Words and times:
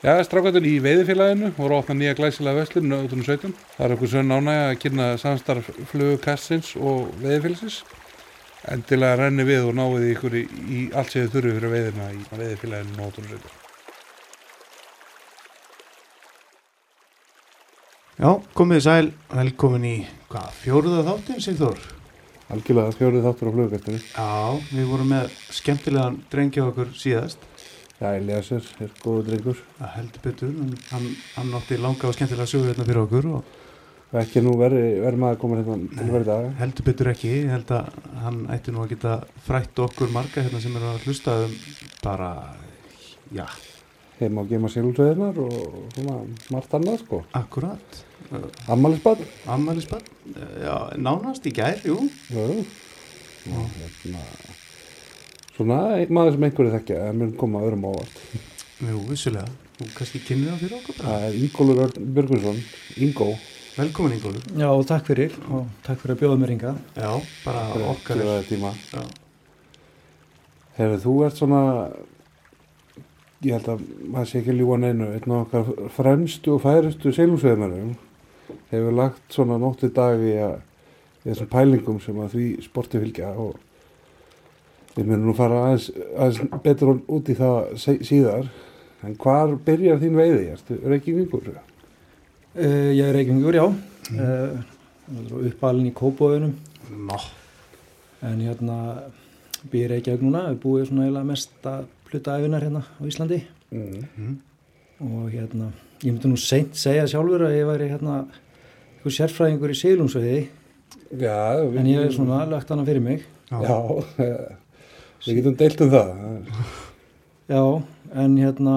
Já, 0.00 0.14
strákvættur 0.24 0.64
í 0.64 0.78
veiðifélaginu 0.80 1.50
voru 1.58 1.74
að 1.76 1.82
opna 1.82 1.94
nýja 1.98 2.14
glæsilega 2.16 2.62
veslun 2.62 2.94
2017. 3.12 3.50
Það 3.74 3.84
er 3.84 3.92
okkur 3.92 4.08
sönn 4.08 4.32
ánægja 4.32 4.62
að 4.70 4.78
kynna 4.80 5.08
samstarf 5.20 5.66
flugkassins 5.90 6.70
og 6.80 7.10
veiðifélagsins. 7.20 7.82
Endilega 8.72 9.18
renni 9.20 9.44
við 9.44 9.68
og 9.68 9.76
náðu 9.76 10.06
ykkur 10.14 10.38
í, 10.40 10.46
í 10.48 10.80
allt 10.96 11.12
þið 11.12 11.28
þurfu 11.34 11.52
fyrir 11.58 11.74
veiðina 11.74 12.06
í 12.16 12.22
veiðifélaginu 12.30 12.96
2017. 12.96 13.60
Já, 18.20 18.30
komið 18.56 18.82
sæl, 18.88 19.12
velkomin 19.36 19.84
í 19.84 19.94
hvað, 20.32 20.48
fjóruða 20.62 21.04
þáttin, 21.10 21.44
Sigþór? 21.44 21.84
Algjörlega 22.50 22.96
fjórið 22.96 23.28
þáttur 23.28 23.52
á 23.52 23.56
flugkastinu. 23.58 24.00
Já, 24.16 24.32
við 24.72 24.90
vorum 24.94 25.12
með 25.12 25.38
skemmtilegan 25.60 26.20
drengja 26.32 26.64
okkur 26.72 26.96
síðast, 26.96 27.49
Já, 28.00 28.14
Eliasur 28.16 28.64
er 28.80 28.92
góður 29.02 29.26
drengur. 29.28 29.58
það 29.78 29.90
heldur 29.98 30.22
betur, 30.24 30.52
hann, 30.90 31.08
hann 31.36 31.50
átti 31.58 31.76
langa 31.76 32.08
og 32.08 32.14
skemmtilega 32.16 32.48
sögu 32.48 32.70
hérna 32.70 32.86
fyrir 32.88 33.02
okkur 33.02 33.26
og 33.34 34.16
ekki 34.20 34.40
nú 34.42 34.54
verið 34.58 34.86
veri 35.04 35.18
maður 35.20 35.36
að 35.36 35.40
koma 35.42 35.58
hérna 35.58 35.74
til 35.98 36.06
verið 36.14 36.30
dag. 36.30 36.46
heldur 36.62 36.86
betur 36.88 37.10
ekki, 37.12 37.28
ég 37.44 37.50
held 37.52 37.72
að 37.76 37.98
hann 38.24 38.38
ætti 38.56 38.72
nú 38.72 38.80
að 38.86 38.94
geta 38.94 39.12
frætt 39.46 39.82
okkur 39.84 40.14
marga 40.16 40.42
hérna 40.46 40.62
sem 40.64 40.76
eru 40.80 40.88
að 40.94 41.04
hlusta 41.04 41.36
um 41.44 41.52
bara, 42.02 42.30
já, 43.36 43.44
Heima 44.20 44.42
á 44.44 44.48
gema 44.50 44.68
sílúsveðinar 44.68 45.38
og 45.40 45.92
svona 45.94 46.16
margt 46.52 46.74
annað 46.76 46.98
sko. 47.04 47.22
akkurat, 47.36 48.00
Ammælisbann. 48.68 49.22
ammælisbann, 49.48 50.02
já, 50.64 50.74
nánast 50.96 51.46
í 51.48 51.52
gær, 51.56 51.78
jú, 51.84 52.00
Já, 52.32 52.48
já. 52.48 52.64
Hérna, 53.50 54.24
svona 55.60 55.80
einn 55.98 56.12
maður 56.16 56.36
sem 56.36 56.44
einhverju 56.48 56.74
þekkja 56.78 56.98
en 57.10 57.18
mun 57.20 57.32
koma 57.36 57.60
öðrum 57.66 57.88
ávart. 57.90 58.20
jú, 58.80 59.00
vissulega, 59.10 59.48
þú 59.76 59.88
kannski 59.96 60.20
kynir 60.24 60.54
það 60.54 60.62
fyrir 60.64 60.76
okkur. 60.78 61.00
Það 61.00 61.24
er 61.26 61.40
Ingólfur 61.40 61.82
Örn 61.84 62.12
Björgvinsson, 62.16 62.60
Ingó. 63.04 63.26
Velkomin 63.76 64.16
Ingólfur. 64.16 64.46
Já, 64.56 64.70
takk 64.88 65.10
fyrir 65.10 65.36
og 65.50 65.66
takk 65.84 66.00
fyrir 66.00 66.16
að 66.16 66.22
bjóða 66.22 66.40
mér 66.40 66.54
hinga. 66.54 66.74
Já, 66.96 67.10
bara 67.44 67.66
fyrir 67.74 67.90
okkar 67.92 68.24
er, 68.24 69.10
Hefur 70.80 71.00
þú 71.02 71.14
ert 71.26 71.36
svona, 71.36 71.62
ég 73.44 73.58
held 73.58 73.66
að 73.68 73.82
maður 74.06 74.28
sé 74.30 74.40
ekki 74.40 74.54
ljúa 74.56 74.78
neinu, 74.80 75.10
einn 75.12 75.34
af 75.34 75.42
okkar 75.44 75.90
fremstu 75.92 76.54
og 76.54 76.62
færustu 76.64 77.12
seilumsveðnarum 77.12 77.96
hefur 78.70 78.94
lagt 78.96 79.34
svona 79.34 79.58
nótti 79.60 79.90
dag 79.92 80.22
í, 80.24 80.38
að, 80.40 80.62
í 81.20 81.26
þessum 81.28 81.50
pælingum 81.52 81.98
sem 82.00 82.22
að 82.22 82.36
því 82.36 82.46
sporti 82.64 83.02
fylgja 83.02 83.34
og 83.34 83.58
við 85.00 85.10
myndum 85.10 85.30
nú 85.30 85.34
fara 85.38 85.60
aðeins, 85.66 85.88
aðeins 86.16 86.62
betur 86.64 86.94
út 87.08 87.28
í 87.32 87.36
það 87.38 88.00
síðar. 88.06 88.50
En 89.06 89.14
hvar 89.20 89.54
byrjar 89.64 90.00
þín 90.02 90.18
veiði? 90.18 90.46
Ertu 90.52 90.76
reykingingur? 90.92 91.50
Uh, 92.50 92.90
ég 92.92 93.04
er 93.06 93.14
reykingur, 93.16 93.56
já, 93.56 93.64
uh, 94.20 94.58
uppalinn 95.46 95.86
í 95.90 95.94
Kópavöðunum 95.94 96.52
Nó, 97.06 97.16
en 98.26 98.40
hérna 98.42 98.76
býr 99.70 99.92
Reykjavík 99.94 100.22
núna, 100.24 100.48
við 100.50 100.58
búið 100.64 100.88
svona 100.88 101.04
eiginlega 101.06 101.28
mest 101.28 101.68
að 101.70 101.84
hluta 102.10 102.34
æfinar 102.40 102.66
hérna 102.66 102.82
á 102.82 103.02
Íslandi 103.06 103.40
Mm. 103.70 104.40
og 105.06 105.28
hérna, 105.30 105.68
ég 106.02 106.10
myndi 106.10 106.26
nú 106.32 106.38
seint 106.42 106.74
segja 106.74 107.04
sjálfur 107.06 107.44
að 107.46 107.54
ég 107.54 107.68
væri 107.68 107.86
hérna 107.92 108.16
einhver 108.24 109.14
sérfræðingur 109.14 109.70
í 109.70 109.76
sílungsveiði 109.78 110.40
Já, 111.22 111.62
en 111.62 111.86
ég 111.86 112.02
er 112.08 112.10
svona 112.14 112.40
lagt 112.50 112.68
hana 112.74 112.82
fyrir 112.86 113.00
mig. 113.04 113.22
Já, 113.50 113.78
eh, 114.26 114.50
við 115.26 115.40
getum 115.40 115.56
deilt 115.60 115.84
um 115.84 115.92
það. 115.92 116.10
Já, 117.50 117.62
en 118.24 118.36
hérna 118.38 118.76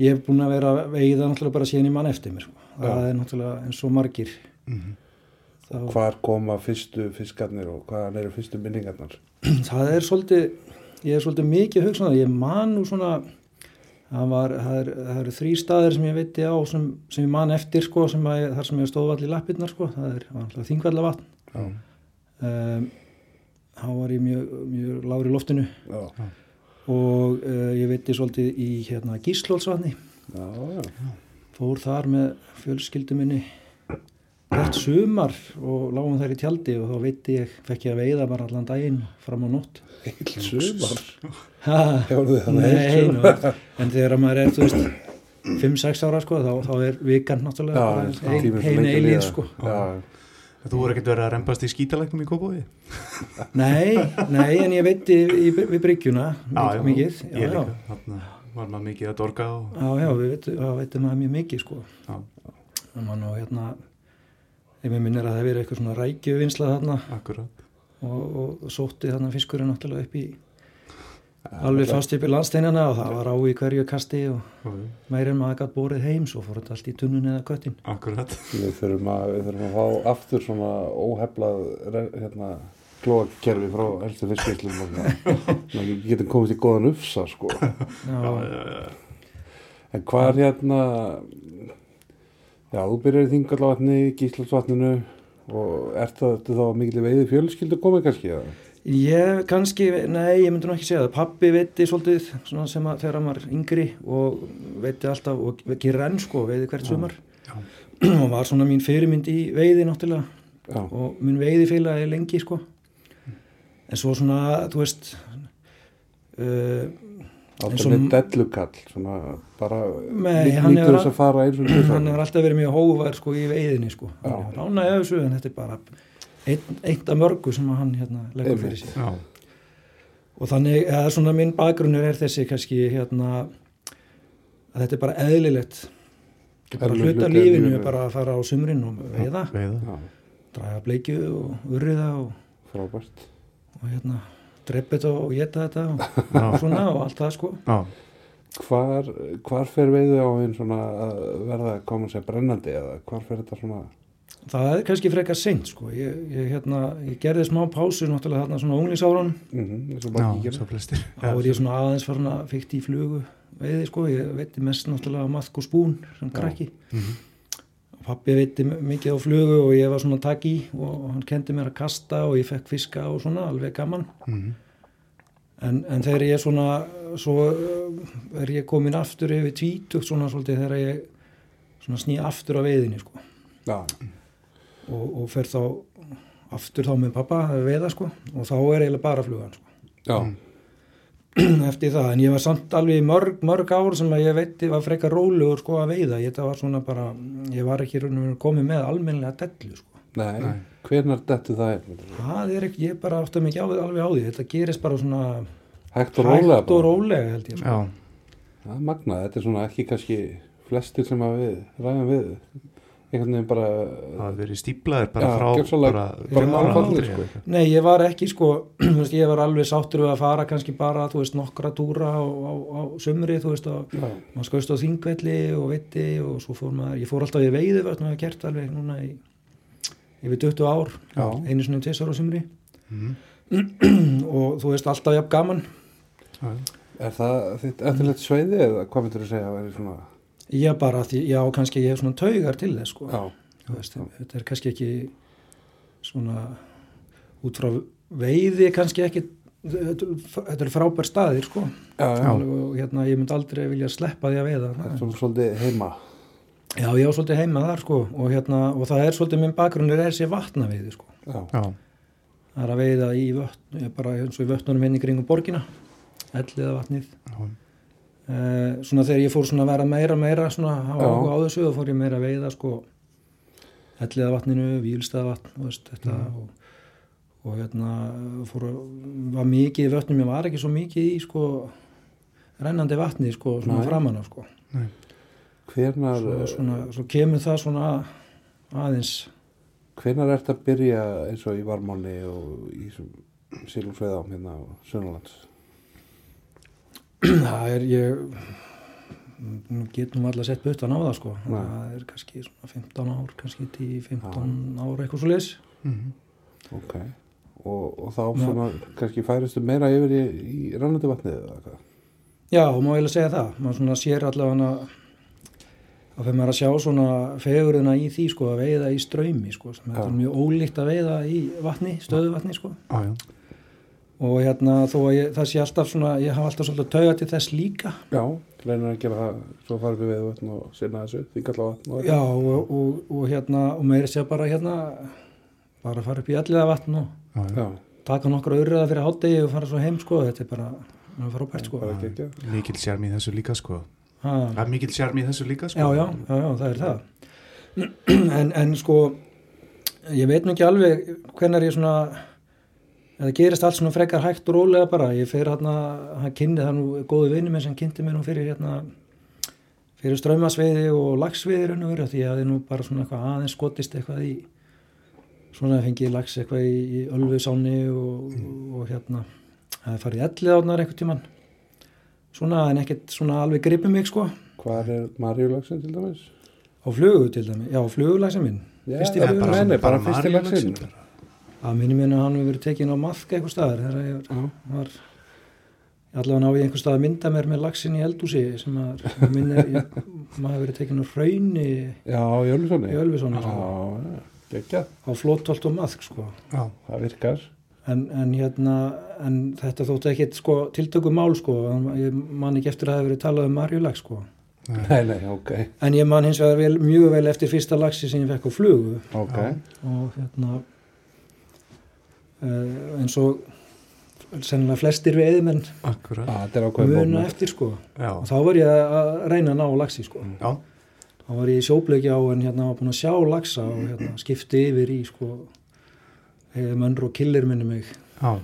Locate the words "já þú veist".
243.10-243.96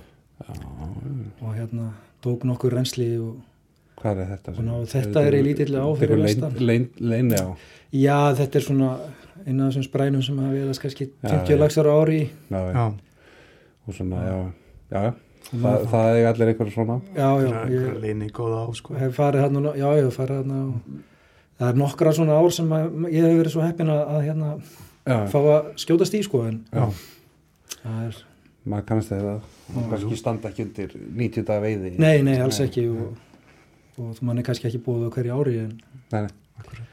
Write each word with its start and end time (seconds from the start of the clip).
og 1.41 1.55
hérna 1.55 1.91
tók 2.23 2.45
nokkur 2.47 2.75
reynsli 2.77 3.13
og 3.19 3.39
hvað 4.01 4.23
er 4.23 4.31
þetta? 4.35 4.55
Og 4.57 4.65
ná, 4.65 4.73
þetta 4.89 5.23
er 5.27 5.37
í 5.37 5.43
lítilli 5.45 5.77
á 5.81 5.87
fyrir 5.99 6.21
vestan. 6.23 6.57
leini 6.61 7.37
á. 7.37 7.49
Já 7.91 8.17
þetta 8.39 8.59
er 8.59 8.65
svona 8.65 8.91
eina 9.45 9.67
af 9.67 9.71
þessum 9.71 9.85
sprænum 9.87 10.25
sem 10.25 10.37
hafa 10.41 10.53
veðast 10.55 10.83
kannski 10.83 11.07
Já, 11.09 11.29
50 11.29 11.53
já. 11.53 11.59
lagsar 11.61 11.89
á 11.89 11.93
ári. 11.97 12.19
Í. 12.21 12.29
já, 12.49 12.61
já. 12.71 12.85
Og 13.87 13.93
svona, 13.97 14.23
já, 14.25 14.35
já, 14.91 15.01
já. 15.07 15.13
Og 15.41 15.57
Þa, 15.57 15.61
maður- 15.63 15.87
það 15.91 16.17
er 16.17 16.27
allir 16.29 16.49
einhverju 16.51 16.73
svona. 16.75 16.95
Já 17.17 17.29
já 17.41 17.47
Það 17.49 17.63
er 17.65 17.71
ég, 17.71 18.35
á 18.37 18.65
sko. 18.77 18.93
hef 18.95 19.15
farið 19.17 19.41
hérna 19.41 19.73
já 19.75 19.87
ég 19.97 20.03
hef 20.05 20.17
farið 20.19 20.37
hérna 20.41 20.59
og 20.67 20.75
það 21.59 21.69
er 21.71 21.79
nokkra 21.81 22.13
svona 22.13 22.37
ár 22.37 22.51
sem 22.53 22.69
að, 22.77 22.85
ég 23.11 23.25
hef 23.25 23.39
verið 23.41 23.51
svo 23.55 23.61
heppin 23.65 23.89
að, 23.89 24.01
að 24.07 24.21
hérna 24.27 24.51
já, 25.05 25.17
fá 25.33 25.39
að 25.41 25.71
skjótast 25.81 26.13
í 26.13 26.21
sko 26.23 26.43
en 26.47 26.59
já, 26.71 26.85
það 27.81 28.05
er 28.05 28.21
maður 28.65 28.85
kannast 28.91 29.09
þegar 29.09 29.25
það. 29.25 29.41
Kannski 29.89 30.17
standa 30.19 30.49
ekki 30.51 30.63
undir 30.67 30.95
90 31.17 31.45
daga 31.47 31.61
veiði. 31.65 31.91
Nei, 31.97 32.21
nei, 32.21 32.35
alls 32.43 32.59
ekki 32.61 32.83
og, 32.91 33.15
og 33.97 34.11
þú 34.17 34.27
mann 34.27 34.37
er 34.37 34.43
kannski 34.43 34.67
ekki 34.69 34.83
búið 34.85 35.07
á 35.07 35.13
hverju 35.15 35.39
ári 35.41 35.55
en 35.65 35.73
nei, 36.11 36.21
nei. 36.21 36.85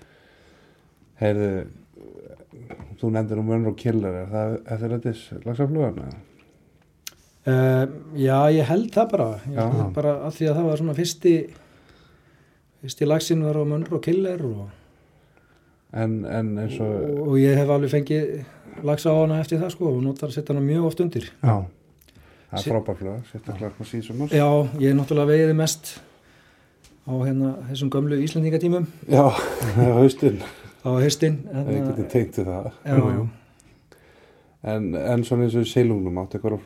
Heyrðu 1.21 1.50
þú 2.99 3.11
nefndir 3.14 3.42
um 3.42 3.52
og 3.68 3.76
Killer 3.76 4.23
er 4.23 4.33
það 4.33 4.57
eftir 4.64 4.95
þetta 4.97 5.45
lagsaflugan? 5.45 5.99
uh, 5.99 6.27
Uh, 7.49 7.85
já, 8.19 8.35
ég 8.52 8.67
held 8.69 8.90
það 8.93 9.07
bara, 9.14 9.26
ég 9.49 9.55
Já. 9.57 9.62
held 9.73 9.93
bara 9.97 10.11
að 10.26 10.35
því 10.37 10.49
að 10.50 10.57
það 10.59 10.67
var 10.69 10.81
svona 10.83 10.95
fyrsti 10.99 11.33
fyrsti 12.83 13.07
lagsin 13.09 13.45
var 13.47 13.57
á 13.57 13.64
Mönr 13.71 13.95
og 13.97 14.02
Killer 14.05 14.43
og, 14.45 14.67
En, 15.97 16.19
en 16.28 16.50
eins 16.61 16.75
og, 16.85 16.90
og, 16.93 17.21
og 17.31 17.38
ég 17.40 17.57
hef 17.57 17.71
alveg 17.73 17.88
fengið 17.95 18.83
lagsa 18.85 19.14
á 19.14 19.17
hana 19.23 19.38
eftir 19.40 19.62
það 19.62 19.73
sko 19.73 19.88
og 19.95 20.02
notar 20.05 20.28
að 20.28 20.35
setja 20.37 20.52
hana 20.52 20.67
mjög 20.67 20.90
oft 20.90 21.00
undir 21.00 21.25
Já, 21.31 21.55
það 22.50 22.59
er 22.59 22.67
frábærflöða, 22.75 23.17
sérstaklega 23.31 23.73
hvað 23.78 23.88
síðan 23.95 24.07
sumar. 24.11 24.35
Já, 24.37 24.49
ég 24.83 24.90
er 24.93 24.99
náttúrulega 24.99 25.33
veiði 25.33 25.57
mest 25.62 25.95
á 27.09 27.12
hérna 27.25 27.55
þessum 27.71 27.93
gömlu 27.95 28.19
Íslandingatímum 28.26 28.90
Já, 29.09 29.25
er 29.73 29.95
haustinn, 30.02 30.43
á 30.85 30.88
haustin 31.00 31.40
það 31.49 31.73
er 31.73 31.87
getið 31.88 32.11
tengt 32.12 32.43
við 32.43 32.52
það. 32.52 32.69
já, 32.85 32.99
jú. 33.17 33.28
En, 34.69 34.90
en 34.99 35.25
svona 35.25 35.47
eins 35.47 35.57
og 35.57 35.64
í 35.64 35.71
seilungnum, 35.73 36.21
áttu 36.21 36.37
eitthvað 36.37 36.61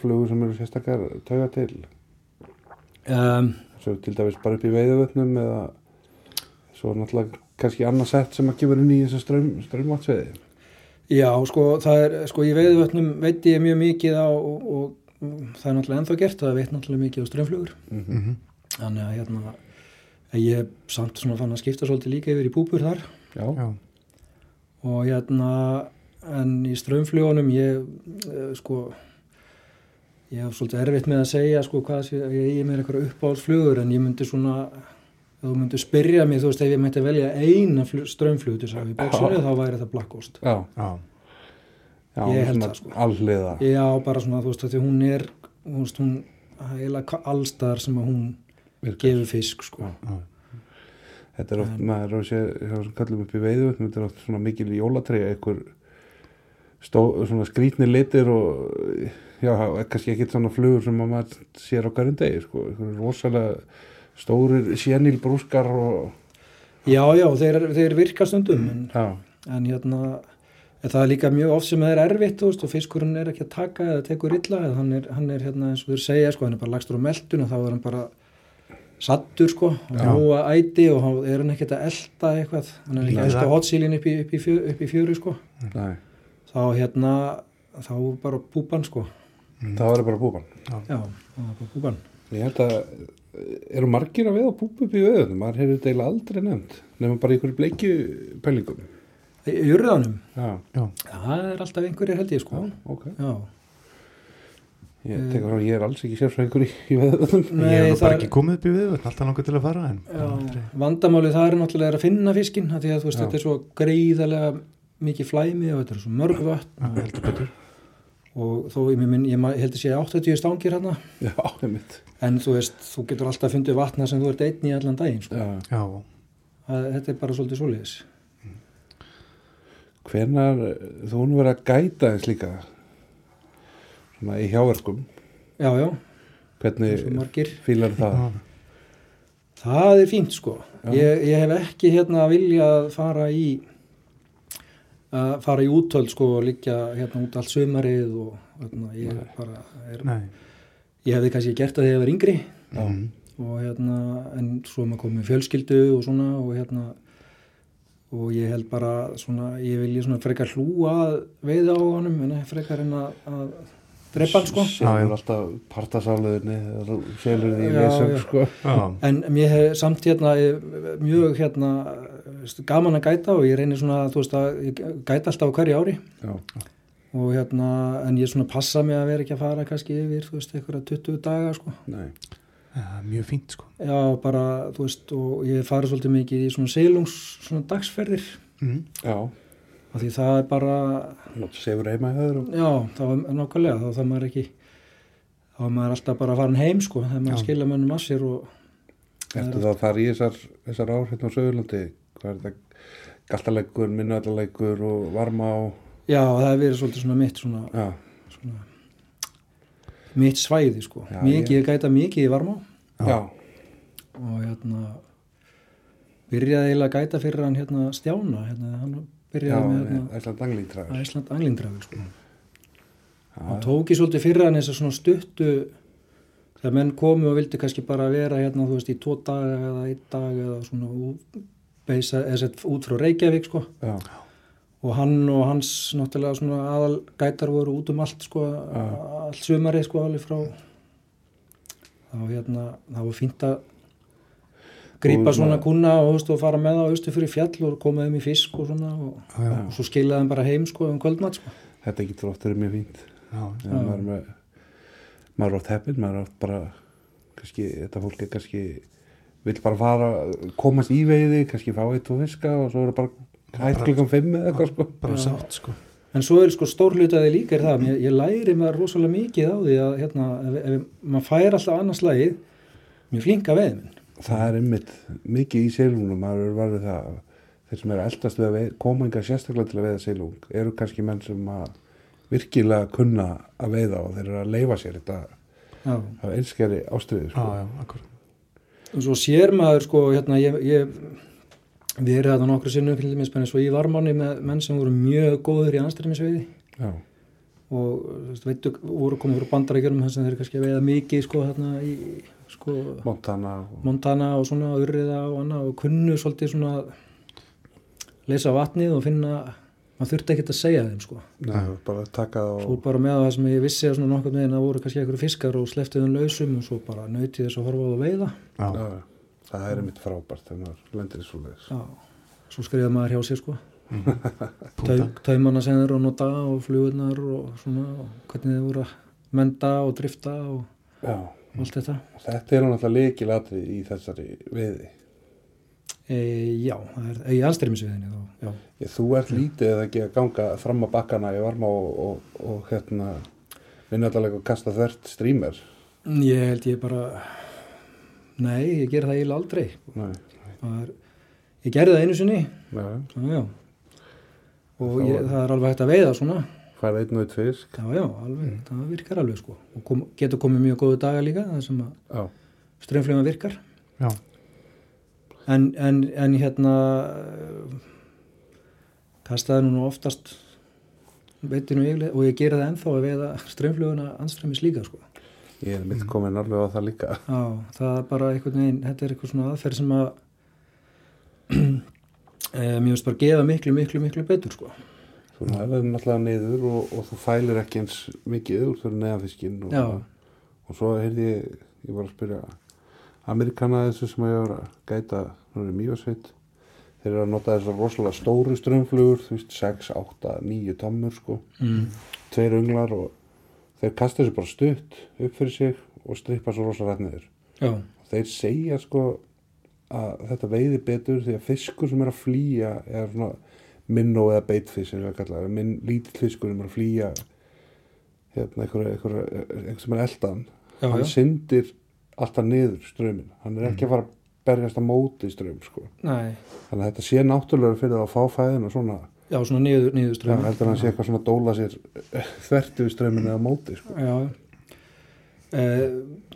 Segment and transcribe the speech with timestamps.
[0.00, 1.86] flugur sem eru sérstaklega tauga til?
[3.10, 5.62] um, Svo til dæmis bara upp í veiðuvötnum eða
[6.78, 10.40] svo náttúrulega kannski annað sett sem að kemur inn í þessa ströym, ströymvatsveiði.
[11.12, 15.20] Já, sko, það er, sko, í veiðvötnum veit ég mjög mikið á og, og
[15.60, 18.36] það er náttúrulega ennþá gert, það veit náttúrulega mikið á strömmflugur Mm mhm,
[18.74, 19.54] þannig að hérna
[20.34, 23.04] ég samt svona fann að skipta svolítið líka yfir í búbur þar.
[23.36, 23.68] Já, já,
[24.82, 25.50] og hérna
[26.24, 27.84] en í strömmflugunum ég
[28.32, 28.88] eh, sko
[30.34, 33.80] ég hef svolítið erfitt með að segja sko hvað sé, ég eigi mér eitthvað uppáhaldsflugur
[33.82, 34.56] en ég myndi svona
[35.44, 38.90] ef þú myndi spyrja mig, þú veist, ef ég mætti velja eina strömmflugur til að
[38.90, 40.88] við bóksinu þá væri það Black Ghost já, já,
[42.16, 42.92] já, Ég held það, sko.
[43.06, 43.56] alliða.
[43.60, 45.26] Já, bara svona, þú veist, því hún er
[45.64, 46.14] þú veist, hún
[46.74, 48.22] heila allstar sem að hún
[48.84, 49.02] virkar.
[49.04, 49.90] gefur fisk, sko.
[49.90, 50.16] Já.
[51.34, 52.26] Þetta er oft, maður er að
[52.84, 54.68] sem kallum upp í veiðuvötnum, þetta er oft svona mikil
[55.34, 55.62] einhver
[56.84, 58.70] stó, svona skrítni litir og
[59.42, 59.54] já,
[59.90, 62.66] kannski ekkert svona flugur sem að maður sér á hverjum degi, sko,
[62.98, 63.56] rosalega
[64.20, 66.12] stórir sjenil brúskar og,
[66.84, 68.80] Já, já, þeir, þeir virka stundum, en,
[69.48, 70.00] en hérna,
[70.84, 73.30] en það er líka mjög oft sem það er erfitt, þú veist, og fiskurinn er
[73.30, 76.02] ekki að taka eða tekur illa, eða hann er, hann er hérna eins og þeir
[76.04, 78.02] segja, sko, hann er bara lagstur á meldun og þá er hann bara
[79.04, 83.08] sattur, sko, og að æti og þá er hann ekkert að elda eitthvað, hann er
[83.08, 84.44] Nei, að elda hotsílin upp í, í
[84.84, 85.34] í fjöru, sko,
[85.72, 85.88] næ,
[86.52, 87.14] þá hérna,
[87.80, 89.08] þá bara púpan, sko,
[89.78, 90.48] það var bara búban.
[90.88, 92.00] já, það er bara púpan.
[92.34, 92.74] Ég held að
[93.74, 97.22] eru margir að veiða púpu upp í veiðunum, maður hefur þetta eiginlega aldrei nefnd, nefnum
[97.22, 97.96] bara einhverju bleikju
[98.44, 98.84] pælingum.
[99.44, 103.04] Í já, það er alltaf einhverjir held ég, sko, já, ok.
[103.18, 103.34] já.
[105.04, 107.42] Ég, tekur frá, ég er alls ekki sérfræðingur í, í veiðunum.
[107.68, 110.62] ég hef bara ekki komið upp í við, alltaf langar til að fara en Já,
[110.80, 113.24] vandamálið það er náttúrulega að finna fiskinn af því að þú veist Já.
[113.26, 114.48] þetta er svo greiðarlega
[115.04, 116.40] mikið flæmi og þetta er svo mörg
[117.02, 117.52] heldur betur
[118.34, 120.96] og þó ég, minn, ég ma- held að sé 80 stangir hérna.
[122.24, 125.22] En þú veist, þú getur alltaf fundið vatna sem þú ert einn í allan daginn
[125.22, 125.36] sko.
[125.38, 125.46] Já.
[125.70, 125.82] Já,
[126.74, 127.94] að, þetta er bara svolítið svoleiðis.
[130.04, 130.58] Hvenar,
[131.08, 132.50] þú hún verið að gæta eins líka?
[134.18, 134.98] Svona í hjáverkum?
[135.62, 135.86] Já, já,
[136.60, 137.04] hvernig
[137.64, 138.18] fílar það?
[138.18, 138.42] Já,
[139.64, 140.58] það er fínt sko.
[140.92, 143.46] Ég, ég hef ekki hérna viljað fara í
[145.14, 149.28] að fara í útöld sko og liggja hérna út allt sömarið og hérna, ég Nei.
[149.36, 150.22] bara er, nei
[151.04, 152.36] ég hefði kannski gert það þegar ég var yngri.
[152.74, 153.04] Mhm.
[153.34, 153.96] og hérna
[154.38, 156.94] en svo maður komið fjölskyldu og svona og hérna
[158.14, 162.20] og ég held bara svona ég vil ég svona frekar hlúa að veiða á honum
[162.22, 163.48] en frekar en að, að
[164.14, 165.06] drepa hann sko Já, já.
[165.16, 166.58] Alltaf partasáluðinni
[167.22, 168.20] selur því já.
[168.22, 168.44] sko.
[169.04, 170.60] En mér hef samt hérna eh,
[171.02, 171.72] mjög hérna
[172.42, 175.80] veist, gaman að gæta og ég reynir svona þú veist að ég gæta alltaf hverju
[175.82, 175.96] ári.
[176.22, 176.32] Já,
[177.14, 177.68] og hérna
[178.08, 180.86] en ég svona passa mig að vera ekki að fara kannski yfir þú veist einhverja
[180.94, 181.74] 20 daga sko.
[181.86, 182.08] Nei.
[182.74, 183.68] Já, mjög fínt sko.
[183.78, 184.44] Já bara
[184.74, 187.14] þú veist og ég fara svolítið mikið í svona seilungs
[187.46, 188.24] svona dagsferðir.
[188.62, 188.80] Mm.
[189.04, 189.16] Já,
[189.94, 190.76] af því það er bara
[191.54, 194.44] sefur heima í höðrum Já, það var nákvæmlega, þá það maður ekki
[195.54, 198.48] þá maður alltaf bara farin heim sko, þegar maður skilja mönnum að sér og
[199.34, 200.36] það að fara í þessar,
[200.66, 201.82] þessar ár hérna á Söðurlandi
[202.18, 202.60] Hvað er þetta?
[203.30, 205.58] Galtaleggur, minnuallaleggur og varma á
[206.10, 207.86] já, það hefur verið svolítið svona mitt svona,
[208.34, 208.60] svona
[210.20, 212.54] mitt svæði sko, Já, mikið, ég- gæta mikið í varmá
[213.00, 213.16] já,
[214.20, 214.82] og hérna
[216.30, 218.94] byrjaði eiginlega að gæta fyrir hann hérna Stjána, hérna hann
[219.34, 221.00] byrjaði með hérna Æsland Anglingtræður.
[221.00, 222.02] Æsland Anglingdrafi sko.
[223.34, 225.48] Já, hann tók í svolítið fyrir hann þess að svona stuttu
[226.60, 229.86] þegar menn komu og vildi kannski bara vera hérna þú veist í tvo daga eða
[229.88, 231.08] einn dag eða svona
[231.84, 233.64] beisa, eða út frá Reykjavík sko.
[233.82, 233.98] Já,
[234.84, 238.44] og hann og hans náttúrulega svona aðal gætar voru út um allt sko
[239.24, 240.38] allt sumarið sko alveg frá
[242.12, 243.54] þá hérna það var fínt að
[245.02, 247.76] grípa Og svona kuna og, þú veist, og fara með það austu fyrir fjall og
[247.82, 250.66] koma þeim í fisk og svona og, Já, já, og svo skilaði þeim bara heim
[250.70, 251.52] sko um kvöldmatt sko.
[251.84, 253.04] Þetta getur oft verið mjög fínt.
[253.34, 254.26] Já, maður, er með,
[255.36, 256.60] maður er oft heppin, maður er oft bara
[257.40, 258.64] kannski, þetta fólk er kannski
[259.44, 260.10] vill bara fara,
[260.60, 264.08] komast í veiði kannski fá eitt og fiska og svo er það bara hætt klukkan
[264.12, 264.86] fimm eða eitthvað sko.
[265.02, 265.74] Bara sátt sko.
[266.14, 269.50] En svo er sko stór hlutaði líka er það, ég, ég læri maður rosalega mikið
[269.50, 272.36] á því að hérna, ef, ef maður fær alltaf annars lagið
[273.10, 274.90] mjög flinka veið minn það er einmitt
[275.24, 277.06] mikið í seilunum maður er varðið það.
[277.14, 280.74] Að þeir sem eru eldast við að koma enga sérstaklega til að veiða seilung eru
[280.78, 281.70] kannski menn sem að
[282.30, 283.28] virkilega kunna
[283.58, 285.22] að veiða og þeir eru að leifa sér þetta.
[285.84, 285.98] Já.
[286.24, 287.42] af einskjari ástriði Já, sko.
[287.58, 288.04] já, akkur
[288.94, 290.92] og svo sér maður sko hérna ég, ég
[291.98, 294.94] við erum þetta nokkru sinnum dæmis bara eins og í varmáni með menn sem voru
[294.94, 296.40] mjög góður í anstæðmisveiði
[296.78, 296.88] já,
[297.74, 301.94] og veitu, voru komið frá bandarækjunum þess að þeir kannski veiða mikið sko hérna í
[302.64, 306.94] sko Montana og, Montana og svona urriða og annað og kunnu svolítið svona að
[308.30, 309.34] leysa vatnið og finna
[309.98, 311.18] maður þurfti ekkert að segja þeim sko.
[311.44, 314.38] Neða, bara taka það svo og bara með það sem ég vissi að svona nokkurn
[314.40, 317.60] veginn að voru kannski einhverju fiskar og sleftið um lausum og svo bara nöyti þess
[317.60, 318.30] að horfa á það að veiða.
[318.58, 318.88] Já, já,
[319.50, 321.78] það er einmitt frábært þegar maður lendir í svo leiðis Já,
[322.56, 323.56] svo skrifa maður hjá sér sko.
[324.84, 328.94] Þeir eru að nota og flugurnar og svona og hvernig þeir voru að
[329.34, 330.62] menda og drifta og
[331.04, 331.16] já,
[331.60, 331.94] allt þetta?
[332.24, 334.88] Þetta er náttúrulega leikilatri í þessari veiði.
[336.04, 336.16] E,
[336.60, 338.50] Já, það er í anstæðmisviðinni þá, já.
[338.82, 342.42] Ég, þú ert lítið eða ekki að ganga fram á bakkana í varma og, og,
[342.44, 343.14] og hérna
[343.92, 345.60] vinnaðalega og kasta þvert strímer
[346.04, 347.06] Ég held ég bara
[348.44, 349.66] Nei, ég ger það eiginlega aldrei.
[349.94, 350.10] Nei,
[350.60, 350.92] það er,
[351.64, 352.40] Ég gerði það einu sinni.
[352.74, 352.84] Já,
[353.14, 353.42] Já, já.
[354.84, 356.38] Og ég, það er alveg hægt að veiða svona
[356.84, 357.80] færði einn og eitt fisk.
[357.80, 359.56] Já, já, alveg, það virkar alveg sko.
[359.74, 362.30] Og kom, getur komið mjög góðu dagar líka það sem að
[362.84, 363.58] strömmflöma virkar.
[363.98, 364.12] Já,
[365.46, 366.74] en, en, en hérna
[369.24, 370.34] kastaði nú oftast
[371.44, 375.00] veitinu yfirlega og ég gera það ennþá að veiða strömmflöguna anströmmis líka sko.
[375.64, 377.18] Ég er mitt komin alveg á það líka.
[377.24, 377.42] Já,
[377.76, 380.06] það er bara einhvern veginn, þetta er eitthvað svona aðferð sem að
[381.54, 381.60] e,
[382.82, 384.72] mér finnst bara gefa miklu, miklu, miklu betur sko.
[385.34, 387.96] Þú næðum náttúrulega niður og, og þú fælir ekki eins
[388.30, 389.84] mikið úr fyrir neðanfiskinn og, Já.
[390.68, 391.56] og svo heyrði ég,
[391.88, 392.38] ég var að spyrja
[393.32, 395.20] Amerikana þessu sem ég var að gæta
[395.56, 396.30] núna í Mývarsveit
[397.02, 401.38] þeir eru að nota þessar rosalega stóru strömmflugur þú veist 6, 8, 9 tommur sko
[401.60, 401.86] Mm.
[402.34, 403.10] tveir önglar og
[403.80, 407.26] þeir kasta þessu bara stutt upp fyrir sig og strippa svo rosalega rætt niður
[407.60, 409.04] Já, og þeir segja sko
[409.94, 413.32] að þetta veiði betur því að fiskur sem er að flýja eða svona
[413.86, 417.12] minnó eða beitfisk sem við að kalla það, minn lítill fiskur sem er að flýja
[418.34, 419.24] hérna einhver,
[419.82, 420.44] sem er eldan
[420.80, 421.08] já, hann já.
[421.12, 421.72] syndir
[422.14, 424.12] alltaf niður strömin hann er ekki að fara að
[424.44, 425.86] berjast að móti ström sko.
[426.04, 426.36] Nei,
[426.68, 428.96] þannig að þetta sé náttúrulega fyrir að fá fæðin og svona,
[429.32, 431.76] já, svona niður, niður já, strömm heldur hann sé eitthvað svona að dóla sér
[432.48, 433.96] þvertu við strömin eða móti sko.
[433.96, 434.16] Já,
[435.48, 435.64] e,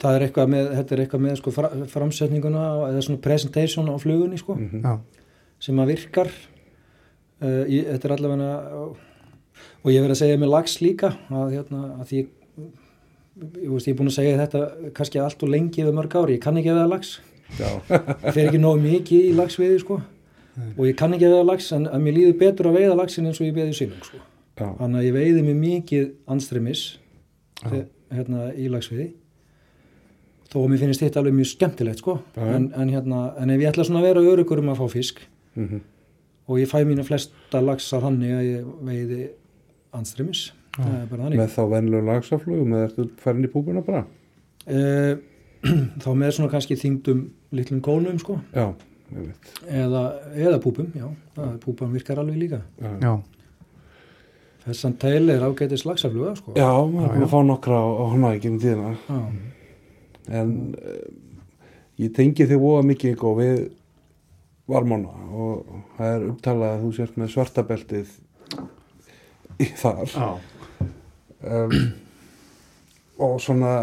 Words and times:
það 0.01 0.17
er 0.17 0.27
eitthvað 0.27 0.53
með, 0.55 0.71
þetta 0.79 0.97
er 0.97 1.05
eitthvað 1.05 1.25
með 1.27 1.41
sko, 1.43 1.55
fra, 1.59 1.73
framsetninguna 1.97 2.65
eða 2.89 3.05
svona 3.09 3.25
presentation 3.29 3.93
á 3.93 3.97
flugunni 4.01 4.41
sko, 4.41 4.57
mm 4.57 4.87
já, 4.89 4.97
sem 5.69 5.83
að 5.83 5.91
virkar 5.91 6.33
e, 7.41 7.53
í, 7.69 7.81
þetta 7.87 8.09
er 8.09 8.15
allavega 8.17 8.51
og 9.83 9.89
ég 9.93 10.03
verið 10.03 10.15
að 10.15 10.21
segja 10.23 10.41
með 10.41 10.53
lags 10.55 10.77
líka 10.83 11.13
að, 11.31 11.57
hérna, 11.57 11.83
að 11.99 12.11
því 12.11 12.21
ég, 12.21 12.29
veist, 13.71 13.89
ég 13.89 13.95
er 13.95 13.99
búin 13.99 14.11
að 14.11 14.19
segja 14.19 14.39
þetta 14.43 14.93
kannski 14.97 15.23
allt 15.23 15.43
og 15.45 15.53
lengi 15.55 15.83
yfir 15.83 15.97
mörg 15.97 16.17
ári, 16.19 16.39
ég 16.39 16.45
kann 16.45 16.59
ekki 16.61 16.73
að 16.73 16.81
veða 16.81 16.93
lags 16.95 17.19
ég 17.57 18.33
fer 18.35 18.47
ekki 18.47 18.61
nógu 18.61 18.81
mikið 18.83 19.29
í 19.31 19.37
lagsveiði 19.37 19.79
sko. 19.83 20.01
Og 20.75 20.83
ég 20.89 20.97
kann 20.99 21.15
ekki 21.15 21.29
að 21.29 21.37
veiða 21.37 21.47
lags 21.49 21.69
en 21.73 21.87
að 21.87 22.03
mér 22.05 22.17
líður 22.17 22.35
betur 22.41 22.69
að 22.69 22.81
veiða 22.81 22.97
lagsin 22.99 23.29
eins 23.31 23.39
og 23.41 23.47
ég 23.47 23.55
veiði 23.57 23.77
sílung 23.79 24.03
sko. 24.05 24.21
þannig 24.59 24.99
að 24.99 25.07
ég 25.07 25.15
veiði 25.15 25.45
mér 25.47 25.59
mikið 25.63 26.09
anstremis 26.35 26.83
hérna 27.63 28.49
í 28.59 28.67
lagsveiði 28.73 29.13
þó 30.49 30.57
að 30.63 30.69
mér 30.73 30.83
finnst 30.83 31.05
þetta 31.05 31.21
alveg 31.21 31.37
mjög 31.37 31.51
skemmtilegt 31.53 32.03
sko. 32.03 32.17
En, 32.37 32.73
en, 32.75 32.91
hérna, 32.91 33.23
en 33.39 33.55
ef 33.55 33.63
ég 33.63 33.71
ætla 33.71 33.87
svona 33.87 34.03
að 34.03 34.09
vera 34.11 34.27
örugur 34.33 34.63
um 34.63 34.73
að 34.73 34.83
fá 34.83 34.97
fisk 34.97 35.23
mm 35.55 35.65
og 36.49 36.61
ég 36.63 36.71
fæ 36.71 36.81
mínu 36.89 37.05
flesta 37.07 37.61
lagsar 37.61 38.05
hannig 38.07 38.33
að 38.35 38.47
ég 38.49 38.69
veiði 38.89 39.23
þannig. 39.93 41.39
Með 41.39 41.55
þá 41.55 41.63
venlu 41.73 42.03
lagsaflugum 42.07 42.77
eða 42.77 42.89
ertu 42.89 43.09
farin 43.23 43.47
í 43.47 43.51
púbuna 43.53 43.83
bara? 43.85 44.05
E, 44.67 45.17
þá 46.03 46.09
með 46.15 46.35
svona 46.37 46.53
kannski 46.53 46.79
þingdum 46.79 47.25
litlum 47.57 47.81
kólum 47.85 48.21
sko. 48.23 48.39
Já, 48.55 48.71
eða, 49.67 50.05
eða 50.37 50.61
púpum, 50.63 50.93
já, 50.97 51.09
púpan 51.65 51.93
virkar 51.95 52.21
alveg 52.23 52.41
líka. 52.45 52.63
Já, 52.81 52.95
já, 53.03 53.13
Þessan 54.69 54.99
teil 55.01 55.31
er 55.33 55.45
ágætis 55.47 55.87
lagsafluga 55.89 56.35
sko. 56.37 56.53
já 56.59 56.69
maður 56.69 57.15
er 57.15 57.23
að 57.25 57.31
fá 57.33 57.39
nokkra 57.47 57.79
á, 57.81 57.89
á 57.89 58.05
hana 58.13 58.33
ekki 58.37 58.51
um 58.53 58.59
tíðina. 58.61 58.91
Já. 59.09 59.21
en 60.39 60.51
uh, 60.77 60.99
ég 62.05 62.13
tengi 62.17 62.45
þig 62.51 62.61
voða 62.61 62.83
mikið 62.91 63.15
eitthvað 63.15 63.39
við 63.39 63.63
varmána 64.69 65.15
og 65.33 65.69
það 65.97 66.15
er 66.15 66.27
upptalað 66.29 66.75
að 66.75 66.85
þú 66.85 66.93
sért 66.99 67.19
með 67.21 67.33
svartabeltið 67.35 68.15
í 69.65 69.69
þar. 69.79 70.15
Um, 71.39 71.75
og 73.23 73.37
svona 73.43 73.75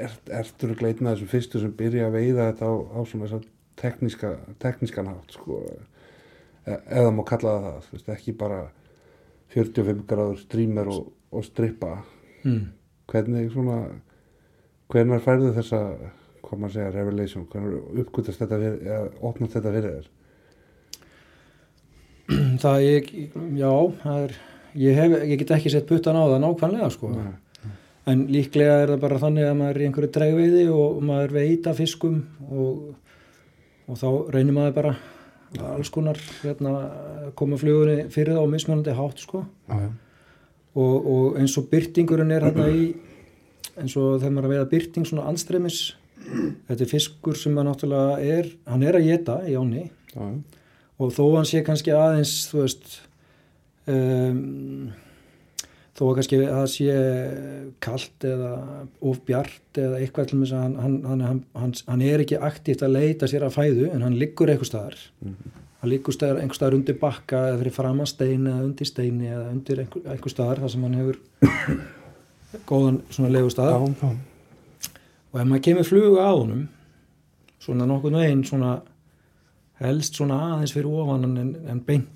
er, 0.00 0.14
ertur 0.40 0.74
gleitna 0.78 1.14
þessum 1.14 1.30
fyrstu 1.32 1.62
sem 1.62 1.74
byrja 1.76 2.08
að 2.08 2.16
veiða 2.18 2.48
þetta 2.50 2.70
á, 2.70 2.74
á 2.74 3.00
svona 3.08 3.28
þess 3.28 3.38
að 3.38 3.50
tekníska, 3.80 4.32
teknískan 4.62 5.10
hátt 5.12 5.36
sko. 5.36 5.60
E 6.64 6.78
eða 6.96 7.12
má 7.12 7.20
kalla 7.28 7.58
það 7.60 7.88
það, 7.92 8.10
ekki 8.16 8.32
bara 8.40 8.60
45 9.52 10.04
gráður 10.08 10.38
streamer 10.40 10.90
og, 10.90 11.12
og 11.30 11.44
strippa. 11.46 11.98
Mm. 12.44 12.72
hvernig 13.08 13.46
svona 13.52 13.78
hvernig 14.92 15.22
færðu 15.24 15.52
þessa 15.56 15.80
hvað 16.44 16.60
maður 16.60 16.76
segja, 16.76 16.92
revelation, 16.94 17.46
hvernig 17.52 18.02
uppgötast 18.04 18.42
þetta 18.42 18.58
fyrir, 18.60 18.76
eða 18.88 19.06
opnast 19.30 19.56
þetta 19.58 19.72
fyrir 19.76 19.94
þér 19.94 20.10
Það 22.64 22.84
ég, 22.84 23.08
já, 23.60 23.72
það 24.02 24.20
er, 24.26 24.36
ég, 24.80 25.00
hef, 25.00 25.16
ég 25.30 25.40
get 25.42 25.56
ekki 25.58 25.72
sett 25.72 25.88
puttan 25.88 26.16
á 26.16 26.24
það 26.24 26.38
nákvæmlega 26.44 26.90
sko. 26.94 27.10
Nei. 27.12 27.72
En 28.08 28.26
líklega 28.28 28.78
er 28.82 28.92
það 28.94 29.02
bara 29.02 29.18
þannig 29.22 29.48
að 29.48 29.58
maður 29.58 29.74
er 29.74 29.82
í 29.82 29.88
einhverju 29.88 30.12
dregveiði 30.12 30.64
og 30.72 31.02
maður 31.08 31.34
veit 31.38 31.68
að 31.68 31.78
fiskum 31.80 32.16
og, 32.52 32.86
og 33.88 34.00
þá 34.00 34.08
reynir 34.36 34.56
maður 34.56 34.74
bara 34.78 34.94
alls 35.74 35.90
konar 35.94 36.18
hérna, 36.42 36.72
koma 37.38 37.56
flugunni 37.60 38.08
fyrir 38.12 38.34
það 38.34 38.44
á 38.44 38.52
mismunandi 38.52 38.96
hátt 38.98 39.22
sko. 39.22 39.44
já, 39.68 39.88
og, 40.74 40.94
og 41.06 41.38
eins 41.38 41.54
og 41.60 41.68
byrtingurinn 41.70 42.32
er 42.34 42.48
hérna 42.48 42.68
í 42.72 42.86
eins 43.78 43.94
og 43.98 44.18
þegar 44.20 44.34
maður 44.34 44.44
er 44.44 44.48
að 44.48 44.54
veiða 44.54 44.70
byrting 44.72 45.08
svona 45.08 45.28
anstremis 45.30 45.78
þetta 46.24 46.80
er 46.84 46.90
fiskur 46.90 47.38
sem 47.38 47.54
maður 47.54 47.70
náttúrulega 47.70 48.34
er 48.36 48.50
hann 48.70 48.84
er 48.86 48.98
að 48.98 49.08
geta 49.10 49.38
í 49.48 49.56
áni 49.58 49.86
já, 50.14 50.28
og 50.98 51.16
þó 51.16 51.24
hann 51.36 51.48
sé 51.48 51.64
kannski 51.66 51.94
aðeins 51.94 52.34
þú 52.50 52.60
veist 52.62 52.94
um, 53.90 54.92
þó 55.94 56.04
að 56.08 56.14
kannski 56.18 56.40
að 56.50 56.68
sé 56.72 56.94
kalt 57.84 58.28
eða 58.28 58.54
ofbjart 59.12 59.82
eða 59.82 60.00
eitthvað 60.00 60.30
til 60.30 60.40
þess 60.42 60.56
að 60.56 60.64
hann, 60.64 60.78
hann, 60.84 61.26
hann, 61.28 61.42
hann, 61.54 61.76
hann 61.86 62.06
er 62.06 62.24
ekki 62.24 62.40
aktíft 62.50 62.82
að 62.86 62.96
leita 62.98 63.30
sér 63.30 63.46
að 63.46 63.58
fæðu 63.58 63.90
en 63.92 64.06
hann 64.06 64.18
liggur 64.18 64.50
eitthvað 64.50 64.72
staðar 64.72 65.04
hann 65.84 65.92
liggur 65.92 66.16
staðar, 66.16 66.40
einhver 66.40 66.58
staðar 66.58 66.78
undir 66.78 66.96
bakka 67.00 67.42
eða 67.50 67.60
fyrir 67.60 67.76
fram 67.76 68.00
að 68.00 68.10
steini 68.14 68.50
eða 68.50 68.68
undir 68.70 68.88
steini 68.88 69.28
eða 69.30 69.50
undir 69.52 69.84
einhver, 69.84 70.06
einhver 70.14 70.32
staðar 70.32 70.64
þar 70.64 70.74
sem 70.74 70.86
hann 70.88 70.96
hefur 71.02 71.20
góðan 72.70 73.02
svona. 73.12 73.28
Já. 73.34 74.33
Og 75.34 75.40
ef 75.42 75.46
maður 75.50 75.64
kemur 75.68 75.88
fluga 75.88 76.24
á 76.30 76.32
honum 76.32 76.66
svona 77.64 77.86
nokkuð 77.90 78.14
veginn 78.20 78.44
svona 78.46 78.74
helst 79.82 80.14
svona 80.18 80.36
aðeins 80.54 80.74
fyrir 80.76 80.90
ofan 80.94 81.24
hann 81.26 81.38
en, 81.40 81.54
en 81.74 81.80
beint 81.84 82.10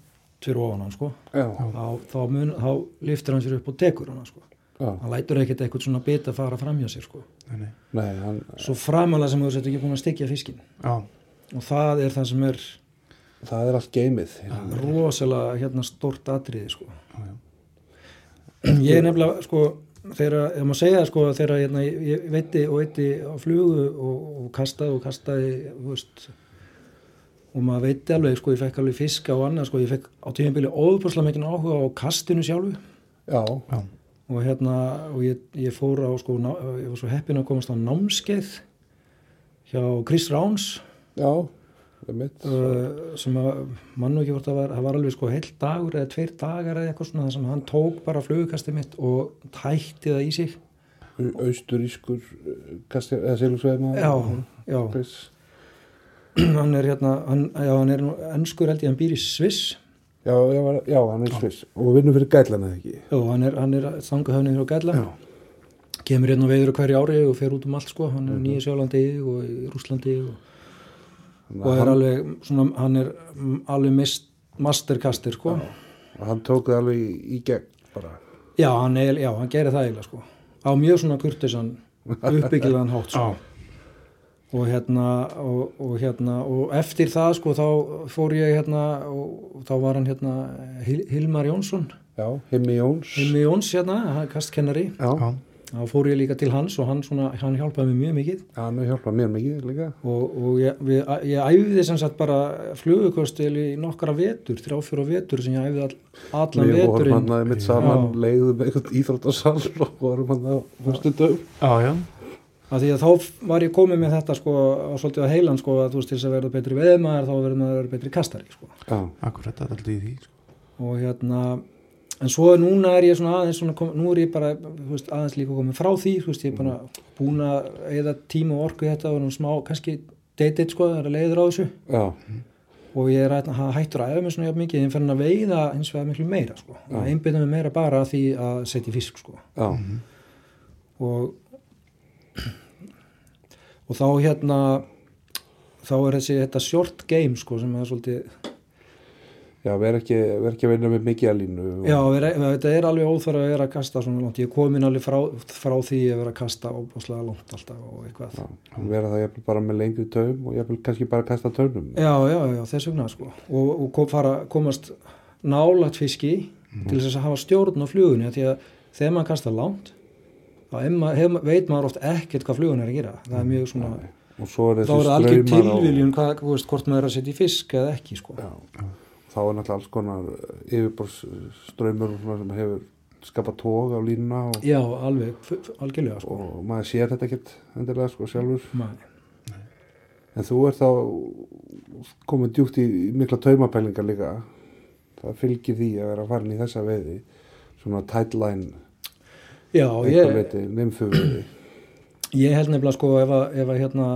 fyrir 0.44 0.60
ofan 0.62 0.84
hann 0.86 0.92
sko 0.94 1.08
Já, 1.34 1.46
þá, 1.50 1.86
þá, 2.12 2.18
mun, 2.30 2.52
þá 2.54 2.70
liftir 3.10 3.34
hann 3.34 3.42
sér 3.44 3.56
upp 3.58 3.68
og 3.72 3.78
tekur 3.80 4.12
hann 4.12 4.26
sko. 4.28 4.42
já, 4.78 4.90
hann 5.02 5.10
lætur 5.10 5.40
ekkert 5.42 5.64
eitthvað 5.66 5.86
svona 5.88 6.02
bit 6.06 6.28
að 6.30 6.36
fara 6.38 6.58
framhjá 6.60 6.90
sér 6.92 7.02
sko. 7.08 7.24
Nei, 7.48 7.56
nei. 7.64 7.70
nei, 7.98 8.10
hann, 8.22 8.38
svo 8.62 8.76
framalega 8.78 9.32
sem 9.32 9.42
þú 9.42 9.50
sett 9.56 9.66
ekki 9.66 9.80
búin 9.82 9.96
að 9.96 10.02
stikja 10.04 10.28
fiskin 10.30 10.60
Já, 10.84 10.94
og 11.58 11.66
það 11.66 12.04
er 12.06 12.14
það 12.14 12.28
sem 12.30 12.46
er 12.52 12.60
það 13.48 13.68
er 13.72 13.80
allt 13.80 13.92
geimið. 13.94 14.38
rosalega 14.84 15.58
hérna 15.64 15.84
stort 15.86 16.30
atriði 16.34 16.70
sko. 16.76 16.86
já, 16.86 17.26
já. 17.26 17.34
ég 18.86 18.94
er 19.00 19.04
nefnilega 19.08 19.42
sko 19.46 19.64
þegar, 20.16 20.52
ef 20.54 20.66
maður 20.66 20.80
segja 20.80 21.04
sko 21.08 21.24
þegar 21.36 21.62
hérna, 21.62 21.84
ég, 21.84 21.96
ég 22.08 22.26
veiti 22.32 22.64
og 22.68 22.78
veiti 22.82 23.08
á 23.24 23.34
flugu 23.40 23.86
og, 23.88 24.28
og 24.44 24.50
kastaði 24.56 24.94
og 24.94 25.02
kastaði 25.04 25.52
veist 25.84 26.28
og 27.54 27.64
maður 27.64 27.86
veiti 27.88 28.14
alveg 28.14 28.38
sko, 28.38 28.54
ég 28.54 28.62
fekk 28.62 28.80
alveg 28.82 28.98
fiska 28.98 29.36
og 29.36 29.46
annað 29.48 29.70
sko, 29.70 29.82
ég 29.82 29.92
fekk 29.92 30.08
á 30.22 30.28
tímabili 30.36 30.70
óbúrslega 30.70 31.26
mikið 31.28 31.46
áhuga 31.48 31.78
á 31.80 31.86
kastinu 31.98 32.44
sjálfu 32.46 32.74
Já, 33.28 33.42
já. 33.44 33.78
og 34.28 34.44
hérna 34.44 34.76
og 35.12 35.22
ég, 35.26 35.40
ég 35.56 35.74
fór 35.76 36.00
á 36.04 36.12
sko, 36.20 36.38
ná, 36.40 36.52
ég 36.80 36.88
var 36.92 37.00
svo 37.00 37.10
heppin 37.12 37.40
að 37.40 37.48
komast 37.50 37.72
á 37.72 37.76
námskeið 37.76 38.54
hjá 39.72 39.82
Chris 40.08 40.30
Ráns 40.32 40.78
já. 41.18 41.28
Uh, 42.06 43.16
sem 43.18 43.36
að 43.40 43.64
mann 43.98 44.16
og 44.16 44.22
ekki 44.22 44.36
hvort 44.36 44.48
það 44.48 44.60
var, 44.60 44.74
það 44.76 44.86
var 44.86 44.98
alveg 45.00 45.16
sko 45.16 45.30
heill 45.32 45.50
dagur 45.60 45.98
eða 45.98 46.10
tveir 46.14 46.34
dagar 46.40 46.80
eða 46.82 46.92
eitthvað 46.92 47.10
svona 47.10 47.26
þar 47.26 47.34
sem 47.36 47.48
hann 47.50 47.64
tók 47.68 47.98
bara 48.06 48.22
flugukastið 48.24 48.78
mitt 48.78 48.94
og 48.98 49.50
tætti 49.50 50.14
það 50.14 50.24
í 50.28 50.30
sig 50.38 50.56
Austurískur, 51.18 52.20
kastir, 52.86 53.24
eða 53.26 53.40
Silvsveima. 53.40 53.96
já, 53.98 54.12
já, 54.70 54.78
hann 56.60 56.74
er 56.78 56.86
hérna 56.92 57.16
hann, 57.26 57.48
já, 57.50 57.74
hann 57.74 57.90
er 57.90 58.04
nú 58.06 58.14
ennskur 58.30 58.70
held 58.70 58.84
ég, 58.84 58.92
hann 58.92 59.00
býr 59.00 59.16
í 59.16 59.18
Sviss 59.18 59.76
Já, 60.28 60.34
já, 60.52 60.60
já, 60.86 60.98
hann 61.08 61.22
er 61.24 61.32
sviss. 61.38 61.62
Og 61.78 61.94
vinnur 61.96 62.12
fyrir 62.12 62.28
gætlana 62.28 62.74
ekki. 62.74 62.98
já, 63.00 63.18
hann 63.30 63.42
er, 63.46 63.54
er 63.78 64.00
þangahöfnið 64.04 64.58
frá 64.58 64.66
Gæla 64.74 64.94
Já. 64.98 65.06
kemur 66.04 66.32
hérna 66.32 66.48
veiður 66.50 66.72
á 66.74 66.78
hverju 66.78 66.98
ári 67.00 67.18
og 67.24 67.36
fer 67.38 67.54
út 67.56 67.64
um 67.64 67.76
allt 67.78 67.88
sko, 67.92 68.10
hann 68.12 68.28
er 68.28 68.36
í 68.36 68.42
Nýja 68.44 68.64
Sjálandi 68.66 69.02
og 69.22 69.46
í 69.46 69.70
Rúslandi 69.72 70.16
og, 70.26 70.34
og 71.56 71.68
er 71.72 71.78
hann, 71.80 71.88
alveg 71.94 72.32
svona, 72.46 72.68
hann 72.76 72.96
er 73.00 73.12
alveg 73.72 73.92
mist, 73.96 74.28
masterkaster 74.58 75.32
sko 75.36 75.56
og 76.18 76.24
hann 76.26 76.40
tók 76.46 76.68
það 76.70 76.80
alveg 76.82 76.98
í, 76.98 77.42
gegn 77.46 77.66
bara. 77.94 78.14
Já, 78.58 78.70
hann, 78.74 78.96
er, 78.98 79.14
já, 79.22 79.30
hann 79.38 79.48
gerir 79.52 79.70
það 79.70 79.84
eiginlega 79.86 80.06
sko. 80.08 80.22
Á 80.66 80.70
mjög 80.74 80.98
svona 81.04 81.18
kurtisan 81.22 81.68
uppbyggilegan 82.08 82.90
hátt 82.90 83.12
sko. 83.14 83.28
og 84.52 84.64
hérna 84.66 85.06
og, 85.36 85.72
og 85.78 85.98
hérna 86.00 86.38
og 86.42 86.70
eftir 86.72 87.10
það 87.12 87.34
sko 87.36 87.52
þá 87.52 87.66
fór 88.08 88.32
ég 88.32 88.54
hérna 88.56 88.84
og, 89.06 89.62
þá 89.68 89.74
var 89.82 89.98
hann 89.98 90.06
hérna 90.08 90.34
Hil 90.86 91.02
Hilmar 91.10 91.44
Jónsson 91.44 91.90
Já, 92.18 92.40
Himmi 92.50 92.78
Jóns. 92.78 93.12
Hilmi 93.14 93.44
Jóns 93.44 93.68
hérna, 93.76 93.98
hann 94.08 94.22
er 94.24 94.30
kastkennari 94.32 94.86
Já, 94.96 95.10
Já, 95.20 95.28
þá 95.68 95.82
fór 95.90 96.06
ég 96.08 96.16
líka 96.16 96.34
til 96.38 96.48
hans 96.52 96.76
og 96.80 96.86
hann, 96.88 97.00
svona, 97.04 97.28
hann 97.40 97.56
hjálpaði 97.58 97.92
mér 97.92 97.98
mjög 98.00 98.14
mikið 98.18 98.42
hann 98.56 98.78
hefur 98.80 98.90
hjálpað 98.94 99.16
mér 99.18 99.30
mikið 99.34 99.66
líka. 99.68 99.88
og, 100.02 100.22
og 100.40 100.60
ég, 100.62 100.78
við, 100.88 101.00
ég 101.28 101.42
æfði 101.44 101.84
sem 101.88 101.98
sagt 102.00 102.16
bara 102.20 102.38
flugukostil 102.80 103.50
í 103.52 103.66
nokkara 103.80 104.14
vetur, 104.16 104.60
þrjá 104.64 104.78
fjóra 104.86 105.04
vetur 105.08 105.42
sem 105.44 105.56
ég 105.58 105.66
æfði 105.68 105.82
all, 105.84 105.96
allan 106.42 106.70
Við 106.70 106.78
vorum 106.78 106.94
veturinn 106.94 107.16
hann 107.18 107.32
aðeins 107.36 107.52
mitt 107.52 107.66
saman, 107.66 108.06
Já. 108.08 108.20
leiðum 108.24 108.62
eitthvað 108.64 108.92
íþróttasal 109.02 109.56
og 109.84 109.98
vorum 110.00 110.32
hann 110.32 110.48
að 110.54 110.62
fyrstu 110.88 111.14
dög. 111.20 111.36
að 112.68 112.82
því 112.84 112.92
að 112.94 113.02
þá 113.04 113.30
var 113.48 113.64
ég 113.64 113.72
komið 113.76 114.00
með 114.02 114.14
þetta 114.18 114.34
sko 114.36 114.52
á 114.76 114.94
svolítið 115.00 115.24
á 115.24 115.32
heilan 115.32 115.60
sko 115.60 115.76
að 115.84 115.92
þú 115.94 116.00
veist 116.02 116.10
til 116.12 116.18
þess 116.18 116.28
að 116.28 116.34
verða 116.36 116.54
betri 116.56 116.76
veðmaður 116.76 117.28
þá 117.28 117.34
verður 117.38 117.60
maður 117.62 117.78
að 117.86 117.92
betri 117.94 118.10
kastari 118.12 118.50
sko 118.52 118.68
Já, 118.88 118.98
Akkurat, 119.24 119.56
það 119.56 119.64
er 119.64 119.76
alltaf 119.76 119.92
í 119.94 119.98
því 120.02 120.12
sko. 120.20 120.32
og 120.84 120.98
hérna 121.00 121.42
en 122.18 122.32
svo 122.32 122.50
núna 122.58 122.96
er 122.98 123.08
ég 123.08 123.18
svona 123.18 123.40
aðeins 123.40 123.60
svona, 123.62 123.74
kom, 123.78 123.92
nú 123.94 124.10
er 124.12 124.24
ég 124.24 124.32
bara 124.34 124.52
veist, 124.58 125.10
aðeins 125.14 125.38
líka 125.38 125.54
komið 125.54 125.78
frá 125.78 125.90
því 125.94 126.14
veist 126.26 126.44
ég 126.46 126.52
er 126.54 126.58
bara 126.58 126.76
búin 127.18 127.40
að 127.44 127.70
eða 128.00 128.14
tíma 128.30 128.58
og 128.58 128.68
orku 128.70 128.88
þetta 128.88 129.14
og 129.14 129.32
smá 129.34 129.50
kannski 129.66 130.00
dated 130.38 130.74
sko 130.74 130.90
það 130.90 131.00
er 131.00 131.08
að 131.10 131.16
leiður 131.16 131.42
á 131.42 131.44
þessu. 131.48 131.66
Já, 131.90 132.04
og 132.98 133.10
ég 133.12 133.24
er 133.26 133.34
að 133.36 133.50
hættur 133.76 134.02
að 134.02 134.12
æfa 134.14 134.22
mig 134.24 134.34
svona 134.34 134.54
mikið 134.58 134.84
en 134.84 134.92
fyrir 134.94 135.12
að 135.12 135.22
veiða 135.22 135.64
eins 135.74 135.90
og 135.94 136.06
miklu 136.08 136.28
meira 136.28 136.56
sko. 136.58 136.78
Að 136.90 137.10
einbyrða 137.12 137.42
mig 137.42 137.52
meira 137.52 137.74
bara 137.74 138.02
að 138.02 138.12
því 138.14 138.22
að 138.48 138.62
setja 138.72 138.94
fisk 138.94 139.20
sko. 139.22 139.36
Já, 139.58 139.68
og 140.98 141.34
og 143.88 143.96
þá 143.96 144.06
hérna 144.20 144.58
þá 145.88 145.94
er 145.96 146.16
þessi 146.18 146.38
þetta 146.42 146.62
short 146.62 147.04
game 147.08 147.38
sko 147.40 147.58
sem 147.62 147.74
er 147.78 147.88
svolítið 147.88 148.54
já, 149.64 149.72
verð 149.78 149.98
ekki, 150.00 150.16
ver 150.42 150.54
ekki 150.54 150.66
að 150.68 150.72
vinna 150.74 150.90
með 150.92 151.06
mikið 151.08 151.30
að 151.30 151.38
línu. 151.40 151.64
og- 151.80 151.88
já, 151.88 151.98
þetta 152.54 152.72
er 152.76 152.86
alveg 152.88 153.10
óþvara 153.12 153.42
að 153.42 153.48
vera 153.52 153.66
að 153.66 153.72
kasta 153.72 154.02
svona 154.02 154.22
langt, 154.22 154.38
ég 154.38 154.46
er 154.48 154.54
komin 154.54 154.84
alveg 154.88 155.02
frá, 155.02 155.18
frá 155.48 155.76
því 155.88 156.00
að 156.12 156.16
vera 156.22 156.30
að 156.32 156.38
kasta 156.40 156.68
óbúslega 156.70 157.26
langt 157.26 157.52
alltaf 157.56 157.76
og 157.76 158.06
eitthvað. 158.06 158.38
Já, 158.38 158.88
vera 158.88 159.08
það 159.08 159.22
jafnvel 159.24 159.44
bara 159.46 159.60
með 159.60 159.78
lengri 159.82 160.08
taum 160.10 160.46
og 160.46 160.54
jafnvel 160.54 160.78
kannski 160.82 161.08
bara 161.08 161.22
kasta 161.22 161.50
taumnum. 161.50 161.92
já, 161.94 162.14
já, 162.28 162.40
já, 162.56 162.62
þess 162.72 162.86
vegna 162.90 163.08
sko. 163.08 163.32
Og, 163.50 163.80
og 163.82 163.92
kom, 163.92 164.06
fara, 164.06 164.44
komast 164.48 164.92
nálat 165.44 165.96
fiski 165.96 166.50
til 166.88 166.98
þess 166.98 167.16
að 167.16 167.24
hafa 167.26 167.36
stjórn 167.36 167.82
á 167.82 167.86
flugunni 167.88 168.28
að 168.28 168.58
þegar 168.92 169.12
maður 169.14 169.26
kasta 169.32 169.50
langt 169.50 169.92
þá 170.70 170.88
maður, 170.92 171.42
veit 171.42 171.68
maður 171.68 171.88
oft 171.88 172.00
ekkert 172.04 172.44
hvað 172.44 172.60
flugun 172.60 172.80
er 172.84 172.90
að 172.90 172.96
gera. 172.98 173.12
Það 173.28 173.40
er 173.40 173.50
mjög 173.52 173.68
svona, 173.72 173.90
Og 174.38 174.46
svo 174.46 174.70
er 174.70 174.84
þá 174.86 174.92
er 174.94 175.06
það 175.08 175.14
algjör 175.16 175.44
tilviljun 175.50 176.12
hvort 176.14 176.86
maður 176.86 176.98
er 177.02 177.08
að 177.08 177.14
setja 177.16 177.32
í 177.32 177.38
fisk 177.38 177.72
eða 177.74 177.94
ekki 177.96 178.18
sko. 178.20 178.36
Já, 178.38 178.50
þá 179.38 179.42
er 179.46 179.56
náttúrulega 179.58 179.76
alls 179.78 179.90
konar 179.94 180.30
yfirborðsströymur 180.66 182.14
og 182.16 182.22
svona 182.22 182.38
sem 182.42 182.54
hefur 182.58 182.80
skapað 183.28 183.56
tóg 183.62 183.94
á 183.94 184.00
línuna 184.02 184.40
og, 184.50 184.58
Já, 184.66 184.78
alveg, 184.82 185.34
algjörlega 185.82 186.20
sko. 186.22 186.36
og 186.38 186.64
maður 186.66 186.86
sér 186.90 187.10
þetta 187.12 187.26
ekkert 187.28 187.54
endilega 187.76 188.10
sko 188.12 188.28
sjálfur. 188.30 188.66
Nei. 188.78 189.58
En 190.38 190.46
þú 190.46 190.58
er 190.68 190.76
þá 190.78 190.88
komið 192.30 192.52
djúpt 192.54 192.78
í 192.78 192.86
mikla 193.18 193.38
taumapælingar 193.42 194.06
líka. 194.06 194.32
Það 195.18 195.38
fylgir 195.40 195.74
því 195.80 195.88
að 195.98 196.10
vera 196.12 196.26
farin 196.30 196.52
í 196.54 196.58
þessa 196.60 196.84
veiði, 196.86 197.16
svona 197.82 198.04
tightline, 198.06 198.68
Já, 199.74 199.88
ég, 200.06 200.30
veiði. 200.36 200.62
ég 202.38 202.54
held 202.54 202.70
nefnilega 202.70 202.94
sko 202.94 203.10
ef 203.18 203.32
að, 203.34 203.56
ef 203.58 203.72
að 203.74 203.80
hérna 203.82 204.06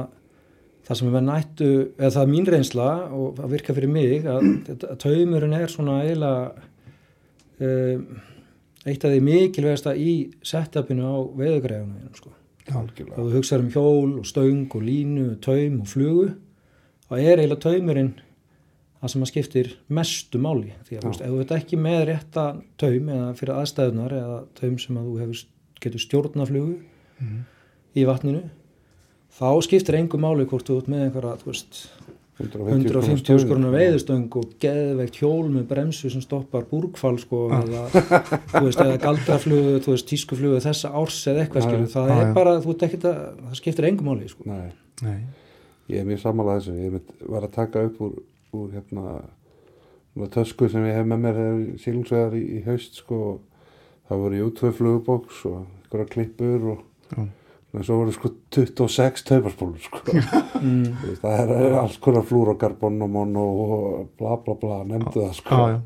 það 0.93 0.99
sem 1.01 1.15
er 1.17 1.25
nættu, 1.27 1.71
eða 1.97 2.13
það 2.13 2.23
er 2.23 2.31
mín 2.33 2.51
reynsla 2.53 2.91
og 3.17 3.39
það 3.39 3.55
virka 3.57 3.77
fyrir 3.77 3.93
mig 3.93 4.29
að, 4.29 4.51
að 4.75 4.99
taumurinn 5.01 5.57
er 5.57 5.73
svona 5.73 5.97
eiginlega 6.05 6.69
um, 7.65 8.05
eitt 8.83 9.07
af 9.07 9.13
því 9.15 9.21
mikilvægasta 9.27 9.95
í 9.97 10.15
setupinu 10.47 11.07
á 11.07 11.17
veiðugræðunum 11.39 12.17
sko. 12.19 12.35
Algjörlega. 12.73 13.17
þú 13.19 13.33
hugsaður 13.37 13.65
um 13.65 13.71
hjól 13.75 14.11
og 14.21 14.27
stöng 14.29 14.75
og 14.77 14.85
línu, 14.87 15.25
taum 15.43 15.81
og 15.83 15.89
flugu 15.91 16.29
þá 17.09 17.17
er 17.19 17.41
eiginlega 17.43 17.63
taumurinn 17.65 18.13
það 19.01 19.13
sem 19.13 19.25
að 19.25 19.31
skiptir 19.33 19.71
mestu 19.91 20.39
máli 20.39 20.77
því 20.87 20.99
að 20.99 21.03
þú 21.03 21.11
veist, 21.11 21.25
ef 21.25 21.33
þú 21.33 21.41
veit 21.41 21.55
ekki 21.57 21.79
með 21.83 22.05
rétta 22.13 22.45
taum 22.79 23.11
eða 23.17 23.33
fyrir 23.41 23.59
aðstæðunar 23.59 24.15
eða 24.21 24.39
taum 24.61 24.77
sem 24.79 25.01
að 25.01 25.09
þú 25.09 25.17
hefur, 25.25 25.43
getur 25.83 26.05
stjórna 26.05 26.47
flugu 26.47 26.77
í 27.99 28.07
vatninu 28.07 28.45
þá 29.39 29.49
skiptir 29.65 29.99
engu 29.99 30.21
máli 30.21 30.47
hvort 30.49 30.69
þú 30.69 30.81
ert 30.83 30.91
með 30.93 31.07
einhverja 31.07 31.39
þú 31.43 31.51
veist, 31.53 31.83
150 32.43 33.43
skoruna 33.45 33.71
veiðustöng 33.71 34.33
og 34.41 34.55
geðveikt 34.63 35.19
hjól 35.21 35.51
með 35.53 35.67
bremsu 35.71 36.11
sem 36.11 36.23
stoppar 36.25 36.65
búrkfall 36.71 37.19
sko, 37.21 37.45
eða, 37.55 37.85
þú 37.93 38.65
veist, 38.67 38.81
eða 38.83 38.97
galdraflugu 39.03 39.77
þú 39.85 39.95
veist, 39.95 40.09
tískuflugu 40.11 40.63
þessa 40.65 40.91
árs 40.99 41.21
eða 41.31 41.45
eitthvað 41.45 41.69
skilur, 41.69 41.91
það 41.93 42.11
já, 42.11 42.17
er 42.25 42.33
bara, 42.39 42.57
þú 42.65 42.75
ert 42.75 42.87
ekkert 42.89 43.07
að 43.11 43.21
það 43.45 43.61
skiptir 43.61 43.89
engu 43.91 44.09
máli 44.09 44.31
sko. 44.33 44.49
Nei, 44.49 44.73
Nei, 45.03 45.19
ég 45.93 46.03
er 46.03 46.09
mjög 46.09 46.23
sammálað 46.25 46.59
þessu. 46.61 46.75
Ég 46.81 46.97
mynd, 46.97 47.15
var 47.35 47.47
að 47.47 47.55
taka 47.59 47.85
upp 47.89 48.03
úr, 48.07 48.17
úr 48.59 48.75
hérna, 48.77 49.15
tösku 50.35 50.71
sem 50.73 50.89
ég 50.89 50.99
hef 50.99 51.09
með 51.13 51.23
mér 51.27 51.43
sílungsvegar 51.85 52.37
í, 52.39 52.43
í 52.59 52.65
haust, 52.67 52.99
sko. 53.05 53.21
Það 54.09 54.25
voru 54.25 54.41
jú 54.41 54.51
tvö 54.59 54.73
flugubóks 54.77 55.45
og 55.49 55.63
einhverja 55.63 56.11
klippur 56.17 56.67
og 56.75 56.83
já, 57.13 57.29
en 57.73 57.87
svo 57.87 58.03
voru 58.03 58.13
sko 58.13 58.33
26 58.53 59.25
taumarspólur, 59.29 59.81
sko. 59.81 60.03
mm. 60.13 60.85
Þú 61.01 61.09
veist, 61.09 61.25
það 61.25 61.55
er 61.57 61.79
alls 61.81 61.97
konar 62.05 62.29
flúrokarbon 62.29 63.01
og 63.09 64.13
bla 64.21 64.37
bla 64.45 64.59
bla, 64.61 64.85
nefndu 64.89 65.23
það, 65.23 65.35
sko. 65.39 65.57
já, 65.57 65.73
já. 65.73 65.81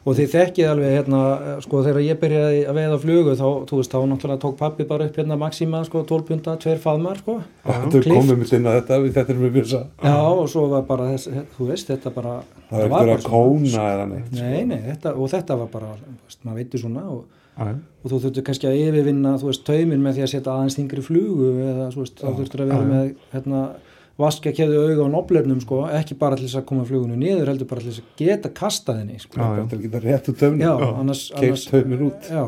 og 0.00 0.18
þið 0.18 0.34
þekkið 0.34 0.68
alveg 0.72 0.94
hérna, 0.96 1.22
sko 1.62 1.84
þegar 1.86 2.02
ég 2.02 2.20
byrjaði 2.24 2.60
að 2.72 2.80
veiða 2.80 3.00
flugu 3.04 3.36
þá, 3.38 3.46
þú 3.70 3.80
veist, 3.80 3.94
þá 3.94 4.10
náttúrulega 4.10 4.42
tók 4.42 4.58
pappi 4.58 4.88
bara 4.90 5.06
upp 5.06 5.22
hérna 5.22 5.38
Maxima, 5.38 5.84
sko, 5.86 6.02
12 6.10 6.28
punta, 6.32 6.58
tver 6.64 6.82
faðmar, 6.82 7.22
sko. 7.22 7.40
Þetta 7.68 8.00
er 8.00 8.08
komið 8.10 8.40
mitt 8.42 8.54
inn 8.58 8.70
að 8.70 8.78
þetta, 8.80 9.02
við 9.04 9.18
þetta 9.20 9.36
erum 9.36 9.46
við 9.46 9.58
byrsa. 9.60 9.82
Já, 10.02 10.16
og 10.34 10.46
svo 10.50 10.66
var 10.72 10.86
bara 10.88 11.10
þess, 11.12 11.42
þú 11.54 11.70
veist, 11.70 11.92
þetta 11.92 12.16
bara... 12.16 12.38
Það 12.70 12.86
er 12.86 12.90
var 12.90 13.12
eitthvað 13.12 13.12
bara 13.12 13.20
að 13.20 13.28
kóna 13.28 13.90
eða 13.94 14.08
neitt. 14.14 14.32
sko. 14.32 14.48
Nei, 14.48 14.64
nei, 14.66 14.80
þetta, 14.88 15.14
og 15.14 15.30
þetta 15.30 15.60
var 15.62 15.76
bara, 15.78 15.98
þú 16.00 16.16
veist, 16.24 16.42
maður 16.48 16.64
veitur 16.64 16.88
svona 16.88 17.12
og. 17.12 17.28
Og 17.60 18.08
þú 18.08 18.18
þurftur 18.24 18.46
kannski 18.46 18.68
að 18.70 18.80
yfirvinna, 18.86 19.36
þú 19.40 19.50
veist, 19.50 19.64
taumin 19.66 20.02
með 20.04 20.18
því 20.18 20.24
að 20.24 20.32
setja 20.34 20.54
aðeins 20.54 20.78
þingri 20.78 21.04
flugu 21.04 21.50
eða, 21.66 21.90
þú 21.94 22.04
veist, 22.04 22.20
þá 22.22 22.30
þurftur 22.38 22.64
að 22.64 22.72
vera 22.72 22.80
já. 22.80 22.90
með, 22.90 23.10
hérna, 23.34 23.64
vaska 24.20 24.54
keðu 24.56 24.80
auga 24.86 25.04
á 25.04 25.14
noflernum, 25.14 25.60
sko, 25.64 25.82
ekki 25.96 26.16
bara 26.20 26.38
til 26.38 26.46
þess 26.46 26.60
að 26.60 26.66
koma 26.70 26.86
flugunni 26.88 27.20
niður, 27.20 27.52
heldur 27.52 27.68
bara 27.70 27.84
til 27.84 27.92
þess 27.92 28.02
að 28.04 28.24
geta 28.24 28.52
kastað 28.56 29.02
henni, 29.02 29.20
sko. 29.20 29.36
Já, 29.36 29.44
já. 29.44 29.60
Þetta 29.60 29.78
ekki 29.78 29.92
það 29.94 30.08
rétt 30.08 30.32
úr 30.32 30.40
töfnum. 30.40 30.64
Já, 30.64 30.72
annars, 30.88 31.22
annars 31.34 31.64
Keift 31.64 31.70
töfnir 31.72 32.02
út. 32.08 32.32
Já, 32.32 32.44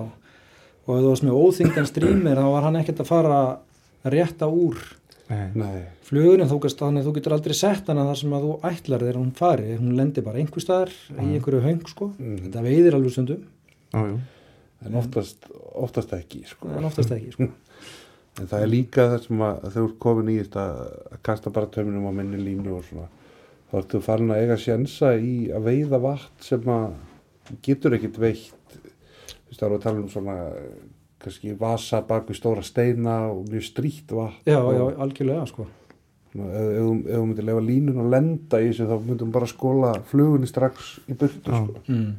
og 0.83 0.96
ef 0.96 1.05
þú 1.05 1.12
varst 1.12 1.27
með 1.27 1.38
óþingdan 1.38 1.88
strýmir 1.88 2.40
þá 2.40 2.48
var 2.51 2.66
hann 2.66 2.81
ekkert 2.81 3.03
að 3.05 3.11
fara 3.12 3.38
að 3.42 4.12
rétta 4.16 4.48
úr 4.51 4.81
Nei. 5.31 5.46
Nei. 5.55 5.83
flugunni 6.05 6.48
þú, 6.51 6.59
gast, 6.64 6.81
þannig 6.83 7.05
að 7.05 7.09
þú 7.09 7.14
getur 7.18 7.35
aldrei 7.37 7.55
sett 7.57 7.88
hana 7.88 8.07
þar 8.09 8.18
sem 8.20 8.35
að 8.37 8.46
þú 8.46 8.53
ætlar 8.68 9.05
þegar 9.05 9.18
hún 9.20 9.33
fari 9.38 9.77
hún 9.79 9.94
lendir 9.96 10.27
bara 10.27 10.42
einhver 10.42 10.64
staðar 10.64 10.92
í 11.14 11.29
einhverju 11.37 11.62
höng 11.64 11.83
sko. 11.88 12.11
Mm. 12.18 12.38
þetta 12.48 12.64
veiðir 12.66 12.98
alveg 12.98 13.14
stundum 13.14 13.44
Já, 13.92 14.03
já. 14.09 14.16
En 14.87 14.95
oftast, 14.99 15.47
oftast 15.79 16.12
ekki, 16.16 16.42
sko. 16.49 16.68
en 16.77 16.85
oftast 16.88 17.12
ekki 17.14 17.33
sko. 17.37 17.49
En 18.40 18.47
það 18.49 18.62
er 18.64 18.71
líka 18.73 19.05
það 19.12 19.25
sem 19.27 19.40
að 19.45 19.64
þú 19.75 19.83
ert 19.85 19.97
komin 20.01 20.29
í 20.33 20.38
þetta 20.38 20.62
að 20.73 21.18
kasta 21.29 21.51
bara 21.53 21.68
tömminum 21.68 22.07
á 22.09 22.12
minni 22.16 22.38
línu 22.40 22.79
og 22.79 22.87
svona. 22.87 23.11
Þá 23.68 23.75
ertu 23.83 24.01
farin 24.01 24.33
að 24.33 24.40
eiga 24.47 24.57
sjensa 24.57 25.11
í 25.21 25.35
að 25.53 25.66
veiða 25.68 25.99
vatn 26.01 26.40
sem 26.40 26.64
að 26.73 26.95
getur 27.66 27.99
ekkit 27.99 28.16
veitt. 28.23 28.73
Þú 28.73 29.51
veist, 29.51 29.59
það 29.61 29.66
eru 29.68 29.77
að 29.77 29.85
tala 29.85 30.01
um 30.01 30.09
svona 30.14 30.37
kannski 31.23 31.53
vasa 31.61 32.01
bak 32.09 32.25
við 32.33 32.40
stóra 32.40 32.64
steina 32.64 33.18
og 33.35 33.45
mjög 33.53 33.68
strýtt 33.68 34.16
vatn. 34.16 34.40
já, 34.49 34.57
já, 34.79 34.83
algjörlega 35.05 35.45
sko. 35.53 35.68
Ef, 36.33 36.40
þú- 36.40 37.23
myndir 37.29 37.45
lefa 37.45 37.61
línun 37.68 38.01
og 38.01 38.11
lenda 38.16 38.62
í 38.64 38.71
þessu 38.73 38.88
þá 38.88 38.97
myndum 39.05 39.33
bara 39.37 39.47
skóla 39.53 39.92
flugunni 40.09 40.49
strax 40.49 40.95
í 41.05 41.12
burtu, 41.21 41.53
Já. 41.53 41.61
sko. 41.68 41.83
mm. 41.92 42.12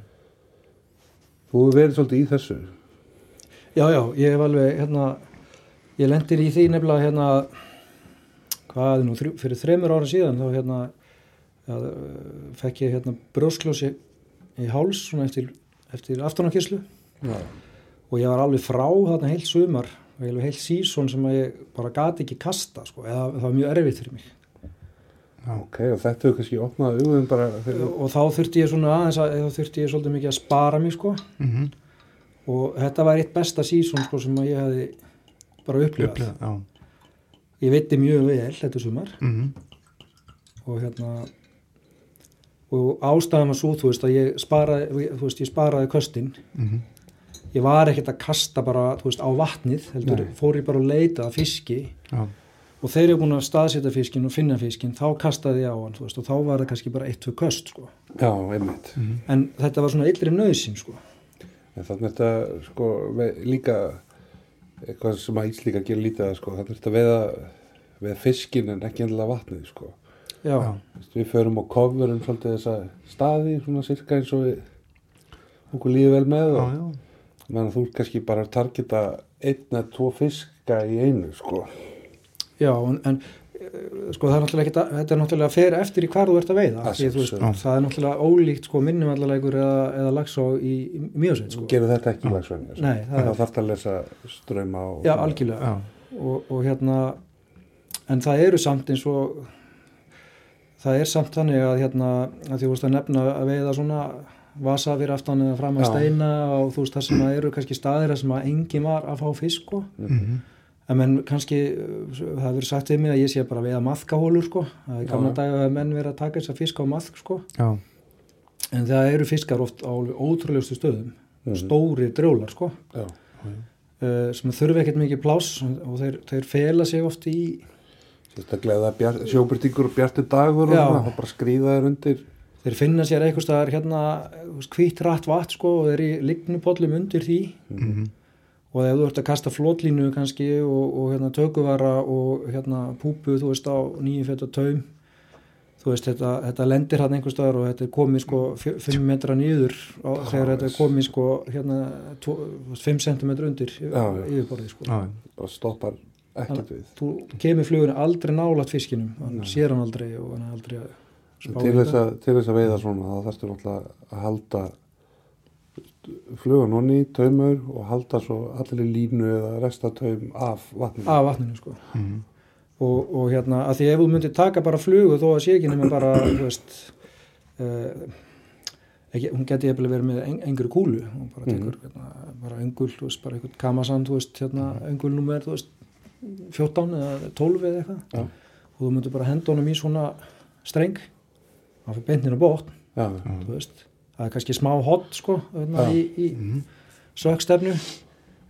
Þú 1.54 1.62
hefur 1.62 1.78
verið 1.78 1.98
svolítið 2.00 2.18
í 2.18 2.30
þessu. 2.32 2.56
já, 3.78 3.86
já, 3.94 4.02
ég 4.18 4.34
hef 4.34 4.42
alveg 4.42 4.80
hérna, 4.80 5.06
ég 6.02 6.10
lendir 6.10 6.42
í 6.42 6.50
því 6.50 6.68
nefnilega 6.74 7.06
hérna 7.06 7.28
hvað 8.74 8.94
er 8.98 9.04
nú, 9.06 9.18
þrjú, 9.18 9.34
fyrir 9.38 9.60
þremur 9.62 9.94
ára 9.94 10.10
síðan 10.10 10.40
þá 10.42 10.46
hérna 10.58 10.80
ja, 11.70 11.78
fekk 12.58 12.82
ég 12.88 12.96
hérna 12.98 13.14
brjóskljósi 13.38 13.92
í 14.62 14.70
háls 14.74 15.06
svona 15.08 15.28
eftir, 15.30 15.52
eftir 15.94 16.24
aftanarkyslu 16.26 16.82
Já. 17.22 17.38
og 18.10 18.18
ég 18.18 18.34
var 18.34 18.42
alveg 18.48 18.66
frá 18.66 18.88
þarna 18.90 19.30
heilt 19.30 19.50
sumar 19.50 19.90
heilt 20.18 20.62
sísón 20.62 21.10
sem 21.10 21.26
ég 21.34 21.54
bara 21.76 21.92
gati 21.94 22.24
ekki 22.24 22.38
kasta 22.42 22.86
sko, 22.88 23.06
eða 23.06 23.30
það 23.34 23.46
var 23.46 23.56
mjög 23.58 23.72
erfitt 23.74 24.00
fyrir 24.02 24.16
mig. 24.18 24.26
Ok, 25.44 25.80
og 25.92 26.00
þetta 26.00 26.24
hefur 26.30 26.36
kannski 26.38 26.58
opnað 26.64 27.00
auðvun 27.02 27.26
bara 27.28 27.50
fyrir... 27.66 27.82
og 27.84 28.10
þá 28.14 28.20
þurfti 28.38 28.62
ég 28.64 28.70
svona 28.72 28.94
aðeins 28.96 29.18
að 29.20 29.34
þá 29.44 29.50
þurfti 29.58 29.82
ég 29.84 29.90
svolítið 29.92 30.14
mikið 30.16 30.30
að 30.32 30.38
spara 30.38 30.80
mig 30.80 30.94
sko 30.96 31.16
Mhm. 31.40 31.66
og 32.48 32.76
þetta 32.80 33.04
var 33.06 33.18
eitt 33.18 33.34
besta 33.34 33.62
sísón 33.62 34.04
sko 34.06 34.20
sem 34.20 34.36
að 34.40 34.48
ég 34.48 34.58
hefði 34.62 34.86
bara 35.66 35.80
upplifað 35.88 36.62
ég 37.64 37.72
veitti 37.72 37.98
mjög 38.00 38.26
vel 38.28 38.54
þetta 38.62 38.80
sumar 38.80 39.10
Mhm. 39.22 39.50
og 40.68 40.82
hérna 40.82 41.28
og 42.74 42.98
ástæðan 43.06 43.52
var 43.52 43.58
svo 43.60 43.76
þú 43.78 43.90
veist 43.92 44.04
að 44.08 44.16
ég 44.16 44.40
sparaði 44.42 45.10
þú 45.14 45.22
veist 45.28 45.42
ég 45.44 45.50
sparaði 45.52 45.88
köstin 45.92 46.32
Mhm. 46.58 46.80
ég 47.54 47.62
var 47.62 47.88
ekkert 47.88 48.08
að 48.14 48.18
kasta 48.18 48.62
bara 48.64 48.96
þú 48.98 49.04
veist 49.12 49.20
á 49.22 49.30
vatnið 49.30 49.92
heldur 49.94 50.24
Nei. 50.24 50.34
fór 50.34 50.56
ég 50.56 50.66
bara 50.66 50.80
að 50.80 50.88
leita 50.88 51.24
að 51.28 51.34
fiski 51.34 51.90
Já. 52.12 52.28
Og 52.84 52.92
þeir 52.92 53.06
eru 53.14 53.18
búin 53.22 53.36
að 53.38 53.46
staðsetja 53.48 53.92
fiskin 53.96 54.28
og 54.28 54.34
finna 54.36 54.58
fiskin 54.60 54.92
þá 54.98 55.06
kastaði 55.22 55.64
ég 55.64 55.72
á 55.72 55.78
hann 55.80 55.96
þú 55.96 56.04
veist, 56.06 56.20
og 56.20 56.28
þá 56.28 56.34
var 56.50 56.60
það 56.64 56.70
kannski 56.74 56.92
bara 56.94 57.08
eitt, 57.08 57.22
tvö 57.24 57.34
köst 57.40 57.72
sko. 57.72 57.88
Já, 58.20 58.30
einmitt. 58.30 58.94
Mhm. 58.98 59.18
en 59.28 59.46
þetta 59.58 59.82
var 59.82 59.90
svona 59.94 60.10
illri 60.12 60.34
nöðsin 60.36 60.76
sko. 60.78 60.96
En 61.76 61.84
þannig 61.88 62.04
er 62.04 62.12
þetta 62.12 62.64
sko 62.68 62.88
líka 63.44 63.78
eitthvað 64.84 65.18
sem 65.18 65.36
að 65.40 65.50
Íslíka 65.50 65.82
gerir 65.88 66.04
lítið 66.04 66.26
að 66.28 66.36
sko, 66.42 66.52
þannig 66.58 66.70
er 66.74 66.80
þetta 66.82 66.94
veða, 66.94 67.20
veða 68.04 68.16
fiskin 68.20 68.70
en 68.70 68.84
ekki 68.84 69.06
endilega 69.06 69.32
vatnið 69.32 69.68
sko. 69.72 69.94
Vist, 70.44 71.14
við 71.16 71.30
förum 71.32 71.58
og 71.62 71.70
coverum 71.72 72.20
svolítið 72.20 72.58
þessa 72.58 72.76
staði 73.08 73.62
svona 73.64 73.84
sirka 73.88 74.18
eins 74.18 74.34
og 74.36 74.44
við 74.44 74.58
okkur 75.74 75.94
líði 75.96 76.12
vel 76.12 76.26
með 76.26 76.50
Já, 76.52 76.60
og 76.60 76.74
já. 77.48 77.64
þú 77.72 77.86
ert 77.86 77.96
kannski 77.96 78.20
bara 78.28 78.44
að 78.44 78.52
targeta 78.58 79.04
einn 79.40 79.64
eða 79.72 79.86
tvo 79.96 80.12
fiska 80.12 80.82
í 80.84 81.00
einu 81.00 81.32
sko. 81.38 81.64
Já 82.62 82.72
en, 82.74 83.00
en 83.10 83.18
eh, 83.58 84.12
sko 84.14 84.28
það 84.30 84.36
er 84.36 84.44
náttúrulega 84.44 84.66
ekki 84.68 84.74
þetta 85.00 85.16
er 85.16 85.20
náttúrulega 85.24 85.54
fer 85.56 85.74
eftir 85.80 86.06
í 86.06 86.10
hvar 86.14 86.28
þú 86.30 86.38
ert 86.42 86.52
að 86.54 86.60
veiða 86.62 86.84
Að 86.92 86.98
því, 87.00 87.10
þú 87.16 87.22
veist, 87.24 87.38
það 87.64 87.76
er 87.78 87.84
náttúrulega 87.88 88.28
ólíkt 88.30 88.70
sko, 88.70 88.82
minnumallalegur 88.90 89.58
eða, 89.64 89.80
eða 90.04 90.12
lagsá 90.20 90.46
í, 90.60 90.76
í 90.94 91.02
mjögsveit 91.26 91.50
Þú 91.56 91.60
sko. 91.62 91.68
gerir 91.74 91.92
þetta 91.96 92.14
ekki 92.14 92.28
í 92.30 92.34
lagsvenni. 92.36 92.78
Nei, 92.84 93.00
það 93.10 93.28
það 93.30 93.42
þarf 93.42 93.58
að 93.64 93.70
lesa 93.72 93.96
ströma 94.38 94.86
og... 94.92 95.02
já, 95.08 95.14
algjörlega 95.16 95.72
Já. 95.74 95.74
og, 96.20 96.52
og 96.54 96.64
hérna 96.68 97.00
en 98.14 98.22
það 98.28 98.46
eru 98.50 98.58
samt 98.60 98.90
eins 98.94 99.06
og 99.10 99.44
það 100.84 101.00
er 101.00 101.08
samt 101.08 101.36
þannig 101.38 101.62
að 101.64 101.78
hérna 101.86 102.08
að 102.52 102.64
þú 102.66 102.72
veist 102.74 102.84
að 102.88 102.96
nefna 102.98 103.22
að 103.38 103.52
veiða 103.54 103.76
svona 103.78 104.00
vasa 104.64 104.94
fyrir 105.00 105.14
aftan 105.16 105.42
eða 105.42 105.56
fram 105.58 105.78
að 105.80 105.86
Já. 105.86 105.92
steina 105.94 106.28
og 106.60 106.74
þú 106.76 106.84
veist 106.84 106.98
það 106.98 107.06
sem 107.08 107.22
að 107.26 107.38
eru 107.40 107.52
kannski 107.56 107.78
staðir 107.78 108.12
þar 108.14 108.20
sem 108.22 108.34
að 108.36 108.50
enginn 108.52 108.84
var 108.86 109.08
að 109.10 109.22
fá 109.24 109.30
fisk 109.40 109.64
sko 109.64 109.80
Mhm. 109.98 110.42
En 110.90 110.98
menn 111.00 111.24
kannski 111.24 111.58
uh, 111.74 112.12
það 112.12 112.44
hefur 112.44 112.58
verið 112.60 112.68
sagt 112.70 112.90
við 112.92 113.00
mig 113.00 113.12
að 113.14 113.22
ég 113.24 113.32
sé 113.32 113.44
bara 113.48 113.62
að 113.62 113.68
veiða 113.70 113.82
maðkahólur 113.88 114.44
sko 114.50 114.66
það 114.88 115.02
er 115.02 115.10
gamla 115.14 115.32
dag 115.38 115.54
að 115.64 115.72
menn 115.78 115.94
verið 115.96 116.12
að 116.14 116.18
taka 116.24 116.40
þess 116.40 116.50
að 116.54 116.62
fisk 116.64 116.80
á 116.80 116.86
maðk 116.94 117.18
sko 117.22 117.38
Já. 117.58 117.70
en 118.74 118.88
það 118.90 119.12
eru 119.14 119.26
fiskar 119.30 119.62
oft 119.64 119.84
á 119.86 119.92
ótrúlegustu 119.92 120.80
stöðum 120.80 121.12
Mhm. 121.44 121.56
stóri 121.60 122.06
drjólar 122.16 122.50
sko 122.54 122.70
Já. 122.96 123.04
uh, 123.04 124.30
sem 124.32 124.52
þurfi 124.56 124.80
ekkert 124.80 124.96
mikið 125.02 125.20
pláss 125.24 125.58
og 125.64 125.98
þeir, 126.00 126.20
þeir 126.30 126.46
fela 126.48 126.86
sig 126.88 127.04
oft 127.04 127.26
í 127.28 127.60
Sérstaklega 128.34 128.80
það 128.88 128.96
bjart, 128.98 129.18
sjóbyrtingur 129.30 129.86
og 129.90 129.94
bjartir 129.98 130.26
dagur 130.32 130.72
og 130.72 130.74
Já. 130.74 130.86
svona, 130.88 131.02
það 131.06 131.18
bara 131.18 131.28
skrýða 131.34 131.74
þér 131.76 131.86
undir. 131.90 132.22
þeir 132.64 132.76
finna 132.80 133.04
sér 133.06 133.22
eitthvað 133.28 133.44
staðar 133.46 133.72
hérna 133.76 134.00
hvít 134.74 135.02
rætt 135.06 135.28
vatn 135.28 135.52
sko 135.58 135.74
og 135.82 135.90
þeir 135.92 136.02
í 136.06 136.10
lignupollum 136.32 136.96
undir 136.98 137.22
því 137.28 137.40
Mhm. 137.70 138.08
Og 138.74 138.88
ef 138.88 138.98
þú 138.98 139.08
ert 139.08 139.22
að 139.22 139.28
kasta 139.30 139.54
flotlínu 139.54 140.10
kannski 140.16 140.50
og, 140.66 140.98
og 140.98 141.14
hérna 141.14 141.30
tökuvara 141.34 141.96
og 142.02 142.48
hérna 142.50 142.88
púpu 143.02 143.38
þú 143.38 143.54
veist 143.54 143.70
á 143.70 143.78
nýju 143.78 144.26
feta 144.32 144.50
taum 144.50 144.82
þú 145.84 145.92
veist 145.92 146.08
þetta, 146.08 146.32
þetta 146.48 146.68
lendir 146.70 147.04
hann 147.04 147.18
einhver 147.18 147.34
staðar 147.34 147.60
og 147.60 147.68
þetta 147.68 147.86
er 147.86 147.92
komið 147.98 148.24
sko 148.24 148.40
5 148.64 149.04
metra 149.04 149.36
nýður 149.38 149.76
og 150.08 150.26
þegar 150.32 150.54
þetta 150.54 150.70
er 150.70 150.76
komið 150.78 151.08
sko 151.10 151.28
hérna 151.52 151.80
5 152.24 153.06
cm 153.06 153.34
undir 153.36 153.76
yfirborðið 153.78 154.72
sko. 154.72 154.88
Já. 154.88 155.00
og 155.38 155.52
stoppar 155.52 155.98
ekkert 156.34 156.72
við. 156.72 156.86
þú 156.98 157.10
kemur 157.42 157.68
flugunni 157.68 157.98
aldrei 158.06 158.34
nálat 158.36 158.72
fiskinum 158.74 159.12
hann 159.20 159.44
sér 159.50 159.76
hann 159.76 159.84
aldrei 159.84 160.14
og 160.18 160.32
hann 160.34 160.48
er 160.48 160.56
aldrei 160.56 160.80
að 160.80 160.88
spá 161.44 161.60
í 161.60 161.66
Til 161.66 161.76
þess, 161.82 161.98
að, 162.00 162.14
til 162.24 162.38
þess 162.40 162.54
að 162.54 162.60
veiða 162.62 162.80
svona 162.82 163.10
þá 163.10 163.28
þarfstu 163.28 163.52
náttúrulega 163.52 163.94
að 164.08 164.24
halda 164.24 164.64
flugan 166.42 166.74
honni, 166.76 167.06
taumur 167.16 167.60
og 167.72 167.86
halda 167.90 168.20
svo 168.24 168.38
allir 168.60 168.90
línu 168.90 169.30
eða 169.38 169.54
restataum 169.64 170.32
af 170.36 170.68
vatninu. 170.74 171.10
af 171.10 171.26
vatninu 171.30 171.56
sko. 171.56 171.76
Mhm. 171.94 172.20
og, 172.80 173.16
og 173.16 173.32
hérna 173.32 173.64
að 173.70 173.80
því 173.80 173.88
ef 173.94 174.00
þú 174.00 174.10
myndir 174.12 174.34
taka 174.36 174.62
bara 174.62 174.78
flugu 174.78 175.18
þó 175.22 175.30
að 175.36 175.42
sé 175.46 175.56
ekki 175.58 175.72
nema 175.72 175.90
bara 175.90 176.16
þú 176.20 176.44
veist 176.44 176.76
uh, 177.60 178.08
ekki, 179.14 179.30
hún 179.32 179.46
geti 179.48 179.70
eftir 179.72 179.88
verið 179.88 180.08
með 180.10 180.22
en, 180.26 180.38
engri 180.50 180.70
kúlu. 180.74 181.04
Og 181.06 181.30
bara 181.36 181.48
tekur 181.50 181.78
hérna, 181.84 182.12
bara 182.44 182.60
öngul, 182.60 182.90
þú 182.90 183.08
veist, 183.08 183.24
bara 183.24 183.38
einhvern 183.38 183.58
kamasan 183.62 184.06
þú 184.08 184.18
veist, 184.18 184.42
hérna, 184.42 184.70
öngulnúmer 184.90 185.46
þú 185.46 185.54
veist, 185.56 185.72
14 186.56 186.96
eða 186.98 187.32
12 187.38 187.68
eða 187.70 187.82
eitthvað. 187.84 188.04
Já. 188.14 188.24
og 188.74 188.80
þú 188.82 188.92
myndir 188.96 189.14
bara 189.14 189.28
henda 189.30 189.52
honum 189.52 189.68
í 189.70 189.76
svona 189.78 190.06
streng. 190.66 190.98
Hann 191.86 191.98
fyrir 191.98 192.08
beintin 192.08 192.36
á 192.36 192.40
bótt 192.40 192.70
Já, 192.96 193.10
þú 193.12 193.52
veist, 193.52 193.86
það 194.18 194.26
er 194.26 194.30
kannski 194.36 194.54
smá 194.58 194.72
hot 194.84 195.14
sko, 195.16 195.42
Já. 195.54 195.90
í, 195.92 196.02
í 196.18 196.32
Mhm. 196.36 196.62
sökstefnu 197.16 197.74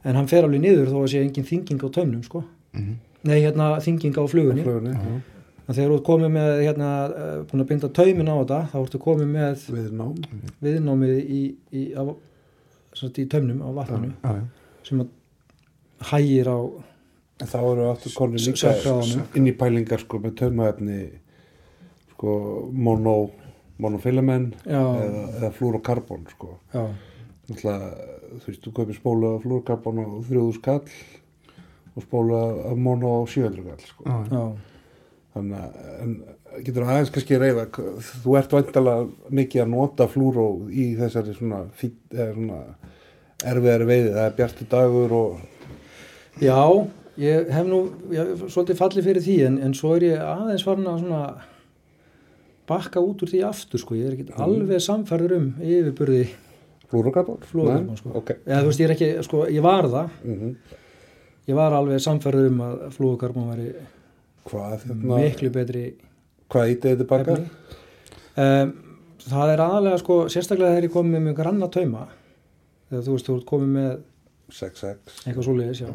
en 0.06 0.16
hann 0.16 0.28
fer 0.28 0.44
alveg 0.44 0.62
niður 0.62 0.88
þó 0.92 1.04
að 1.04 1.12
sé 1.14 1.22
engin 1.24 1.46
þinging 1.46 1.80
á 1.84 1.90
taumnum 1.92 2.24
sko 2.24 2.44
Mhm. 2.74 2.96
nei, 3.24 3.42
hérna, 3.42 3.78
þinging 3.80 4.14
á 4.18 4.24
flugunni 4.28 4.64
flugunni, 4.64 4.94
Já. 4.96 5.22
En 5.66 5.74
þegar 5.76 5.90
þú 5.92 5.96
ert 5.96 6.04
komið 6.04 6.32
með, 6.36 6.50
hérna, 6.68 6.88
eh, 7.16 7.44
búin 7.48 7.62
að 7.64 7.68
binda 7.70 7.88
taumin 7.88 8.28
á 8.28 8.36
þetta, 8.44 8.68
þá 8.68 8.76
ertu 8.84 9.00
komið 9.00 9.28
með 9.32 9.62
við 9.72 9.92
nám. 9.96 10.16
viðnámið 10.62 11.30
í, 11.30 11.56
í, 11.72 11.94
á, 11.96 12.04
sagt, 12.94 13.16
í 13.20 13.26
taumnum 13.30 13.62
á 13.64 13.72
vatninu 13.72 14.12
Já, 14.26 14.34
já. 14.36 14.42
sem 14.84 15.00
að 15.00 15.08
hægir 16.02 16.48
á, 16.52 16.84
En 17.40 17.48
þá 17.48 17.56
eru 17.72 17.90
aftur 17.92 18.12
konur 18.14 18.36
S- 18.40 18.48
líka 18.48 19.36
inn 19.36 19.48
í 19.48 19.54
pælingar 19.58 20.00
sko 20.00 20.20
með 20.20 20.36
taumaefni 20.36 21.10
sko 22.12 22.70
mono, 22.74 23.32
monofilament 23.84 24.56
eða, 24.66 25.08
eða 25.40 25.52
flúrokarbon 25.58 26.28
sko. 26.32 26.58
þú 26.74 28.44
veist, 28.48 28.64
þú 28.64 28.76
kaupir 28.78 28.98
spólu 28.98 29.34
af 29.36 29.44
flúrokarbon 29.46 30.04
á 30.04 30.08
þrjóðu 30.30 30.56
skall 30.60 30.84
og 31.94 32.06
spólu 32.06 32.40
af 32.72 32.78
mono 32.80 33.18
á 33.18 33.30
700 33.30 33.84
skall 33.84 33.92
sko. 33.92 34.48
Þannig 35.34 35.60
að 35.60 35.78
en, 36.04 36.18
getur 36.64 36.86
aðeins 36.86 37.12
kannski 37.14 37.38
reyða 37.42 37.68
þú 38.24 38.36
ert 38.38 38.52
vantalega 38.54 39.32
mikið 39.34 39.64
að 39.64 39.72
nota 39.74 40.10
flúró 40.10 40.48
í 40.70 40.92
þessari 41.00 41.34
svona, 41.38 41.64
svona 41.80 42.60
erfiðari 43.44 43.88
veiði. 43.90 44.12
Það 44.14 44.28
er 44.28 44.36
bjarti 44.38 44.68
dagur 44.70 45.16
og 45.18 45.42
já 46.42 46.60
ég 47.22 47.50
hef 47.54 47.66
nú 47.70 47.80
ég, 48.14 48.36
svolítið 48.48 48.80
fallið 48.80 49.10
fyrir 49.10 49.26
því 49.26 49.40
en, 49.48 49.58
en 49.68 49.74
svo 49.78 49.96
er 49.98 50.08
ég 50.08 50.22
aðeins 50.26 50.66
farin 50.66 50.90
að 50.90 51.04
svona 51.04 51.24
bakka 52.70 53.02
út 53.04 53.26
úr 53.26 53.34
því 53.34 53.44
aftur 53.48 53.82
sko, 53.82 53.98
ég 54.00 54.08
er 54.08 54.16
ekki 54.18 54.38
alveg 54.44 54.82
samfærður 54.84 55.36
um 55.40 55.52
yfirburði 55.60 56.24
Flúrokarbon, 56.94 57.40
sko. 57.98 58.12
ok. 58.20 58.36
Eða 58.46 58.62
þú 58.62 58.70
veist 58.70 58.82
ég 58.84 58.92
ekki, 58.94 59.08
sko, 59.26 59.46
ég 59.50 59.64
var 59.66 59.88
það. 59.90 60.18
Mm 60.28 60.56
ég 61.50 61.58
var 61.58 61.76
alveg 61.76 62.02
samfærður 62.04 62.50
um 62.52 62.64
að 62.64 62.80
flúðokarbon 62.96 63.50
væri 63.52 63.70
hvað, 64.48 64.76
hérna, 64.86 65.20
miklu 65.20 65.52
betri 65.54 65.84
hvað 66.52 66.74
ítið 66.76 67.04
þetta 67.04 67.20
efni. 67.20 67.76
Um, 68.34 68.74
það 69.24 69.54
er 69.54 69.64
aðalega 69.66 70.02
sko 70.02 70.18
sérstaklega 70.32 70.76
þegar 70.76 70.88
ég 70.88 70.96
komið 70.96 71.16
með 71.16 71.26
mjög 71.28 71.38
granna 71.42 71.70
tauma. 71.74 72.08
Þegar 72.90 73.06
þú 73.08 73.18
veist 73.18 73.30
þú 73.30 73.38
ert 73.38 73.48
komið 73.52 73.72
með 73.78 73.92
6-6 74.54 75.22
eitthvað 75.26 75.48
svoleiðis 75.50 75.84
já. 75.84 75.92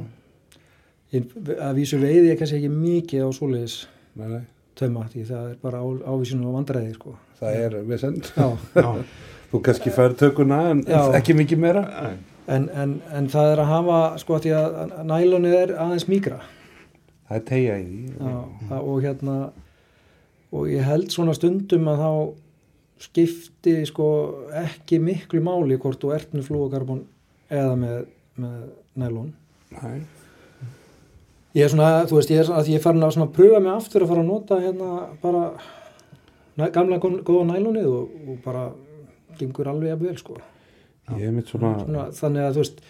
Ég, 1.14 1.34
að 1.56 1.78
vísu 1.78 2.00
veiði 2.02 2.32
ég 2.32 2.40
kannski 2.40 2.60
ekki 2.60 2.72
mikið 2.74 3.24
á 3.24 3.30
svoleiðis. 3.32 3.78
Nei, 4.18 4.28
nei, 4.34 4.42
tauma 4.78 5.06
því 5.12 5.24
það 5.28 5.46
er 5.52 5.56
bara 5.62 5.82
á, 5.82 5.86
ávísinu 6.14 6.48
og 6.50 6.58
vandræði 6.58 6.94
sko. 6.96 7.14
Það 7.40 7.60
er 7.64 7.78
vesend 7.88 8.32
þú 9.50 9.62
kannski 9.64 9.92
fær 9.94 10.16
tökuna 10.18 10.62
en 10.72 10.84
Já. 10.86 11.00
ekki 11.18 11.36
mikið 11.38 11.62
meira. 11.64 11.84
En, 12.48 12.68
en, 12.72 12.98
en 13.12 13.26
það 13.28 13.54
er 13.54 13.62
að 13.64 13.72
hafa 13.74 13.98
sko 14.22 14.38
því 14.44 14.54
að 14.56 14.78
nælonið 15.08 15.56
er 15.62 15.74
aðeins 15.84 16.08
mýgra 16.08 16.38
það 17.28 17.38
er 17.38 17.46
tegja 17.48 17.78
í 17.78 17.86
því. 17.86 18.02
Já, 18.16 18.36
það, 18.68 18.84
og 18.92 19.00
hérna 19.04 19.38
og 20.48 20.68
ég 20.72 20.86
held 20.88 21.10
svona 21.12 21.34
stundum 21.36 21.90
að 21.92 22.04
þá 22.04 22.12
skipti 23.08 23.74
sko 23.86 24.06
ekki 24.58 24.98
miklu 25.02 25.42
máli 25.44 25.76
hvort 25.80 26.00
þú 26.02 26.14
ert 26.16 26.32
með 26.34 26.48
flúokarbon 26.48 27.02
eða 27.52 27.74
með, 27.78 27.98
með 28.40 28.62
nælon. 28.98 29.28
Nei. 29.76 30.00
Ég 31.56 31.64
er 31.64 31.72
svona, 31.72 32.04
þú 32.10 32.18
veist, 32.18 32.30
ég 32.30 32.42
er, 32.42 32.52
að 32.58 32.68
ég 32.68 32.78
er 32.78 32.84
farin 32.84 33.02
að 33.06 33.14
svona 33.16 33.32
pröfa 33.32 33.60
mig 33.64 33.72
aftur 33.72 34.04
að 34.04 34.08
fara 34.12 34.20
að 34.22 34.30
nota 34.32 34.60
hérna 34.60 34.90
bara 35.22 35.42
næ, 36.58 36.68
gamla 36.74 36.98
gó- 37.02 37.22
góða 37.24 37.46
nælonið 37.54 37.86
og, 37.88 38.08
og 38.28 38.38
bara 38.44 38.66
gengur 39.38 39.68
alveg 39.72 39.92
að 39.94 40.02
vel 40.06 40.16
sko 40.20 40.36
ég 41.16 41.24
er 41.28 41.32
mitt 41.32 41.48
svona, 41.48 41.74
svona, 41.84 42.08
þannig 42.12 42.42
að 42.48 42.56
þú 42.58 42.64
veist 42.64 42.80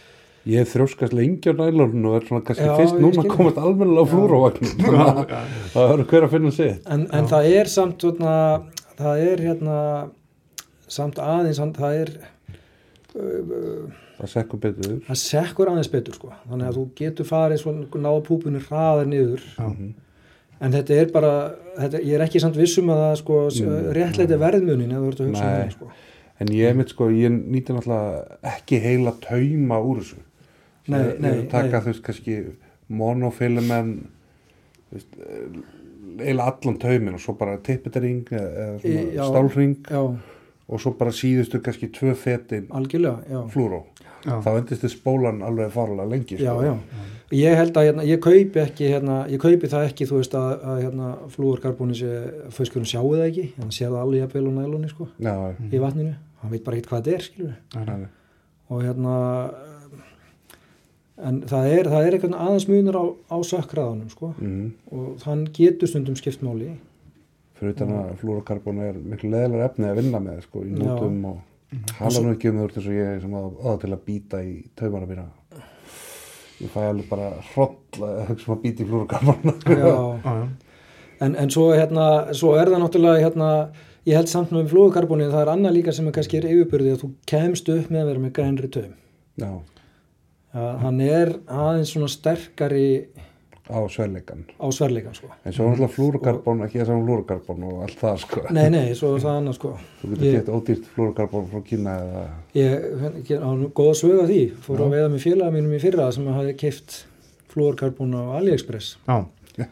ég 0.48 0.62
er 0.62 0.68
þrjóskast 0.72 1.12
lengi 1.14 1.52
á 1.52 1.54
nælunum 1.54 2.06
og 2.10 2.16
er 2.18 2.26
svona 2.26 2.42
kannski 2.48 2.66
Já, 2.66 2.74
fyrst 2.80 2.98
núna 2.98 3.20
skil. 3.20 3.30
að 3.30 3.36
komast 3.36 3.58
almennilega 3.62 4.02
á 4.02 4.06
Já. 4.06 4.12
flúrovagnin 4.14 4.72
það 5.74 5.88
verður 5.92 6.08
hver 6.10 6.26
að 6.26 6.34
finna 6.34 6.52
sitt 6.56 6.88
en, 6.96 7.06
en 7.14 7.28
það 7.30 7.50
er 7.60 7.70
samt 7.76 8.02
svona, 8.02 8.34
það 8.98 9.22
er 9.28 9.44
hérna 9.46 9.78
samt 10.88 11.20
aðeins 11.20 11.60
hann- 11.62 11.76
það 11.76 12.02
er 12.02 12.12
það 14.18 14.32
sekkur 14.34 14.58
betur 14.60 15.00
það 15.08 15.20
sekkur 15.22 15.70
aðeins 15.72 15.90
betur 15.92 16.14
sko 16.18 16.32
þannig 16.50 16.68
að 16.68 16.76
þú 16.78 16.84
getur 17.00 17.24
farið 17.28 17.62
svona 17.62 17.86
náða 18.08 18.22
púpunni 18.28 18.60
hraðar 18.66 19.06
niður 19.06 19.42
Mhm. 19.58 19.94
en 20.60 20.72
þetta 20.72 20.90
er 21.00 21.10
bara, 21.14 21.32
þetta, 21.78 22.00
ég 22.02 22.14
er 22.18 22.24
ekki 22.26 22.40
samt 22.42 22.56
vissum 22.58 22.88
að 22.90 23.02
það 23.04 23.16
sko 23.22 23.34
Mm. 23.48 23.92
réttleiti 23.94 24.38
verðmunin 24.38 24.90
ef 24.92 24.98
þú 24.98 25.08
ert 25.12 25.20
að 25.20 25.28
hugsa 25.28 25.44
um 25.44 25.50
Nei. 25.50 25.64
það 25.64 25.72
sko 25.76 25.90
en 26.40 26.46
ég 26.54 26.76
mitt 26.76 26.88
sko, 26.88 27.08
ég 27.10 27.30
nýti 27.30 27.74
náttúrulega 27.74 28.38
ekki 28.42 28.80
heila 28.80 29.12
tauma 29.20 29.78
úr 29.82 29.98
þessu 30.02 30.16
Nei, 30.88 31.02
nei, 31.20 31.30
er 31.30 31.42
að 31.44 31.50
taka 31.50 31.68
nei. 31.68 31.80
þú 31.80 31.90
veist 31.92 32.02
kannski 32.02 32.36
monofilament 32.88 34.06
þú 34.88 34.96
veist, 34.96 35.18
eh, 35.20 36.24
eiginlega 36.24 36.52
allan 36.52 36.78
taumin 36.82 37.14
og 37.14 37.20
svo 37.20 37.34
bara 37.38 37.58
tippetering 37.58 38.24
eða 38.30 39.28
stálring 39.30 39.74
já, 39.84 40.02
og 40.68 40.82
svo 40.82 40.92
bara 40.98 41.14
síðustu 41.14 41.60
kannski 41.64 41.88
tvö 41.94 42.14
fetin 42.18 42.66
algjörlega, 42.74 43.22
já. 43.30 43.40
flúró. 43.52 43.84
Já. 44.26 44.34
þá 44.42 44.50
endist 44.58 44.82
þið 44.82 44.92
spólan 44.96 45.42
alveg 45.46 45.70
farlega 45.72 46.10
lengi 46.10 46.36
já, 46.40 46.50
sko. 46.50 46.64
já, 46.66 47.04
ég 47.38 47.56
held 47.60 47.76
að 47.78 47.86
hérna, 47.88 48.06
ég 48.08 48.20
kaupi 48.24 48.62
ekki 48.64 48.90
hérna, 48.90 49.18
ég 49.30 49.40
kaupi 49.42 49.70
það 49.70 49.86
ekki, 49.92 50.08
þú 50.10 50.18
veist 50.18 50.34
að, 50.34 50.48
að 50.72 50.80
hérna, 50.82 51.10
flúorkarbóni 51.36 51.98
sé, 52.00 52.12
fauðskurinn 52.56 52.90
sjáu 52.90 53.12
það 53.14 53.24
ekki. 53.28 53.46
Hann 53.60 53.74
sér 53.76 53.92
það 53.92 54.02
alveg 54.02 54.24
jafnvel 54.24 54.44
og 54.50 54.56
nælunni 54.58 54.90
sko 54.90 55.08
já, 55.22 55.34
í 55.70 55.82
vatninu, 55.84 56.14
hann 56.42 56.54
veit 56.54 56.66
bara 56.66 56.80
ekkert 56.80 56.92
hvað 56.92 57.06
þetta 57.06 57.16
er 57.16 57.26
skilur 57.28 57.56
Nei, 57.76 57.84
nei. 57.86 57.98
já, 58.02 58.12
og 58.68 58.84
hérna 58.84 59.14
en 61.28 61.40
það 61.50 61.70
er, 61.72 61.88
það 61.90 62.04
er 62.06 62.16
eitthvað 62.16 62.36
aðeins 62.38 62.68
munur 62.70 62.98
á, 62.98 63.04
á 63.34 63.36
sökkraðanum 63.46 64.10
sko. 64.12 64.32
Mm. 64.38 64.68
og 64.94 65.24
hann 65.26 65.46
getur 65.54 65.90
stundum 65.90 66.18
skipt 66.18 66.44
máli 66.46 66.74
fyrir 67.58 67.74
utan 67.74 67.92
að 67.98 68.12
flúrokarbon 68.22 68.80
er 68.86 68.98
miklu 69.02 69.30
leðilega 69.32 69.68
efni 69.70 69.88
að 69.90 69.98
vinna 70.02 70.20
með 70.24 70.40
sko, 70.46 70.62
í 70.64 70.72
Já. 70.72 70.78
nótum 70.84 71.18
og 71.32 71.88
hala 71.98 72.22
nú 72.24 72.32
ekki 72.34 72.50
um 72.52 72.60
þau 72.62 72.68
eins 72.68 72.86
og 72.86 72.94
ég 72.96 73.18
sem 73.24 73.34
að 73.38 73.48
aða 73.64 73.76
til 73.84 73.90
að 73.96 74.04
býta 74.08 74.40
í 74.46 74.54
taumana 74.78 75.08
mína. 75.10 75.26
Ég 76.58 76.72
fæ 76.74 76.78
alveg 76.88 77.06
bara 77.10 77.28
hroll 77.52 77.76
að 78.02 78.22
hugsa 78.32 78.48
um 78.48 78.56
að 78.56 78.62
býta 78.64 78.82
í 78.82 78.88
flúrokarbon 78.88 79.52
já, 79.62 79.76
Já, 79.78 79.92
já. 80.26 80.48
en, 81.26 81.36
en 81.44 81.52
svo, 81.54 81.68
hérna, 81.76 82.06
svo 82.34 82.54
er 82.58 82.72
það 82.72 82.82
náttúrulega 82.82 83.22
hérna, 83.26 83.50
ég 84.08 84.18
held 84.18 84.30
samt 84.32 84.54
með 84.56 84.72
flúðukarbónið 84.72 85.30
það 85.34 85.44
er 85.44 85.52
annað 85.54 85.76
líka 85.78 85.94
sem 85.94 86.08
er 86.10 86.16
kannski 86.16 86.40
er 86.40 86.48
yfirbyrði 86.50 86.94
að 86.96 87.02
þú 87.04 87.10
kemst 87.30 87.70
upp 87.74 87.92
með 87.94 88.02
að 88.04 88.10
vera 88.12 88.24
með 88.24 88.34
grænri 88.40 88.70
taum. 88.74 88.94
Já, 89.38 89.50
að 90.58 90.78
hann 90.82 91.00
er 91.04 91.34
aðeins 91.46 91.92
svona 91.94 92.08
sterkari 92.10 92.86
á 93.68 93.78
sverleikan 93.92 94.44
á 94.58 94.66
sverleikan 94.74 95.14
sko. 95.16 95.28
En 95.44 95.52
svo 95.52 95.66
er 95.68 95.76
alltaf 95.76 95.94
flúrokarbon, 95.98 96.64
ekki 96.66 96.80
það 96.80 96.90
saman 96.90 97.06
flúrokarbon 97.06 97.66
og 97.68 97.82
allt 97.86 98.00
það 98.00 98.18
sko. 98.24 98.42
Nei 98.56 98.66
nei, 98.74 98.86
svo 98.98 99.12
er 99.16 99.24
það 99.26 99.38
annað 99.42 99.56
sko. 99.60 99.74
Þú 100.00 100.10
getur 100.14 100.34
gett 100.38 100.50
ódýrt 100.56 100.90
flúrokarbon 100.96 101.46
frá 101.52 101.62
Kína 101.68 101.94
eða 102.06 102.24
ég, 102.58 102.88
ég 103.28 103.44
á 103.44 103.50
nú 103.52 103.70
góða 103.76 103.94
sög 104.00 104.18
af 104.24 104.28
því. 104.32 104.42
Fór 104.66 104.84
að 104.86 104.96
veiða 104.96 105.12
með 105.14 105.24
félaga 105.28 105.54
mínum 105.58 105.76
í 105.76 105.80
fyrra 105.82 106.10
sem 106.16 106.28
hafi 106.32 106.56
keift 106.64 106.98
flúorkarbón 107.52 108.16
á 108.16 108.22
AliExpress. 108.40 108.96
Já. 109.08 109.18
já, 109.58 109.68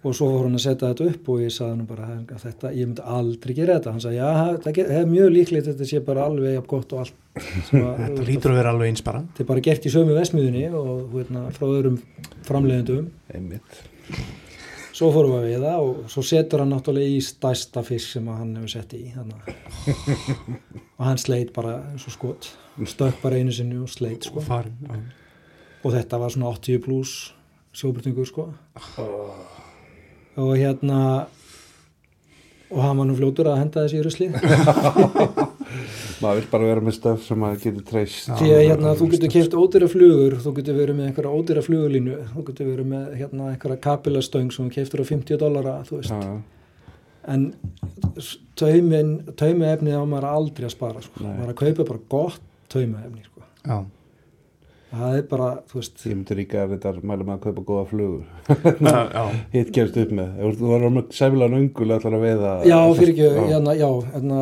og 0.00 0.14
svo 0.16 0.30
fór 0.32 0.46
hann 0.46 0.56
að 0.56 0.62
setja 0.64 0.88
þetta 0.94 1.06
upp 1.12 1.26
og 1.28 1.40
ég 1.42 1.50
sagði 1.52 1.74
hann 1.74 1.86
bara 1.90 2.06
að 2.16 2.44
þetta, 2.44 2.70
ég 2.72 2.86
myndi 2.88 3.02
aldrei 3.16 3.54
gera 3.58 3.74
þetta. 3.76 3.92
Hann 3.92 4.00
sagði, 4.04 4.16
já, 4.16 4.28
það 4.64 4.78
það 4.80 4.92
er 5.00 5.10
mjög 5.10 5.32
líklegt 5.34 5.66
að 5.66 5.74
þetta 5.74 5.88
sé 5.90 6.00
bara 6.06 6.24
alveg 6.30 6.54
jafn 6.54 6.70
gott 6.72 6.94
og 6.96 7.02
allt 7.02 7.42
sem 7.68 7.84
að- 7.84 8.00
Þetta 8.06 8.24
lítur 8.30 8.54
að 8.54 8.60
vera 8.62 8.72
alveg 8.74 8.92
eins 8.94 9.04
bara. 9.04 9.20
Þetta 9.28 9.44
er 9.44 9.50
bara 9.50 9.64
gert 9.68 9.88
í 9.90 9.92
sömu 9.92 10.16
vesmiðunni 10.16 10.62
og 10.80 11.16
hérna, 11.18 11.42
frá 11.56 11.66
öðrum 11.68 11.98
framleiðendum. 12.48 13.10
Einmitt. 13.36 13.82
Svo 15.00 15.08
fórum 15.14 15.36
við 15.36 15.38
að 15.40 15.46
veiða 15.50 15.74
og 15.84 16.00
svo 16.12 16.24
setur 16.26 16.60
hann 16.64 16.72
náttúrulega 16.74 17.12
í 17.14 17.20
stærsta 17.24 17.84
fisk 17.86 18.16
sem 18.16 18.26
hann 18.28 18.50
hefur 18.58 18.72
sett 18.74 18.96
í 18.98 19.04
og 20.98 21.04
hann 21.06 21.20
sleit 21.20 21.52
bara 21.56 21.76
eins 21.92 22.04
og 22.08 22.16
skot. 22.16 22.50
Stökk 22.88 23.20
bara 23.22 23.36
einu 23.40 23.52
sinni 23.52 23.76
og 23.80 23.88
sleit 23.92 24.24
sko. 24.28 24.40
og 25.84 25.92
þetta 25.94 26.18
var 26.20 26.32
svona 26.32 26.50
80 26.52 26.82
pluss 26.84 27.14
sjóbrytningur 27.72 28.26
sko 28.28 28.48
og 30.40 30.56
hérna 30.58 31.00
og 32.70 32.82
hann 32.84 33.00
var 33.00 33.08
nú 33.08 33.16
fljótur 33.18 33.50
að 33.50 33.60
henda 33.64 33.84
þessi 33.86 34.00
í 34.00 34.04
rusli 34.06 34.28
maður 36.20 36.40
vil 36.40 36.46
bara 36.52 36.68
vera 36.68 36.84
með 36.84 36.96
stöf 36.98 37.24
sem 37.26 37.40
maður 37.40 37.64
getur 37.64 37.86
treyst 37.88 38.30
því 38.38 38.52
að 38.54 38.64
hérna 38.68 38.94
þú 38.98 39.10
getur 39.14 39.34
keft 39.34 39.58
ódýra 39.58 39.90
flugur 39.90 40.38
þú 40.44 40.54
getur 40.60 40.78
verið 40.78 40.98
með 40.98 41.10
einhverja 41.10 41.34
ódýra 41.34 41.66
flugulínu 41.66 42.22
þú 42.30 42.46
getur 42.50 42.72
verið 42.74 42.90
með 42.94 43.12
hérna 43.20 43.50
einhverja 43.54 43.82
kapilastöng 43.88 44.54
sem 44.54 44.68
þú 44.68 44.74
keftur 44.78 45.02
á 45.02 45.06
50 45.10 45.42
dollara 45.42 45.76
þú 45.88 46.00
veist 46.00 46.14
já, 46.14 46.40
en 47.28 47.52
taumin 48.56 49.14
taumi 49.36 49.66
á 49.92 50.02
maður 50.04 50.28
aldrei 50.30 50.68
að 50.68 50.74
spara 50.74 51.02
sko. 51.04 51.22
Maður 51.24 51.52
að 51.52 51.58
kaupa 51.62 51.88
bara 51.90 52.04
gott 52.12 52.42
taumi 52.72 53.24
sko. 53.24 53.44
Já. 53.64 53.78
Það 54.90 55.16
er 55.20 55.24
bara 55.30 55.48
þú 55.70 55.76
veist 55.78 56.02
ég 56.08 56.16
myndi 56.18 56.36
líka 56.40 56.62
að 56.64 56.72
þetta 56.74 56.92
mæla 57.06 57.26
með 57.26 57.34
að 57.36 57.42
kaupa 57.46 57.64
góða 57.68 57.84
flugur 57.90 58.24
hitt 59.54 59.70
gerst 59.76 59.98
upp 60.02 60.14
með 60.18 60.40
þú 60.58 60.70
var 60.72 60.86
með 60.96 61.12
sæfilega 61.14 61.54
nöngul 61.54 61.88
ætlar 61.96 62.16
að 62.18 62.24
veiða 62.26 62.54
Já, 62.66 62.78
fyrir 62.98 63.12
ekki, 63.14 63.28
Já. 63.28 63.44
hérna, 63.52 63.74
já, 63.78 63.88
hérna, 64.14 64.40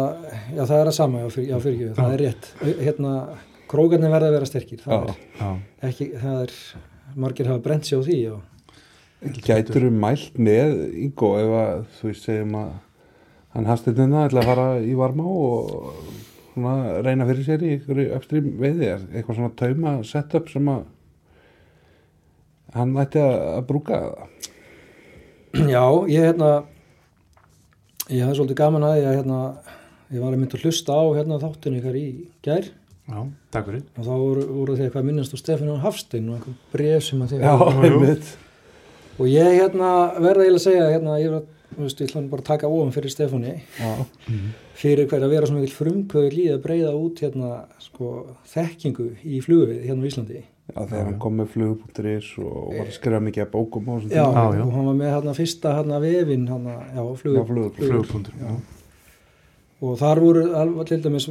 já, 0.56 0.62
það 0.62 0.76
er 0.80 0.90
að 0.92 0.96
sama, 0.98 1.22
já, 1.24 1.28
fyrir, 1.36 1.48
já, 1.52 1.58
fyrir 1.64 1.76
ekki, 1.78 1.90
það 1.98 2.14
er 2.16 2.22
rétt. 2.24 2.50
Hérna, 2.86 3.14
krókarnir 3.68 4.14
verða 4.14 4.30
að 4.30 4.36
vera 4.38 4.48
sterkir, 4.48 4.84
það 4.84 4.94
Já. 4.94 5.16
Já. 5.42 5.50
er 5.82 5.90
ekki, 5.92 6.08
það 6.24 6.40
er, 6.46 6.54
margir 7.18 7.50
hafa 7.52 7.64
brent 7.68 7.88
sig 7.88 8.00
á 8.00 8.02
því 8.08 8.20
og 8.36 8.54
Gætur 9.42 9.82
þú 9.88 9.92
mælt 9.98 10.36
með 10.38 10.76
Ingo 11.02 11.32
ef 11.40 11.54
að 11.58 11.78
þú 11.98 12.08
veist 12.12 12.26
segjum 12.28 12.52
að 12.60 12.68
hann 13.56 13.66
hastinn 13.66 14.12
ætla 14.14 14.44
að 14.44 14.50
fara 14.52 14.66
í 14.84 14.92
varmá 14.94 15.24
og 15.26 15.88
svona 16.58 17.00
reyna 17.06 17.26
fyrir 17.28 17.46
sér 17.46 17.62
í 17.64 17.72
einhverju 17.76 18.14
uppstrím 18.18 18.48
veiði. 18.60 18.90
Eitthvað 19.14 19.38
svona 19.38 19.54
tauma 19.58 19.94
setup 20.06 20.50
sem 20.52 20.70
að 20.72 20.86
hann 22.74 22.96
ætti 23.00 23.22
að, 23.22 23.36
að 23.54 23.62
brúka 23.70 24.00
já, 25.56 25.84
ég, 26.10 26.20
hérna, 26.26 26.50
ég 28.12 28.24
hafði 28.26 28.36
svolítið 28.40 28.58
gaman 28.60 28.84
að 28.84 28.98
því 28.98 29.06
að, 29.06 29.16
hérna, 29.18 29.38
ég 30.12 30.24
var 30.24 30.34
að 30.34 30.42
mynda 30.42 30.58
að 30.58 30.66
hlusta 30.66 30.98
á 30.98 31.04
hérna 31.16 31.40
þáttinu 31.42 31.80
ykkar 31.80 31.96
í 31.98 32.06
gær. 32.44 32.68
Já, 33.08 33.20
takk 33.54 33.70
fyrir. 33.70 33.84
Og 33.96 34.04
þá 34.04 34.12
voru, 34.12 34.42
voru 34.52 34.76
þið 34.76 34.84
eitthvað 34.84 35.00
að 35.00 35.08
minnast 35.08 35.32
á 35.32 35.38
Stefán 35.40 35.80
Hafstein 35.80 36.28
og 36.28 36.36
einhver 36.36 36.58
bref 36.74 37.06
sem 37.06 37.22
að 37.24 37.32
þið 37.32 37.46
Já, 37.46 37.54
einmitt. 37.88 38.32
og 39.16 39.30
ég 39.32 39.54
hérna 39.54 39.92
verða 40.20 40.44
eiginlega 40.44 40.60
að 40.60 40.66
segja 40.66 40.90
hérna, 40.92 41.16
ég, 41.22 41.32
var, 41.32 41.46
þú 41.46 41.57
veist, 41.86 42.00
ég 42.02 42.08
ætla 42.10 42.20
nú 42.24 42.30
bara 42.32 42.42
að 42.42 42.48
taka 42.50 42.68
ofan 42.72 42.92
fyrir 42.94 43.12
Stefáni. 43.14 43.54
Já, 43.78 43.92
fyrir 44.78 45.08
hver 45.10 45.24
að 45.26 45.32
vera 45.34 45.46
svona 45.50 45.62
mikil 45.62 45.76
frumkvöður 45.78 46.36
líð 46.38 46.52
að 46.56 46.62
breyða 46.66 46.92
út 46.98 47.22
hérna 47.24 47.50
sko 47.82 48.12
þekkingu 48.52 49.08
í 49.24 49.40
flugvið 49.44 49.82
hérna 49.88 50.06
á 50.06 50.08
Íslandi. 50.10 50.42
Já, 50.68 50.80
þegar 50.84 51.06
hann 51.08 51.18
kom 51.22 51.38
með 51.40 51.46
flug.is 51.54 52.26
og 52.44 52.74
var 52.76 52.82
að 52.84 52.90
skrifa 52.98 53.20
mikið 53.24 53.44
að 53.46 53.52
bókum 53.54 53.86
á 53.88 53.92
þessum 53.96 54.10
já, 54.12 54.24
tíma. 54.26 54.42
Já, 54.42 54.58
já. 54.58 54.64
og 54.66 54.74
hann 54.76 54.88
var 54.90 54.98
með 54.98 55.14
hérna 55.14 55.36
fyrsta 55.38 55.76
hérna 55.78 56.00
vefin 56.02 56.44
hérna, 56.50 56.74
já, 56.92 57.04
flug, 57.22 57.38
Já, 57.38 57.44
flug- 57.48 57.78
Flugpuntur 57.78 58.34
já. 58.42 58.50
og 59.80 59.94
þar 60.00 60.20
voru 60.20 60.42
alveg 60.58 60.88
til 60.90 61.00
dæmis 61.06 61.28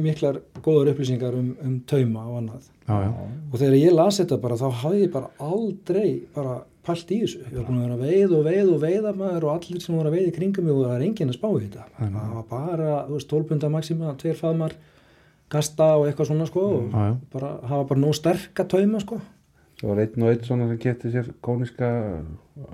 miklar 0.00 0.40
góðar 0.64 0.90
upplýsingar 0.94 1.34
um, 1.38 1.52
um 1.62 1.78
tauma 1.86 2.24
og 2.26 2.38
annað. 2.40 2.66
Já, 2.88 2.96
já, 3.04 3.10
og 3.52 3.56
þegar 3.60 3.76
ég 3.78 3.94
las 3.94 4.18
þetta 4.22 4.40
bara 4.42 4.56
þá 4.58 4.66
hafði 4.82 5.02
ég 5.04 5.12
bara 5.14 5.30
aldrei 5.38 6.08
bara 6.34 6.56
pælt 6.86 7.10
í 7.12 7.18
þessu. 7.22 7.40
Ég 7.46 7.56
var 7.58 7.66
búin 7.68 7.80
að 7.80 7.86
vera 7.86 7.96
að 7.98 8.04
veið 8.06 8.36
og 8.38 8.44
veið 8.46 8.70
og 8.74 8.80
veiða 8.84 9.12
maður 9.20 9.46
og 9.48 9.52
allir 9.56 9.82
sem 9.84 9.96
voru 9.98 10.10
að 10.12 10.16
veið 10.18 10.28
í 10.30 10.36
kringum 10.38 10.64
mig 10.68 10.74
og 10.78 10.86
það 10.86 10.94
er 10.98 11.06
enginn 11.08 11.32
að 11.34 11.38
spá 11.40 11.48
í 11.50 11.64
þetta. 11.64 11.88
Það 11.98 12.30
var 12.36 12.46
bara, 12.54 12.94
þú 13.08 13.18
veist, 13.18 13.30
12 13.34 13.48
pundar 13.50 13.74
maksima 13.74 14.14
tveir 14.20 14.38
faðmar, 14.40 14.76
kasta 15.50 15.90
og 15.98 16.06
eitthvað 16.08 16.30
svona 16.30 16.46
sko 16.48 16.64
og 16.70 16.88
já, 16.94 17.04
já. 17.10 17.12
bara 17.34 17.50
hafa 17.72 17.84
bara 17.90 18.00
nóg 18.04 18.16
sterk 18.16 18.62
að 18.64 18.70
tauma 18.76 19.00
sko. 19.02 19.20
Það 19.80 19.88
var 19.88 20.00
einn 20.02 20.24
og 20.26 20.28
einn 20.34 20.42
svona 20.44 20.66
sem 20.68 20.78
geti 20.82 21.10
sér 21.14 21.28
kóniska 21.40 21.86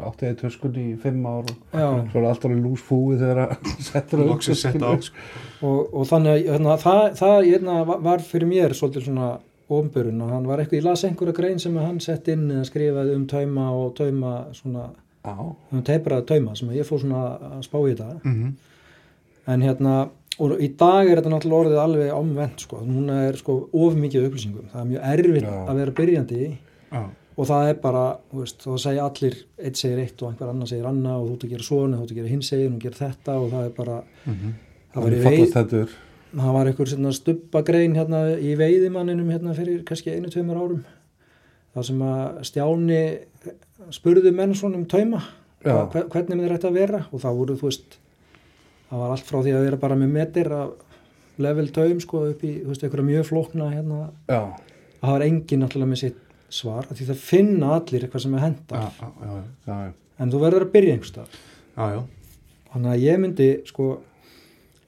áttiði 0.08 0.36
töskunni 0.40 0.84
í 0.90 0.96
fimm 0.98 1.20
ár 1.30 1.46
og 1.46 2.08
svo 2.10 2.18
er 2.18 2.24
allt 2.26 2.46
alveg 2.48 2.64
lúsfúið 2.64 3.20
þegar 3.22 3.42
að 3.44 3.68
settur 3.86 4.24
það 4.26 4.86
á 4.90 4.94
sko. 5.06 5.26
og, 5.62 5.94
og 5.94 6.08
þannig 6.10 6.32
að 6.32 6.48
hérna, 6.50 6.74
það, 6.82 7.02
það 7.20 7.36
hérna, 7.46 7.76
var- 7.92 8.00
var 8.08 8.24
fyrir 8.26 8.50
mér 8.50 8.74
svolítið 8.74 9.06
svona 9.06 9.28
ofnbörun 9.70 10.20
og 10.22 10.30
hann 10.30 10.46
var 10.46 10.58
eitthvað, 10.62 10.78
ég 10.80 10.84
las 10.84 11.02
einhverja 11.04 11.34
grein 11.34 11.58
sem 11.58 11.76
hann 11.76 11.98
sett 12.00 12.28
inn 12.28 12.48
eða 12.50 12.64
skrifaði 12.68 13.14
um 13.16 13.26
tauma 13.26 13.70
og 13.74 13.94
tauma 13.98 14.46
svona, 14.54 14.90
Já, 15.26 15.34
um 15.72 15.82
teipraða 15.82 16.22
tauma 16.26 16.54
sem 16.56 16.68
ég 16.70 16.86
fór 16.86 17.00
svona 17.02 17.22
að 17.58 17.62
spá 17.66 17.78
í 17.82 17.94
þetta 17.96 18.20
Mhm. 18.24 18.52
en 19.48 19.60
hérna, 19.62 20.08
og 20.38 20.50
í 20.60 20.68
dag 20.76 21.08
er 21.08 21.16
þetta 21.20 21.32
náttúrulega 21.32 21.64
orðið 21.64 21.82
alveg 21.82 22.12
omvend 22.14 22.58
sko, 22.60 22.76
núna 22.86 23.28
er 23.28 23.36
sko 23.36 23.68
of 23.72 23.94
mikið 23.94 24.28
upplýsingum, 24.28 24.68
það 24.72 24.80
er 24.80 24.90
mjög 24.90 25.06
erfitt 25.12 25.42
Já. 25.42 25.66
að 25.68 25.74
vera 25.80 25.90
byrjandi 25.90 26.58
Já, 26.92 27.02
og 27.38 27.46
það 27.46 27.68
er 27.68 27.74
bara, 27.74 28.04
þú 28.32 28.38
veist, 28.44 28.58
þá 28.64 28.78
segja 28.78 29.02
allir 29.10 29.34
eitt 29.58 29.76
segir 29.76 29.98
eitt 29.98 30.22
og 30.22 30.30
einhver 30.32 30.48
annar 30.52 30.66
segir 30.70 30.84
annað 30.86 31.20
og 31.20 31.28
þú 31.28 31.32
ert 31.34 31.44
að 31.44 31.50
gera 31.50 31.62
svona, 31.62 31.96
þú 31.98 32.02
ert 32.02 32.10
að 32.14 32.20
gera 32.20 32.28
hins 32.28 32.48
segir 32.50 32.70
og 32.72 32.78
gera 32.78 32.94
þetta 33.10 33.34
og 33.42 33.50
það 33.50 33.64
er 33.66 33.70
bara, 33.70 34.02
Mhm. 34.26 34.54
það 34.94 35.02
var 35.02 35.10
í 35.10 35.22
fallast 35.22 35.52
þetta 35.54 35.88
það 36.32 36.52
var 36.56 36.70
einhver 36.70 37.12
stubbagrein 37.16 37.96
hérna 37.96 38.22
í 38.38 38.54
veiðimanninum 38.58 39.30
hérna 39.34 39.54
fyrir 39.56 39.84
kannski 39.86 40.14
einu, 40.14 40.30
tveimur 40.32 40.58
árum 40.60 40.82
það 41.76 41.88
sem 41.90 42.02
að 42.06 42.40
Stjáni 42.48 43.02
spurði 43.94 44.32
menn 44.34 44.56
svona 44.56 44.80
um 44.80 44.88
tauma 44.88 45.22
Já. 45.66 45.86
hvernig 45.92 46.36
með 46.36 46.52
þetta 46.54 46.70
að 46.70 46.78
vera 46.80 47.00
og 47.10 47.22
það 47.22 47.38
voru, 47.40 47.56
þú 47.60 47.70
veist 47.70 47.96
það 48.90 49.02
var 49.02 49.14
allt 49.14 49.28
frá 49.28 49.38
því 49.40 49.54
að 49.56 49.66
vera 49.66 49.80
bara 49.82 49.98
með 49.98 50.12
metir 50.14 50.52
af 50.54 50.74
level 51.42 51.66
taum 51.74 52.00
sko 52.00 52.22
upp 52.30 52.44
í, 52.46 52.52
þú 52.62 52.70
veist, 52.70 52.84
einhverja 52.86 53.08
mjög 53.10 53.26
flókna 53.28 53.70
hérna, 53.74 53.98
Já, 54.30 54.40
að 54.46 55.02
það 55.02 55.14
var 55.16 55.24
engin 55.26 55.62
náttúrulega 55.62 55.92
með 55.92 56.02
sitt 56.04 56.22
svar, 56.56 56.86
því 56.88 57.08
það 57.10 57.22
finna 57.26 57.72
allir 57.76 58.06
eitthvað 58.06 58.24
sem 58.24 58.36
er 58.36 58.40
já, 58.40 58.46
henda 58.46 58.82
já, 59.66 59.78
en 60.22 60.32
þú 60.32 60.42
verður 60.44 60.66
að 60.66 60.74
byrja 60.76 60.96
einhverstað 60.96 61.40
þannig 62.72 62.92
að 62.92 63.02
ég 63.04 63.20
myndi 63.20 63.48
sko 63.68 63.88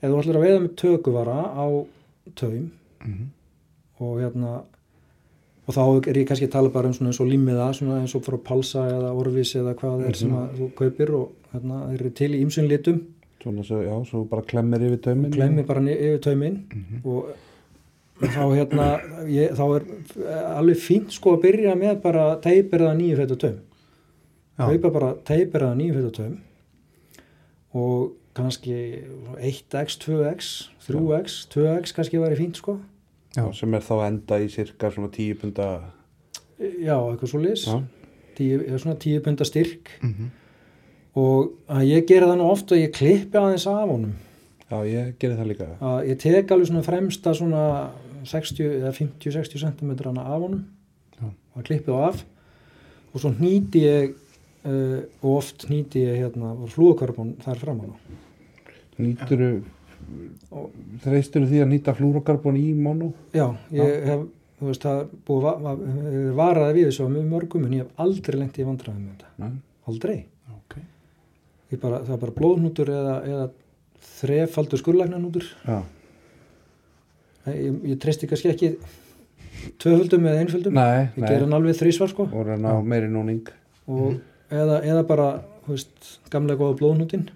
ef 0.03 0.11
þú 0.11 0.19
ætlar 0.23 0.37
að 0.39 0.45
veiða 0.47 0.61
með 0.65 0.75
tökuvara 0.83 1.39
á 1.55 1.67
taum 2.35 2.71
Mhm. 3.05 3.27
og 4.01 4.19
hérna 4.21 4.63
og 5.69 5.75
þá 5.75 6.09
er 6.09 6.15
ég 6.23 6.27
kannski 6.29 6.47
að 6.49 6.51
tala 6.53 6.69
bara 6.71 6.89
um 6.89 6.93
svona 6.95 7.11
eins 7.11 7.21
og 7.21 7.29
límiða 7.29 7.69
svona 7.75 8.01
eins 8.01 8.15
og 8.17 8.23
frá 8.25 8.37
Palsa 8.43 8.87
eða 8.89 9.13
Orvis 9.15 9.55
eða 9.55 9.75
hvað 9.75 10.01
það 10.03 10.09
er 10.09 10.15
sem 10.15 10.31
að 10.33 10.49
þú 10.59 10.69
kaupir 10.75 11.11
og 11.15 11.33
hérna 11.53 11.83
þeir 11.91 12.01
eru 12.01 12.11
til 12.11 12.31
í 12.35 12.41
ýmsum 12.45 12.69
litum. 12.69 13.01
Svona 13.43 13.63
svo, 13.65 13.83
já, 13.83 13.95
svo 14.11 14.25
bara 14.29 14.43
klemmir 14.43 14.81
yfir 14.83 14.99
tauminn 15.01 15.31
klemmi 15.33 15.63
bara 15.67 15.81
yfir 15.81 16.19
tauminn 16.21 16.57
Mhm. 16.75 17.05
og 17.05 17.27
þá 18.19 18.43
hérna 18.57 18.87
ég, 19.29 19.53
þá 19.55 19.77
er 19.77 19.85
alveg 20.59 20.77
fínt 20.77 21.11
sko 21.13 21.37
að 21.37 21.43
byrja 21.43 21.75
með 21.79 22.03
bara 22.03 22.37
teipir 22.41 22.81
eða 22.81 22.97
nýju 22.99 23.17
fættu 23.17 23.39
taum 23.39 23.59
kaupa 24.59 24.91
bara 24.93 25.15
teipir 25.25 25.61
eða 25.63 25.77
nýju 25.77 25.95
fættu 25.95 26.13
taum 26.17 26.39
og 27.75 28.13
kannski 28.39 28.77
1x, 29.37 29.99
2x 30.05 30.49
3x, 30.89 31.39
2x 31.53 31.95
kannski 31.97 32.21
væri 32.23 32.39
fínt 32.39 32.61
sko. 32.61 32.79
Já. 33.37 33.45
sem 33.55 33.75
er 33.75 33.85
þá 33.85 33.95
enda 34.07 34.39
í 34.41 34.49
cirka 34.51 34.91
svona 34.91 35.11
10 35.13 35.35
punda 35.39 35.67
já, 36.59 36.97
eitthvað 36.97 37.31
svo 37.31 37.41
lis 37.43 37.67
svona 37.69 38.97
10 38.97 39.21
punda 39.25 39.45
styrk. 39.47 39.91
Mhm. 40.03 40.31
og 41.19 41.53
að 41.69 41.85
ég 41.91 42.07
gera 42.07 42.27
það 42.31 42.39
nú 42.39 42.49
oft 42.53 42.73
og 42.73 42.79
ég 42.79 42.93
klippi 42.95 43.39
aðeins 43.39 43.67
af 43.67 43.89
honum. 43.89 44.15
Já 44.69 44.79
ég 44.85 45.15
gerir 45.19 45.37
það 45.37 45.49
líka. 45.49 45.67
Að 45.81 46.09
ég 46.09 46.19
tek 46.19 46.51
alveg 46.53 46.69
svona 46.69 46.85
fremsta 46.85 47.35
svona 47.35 47.63
60 48.25 48.61
eða 48.83 48.93
50-60 48.93 49.65
cm 49.65 50.19
af 50.19 50.41
honum. 50.41 50.65
Já. 51.19 51.31
að 51.57 51.65
klippi 51.65 51.91
þá 51.91 52.09
af. 52.09 52.25
Og 53.13 53.21
svo 53.21 53.33
hnýti 53.35 53.83
ég 53.83 54.15
uh, 54.69 55.03
og 55.23 55.37
oft 55.39 55.67
hnýti 55.69 56.05
ég 56.05 56.23
hérna 56.23 56.55
flúakarbón 56.71 57.37
þar 57.43 57.59
fram 57.59 57.81
á 57.83 57.89
Nýturu 58.99 59.51
Og- 60.51 60.71
Þreistur 61.05 61.45
því 61.47 61.59
að 61.63 61.69
nýta 61.73 61.93
flúrokarbon 61.95 62.57
í 62.57 62.71
mono? 62.75 63.11
Já, 63.35 63.45
ég 63.75 64.05
hef 64.09 64.21
þú 64.59 64.67
veist, 64.71 64.83
það 64.87 65.01
búið 65.29 65.43
va 65.45 65.53
va 65.65 65.73
varaði 66.39 66.75
við 66.79 66.87
þessu 66.89 67.05
á 67.05 67.09
mjög 67.13 67.27
mörgum 67.33 67.67
en 67.67 67.75
ég 67.77 67.83
hef 67.85 68.01
aldrei 68.05 68.39
lengt 68.41 68.59
í 68.59 68.65
vandræðum 68.67 69.03
með 69.05 69.13
þetta. 69.19 69.29
Nei. 69.39 69.51
aldrei, 69.89 70.25
Ok. 70.55 70.77
ég 71.73 71.81
bara, 71.81 71.99
það 72.05 72.15
er 72.17 72.23
bara 72.25 72.33
blóðnútur 72.39 72.89
eða, 72.95 73.15
eða 73.27 73.51
þrefaldur 74.19 74.81
skurlæknanútur 74.83 75.45
Já, 75.67 75.83
ég, 77.53 77.79
ég 77.93 78.01
treysti 78.03 78.29
kannski 78.31 78.51
ekki 78.53 78.73
tvöföldum 79.79 80.27
eða 80.29 80.43
einföldum. 80.45 80.73
Nei, 80.79 81.09
ég 81.17 81.27
ger 81.29 81.41
hann 81.45 81.53
alveg 81.57 81.77
þrísvar 81.79 82.11
sko. 82.13 82.29
Og 83.89 84.21
eða, 84.51 84.81
eða 84.85 85.03
bara 85.07 85.29
þú 85.67 85.75
veist, 85.75 86.19
gamlega 86.33 86.61
góða 86.63 86.79
blóðnútin 86.81 87.29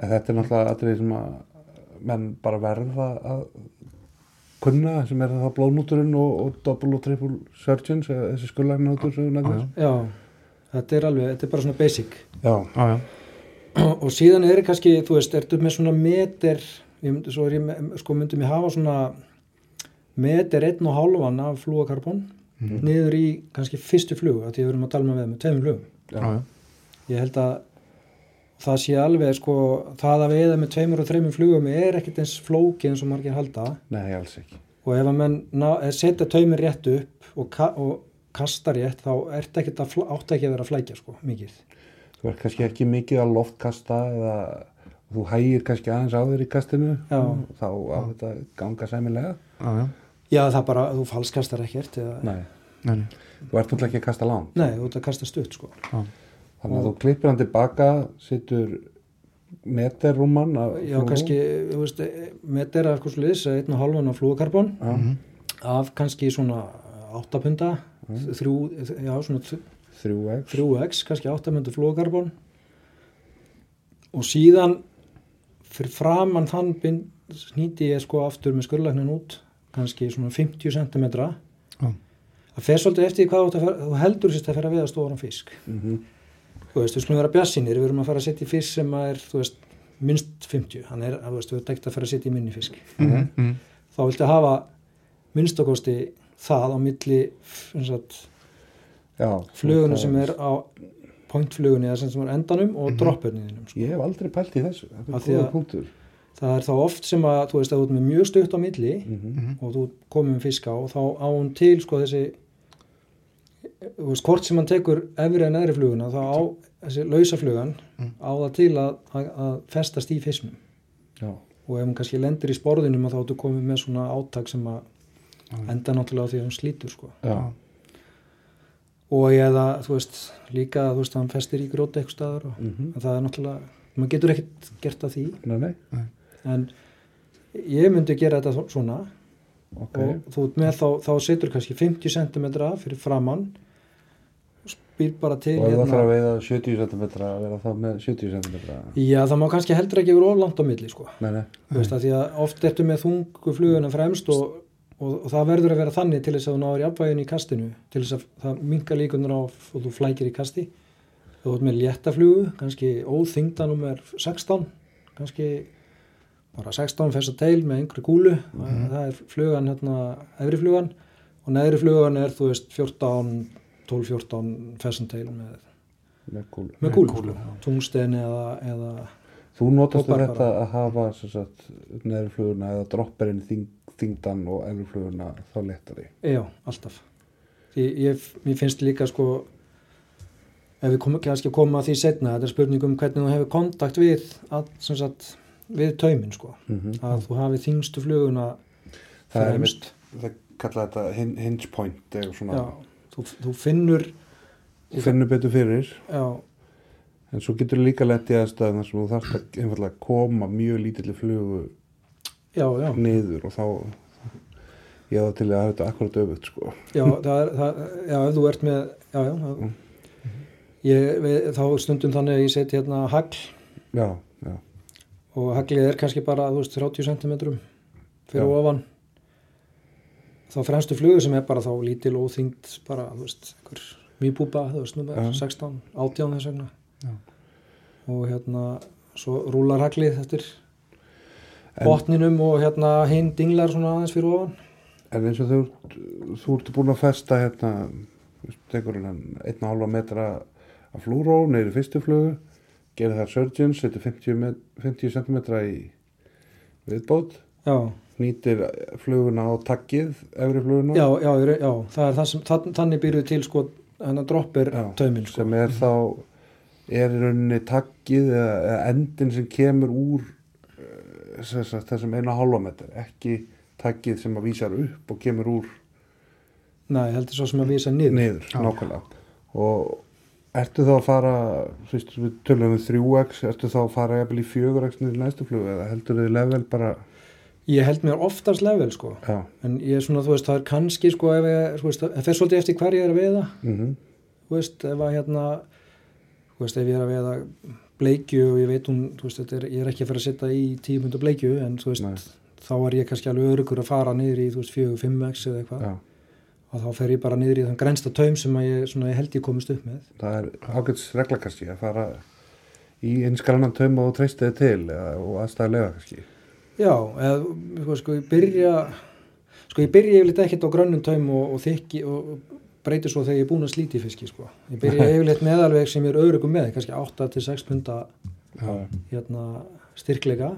en 0.00 0.08
þetta 0.14 0.32
er 0.32 0.38
náttúrulega 0.40 0.74
atrið 0.74 0.98
sem 1.02 1.12
að 1.12 1.30
menn 2.10 2.26
bara 2.42 2.58
verða 2.62 3.06
að 3.34 3.44
kunna 4.64 4.94
sem 5.08 5.22
er 5.24 5.32
það 5.32 5.54
blóðnúturinn 5.56 6.14
og, 6.20 6.32
og 6.44 6.58
double 6.64 6.96
og 6.98 7.02
triple 7.04 7.38
surgeons 7.62 8.10
eða 8.12 8.30
þessi 8.34 8.50
skurlægnútur 8.52 9.14
sem 9.14 9.28
við 9.28 9.32
Já, 9.32 9.38
nefnum 9.38 9.62
já, 9.80 9.92
þetta 10.74 10.96
er 10.98 11.06
alveg, 11.10 11.30
þetta 11.32 11.46
er 11.48 11.52
bara 11.54 11.64
svona 11.66 11.78
basic 11.80 12.16
Já, 12.44 12.54
Já, 12.76 12.84
já. 12.90 12.98
og 14.04 14.10
síðan 14.12 14.44
er 14.50 14.62
kannski, 14.66 14.96
þú 15.06 15.16
veist, 15.18 15.34
ertu 15.38 15.58
með 15.62 15.76
svona 15.76 15.92
meter, 15.96 16.64
ég 17.04 17.12
myndi, 17.14 17.32
svo 17.32 17.46
er 17.48 17.56
ég 17.60 17.64
með, 17.68 17.92
sko 18.02 18.16
myndum 18.18 18.42
ég 18.44 18.50
hafa 18.52 18.72
svona 18.74 18.96
meter 20.20 20.64
einn 20.66 20.88
og 20.90 20.96
hálfan 20.98 21.40
af 21.46 21.64
flúakarbon 21.64 22.22
Mhm. 22.60 22.82
niður 22.84 23.14
í 23.16 23.26
kannski 23.56 23.78
fyrstu 23.80 24.12
flug, 24.20 24.42
að 24.44 24.50
því 24.52 24.64
við 24.66 24.68
erum 24.68 24.82
að 24.84 24.90
tala 24.92 25.04
með 25.06 25.20
með 25.30 25.36
tveimur 25.40 25.62
flugum 25.64 25.84
Já, 26.12 26.20
já. 26.20 26.40
ég 27.08 27.22
held 27.22 27.38
að 27.40 27.52
það 28.60 28.78
sé 28.84 28.96
alveg 29.00 29.34
sko, 29.38 29.54
það 30.00 30.24
að 30.26 30.34
veiða 30.34 30.58
með 30.60 30.72
tveimur 30.76 31.02
og 31.04 31.08
þreimur 31.10 31.36
flugum 31.36 31.66
er 31.72 31.98
ekkert 32.00 32.20
eins 32.22 32.36
flóki 32.44 32.90
eins 32.90 33.02
og 33.04 33.10
margir 33.12 33.36
halda 33.36 33.66
nei, 33.94 34.10
alls 34.16 34.36
ekki 34.40 34.58
og 34.86 34.94
ef 34.96 35.06
að 35.10 35.16
menn 35.20 35.36
eh, 35.82 35.90
setja 35.94 36.26
taumir 36.30 36.62
rétt 36.64 36.86
upp 36.92 37.30
og, 37.36 37.48
ka, 37.52 37.70
og 37.76 38.00
kasta 38.36 38.72
rétt 38.76 39.02
þá 39.04 39.12
átt 39.36 39.56
ekki 39.60 40.46
að 40.48 40.52
vera 40.54 40.64
að 40.64 40.68
flækja 40.70 40.96
sko, 40.98 41.16
mikið. 41.26 41.56
Þú 42.20 42.28
er 42.30 42.36
kannski 42.40 42.64
ekki 42.66 42.86
mikið 42.88 43.20
að 43.22 43.32
loftkasta 43.36 43.98
eða 44.12 44.34
þú 45.10 45.24
hægir 45.32 45.64
kannski 45.66 45.90
aðeins 45.90 46.14
á 46.14 46.22
þér 46.30 46.44
í 46.44 46.48
kastinu 46.52 46.90
Já. 47.10 47.20
þá 47.58 47.66
á 47.70 48.00
þetta 48.12 48.32
ganga 48.60 48.88
sæmilega 48.90 49.32
Já, 49.34 49.70
já. 49.80 49.86
Já, 50.30 50.42
það 50.54 50.66
bara, 50.68 50.84
þú 50.94 51.04
falskastar 51.10 51.64
ekkert 51.64 51.96
eða, 51.98 52.18
Nei, 52.28 52.36
Nei, 52.86 52.94
nei. 53.02 53.06
þú 53.50 53.58
ert 53.58 53.72
náttúrulega 53.72 53.88
ekki 53.90 54.00
að 54.00 54.06
kasta 54.06 54.28
langt 54.30 54.60
nei, 54.60 54.68
þú 54.76 54.86
ert 54.86 54.98
að 55.00 55.06
kasta 55.08 55.26
stutt 55.28 55.56
sko. 55.58 55.70
Já. 55.90 56.04
Þannig 56.62 56.78
að 56.80 56.86
þú 56.88 56.92
klippir 57.02 57.28
hann 57.30 57.38
tilbaka 57.40 57.88
setur 58.20 58.78
meterrúman 59.66 60.56
af 60.56 60.76
Já, 60.80 60.96
flúru. 61.00 61.08
kannski, 61.10 61.38
þú 61.72 61.80
veist, 61.82 62.00
með 62.46 62.70
þeirra 62.74 62.92
eitthvað 62.96 63.14
sliðis, 63.16 63.42
einn 63.50 63.74
og 63.74 63.80
halvan 63.82 64.08
af 64.12 64.18
flúakarbon 64.20 64.70
Já. 64.80 64.92
Mhm. 64.96 65.16
af 65.62 65.94
kannski 65.94 66.30
svona 66.32 66.62
áttapunda, 67.14 67.78
þrjú, 68.08 68.54
já, 69.04 69.14
svona 69.22 69.40
þ- 69.40 69.58
þrjú 70.00 70.38
x 70.40 70.54
3x, 70.54 71.02
kannski 71.08 71.28
áttapunda 71.28 71.70
flúakarbon 71.74 72.30
og 74.12 74.24
síðan 74.26 74.78
fyrir 75.70 75.90
framann 75.94 76.46
bind, 76.82 77.04
snýti 77.30 77.90
ég 77.92 78.00
sko 78.02 78.24
aftur 78.26 78.52
með 78.56 78.66
skurlæknin 78.66 79.10
út 79.12 79.36
kannski 79.72 80.08
svona 80.10 80.30
50 80.34 80.72
cm 80.74 81.04
Já. 81.14 81.92
það 82.56 82.64
fer 82.66 82.80
svolítið 82.82 83.06
eftir 83.06 83.28
hvað 83.30 83.52
þú 83.54 83.68
að 83.70 84.00
heldur 84.02 84.30
sérst 84.34 84.48
að 84.50 84.54
fara 84.58 84.68
að 84.70 84.74
veða 84.78 84.88
stóran 84.90 85.20
fisk 85.20 85.52
mm 85.66 86.00
þú 86.72 86.84
veist, 86.84 86.96
við 86.96 87.04
skulum 87.04 87.20
vera 87.20 87.32
bjassinir 87.34 87.78
við 87.78 87.88
erum 87.88 88.02
að 88.02 88.10
fara 88.10 88.22
að 88.22 88.28
setja 88.28 88.46
í 88.46 88.50
fisk 88.50 88.76
sem 88.78 88.94
er, 88.94 89.20
þú 89.30 89.42
veist, 89.42 89.56
minnst 90.00 90.48
50, 90.48 90.86
hann 90.90 91.02
er, 91.02 91.18
þú 91.24 91.34
veist, 91.36 91.50
þú 91.50 91.56
ert 91.60 91.70
ekkert 91.74 91.86
að 91.90 91.96
fara 91.98 92.08
að 92.08 92.14
setja 92.14 92.30
í 92.30 92.34
minni 92.34 92.50
fisk 92.54 92.74
mm 92.98 93.10
-hmm. 93.10 93.54
þá 93.96 94.00
viltu 94.06 94.24
hafa 94.26 94.54
minnstakosti 95.34 95.96
það 96.40 96.74
á 96.74 96.78
milli 96.78 97.20
flugunum 99.54 99.96
það 99.96 100.02
sem 100.02 100.16
er 100.16 100.34
á 100.38 100.50
pointflugunni 101.30 101.86
eða 101.86 101.96
sem 101.96 102.22
er 102.22 102.34
endanum 102.34 102.76
og 102.76 102.90
mm 102.90 102.96
-hmm. 102.96 103.68
sko. 103.68 103.80
Ég 103.80 103.88
hef 103.88 104.00
aldrei 104.00 104.28
pælt 104.28 104.56
í 104.56 104.62
þessu, 104.62 104.86
þetta 105.06 105.32
er 105.32 105.38
góða 105.38 105.50
punktur 105.50 105.86
það 106.40 106.56
er 106.56 106.62
þá 106.64 106.72
oft 106.72 107.04
sem 107.04 107.22
að 107.22 107.42
þú 107.50 107.58
veist 107.60 107.72
að 107.72 107.78
þú 107.78 107.84
ert 107.84 107.94
með 107.96 108.06
mjög 108.08 108.26
stutt 108.26 108.54
á 108.56 108.58
milli 108.58 108.94
Mhm. 109.06 109.58
og 109.60 109.74
þú 109.74 109.88
komið 110.10 110.34
með 110.34 110.40
fiska 110.40 110.70
og 110.72 110.90
þá 110.90 111.00
á 111.20 111.26
hún 111.28 111.54
til 111.54 111.80
sko 111.80 112.00
þessi 112.00 112.32
veist 113.80 114.24
hvort 114.26 114.44
sem 114.44 114.58
hann 114.60 114.68
tekur 114.68 115.02
efri 115.16 115.44
en 115.46 115.54
neðri 115.56 115.74
fluguna 115.78 116.10
þá 116.12 116.20
á 116.20 116.38
þessi 116.84 117.04
lausaflugan 117.08 117.74
Mm. 118.00 118.12
á 118.16 118.30
það 118.32 118.52
til 118.56 118.70
að, 118.80 118.94
að, 119.12 119.26
að 119.44 119.56
festast 119.68 120.10
í 120.14 120.20
fisknum 120.24 120.54
Já, 121.20 121.28
og 121.68 121.74
ef 121.76 121.84
hún 121.84 121.94
kannski 121.98 122.20
lendir 122.20 122.48
í 122.52 122.56
sporðinum 122.56 123.08
þá 123.12 123.18
áttu 123.20 123.34
komið 123.36 123.66
með 123.68 123.82
svona 123.82 124.06
átak 124.14 124.48
sem 124.48 124.62
að 124.70 124.78
Já. 125.50 125.58
enda 125.74 125.92
náttúrulega 125.98 126.24
á 126.24 126.30
því 126.32 126.38
að 126.40 126.46
hún 126.46 126.54
slítur 126.56 126.92
sko. 126.94 127.10
Já, 127.26 127.36
og 129.10 129.32
eða 129.34 129.64
þú 129.84 129.96
veist 129.96 130.18
líka 130.54 130.84
þú 130.94 131.02
veist 131.02 131.16
að 131.16 131.20
hann 131.20 131.32
festir 131.34 131.64
í 131.64 131.68
gróti 131.72 132.00
eitthvað 132.00 132.14
staðar 132.16 132.44
og 132.50 132.60
mhm, 132.62 132.90
það 133.02 133.16
er 133.16 133.24
náttúrulega 133.26 133.60
maður 133.96 134.12
getur 134.14 134.32
ekkert 134.34 134.68
gert 134.84 135.04
að 135.08 135.14
því. 135.16 135.24
Nei, 135.50 135.56
nei, 135.64 136.04
en 136.54 136.68
ég 137.66 137.90
myndi 137.92 138.14
gera 138.20 138.38
þetta 138.40 138.68
svona. 138.70 138.98
Ok. 139.76 139.98
Og 139.98 140.30
þú 140.34 140.44
ert 140.48 140.60
með 140.62 140.70
þá, 140.78 140.86
þá 141.04 141.12
setur 141.26 141.50
kannski 141.52 141.76
50 141.78 142.14
cm 142.16 142.46
fyrir 142.80 142.98
framann 143.02 143.44
spýr 145.00 145.12
bara 145.20 145.36
til 145.40 145.56
Og 145.58 145.68
það 145.72 145.92
þarf 145.92 146.00
að 146.00 146.10
veiða 146.10 146.32
70 146.46 146.80
cm 146.80 147.04
að 147.08 147.44
vera 147.44 147.60
þá 147.60 147.68
með 147.84 148.00
70 148.04 148.34
cm 148.36 148.56
já 149.00 149.20
það 149.24 149.38
má 149.40 149.46
kannski 149.54 149.76
heldur 149.78 150.02
ekki 150.02 150.16
vera 150.16 150.32
of 150.32 150.40
langt 150.40 150.60
á 150.60 150.64
milli 150.66 150.90
sko. 150.92 151.06
Nei, 151.24 151.30
nei, 151.38 151.44
Þú 151.70 151.78
veist 151.80 151.94
að 151.96 152.04
því 152.04 152.12
að 152.18 152.42
oft 152.44 152.66
ertu 152.70 152.86
með 152.86 153.04
þungu 153.04 153.54
fluguna 153.56 153.92
fremst 153.94 154.30
og, 154.34 154.44
og, 154.98 155.14
og 155.14 155.28
það 155.32 155.50
verður 155.54 155.74
að 155.74 155.82
vera 155.84 155.96
þannig 155.96 156.24
til 156.26 156.36
þess 156.36 156.50
að 156.50 156.56
þú 156.56 156.62
náður 156.64 156.84
jafnvægin 156.84 157.24
í 157.24 157.28
kastinu 157.32 157.70
til 157.90 158.04
þess 158.04 158.18
að 158.18 158.26
það 158.44 158.62
minka 158.74 159.00
líkunar 159.00 159.34
á 159.36 159.40
og 159.40 159.80
þú 159.86 159.94
flækir 159.96 160.30
í 160.30 160.36
kasti. 160.36 160.68
Þú 161.40 161.56
ert 161.56 161.64
með 161.64 161.78
létta 161.80 162.12
flugu, 162.12 162.48
kannski 162.60 162.90
óþingda 163.08 163.66
nummer 163.70 164.02
16 164.20 164.66
kannski 165.20 165.46
bara 166.56 166.72
16 166.74 167.14
fessa 167.14 167.34
teil 167.38 167.62
með 167.64 167.84
einhverju 167.84 168.04
kúlu. 168.04 168.34
Það 168.56 169.00
er 169.04 169.22
flugan 169.30 169.70
hérna, 169.70 169.96
efri 170.42 170.60
flugan. 170.60 170.90
Og 171.46 171.54
neðri 171.56 171.80
flugan 171.80 172.18
er 172.20 172.34
þú 172.36 172.50
veist 172.50 172.68
14 172.74 173.30
12-14 173.90 174.52
fessan 174.82 175.08
teil 175.10 175.26
með, 175.30 175.56
með 176.32 176.44
kúlu. 176.54 176.72
með 176.78 176.86
Með 176.86 176.94
kúlu, 176.96 177.14
kúlu, 177.16 177.34
já. 177.36 177.50
tungsten 177.66 178.14
eða, 178.20 178.44
eða 178.74 178.92
Þú 179.60 179.66
notast 179.76 180.06
þetta 180.08 180.46
að 180.62 180.68
hafa 180.72 181.02
sem 181.18 181.28
sagt, 181.34 181.64
neðri 182.06 182.30
fluguna 182.32 182.68
eða 182.76 182.84
dropperinn 182.94 183.40
þing, 183.44 183.66
þingdan 184.00 184.44
og 184.48 184.62
efri 184.70 184.86
fluguna 184.88 185.26
þá 185.52 185.58
léttari. 185.66 186.04
Já, 186.24 186.40
alltaf. 186.70 187.00
Því 187.74 187.84
ég, 188.06 188.22
mér 188.46 188.56
finnst 188.56 188.80
líka 188.86 189.04
sko, 189.10 189.26
ef 190.80 190.88
við 190.94 190.98
komum 191.04 191.20
kannski 191.22 191.50
að 191.50 191.56
koma 191.58 191.82
að 191.82 191.90
því 191.90 191.96
setna, 192.00 192.32
þetta 192.38 192.48
er 192.48 192.52
spurning 192.54 192.86
um 192.88 192.94
hvernig 193.02 193.20
þú 193.26 193.32
hefur 193.34 193.50
kontakt 193.52 194.00
við, 194.00 194.24
að, 194.54 194.70
sem 194.82 194.96
sagt, 195.02 195.28
við 195.68 195.92
tauminn 196.00 196.32
sko, 196.34 196.54
mm 196.70 196.96
að 197.04 197.26
þú 197.26 197.38
hafi 197.42 197.60
þingstu 197.66 198.04
fluguna 198.06 198.46
Það 199.30 199.42
er 199.44 199.52
fremst. 199.52 199.90
Það 200.16 200.38
kalla 200.64 200.86
þetta 200.86 201.04
hin- 201.18 201.36
hinge 201.38 201.68
point 201.74 202.16
eða 202.22 202.32
svona, 202.34 202.56
Já, 202.56 202.64
þú, 203.20 203.40
þú 203.46 203.56
finnur, 203.64 204.06
þú 204.94 205.04
finnur 205.06 205.30
betur 205.30 205.52
fyrir. 205.54 205.92
Já, 206.10 206.24
en 207.30 207.42
svo 207.44 207.54
getur 207.58 207.80
líka 207.80 208.06
lett 208.06 208.30
í 208.32 208.38
aðstæðum 208.38 208.80
þar 208.80 208.88
sem 208.88 208.98
þú 208.98 209.06
þarfst 209.12 209.84
að 209.86 209.98
koma 210.02 210.48
mjög 210.50 210.80
lítilli 210.84 211.14
flugu 211.14 211.60
já, 212.56 212.66
já, 212.66 212.88
niður 212.96 213.46
og 213.46 213.54
þá 213.54 213.64
ég 215.10 215.22
það 215.26 215.36
til 215.38 215.46
að 215.46 215.54
hafa 215.58 215.70
þetta 215.70 215.86
akkurat 215.90 216.18
öfugt 216.22 216.50
sko. 216.50 216.72
já, 216.94 217.04
það 217.04 217.36
er, 217.36 217.52
það, 217.60 217.80
já, 218.10 218.18
ef 218.18 218.34
þú 218.36 218.48
ert 218.50 218.66
með, 218.66 218.80
já, 219.14 219.20
já, 219.20 219.32
það, 219.44 219.62
ég, 220.90 221.06
við, 221.26 221.38
þá 221.58 221.64
stundum 221.84 222.14
þannig 222.16 222.36
að 222.36 222.44
ég 222.44 222.54
seti 222.54 222.78
hérna 222.78 223.00
hagl. 223.10 223.40
Já, 223.90 224.06
já, 224.46 224.54
og 225.38 225.52
haglið 225.58 225.90
er 225.90 226.00
kannski 226.02 226.24
bara, 226.26 226.50
þú 226.50 226.64
veist, 226.64 226.78
30 226.78 227.10
cm 227.10 227.36
fyrir 228.30 228.46
ofan 228.46 228.84
þá 230.50 230.58
fremstu 230.66 230.96
flugu 230.98 231.20
sem 231.22 231.34
er 231.38 231.44
bara 231.46 231.62
þá 231.64 231.72
lítil 231.86 232.16
og 232.20 232.30
þyngd 232.34 232.70
bara, 232.88 233.08
þú 233.14 233.26
veist, 233.26 233.52
einhver 233.60 233.82
mýbúba, 234.20 234.64
þú 234.72 234.82
veist, 234.84 234.96
númer 234.98 235.20
Já. 235.20 235.30
16, 235.44 235.76
18 235.94 236.34
þess 236.36 236.48
vegna 236.50 236.68
Já. 237.04 237.12
og 238.10 238.24
hérna 238.30 238.64
svo 239.18 239.44
rúlar 239.52 239.80
haglið 239.86 240.18
eftir 240.22 240.44
En- 241.76 241.86
botninum 241.86 242.40
og 242.42 242.60
hérna 242.60 243.06
hinn 243.08 243.32
dinglar 243.38 243.70
svona 243.72 243.94
aðeins 243.94 244.12
fyrir 244.16 244.34
ofan 244.34 244.56
en 245.12 245.26
eins 245.26 245.40
og 245.42 245.48
þú, 245.50 245.60
þú 246.42 246.56
ert 246.58 246.72
búin 246.74 246.92
að 246.92 247.00
festa 247.00 247.38
hérna, 247.40 247.70
tekur 248.70 248.94
hennan 248.98 249.38
1,5 249.44 249.86
metra 249.90 250.26
af 250.94 251.02
flúró 251.04 251.44
neyri 251.50 251.70
fyrstu 251.74 252.00
flugu 252.02 252.36
gerir 252.98 253.16
það 253.18 253.32
surgeon, 253.32 253.74
setur 253.74 254.02
50, 254.02 254.34
met, 254.38 254.56
50 254.82 255.10
cm 255.14 255.38
í 255.62 255.90
viðbót 256.90 257.36
já, 257.66 257.76
nýtir 258.20 258.64
fluguna 259.02 259.44
á 259.48 259.52
takkið 259.66 260.10
efri 260.36 260.62
fluguna 260.64 260.96
já, 260.98 261.06
já, 261.24 261.30
já, 261.60 261.70
það 261.94 262.08
er 262.08 262.18
það 262.18 262.28
sem, 262.32 262.42
þann, 262.50 262.74
þannig 262.78 263.02
býrðu 263.04 263.22
til 263.30 263.40
sko, 263.46 263.62
hennar 264.00 264.26
droppir 264.30 264.72
Já, 264.74 264.84
tauminn 265.00 265.26
sko. 265.28 265.40
sem 265.42 265.56
er 265.60 265.72
þá 265.76 265.90
er 266.90 267.14
í 267.14 267.22
rauninni 267.22 267.60
takkið 267.68 268.28
eða, 268.34 268.52
eða 268.72 268.78
endin 268.92 269.32
sem 269.36 269.48
kemur 269.52 269.92
úr 269.94 270.24
eh, 270.80 271.40
sem 271.46 271.64
sagt, 271.68 271.88
þessum 271.92 272.16
eina 272.18 272.34
hálfa 272.38 272.62
metr 272.66 272.92
ekki 273.04 273.36
takkið 273.80 274.18
sem 274.24 274.36
að 274.36 274.48
vísar 274.50 274.74
upp 274.76 275.14
og 275.14 275.20
kemur 275.22 275.52
úr 275.58 275.68
Nei, 276.90 277.12
heldur 277.14 277.36
svo 277.38 277.46
sem 277.46 277.60
að 277.62 277.76
vísa 277.76 277.92
niður 277.94 278.16
niður, 278.18 278.46
Já. 278.50 278.58
nákvæmlega 278.66 279.02
og 279.60 279.98
ertu 280.58 280.82
þá 280.82 280.90
að 280.96 281.04
fara 281.06 281.34
þú 281.86 281.94
veist, 281.94 282.16
við 282.18 282.32
tölum 282.48 282.72
um 282.74 282.80
3x 282.82 283.44
ertu 283.46 283.70
þá 283.70 283.78
að 283.84 283.92
fara 283.94 284.18
jafnvel 284.18 284.42
í 284.42 284.46
4x 284.50 284.98
niður 284.98 285.20
næstu 285.22 285.46
flug 285.46 285.68
eða 285.70 285.86
heldur 285.92 286.18
þið 286.18 286.32
level 286.34 286.60
bara 286.72 286.90
Ég 287.68 287.84
held 287.86 288.02
mér 288.02 288.18
oftast 288.24 288.62
level 288.64 288.90
sko. 288.90 289.16
Já, 289.26 289.44
En 289.64 289.78
ég 289.80 289.96
er 289.96 290.00
svona, 290.00 290.22
þú 290.24 290.32
veist, 290.34 290.46
það 290.48 290.56
er 290.56 290.64
kannski 290.70 291.10
sko 291.12 291.34
ef 291.36 291.44
ég, 291.44 291.76
þú 291.80 291.88
veist, 291.90 292.00
það 292.00 292.24
fer 292.26 292.34
svolítið 292.38 292.58
eftir 292.58 292.74
hver 292.80 292.96
ég 292.96 293.04
er 293.04 293.10
að 293.12 293.20
veiða. 293.20 293.44
Mhm. 293.62 293.92
Þú 294.48 294.56
veist, 294.56 294.84
ef 294.84 294.98
að 294.98 295.14
hérna 295.14 295.44
þú 296.58 296.64
veist, 296.66 296.76
ef 296.76 296.86
ég 296.86 296.94
er 296.98 297.04
að 297.04 297.12
veiða 297.14 297.34
bleikju 298.00 298.52
og 298.52 298.58
ég 298.58 298.68
veit 298.68 298.86
hún, 298.90 299.00
þú 299.16 299.22
veist, 299.28 299.38
þetta 299.40 299.56
er, 299.56 299.68
ég 299.70 299.80
er 299.84 299.90
ekki 299.92 300.04
að 300.04 300.10
fara 300.10 300.20
að 300.20 300.26
setja 300.26 300.48
í 300.56 300.64
tíu 300.80 301.00
myndu 301.00 301.18
bleikju, 301.20 301.52
en 301.64 301.76
þú 301.78 301.92
veist 301.92 302.02
Nei. 302.02 302.14
þá 302.66 302.74
er 302.86 302.96
ég 302.98 303.06
kannski 303.08 303.30
alveg 303.30 303.52
örugur 303.54 303.78
að 303.78 303.90
fara 303.90 304.12
niður 304.14 304.38
í, 304.40 304.48
þú 304.50 304.62
veist, 304.62 304.74
fjögur, 304.74 304.98
fimm 304.98 305.22
x 305.30 305.46
eða 305.46 305.62
eitthvað. 305.62 305.98
Og 306.70 306.80
þá 306.80 306.90
fer 306.94 307.10
ég 307.10 307.20
bara 307.20 307.36
niður 307.36 307.58
í 307.58 307.64
þann 307.66 307.76
grænsta 307.80 308.12
taum 308.14 308.36
sem 308.36 308.54
að 308.56 308.66
ég, 308.68 308.88
svona, 308.88 309.08
ég 309.10 309.16
held 309.18 309.34
ég 309.34 309.42
komist 309.42 309.70
upp 309.70 309.86
með. 309.86 310.00
Það 310.20 310.36
er 310.38 310.50
ágæts 310.70 311.06
regla 311.18 311.38
kannski 311.38 311.66
að 311.70 311.80
fara 311.80 312.04
í 313.02 313.14
eins 313.26 313.42
grannan 313.42 313.72
taum 313.72 313.98
og 313.98 314.12
treysti 314.14 314.44
þið 314.46 314.58
til 314.60 314.90
og 314.94 315.40
aðstæðlega 315.44 315.94
kannski 315.96 316.22
Já, 316.80 316.94
eða, 316.96 317.34
sko, 317.82 317.98
sko, 318.00 318.16
ég 318.16 318.30
byrja 318.30 318.72
sko, 319.68 319.82
ég 319.84 319.92
byrja 319.92 320.20
yfirleitt 320.20 320.42
ekkert 320.46 320.64
á 320.64 320.68
grönnum 320.72 321.04
taum 321.04 321.28
og, 321.36 321.54
og 321.56 321.62
þykki 321.64 322.02
og 322.08 322.32
og 322.32 322.56
breyti 322.86 323.10
svo 323.12 323.20
þegar 323.26 323.36
ég 323.36 323.44
er 323.44 323.48
búin 323.50 323.66
að 323.66 323.74
slíti 323.74 324.00
fiski, 324.00 324.24
sko. 324.30 324.46
Ég 324.72 324.80
byrja 324.80 325.08
yfirleitt 325.14 325.44
með 325.44 325.64
alveg 325.66 325.90
sem 325.92 326.06
ég 326.06 326.14
er 326.14 326.20
öðrugum 326.22 326.54
með, 326.56 326.70
kannski 326.72 326.96
8-6 326.96 327.66
punda 327.68 327.98
já, 328.56 328.72
hérna, 329.12 329.44
styrkleika 330.00 330.54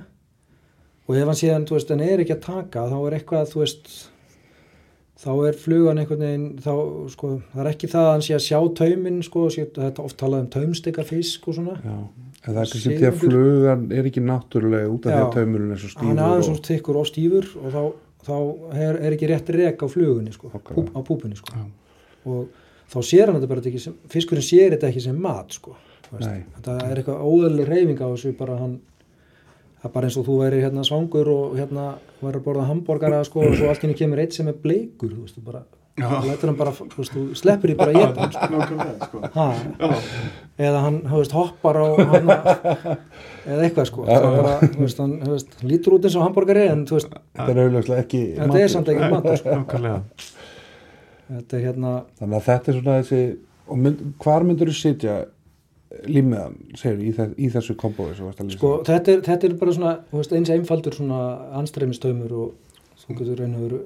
og 1.09 1.19
ef 1.19 1.27
hann 1.27 1.39
síðan, 1.39 1.67
þú 1.67 1.77
veist, 1.77 1.91
hann 1.91 2.05
er 2.07 2.23
ekki 2.23 2.37
að 2.37 2.45
taka 2.47 2.87
þá 2.93 2.97
er 3.01 3.17
eitthvað, 3.19 3.51
þú 3.51 3.65
veist 3.65 3.91
þá 5.23 5.31
er 5.49 5.59
flugan 5.59 6.01
einhvern 6.03 6.25
veginn 6.25 6.47
þá, 6.63 6.73
sko, 7.15 7.33
það 7.53 7.63
er 7.65 7.71
ekki 7.73 7.91
það 7.93 8.07
að 8.07 8.13
hann 8.13 8.25
sé 8.27 8.37
að 8.37 8.45
sjá 8.47 8.59
tauminn, 8.81 9.21
sko, 9.27 9.45
sé, 9.55 9.67
þetta 9.77 10.07
oft 10.07 10.19
talað 10.21 10.45
um 10.45 10.49
taumstika 10.57 11.05
fisk 11.07 11.47
og 11.51 11.59
svona. 11.59 11.77
Já. 11.83 11.99
það 12.47 12.63
er 12.63 12.73
kannski 12.73 12.97
því 12.97 13.11
að 13.11 13.21
flugan 13.21 13.85
er 13.99 14.09
ekki 14.11 14.25
náttúrulega 14.27 14.91
út 14.91 15.07
af 15.07 15.15
því 15.15 15.21
að 15.21 15.37
taumurinn 15.37 15.77
er 15.77 15.83
svo 15.83 15.93
stífur 15.93 16.11
hann 16.11 16.19
er 16.19 16.27
aðeins 16.27 16.51
svona 16.51 16.67
þykkur 16.71 16.99
og 16.99 17.09
stífur 17.13 17.53
og 17.61 17.77
þá, 17.77 17.85
þá 18.27 18.35
er, 18.89 18.99
er 18.99 19.17
ekki 19.17 19.31
rétt 19.31 19.55
rek 19.59 19.85
á 19.85 19.87
flugunni, 19.95 20.35
sko, 20.35 20.51
púp, 20.59 20.91
á 20.91 21.01
púpunni, 21.07 21.39
sko. 21.39 21.65
Og 22.27 22.45
þá 22.91 22.99
sér 23.07 23.31
hann 23.31 23.39
þetta 23.39 23.55
bara 23.55 23.65
ekki 23.71 23.87
sem, 23.87 23.97
fiskurinn 24.11 24.47
sér 24.47 24.75
þetta 24.75 24.91
ekki 24.91 25.07
sem 25.07 25.23
mat, 25.23 25.55
sko 25.55 25.79
þetta 26.21 26.75
er 26.85 27.01
eitthvað 27.01 27.23
óðurlega 27.25 27.69
reyfing 27.71 28.01
á 28.05 28.07
þessu 28.11 28.33
bara 28.37 28.59
hann 28.61 28.75
það 29.83 29.89
er 29.89 29.95
bara 29.97 30.09
eins 30.09 30.17
og 30.21 30.27
þú 30.29 30.39
væri 30.39 30.59
hérna 30.63 30.83
svangur 30.87 31.29
og 31.33 31.55
hérna 31.59 31.85
væri 32.23 32.39
að 32.39 32.45
borða 32.47 32.67
hambúrgara 32.69 33.23
sko 33.27 33.43
og 33.49 33.57
svo 33.59 33.71
allt 33.71 33.83
henni 33.83 33.97
kemur 33.99 34.21
eitt 34.23 34.37
sem 34.37 34.51
er 34.51 34.59
bleikur 34.63 35.11
þú 35.11 35.25
veist, 35.25 35.39
þú 35.39 35.43
bara, 35.49 35.63
bara 35.99 36.75
þú 36.77 37.01
veist, 37.01 37.17
þú 37.17 37.25
sleppur 37.41 37.73
því 37.73 37.77
bara 37.81 38.05
hann 38.05 38.37
sko. 38.37 38.49
Nákvæmlega, 38.53 39.09
sko. 39.09 39.23
ha, 39.35 39.47
Já. 39.83 39.91
eða 40.69 40.85
hann, 40.87 41.01
þú 41.09 41.23
veist, 41.25 41.35
hoppar 41.35 41.81
á 41.83 41.87
hana, 42.13 42.39
eða 43.43 43.67
eitthvað 43.67 43.91
sko 43.91 44.07
bara, 44.07 44.55
þú 44.63 44.87
veist, 44.87 45.03
hann, 45.03 45.19
veist, 45.33 45.59
lítur 45.67 45.99
út 45.99 46.07
eins 46.07 46.19
og 46.21 46.27
hambúrgari 46.29 46.69
en 46.71 46.87
þú 46.87 47.01
veist, 47.01 47.19
þetta 47.35 47.51
er 47.57 47.63
auðvitað 47.65 48.03
ekki 48.05 48.23
þetta 48.37 48.51
matur. 48.53 48.63
er 48.63 48.75
samt 48.77 48.95
ekki 48.95 49.13
matur 49.17 49.43
sko. 49.43 49.59
Nákvæmlega. 49.59 50.01
þetta 51.33 51.59
er 51.59 51.67
hérna, 51.67 51.97
þannig 52.23 52.39
að 52.39 52.51
þetta 52.53 52.71
er 52.71 52.81
svona 52.81 52.99
þessi 53.03 53.23
mynd, 53.83 54.11
hvar 54.23 54.47
myndur 54.47 54.71
þú 54.71 54.79
sitja 54.79 55.23
límiðan, 56.09 56.55
segir 56.79 57.01
í, 57.05 57.11
þess, 57.17 57.35
í 57.37 57.49
þessu 57.53 57.77
kombói 57.81 58.13
svo 58.17 58.29
varst 58.29 58.43
að 58.43 58.49
lýsa. 58.49 58.59
Sko, 58.59 58.71
þetta 58.89 59.13
er, 59.13 59.25
þetta 59.27 59.49
er 59.49 59.57
bara 59.61 59.75
svona, 59.77 59.95
þú 60.11 60.21
veist, 60.21 60.37
eins 60.39 60.53
einfaldur 60.55 60.97
svona 60.97 61.19
anstreimistaumur 61.61 62.37
og 62.39 63.03
þú 63.03 63.19
getur 63.19 63.43
raun 63.43 63.59
og 63.59 63.67
veru 63.67 63.83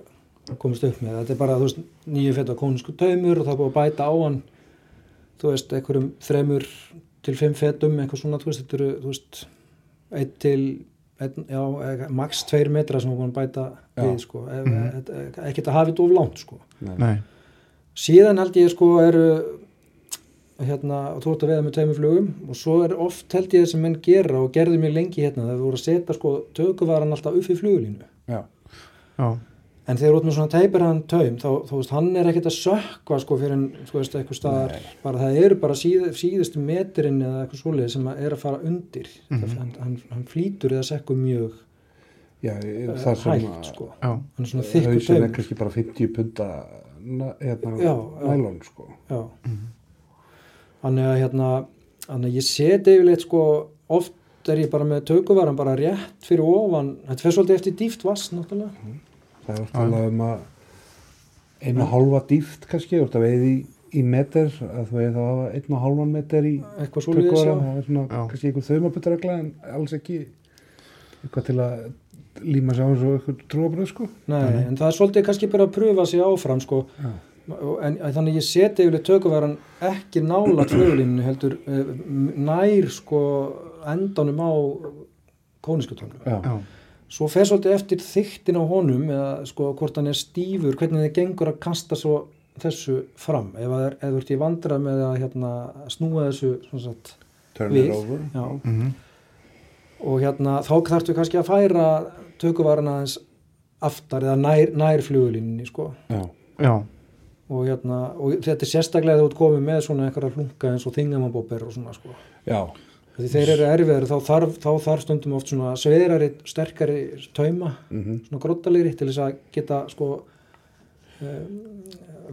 komist 0.62 0.86
upp 0.86 1.00
með. 1.02 1.18
Þetta 1.20 1.34
er 1.34 1.40
bara, 1.40 1.58
þú 1.58 1.66
veist, 1.66 1.80
nýju 2.16 2.34
feta 2.36 2.58
kónisku 2.58 2.94
taumur 3.00 3.40
og 3.40 3.48
það 3.48 3.54
er 3.54 3.60
búið 3.60 3.70
að 3.72 3.78
bæta 3.80 4.06
á 4.06 4.14
hann, 4.22 4.38
þú 5.40 5.52
veist, 5.52 5.74
einhverjum 5.76 6.10
þremur 6.28 6.68
til 7.26 7.36
fimm 7.38 7.56
fetum, 7.58 7.96
eitthvað 8.00 8.22
svona, 8.22 8.40
þú 8.42 8.50
veist, 8.52 8.62
þetta 8.62 8.78
eru, 8.78 8.90
þú 9.02 9.12
veist, 9.12 9.40
einn 10.20 10.34
til, 10.44 10.60
einn, 11.26 11.48
já, 11.50 11.62
e- 11.90 12.10
max 12.20 12.44
tveir 12.46 12.70
metra 12.72 13.02
sem 13.02 13.10
er 13.10 13.18
búið 13.18 13.32
að 13.32 13.38
bæta 13.40 13.66
Já. 13.74 14.02
við, 14.04 14.18
sko. 14.22 14.44
E 14.46 14.60
e 14.62 15.48
ekkert 15.50 15.72
að 15.72 15.78
hafa 15.80 15.90
þetta 15.90 16.06
of 16.06 16.14
langt, 16.20 16.44
sko. 16.44 16.60
Nei, 16.86 17.16
Síðan 17.96 18.36
held 18.36 18.56
ég, 18.60 18.68
sko, 18.68 18.90
eru, 19.00 19.28
hérna, 20.60 21.00
og 21.16 21.22
þú 21.24 21.32
ert 21.34 21.42
að 21.44 21.50
veða 21.52 21.64
með 21.66 21.74
tveimur 21.76 21.98
flugum 21.98 22.28
og 22.48 22.56
svo 22.56 22.76
er 22.86 22.94
oft 22.96 23.32
held 23.36 23.52
ég 23.58 23.66
sem 23.68 23.82
menn 23.84 23.98
gera 24.02 24.38
og 24.40 24.52
gerði 24.54 24.78
mér 24.80 24.94
lengi 24.96 25.20
hérna, 25.26 25.44
það 25.50 25.60
voru 25.66 25.76
að 25.80 25.84
setja, 25.84 26.14
sko, 26.16 26.32
tökuvaran 26.56 27.12
alltaf 27.12 27.36
upp 27.36 27.50
í 27.52 27.58
flugulínu. 27.60 28.08
Já, 28.32 28.40
já, 29.18 29.36
En 29.86 29.94
þegar 29.94 30.16
þú 30.16 30.18
ert 30.18 30.24
með 30.26 30.34
svona 30.34 30.50
teipirhan 30.50 30.96
taum, 31.06 31.34
þá, 31.38 31.50
þú 31.68 31.76
veist, 31.78 31.90
hann 31.94 32.08
er 32.18 32.26
ekkert 32.26 32.48
að 32.50 32.54
sökva, 32.56 33.18
sko, 33.22 33.36
fyrir 33.38 33.52
en, 33.54 33.60
þú 33.86 33.98
veist, 34.00 34.16
eitthvað 34.18 34.38
staðar, 34.40 34.72
bara 35.04 35.20
það 35.20 35.36
eru 35.44 35.58
bara 35.62 35.76
síð, 35.78 36.08
síðustu 36.18 36.58
metrinn 36.58 37.20
eða 37.22 37.44
eitthvað 37.44 37.60
svoleið 37.60 37.92
sem 37.94 38.08
að 38.10 38.24
er 38.26 38.34
að 38.34 38.40
fara 38.42 38.58
undir. 38.66 39.06
Mm 39.30 39.44
hann, 39.60 39.70
hann, 39.84 39.94
hann 40.10 40.24
flýtur 40.26 40.74
eða 40.74 40.88
sekkur 40.90 41.20
mjög 41.20 41.54
já, 42.42 42.56
uh, 42.58 42.98
það 43.04 43.22
sem 43.22 43.32
hægt, 43.46 43.70
sko. 43.70 43.86
já, 44.02 44.10
Hann 44.10 44.42
er 44.42 44.50
svona 44.50 44.66
þykkur 44.72 44.90
hausin 44.90 45.14
er 45.14 45.20
taumur. 45.20 45.34
kannski 45.38 45.60
bara 45.62 45.70
50 45.78 46.12
punta 46.18 46.48
hérna, 47.46 47.76
Já, 47.78 47.94
já. 47.94 48.26
nælon, 48.26 48.58
sko. 48.66 48.88
Þannig 50.84 51.08
að, 51.10 51.16
hérna, 51.22 51.50
þannig 52.06 52.30
að 52.30 52.38
ég 52.38 52.46
seti 52.46 52.96
yfirleitt, 52.96 53.24
sko, 53.24 53.42
oft 53.96 54.50
er 54.52 54.60
ég 54.62 54.70
bara 54.70 54.86
með 54.86 55.06
tökuvaran 55.10 55.58
bara 55.58 55.76
rétt 55.78 56.26
fyrir 56.26 56.46
ofan, 56.46 56.92
þetta 57.08 57.24
fer 57.24 57.34
svolítið 57.34 57.58
eftir 57.58 57.76
dýft 57.80 58.04
vass, 58.06 58.28
náttúrulega. 58.34 58.92
Það 59.46 59.62
er 59.62 59.80
alveg 59.82 60.12
um 60.12 60.22
að 60.26 60.36
einu 61.66 61.88
hálfa 61.90 62.22
dýft 62.30 62.68
kannski, 62.70 63.00
þú 63.00 63.08
ert 63.08 63.18
að 63.18 63.26
veið 63.26 63.44
í, 63.48 63.54
í 63.96 64.02
meter, 64.06 64.50
að 64.66 64.90
þú 64.90 64.98
veið 65.00 65.12
þá 65.16 65.20
hafa 65.24 65.46
einu 65.56 65.76
og 65.78 65.84
hálfan 65.84 66.14
meter 66.14 66.48
í 66.48 66.54
já. 67.48 67.54
það 67.62 67.78
er 67.80 67.86
svona 67.88 68.06
Já. 68.06 68.18
kannski 68.32 68.50
einhver 68.50 68.66
þaumabutarregla 68.68 69.38
en 69.40 69.52
alls 69.76 69.94
ekki 69.96 70.18
eitthvað 71.22 71.48
til 71.48 71.56
að 71.64 71.86
líma 72.44 72.76
sig 72.76 72.84
á 72.84 72.88
eins 72.90 73.04
og 73.06 73.14
eitthvað 73.16 73.46
trúabröð, 73.54 73.88
sko. 73.90 74.08
Nei, 74.28 74.42
en 74.66 74.76
það 74.76 74.90
er 74.90 74.98
svolítið 74.98 75.26
kannski 75.30 75.50
bara 75.50 75.66
að 75.66 75.76
pröfa 75.78 76.06
sig 76.10 76.22
áfram, 76.22 76.60
sko. 76.62 76.82
Já. 77.00 77.14
En 77.46 77.98
en 78.02 78.14
þannig 78.14 78.32
að 78.34 78.38
ég 78.40 78.46
seti 78.46 78.82
yfirleitt 78.82 79.06
tökuvaran 79.06 79.56
ekki 79.86 80.22
nála 80.24 80.64
flugulínu 80.66 81.22
heldur 81.22 81.58
eh, 81.66 81.92
nær, 82.36 82.88
sko, 82.90 83.20
endanum 83.86 84.40
á 84.42 84.50
já, 86.26 86.56
Svo 87.06 87.28
fer 87.30 87.46
svolítið 87.46 87.74
eftir 87.76 88.00
þyktin 88.02 88.58
á 88.58 88.62
honum 88.66 89.04
eða 89.06 89.28
sko 89.46 89.70
hvort 89.78 89.98
hann 90.00 90.10
er 90.10 90.18
stífur, 90.18 90.74
hvernig 90.74 91.04
þið 91.04 91.12
gengur 91.20 91.52
að 91.52 91.60
kasta 91.62 91.98
svo 91.98 92.16
þessu 92.62 92.96
fram. 93.20 93.52
Ef, 93.54 93.68
það 93.70 93.84
er, 93.84 93.96
ef 94.00 94.10
þú 94.10 94.20
ert 94.22 94.32
í 94.32 94.38
vandra 94.40 94.78
með 94.82 95.02
að 95.06 95.18
hérna, 95.22 95.52
snúa 95.92 96.26
þessu 96.30 96.50
svona 96.66 96.84
sagt, 96.88 97.12
turn 97.54 97.76
Við. 97.76 97.86
it 97.86 97.94
over. 97.94 98.24
já, 98.34 98.44
mhm, 98.64 98.90
og 100.10 100.18
hérna 100.24 100.56
þá 100.66 100.74
þarftu 100.90 101.16
kannski 101.16 101.40
að 101.40 101.48
færa 101.52 101.86
tökuvarana 102.42 102.98
aðeins 102.98 103.16
aftar 103.86 104.26
eða 104.26 104.36
nær, 104.40 104.74
nær 104.74 105.04
flugulínunni 105.06 105.68
sko. 105.68 105.92
Já, 106.10 106.24
já, 106.58 106.72
Og, 107.46 107.62
hérna, 107.68 108.00
og 108.18 108.40
þetta 108.42 108.66
er 108.66 108.70
sérstaklega 108.72 109.14
þegar 109.14 109.22
þú 109.22 109.30
ert 109.30 109.38
komið 109.38 109.60
með 109.68 109.80
svona 109.86 110.06
einhverja 110.08 110.34
hlunga 110.34 110.70
eins 110.72 110.86
og 110.88 110.94
þingamabóper 110.96 111.62
og 111.62 111.74
svona 111.76 111.92
sko. 111.94 112.14
já, 112.46 112.60
Því 113.16 113.28
þeir 113.32 113.50
eru 113.54 113.64
erfiðar 113.70 114.04
þá 114.10 114.16
þarf, 114.26 114.56
þá 114.60 114.70
þarf 114.84 115.04
stundum 115.06 115.36
oft 115.38 115.48
svona 115.48 115.70
sveirari, 115.80 116.26
sterkari 116.44 116.96
tauma 117.36 117.70
mhm, 117.88 118.18
svona 118.26 118.40
gróttalegri 118.42 118.92
til 118.98 119.08
þess 119.08 119.22
að 119.24 119.38
geta 119.54 119.78
sko 119.88 120.08
um, 121.22 121.54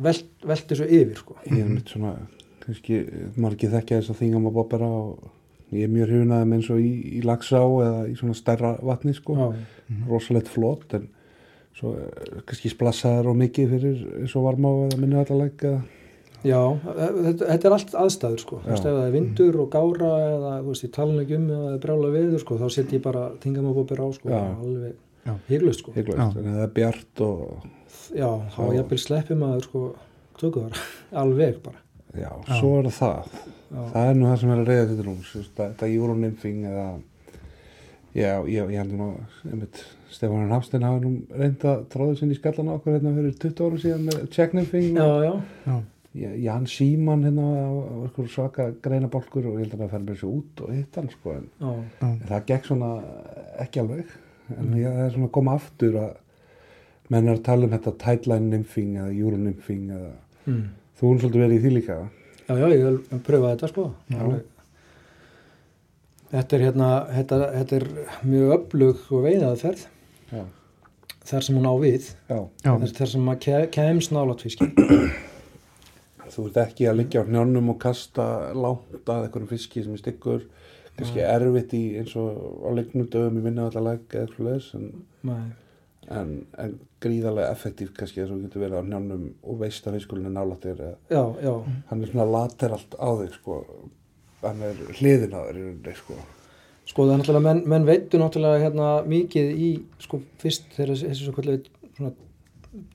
velt, 0.04 0.28
velt 0.44 0.66
þessu 0.74 0.90
yfir 0.90 1.22
sko. 1.22 1.38
ég 1.48 1.62
er 1.62 1.70
mitt 1.72 1.94
svona 1.94 2.18
kannski 2.66 3.00
margir 3.40 3.72
þekkja 3.72 4.02
þess 4.02 4.14
að 4.14 4.20
þingam 4.24 4.50
að 4.50 4.58
boppera 4.58 4.90
og 4.90 5.32
ég 5.74 5.88
er 5.88 5.94
mjög 5.94 6.12
hrifin 6.12 6.36
að 6.36 6.44
þeim 6.44 6.56
eins 6.58 6.70
og 6.74 6.84
í, 6.84 6.92
í 7.20 7.24
lagsá 7.26 7.62
eða 7.62 8.04
í 8.10 8.16
svona 8.20 8.38
stærra 8.38 8.74
vatni 8.84 9.16
sko, 9.18 9.52
rosalegt 10.10 10.52
flott 10.52 10.98
en 10.98 11.08
svo 11.78 11.96
eh, 11.98 12.40
kannski 12.48 12.72
splassaðar 12.74 13.30
og 13.32 13.38
mikið 13.42 13.72
fyrir 13.76 14.02
eins 14.22 14.36
og 14.40 14.46
varmá 14.48 14.72
eða 14.88 15.00
minni 15.02 15.20
allaleg 15.22 15.64
eða 15.70 15.82
já 16.44 16.60
þetta, 16.84 17.46
þetta 17.48 17.68
er 17.70 17.74
allt 17.78 17.94
aðstæður 18.04 18.42
sko. 18.44 18.58
Þú 18.66 18.72
veist, 18.74 18.86
ef 18.90 18.98
það 18.98 19.06
er 19.08 19.14
vindur 19.16 19.60
og 19.64 19.70
gára 19.72 20.10
eða 20.28 20.50
þú 20.60 20.74
veist, 20.74 20.84
ég 20.84 20.92
tala 20.98 21.22
ekki 21.24 21.38
um 21.40 21.46
eða 21.50 21.62
það 21.70 21.78
er 21.78 21.84
brjála 21.86 22.10
veður 22.18 22.42
sko, 22.44 22.58
þá 22.60 22.66
set 22.76 22.92
ég 22.98 23.04
bara 23.06 23.22
tingamabópir 23.46 24.02
á 24.04 24.08
sko, 24.18 24.30
Já. 24.34 24.42
alveg 24.60 24.98
Já. 25.24 25.34
hygglust 25.48 25.80
sko. 25.86 25.94
hygglust, 25.96 26.20
Já. 26.20 26.42
en 26.44 26.50
það 26.58 26.66
er 26.68 26.74
bjart 26.80 27.24
og 27.24 27.70
Já, 28.14 28.30
þá 28.58 28.60
Já. 28.60 28.74
jafnvel 28.80 29.00
sleppi 29.06 29.40
maður 29.40 29.64
sko, 29.70 29.84
tökuðar, 30.44 30.84
alveg 31.24 31.62
bara. 31.64 31.80
já, 32.14 32.30
Já. 32.44 32.60
svo 32.60 32.74
er 32.82 32.92
það 32.92 33.32
Já, 33.74 33.82
það 33.96 34.10
er 34.12 34.20
nú 34.20 34.28
það 34.28 34.40
sem 34.44 34.52
er 34.54 34.60
að 34.66 34.68
reyða 34.74 34.98
þú 35.00 35.16
veist, 35.16 35.54
þetta 35.58 35.88
euronymfing 35.96 36.66
eða 36.70 36.88
já, 38.14 38.32
ég, 38.46 38.68
ég 38.76 38.78
heldur 38.84 39.00
nú 39.00 39.08
einmitt, 39.50 39.80
Stefán 40.14 40.52
Hafstein 40.54 40.86
hafi 40.86 41.02
nú 41.04 41.12
reynda 41.34 41.80
tróðið 41.94 42.22
sinni 42.22 42.38
í 42.38 42.40
skallan 42.40 42.72
okkur 42.76 42.98
hérna 42.98 43.16
fyrir 43.16 43.36
20 43.42 43.66
árum 43.66 43.82
síðan 43.82 44.08
með 44.08 44.24
checknymfing 44.36 44.98
já, 44.98 45.08
já, 45.26 45.34
já, 45.68 45.76
Já, 46.14 46.30
Jan 46.38 46.68
Síman 46.70 47.24
hérna 47.26 47.46
var 47.74 48.28
svaka 48.30 48.68
greinabálkur 48.86 49.48
og 49.50 49.56
ég 49.58 49.66
held 49.66 49.80
að 49.80 49.80
það 49.82 49.94
fær 49.96 50.04
mér 50.06 50.20
svo 50.20 50.34
út 50.38 50.62
og 50.62 50.74
hitt 50.76 51.00
hann 51.00 51.10
sko 51.10 51.34
en, 51.40 51.48
já, 51.58 51.72
já, 51.74 52.10
en 52.12 52.20
það 52.30 52.44
gekk 52.52 52.68
svona 52.70 52.90
ekki 53.64 53.82
alveg 53.82 54.12
en 54.54 54.76
ég, 54.78 54.86
það 54.86 55.06
er 55.08 55.16
svona 55.16 55.32
koma 55.40 55.56
aftur 55.58 55.98
að 56.04 56.12
menn 57.14 57.30
er 57.32 57.40
að 57.40 57.46
tala 57.48 57.66
um 57.66 57.74
þetta 57.74 57.96
tightline 58.04 58.52
nymphing 58.52 59.00
eða 59.02 59.16
euronymphing 59.16 59.88
eða 59.98 60.12
mm. 60.46 60.68
þú 61.00 61.10
hún 61.10 61.24
svolítið 61.24 61.46
verið 61.48 61.58
í 61.58 61.64
því 61.64 61.74
líka 61.80 61.98
já, 61.98 62.54
já, 62.54 62.68
ég 62.76 62.86
vil 62.86 63.24
pröfa 63.26 63.56
þetta 63.56 63.72
sko. 63.72 63.88
Já. 64.12 64.20
Alveg. 64.20 64.50
Þetta 66.34 66.58
er 66.58 66.64
hérna, 66.66 66.92
þetta, 67.14 67.38
þetta 67.54 67.76
er 67.78 67.88
mjög 68.26 68.54
öflug 68.56 69.02
og 69.14 69.28
veiðaðferð 69.28 69.84
já, 70.34 70.44
þar 71.30 71.46
sem 71.48 71.60
hún 71.60 71.70
á 71.70 71.76
við. 71.82 72.10
þar, 72.30 72.42
sem 73.14 73.24
maður 73.28 73.44
ke 73.46 73.62
kemst 73.78 74.14
nálat 74.16 74.44
fiski. 74.44 74.70
Þú 76.34 76.48
ert 76.50 76.60
ekki 76.64 76.88
að 76.90 77.00
liggja 77.02 77.22
á 77.22 77.30
hnjónum 77.30 77.70
og 77.74 77.80
kasta 77.84 78.26
langt 78.58 79.10
að 79.12 79.28
einhverjum 79.28 79.50
fiski 79.52 79.84
sem 79.86 79.94
er 79.94 80.02
stykkur 80.02 80.46
kannski 80.98 81.24
erfitt 81.26 81.74
í 81.78 81.84
eins 82.00 82.14
og 82.20 82.66
á 82.66 82.70
leiknum 82.78 83.10
dögum 83.12 83.40
í 83.40 83.44
legg 83.88 84.14
eða 84.14 84.28
eitthvað 84.28 84.50
leis 84.50 84.68
en, 84.78 84.88
Nei. 85.26 85.46
en, 86.14 86.34
en 86.62 86.76
gríðarlega 87.04 87.54
effektív 87.54 87.94
kannski 87.98 88.22
þess 88.22 88.30
að 88.30 88.36
þú 88.36 88.48
getur 88.48 88.64
verið 88.66 88.78
á 88.78 88.88
hnjónum 88.90 89.26
og 89.42 89.60
veist 89.64 89.90
að 89.90 89.98
fiskurinn 89.98 90.30
er 90.30 90.36
eða 90.86 90.92
já, 91.10 91.24
já, 91.48 91.54
hann 91.90 92.06
er 92.06 92.14
svona 92.14 92.30
lateralt 92.30 92.98
á 92.98 93.10
þig 93.24 93.36
sko. 93.40 93.60
Hann 94.44 94.64
er 94.70 94.82
hliðin 95.00 95.38
á 95.38 95.42
rauninni 95.50 95.98
sko 95.98 96.18
sko 96.94 97.08
það 97.08 97.16
er 97.16 97.22
náttúrulega 97.24 97.46
menn, 97.50 97.62
menn 97.74 97.90
veitu 97.90 98.22
náttúrulega 98.22 98.62
hérna 98.62 98.94
mikið 99.10 99.52
í 99.58 99.70
sko 100.06 100.22
fyrst 100.42 100.70
þegar 100.78 100.94
þessi 101.02 101.26
svo 101.26 101.34
kvöldlega 101.36 101.92
svona 101.98 102.14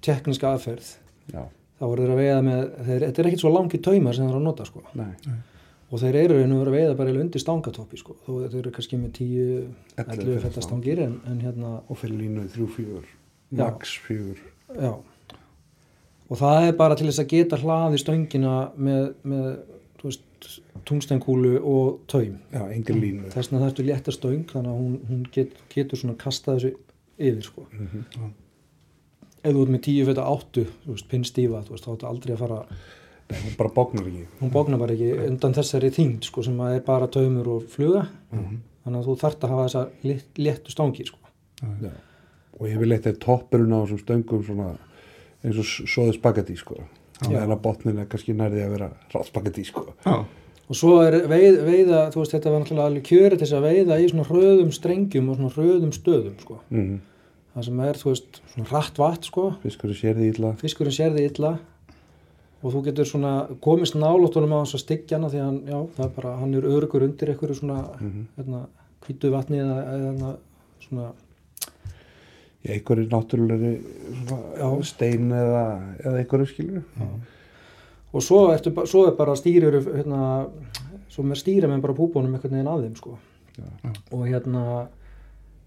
tekniska 0.07 0.55
aðferð. 0.55 0.89
Já, 1.35 1.43
þá 1.79 1.85
voru 1.85 2.07
þeir 2.07 2.15
að 2.15 2.21
veiða 2.23 2.41
með, 2.47 2.65
þeir, 2.89 3.05
þetta 3.09 3.23
er 3.23 3.31
ekkit 3.31 3.45
svo 3.45 3.53
langi 3.55 3.81
taumar 3.85 4.17
sem 4.17 4.25
þeir 4.27 4.33
eru 4.35 4.41
að 4.41 4.47
nota 4.49 4.67
sko. 4.69 4.83
Nei, 4.99 5.13
og 5.89 6.03
þeir 6.03 6.19
eru 6.23 6.39
einu 6.43 6.59
verið 6.61 6.73
að 6.73 6.79
veiða 6.79 6.97
bara 6.99 7.15
undir 7.25 7.43
stangatoppi 7.43 8.01
sko. 8.01 8.17
Þó 8.27 8.33
þeir 8.45 8.59
eru 8.63 8.73
kannski 8.79 8.99
með 9.01 9.13
10 9.19 9.39
11 9.99 10.25
11 10.25 10.43
fetta 10.47 10.65
stangir. 10.65 11.03
en, 11.05 11.15
en 11.31 11.39
hérna 11.45 11.77
og 11.89 11.99
fyrir 12.01 12.19
línu 12.23 12.49
þrjú 12.55 12.67
fjúr 12.75 13.07
Já. 13.49 13.63
max 13.65 13.95
fjúr 14.05 14.37
já. 14.77 14.93
Og 16.29 16.37
það 16.37 16.67
er 16.69 16.75
bara 16.77 16.97
til 16.99 17.07
þess 17.09 17.23
að 17.23 17.31
geta 17.33 17.57
hlaði 17.63 18.01
stöngina 18.03 18.57
með, 18.77 19.07
með 19.25 19.47
tungsteinkúlu 20.89 21.55
og 21.61 22.01
taum. 22.11 22.39
Já, 22.53 22.63
engin 22.73 23.01
línu. 23.03 23.31
Þess 23.33 23.51
vegna 23.51 23.65
þarftu 23.67 23.87
létta 23.87 24.15
stöng 24.15 24.45
þannig 24.51 24.71
að 24.73 24.79
hún, 24.83 24.95
hún 25.09 25.25
get, 25.35 25.57
getur 25.73 26.01
svona 26.01 26.17
kastað 26.21 26.61
þessu 26.61 26.71
yfir 27.19 27.43
sko. 27.43 27.67
Mhm. 27.73 28.31
ef 29.39 29.55
þú 29.55 29.61
ert 29.63 29.71
með 29.71 29.83
10 29.87 30.07
feta 30.09 30.25
8 30.27 30.65
þú 30.85 30.95
veist, 30.95 31.09
pinnstífa, 31.09 31.61
þú 31.65 31.75
veist, 31.75 31.85
þá 31.85 31.93
ertu 31.93 32.09
aldrei 32.09 32.35
að 32.35 32.41
fara 32.43 32.65
Nei, 33.29 33.39
hún 33.45 33.57
bara 33.59 33.69
bóknar 33.69 34.07
ekki. 34.09 34.23
Hún 34.41 34.51
bóknar 34.51 34.81
bara 34.81 34.95
ekki 34.95 35.29
undan 35.29 35.53
þessari 35.53 35.91
þyngd 35.93 36.25
sko, 36.25 36.43
sem 36.43 36.57
að 36.65 36.79
er 36.79 36.85
bara 36.87 37.11
taumur 37.13 37.49
og 37.59 37.67
fluga. 37.69 38.07
Mhm. 38.33 38.61
þannig 38.85 39.03
að 39.03 39.09
þú 39.09 39.17
þarft 39.21 39.45
að 39.45 39.53
hafa 39.53 39.65
þessa 39.69 39.83
létt, 40.09 40.29
léttu 40.39 40.73
stangir 40.73 41.07
sko. 41.07 41.19
já. 41.83 41.91
og 42.59 42.67
ég 42.67 42.79
vil 42.79 42.93
eitthvað 42.95 43.19
toppurinn 43.23 43.75
á 43.75 43.79
þessum 43.83 44.01
stöngum 44.03 44.45
svona 44.47 44.69
eins 45.45 45.59
og 45.59 45.67
svoðu 45.87 46.15
spagetti 46.17 46.57
sko 46.59 46.79
En 47.27 47.51
að 47.51 47.63
botnin 47.65 47.99
er 47.99 48.07
kannski 48.11 48.35
nærði 48.37 48.63
að 48.63 48.75
vera 48.77 48.91
ráðspagetti 49.11 49.65
sko 49.67 49.89
já, 50.05 50.21
og 50.69 50.77
svo 50.77 50.99
er 51.01 51.17
veið, 51.29 51.61
veiða, 51.65 52.03
þú 52.13 52.23
veist, 52.23 52.35
þetta 52.35 52.53
var 52.53 52.63
náttúrulega 52.63 52.91
alveg 52.91 53.07
kjöri 53.09 53.39
til 53.39 53.47
þess 53.47 53.57
að 53.57 53.67
veiða 53.67 53.97
í 53.99 54.11
svona 54.11 54.27
hröðum 54.29 54.73
strengjum 54.77 55.31
og 55.33 55.39
svona 55.39 55.55
hröðum 55.55 55.95
stöðum 55.97 56.37
sko. 56.43 56.59
mm. 56.69 56.99
það 57.55 57.69
sem 57.69 57.83
er, 57.87 58.01
þú 58.03 58.13
veist, 58.13 58.41
svona 58.53 58.71
hratt 58.73 59.01
vatn 59.01 59.29
sko. 59.31 59.47
fiskur 59.65 59.95
sér 59.97 60.19
því 60.19 60.31
illa 60.35 60.53
fiskurinn 60.61 60.97
sér 60.99 61.15
því 61.17 61.27
illa 61.31 61.55
og 62.59 62.75
þú 62.75 62.83
getur 62.89 63.09
svona 63.09 63.33
komist 63.65 63.97
nálóttunum 63.97 64.57
á 64.59 64.61
hans 64.61 64.75
að 64.77 64.85
styggja 64.85 65.19
hana 65.19 65.31
því 65.33 65.41
að 65.41 65.49
hann, 65.49 65.59
já, 65.63 65.79
það 65.97 66.05
er 66.09 66.13
bara, 66.19 66.35
hann 66.43 66.55
er 66.59 66.69
örugur 66.69 67.07
undir 67.07 67.33
einhverju 67.33 67.59
svona, 67.61 67.79
hérna, 68.37 68.63
hvítu 69.07 69.31
vatni 69.33 69.63
eða, 69.63 69.79
eða 69.95 70.33
svona, 70.85 71.13
í 72.67 72.73
einhverju 72.75 73.09
Já. 74.59 74.69
stein 74.85 75.31
eða, 75.33 75.65
eða 76.03 76.19
einhverju 76.23 76.47
skilur 76.51 76.83
og 78.13 78.23
svo, 78.25 78.39
ertu, 78.55 78.73
svo 78.89 79.07
er 79.07 79.17
bara 79.19 79.35
stýrir, 79.37 79.77
hérna, 79.85 80.47
svo 81.13 81.23
með 81.29 81.43
stýra 81.43 81.69
með 81.69 81.83
bara 81.85 81.95
púbónum 81.99 82.35
einhvern 82.39 82.55
veginn 82.57 82.71
að 82.73 82.87
þeim, 82.87 82.95
sko. 82.97 83.19
Já. 83.59 83.91
Og 84.17 84.23
hérna, 84.25 84.63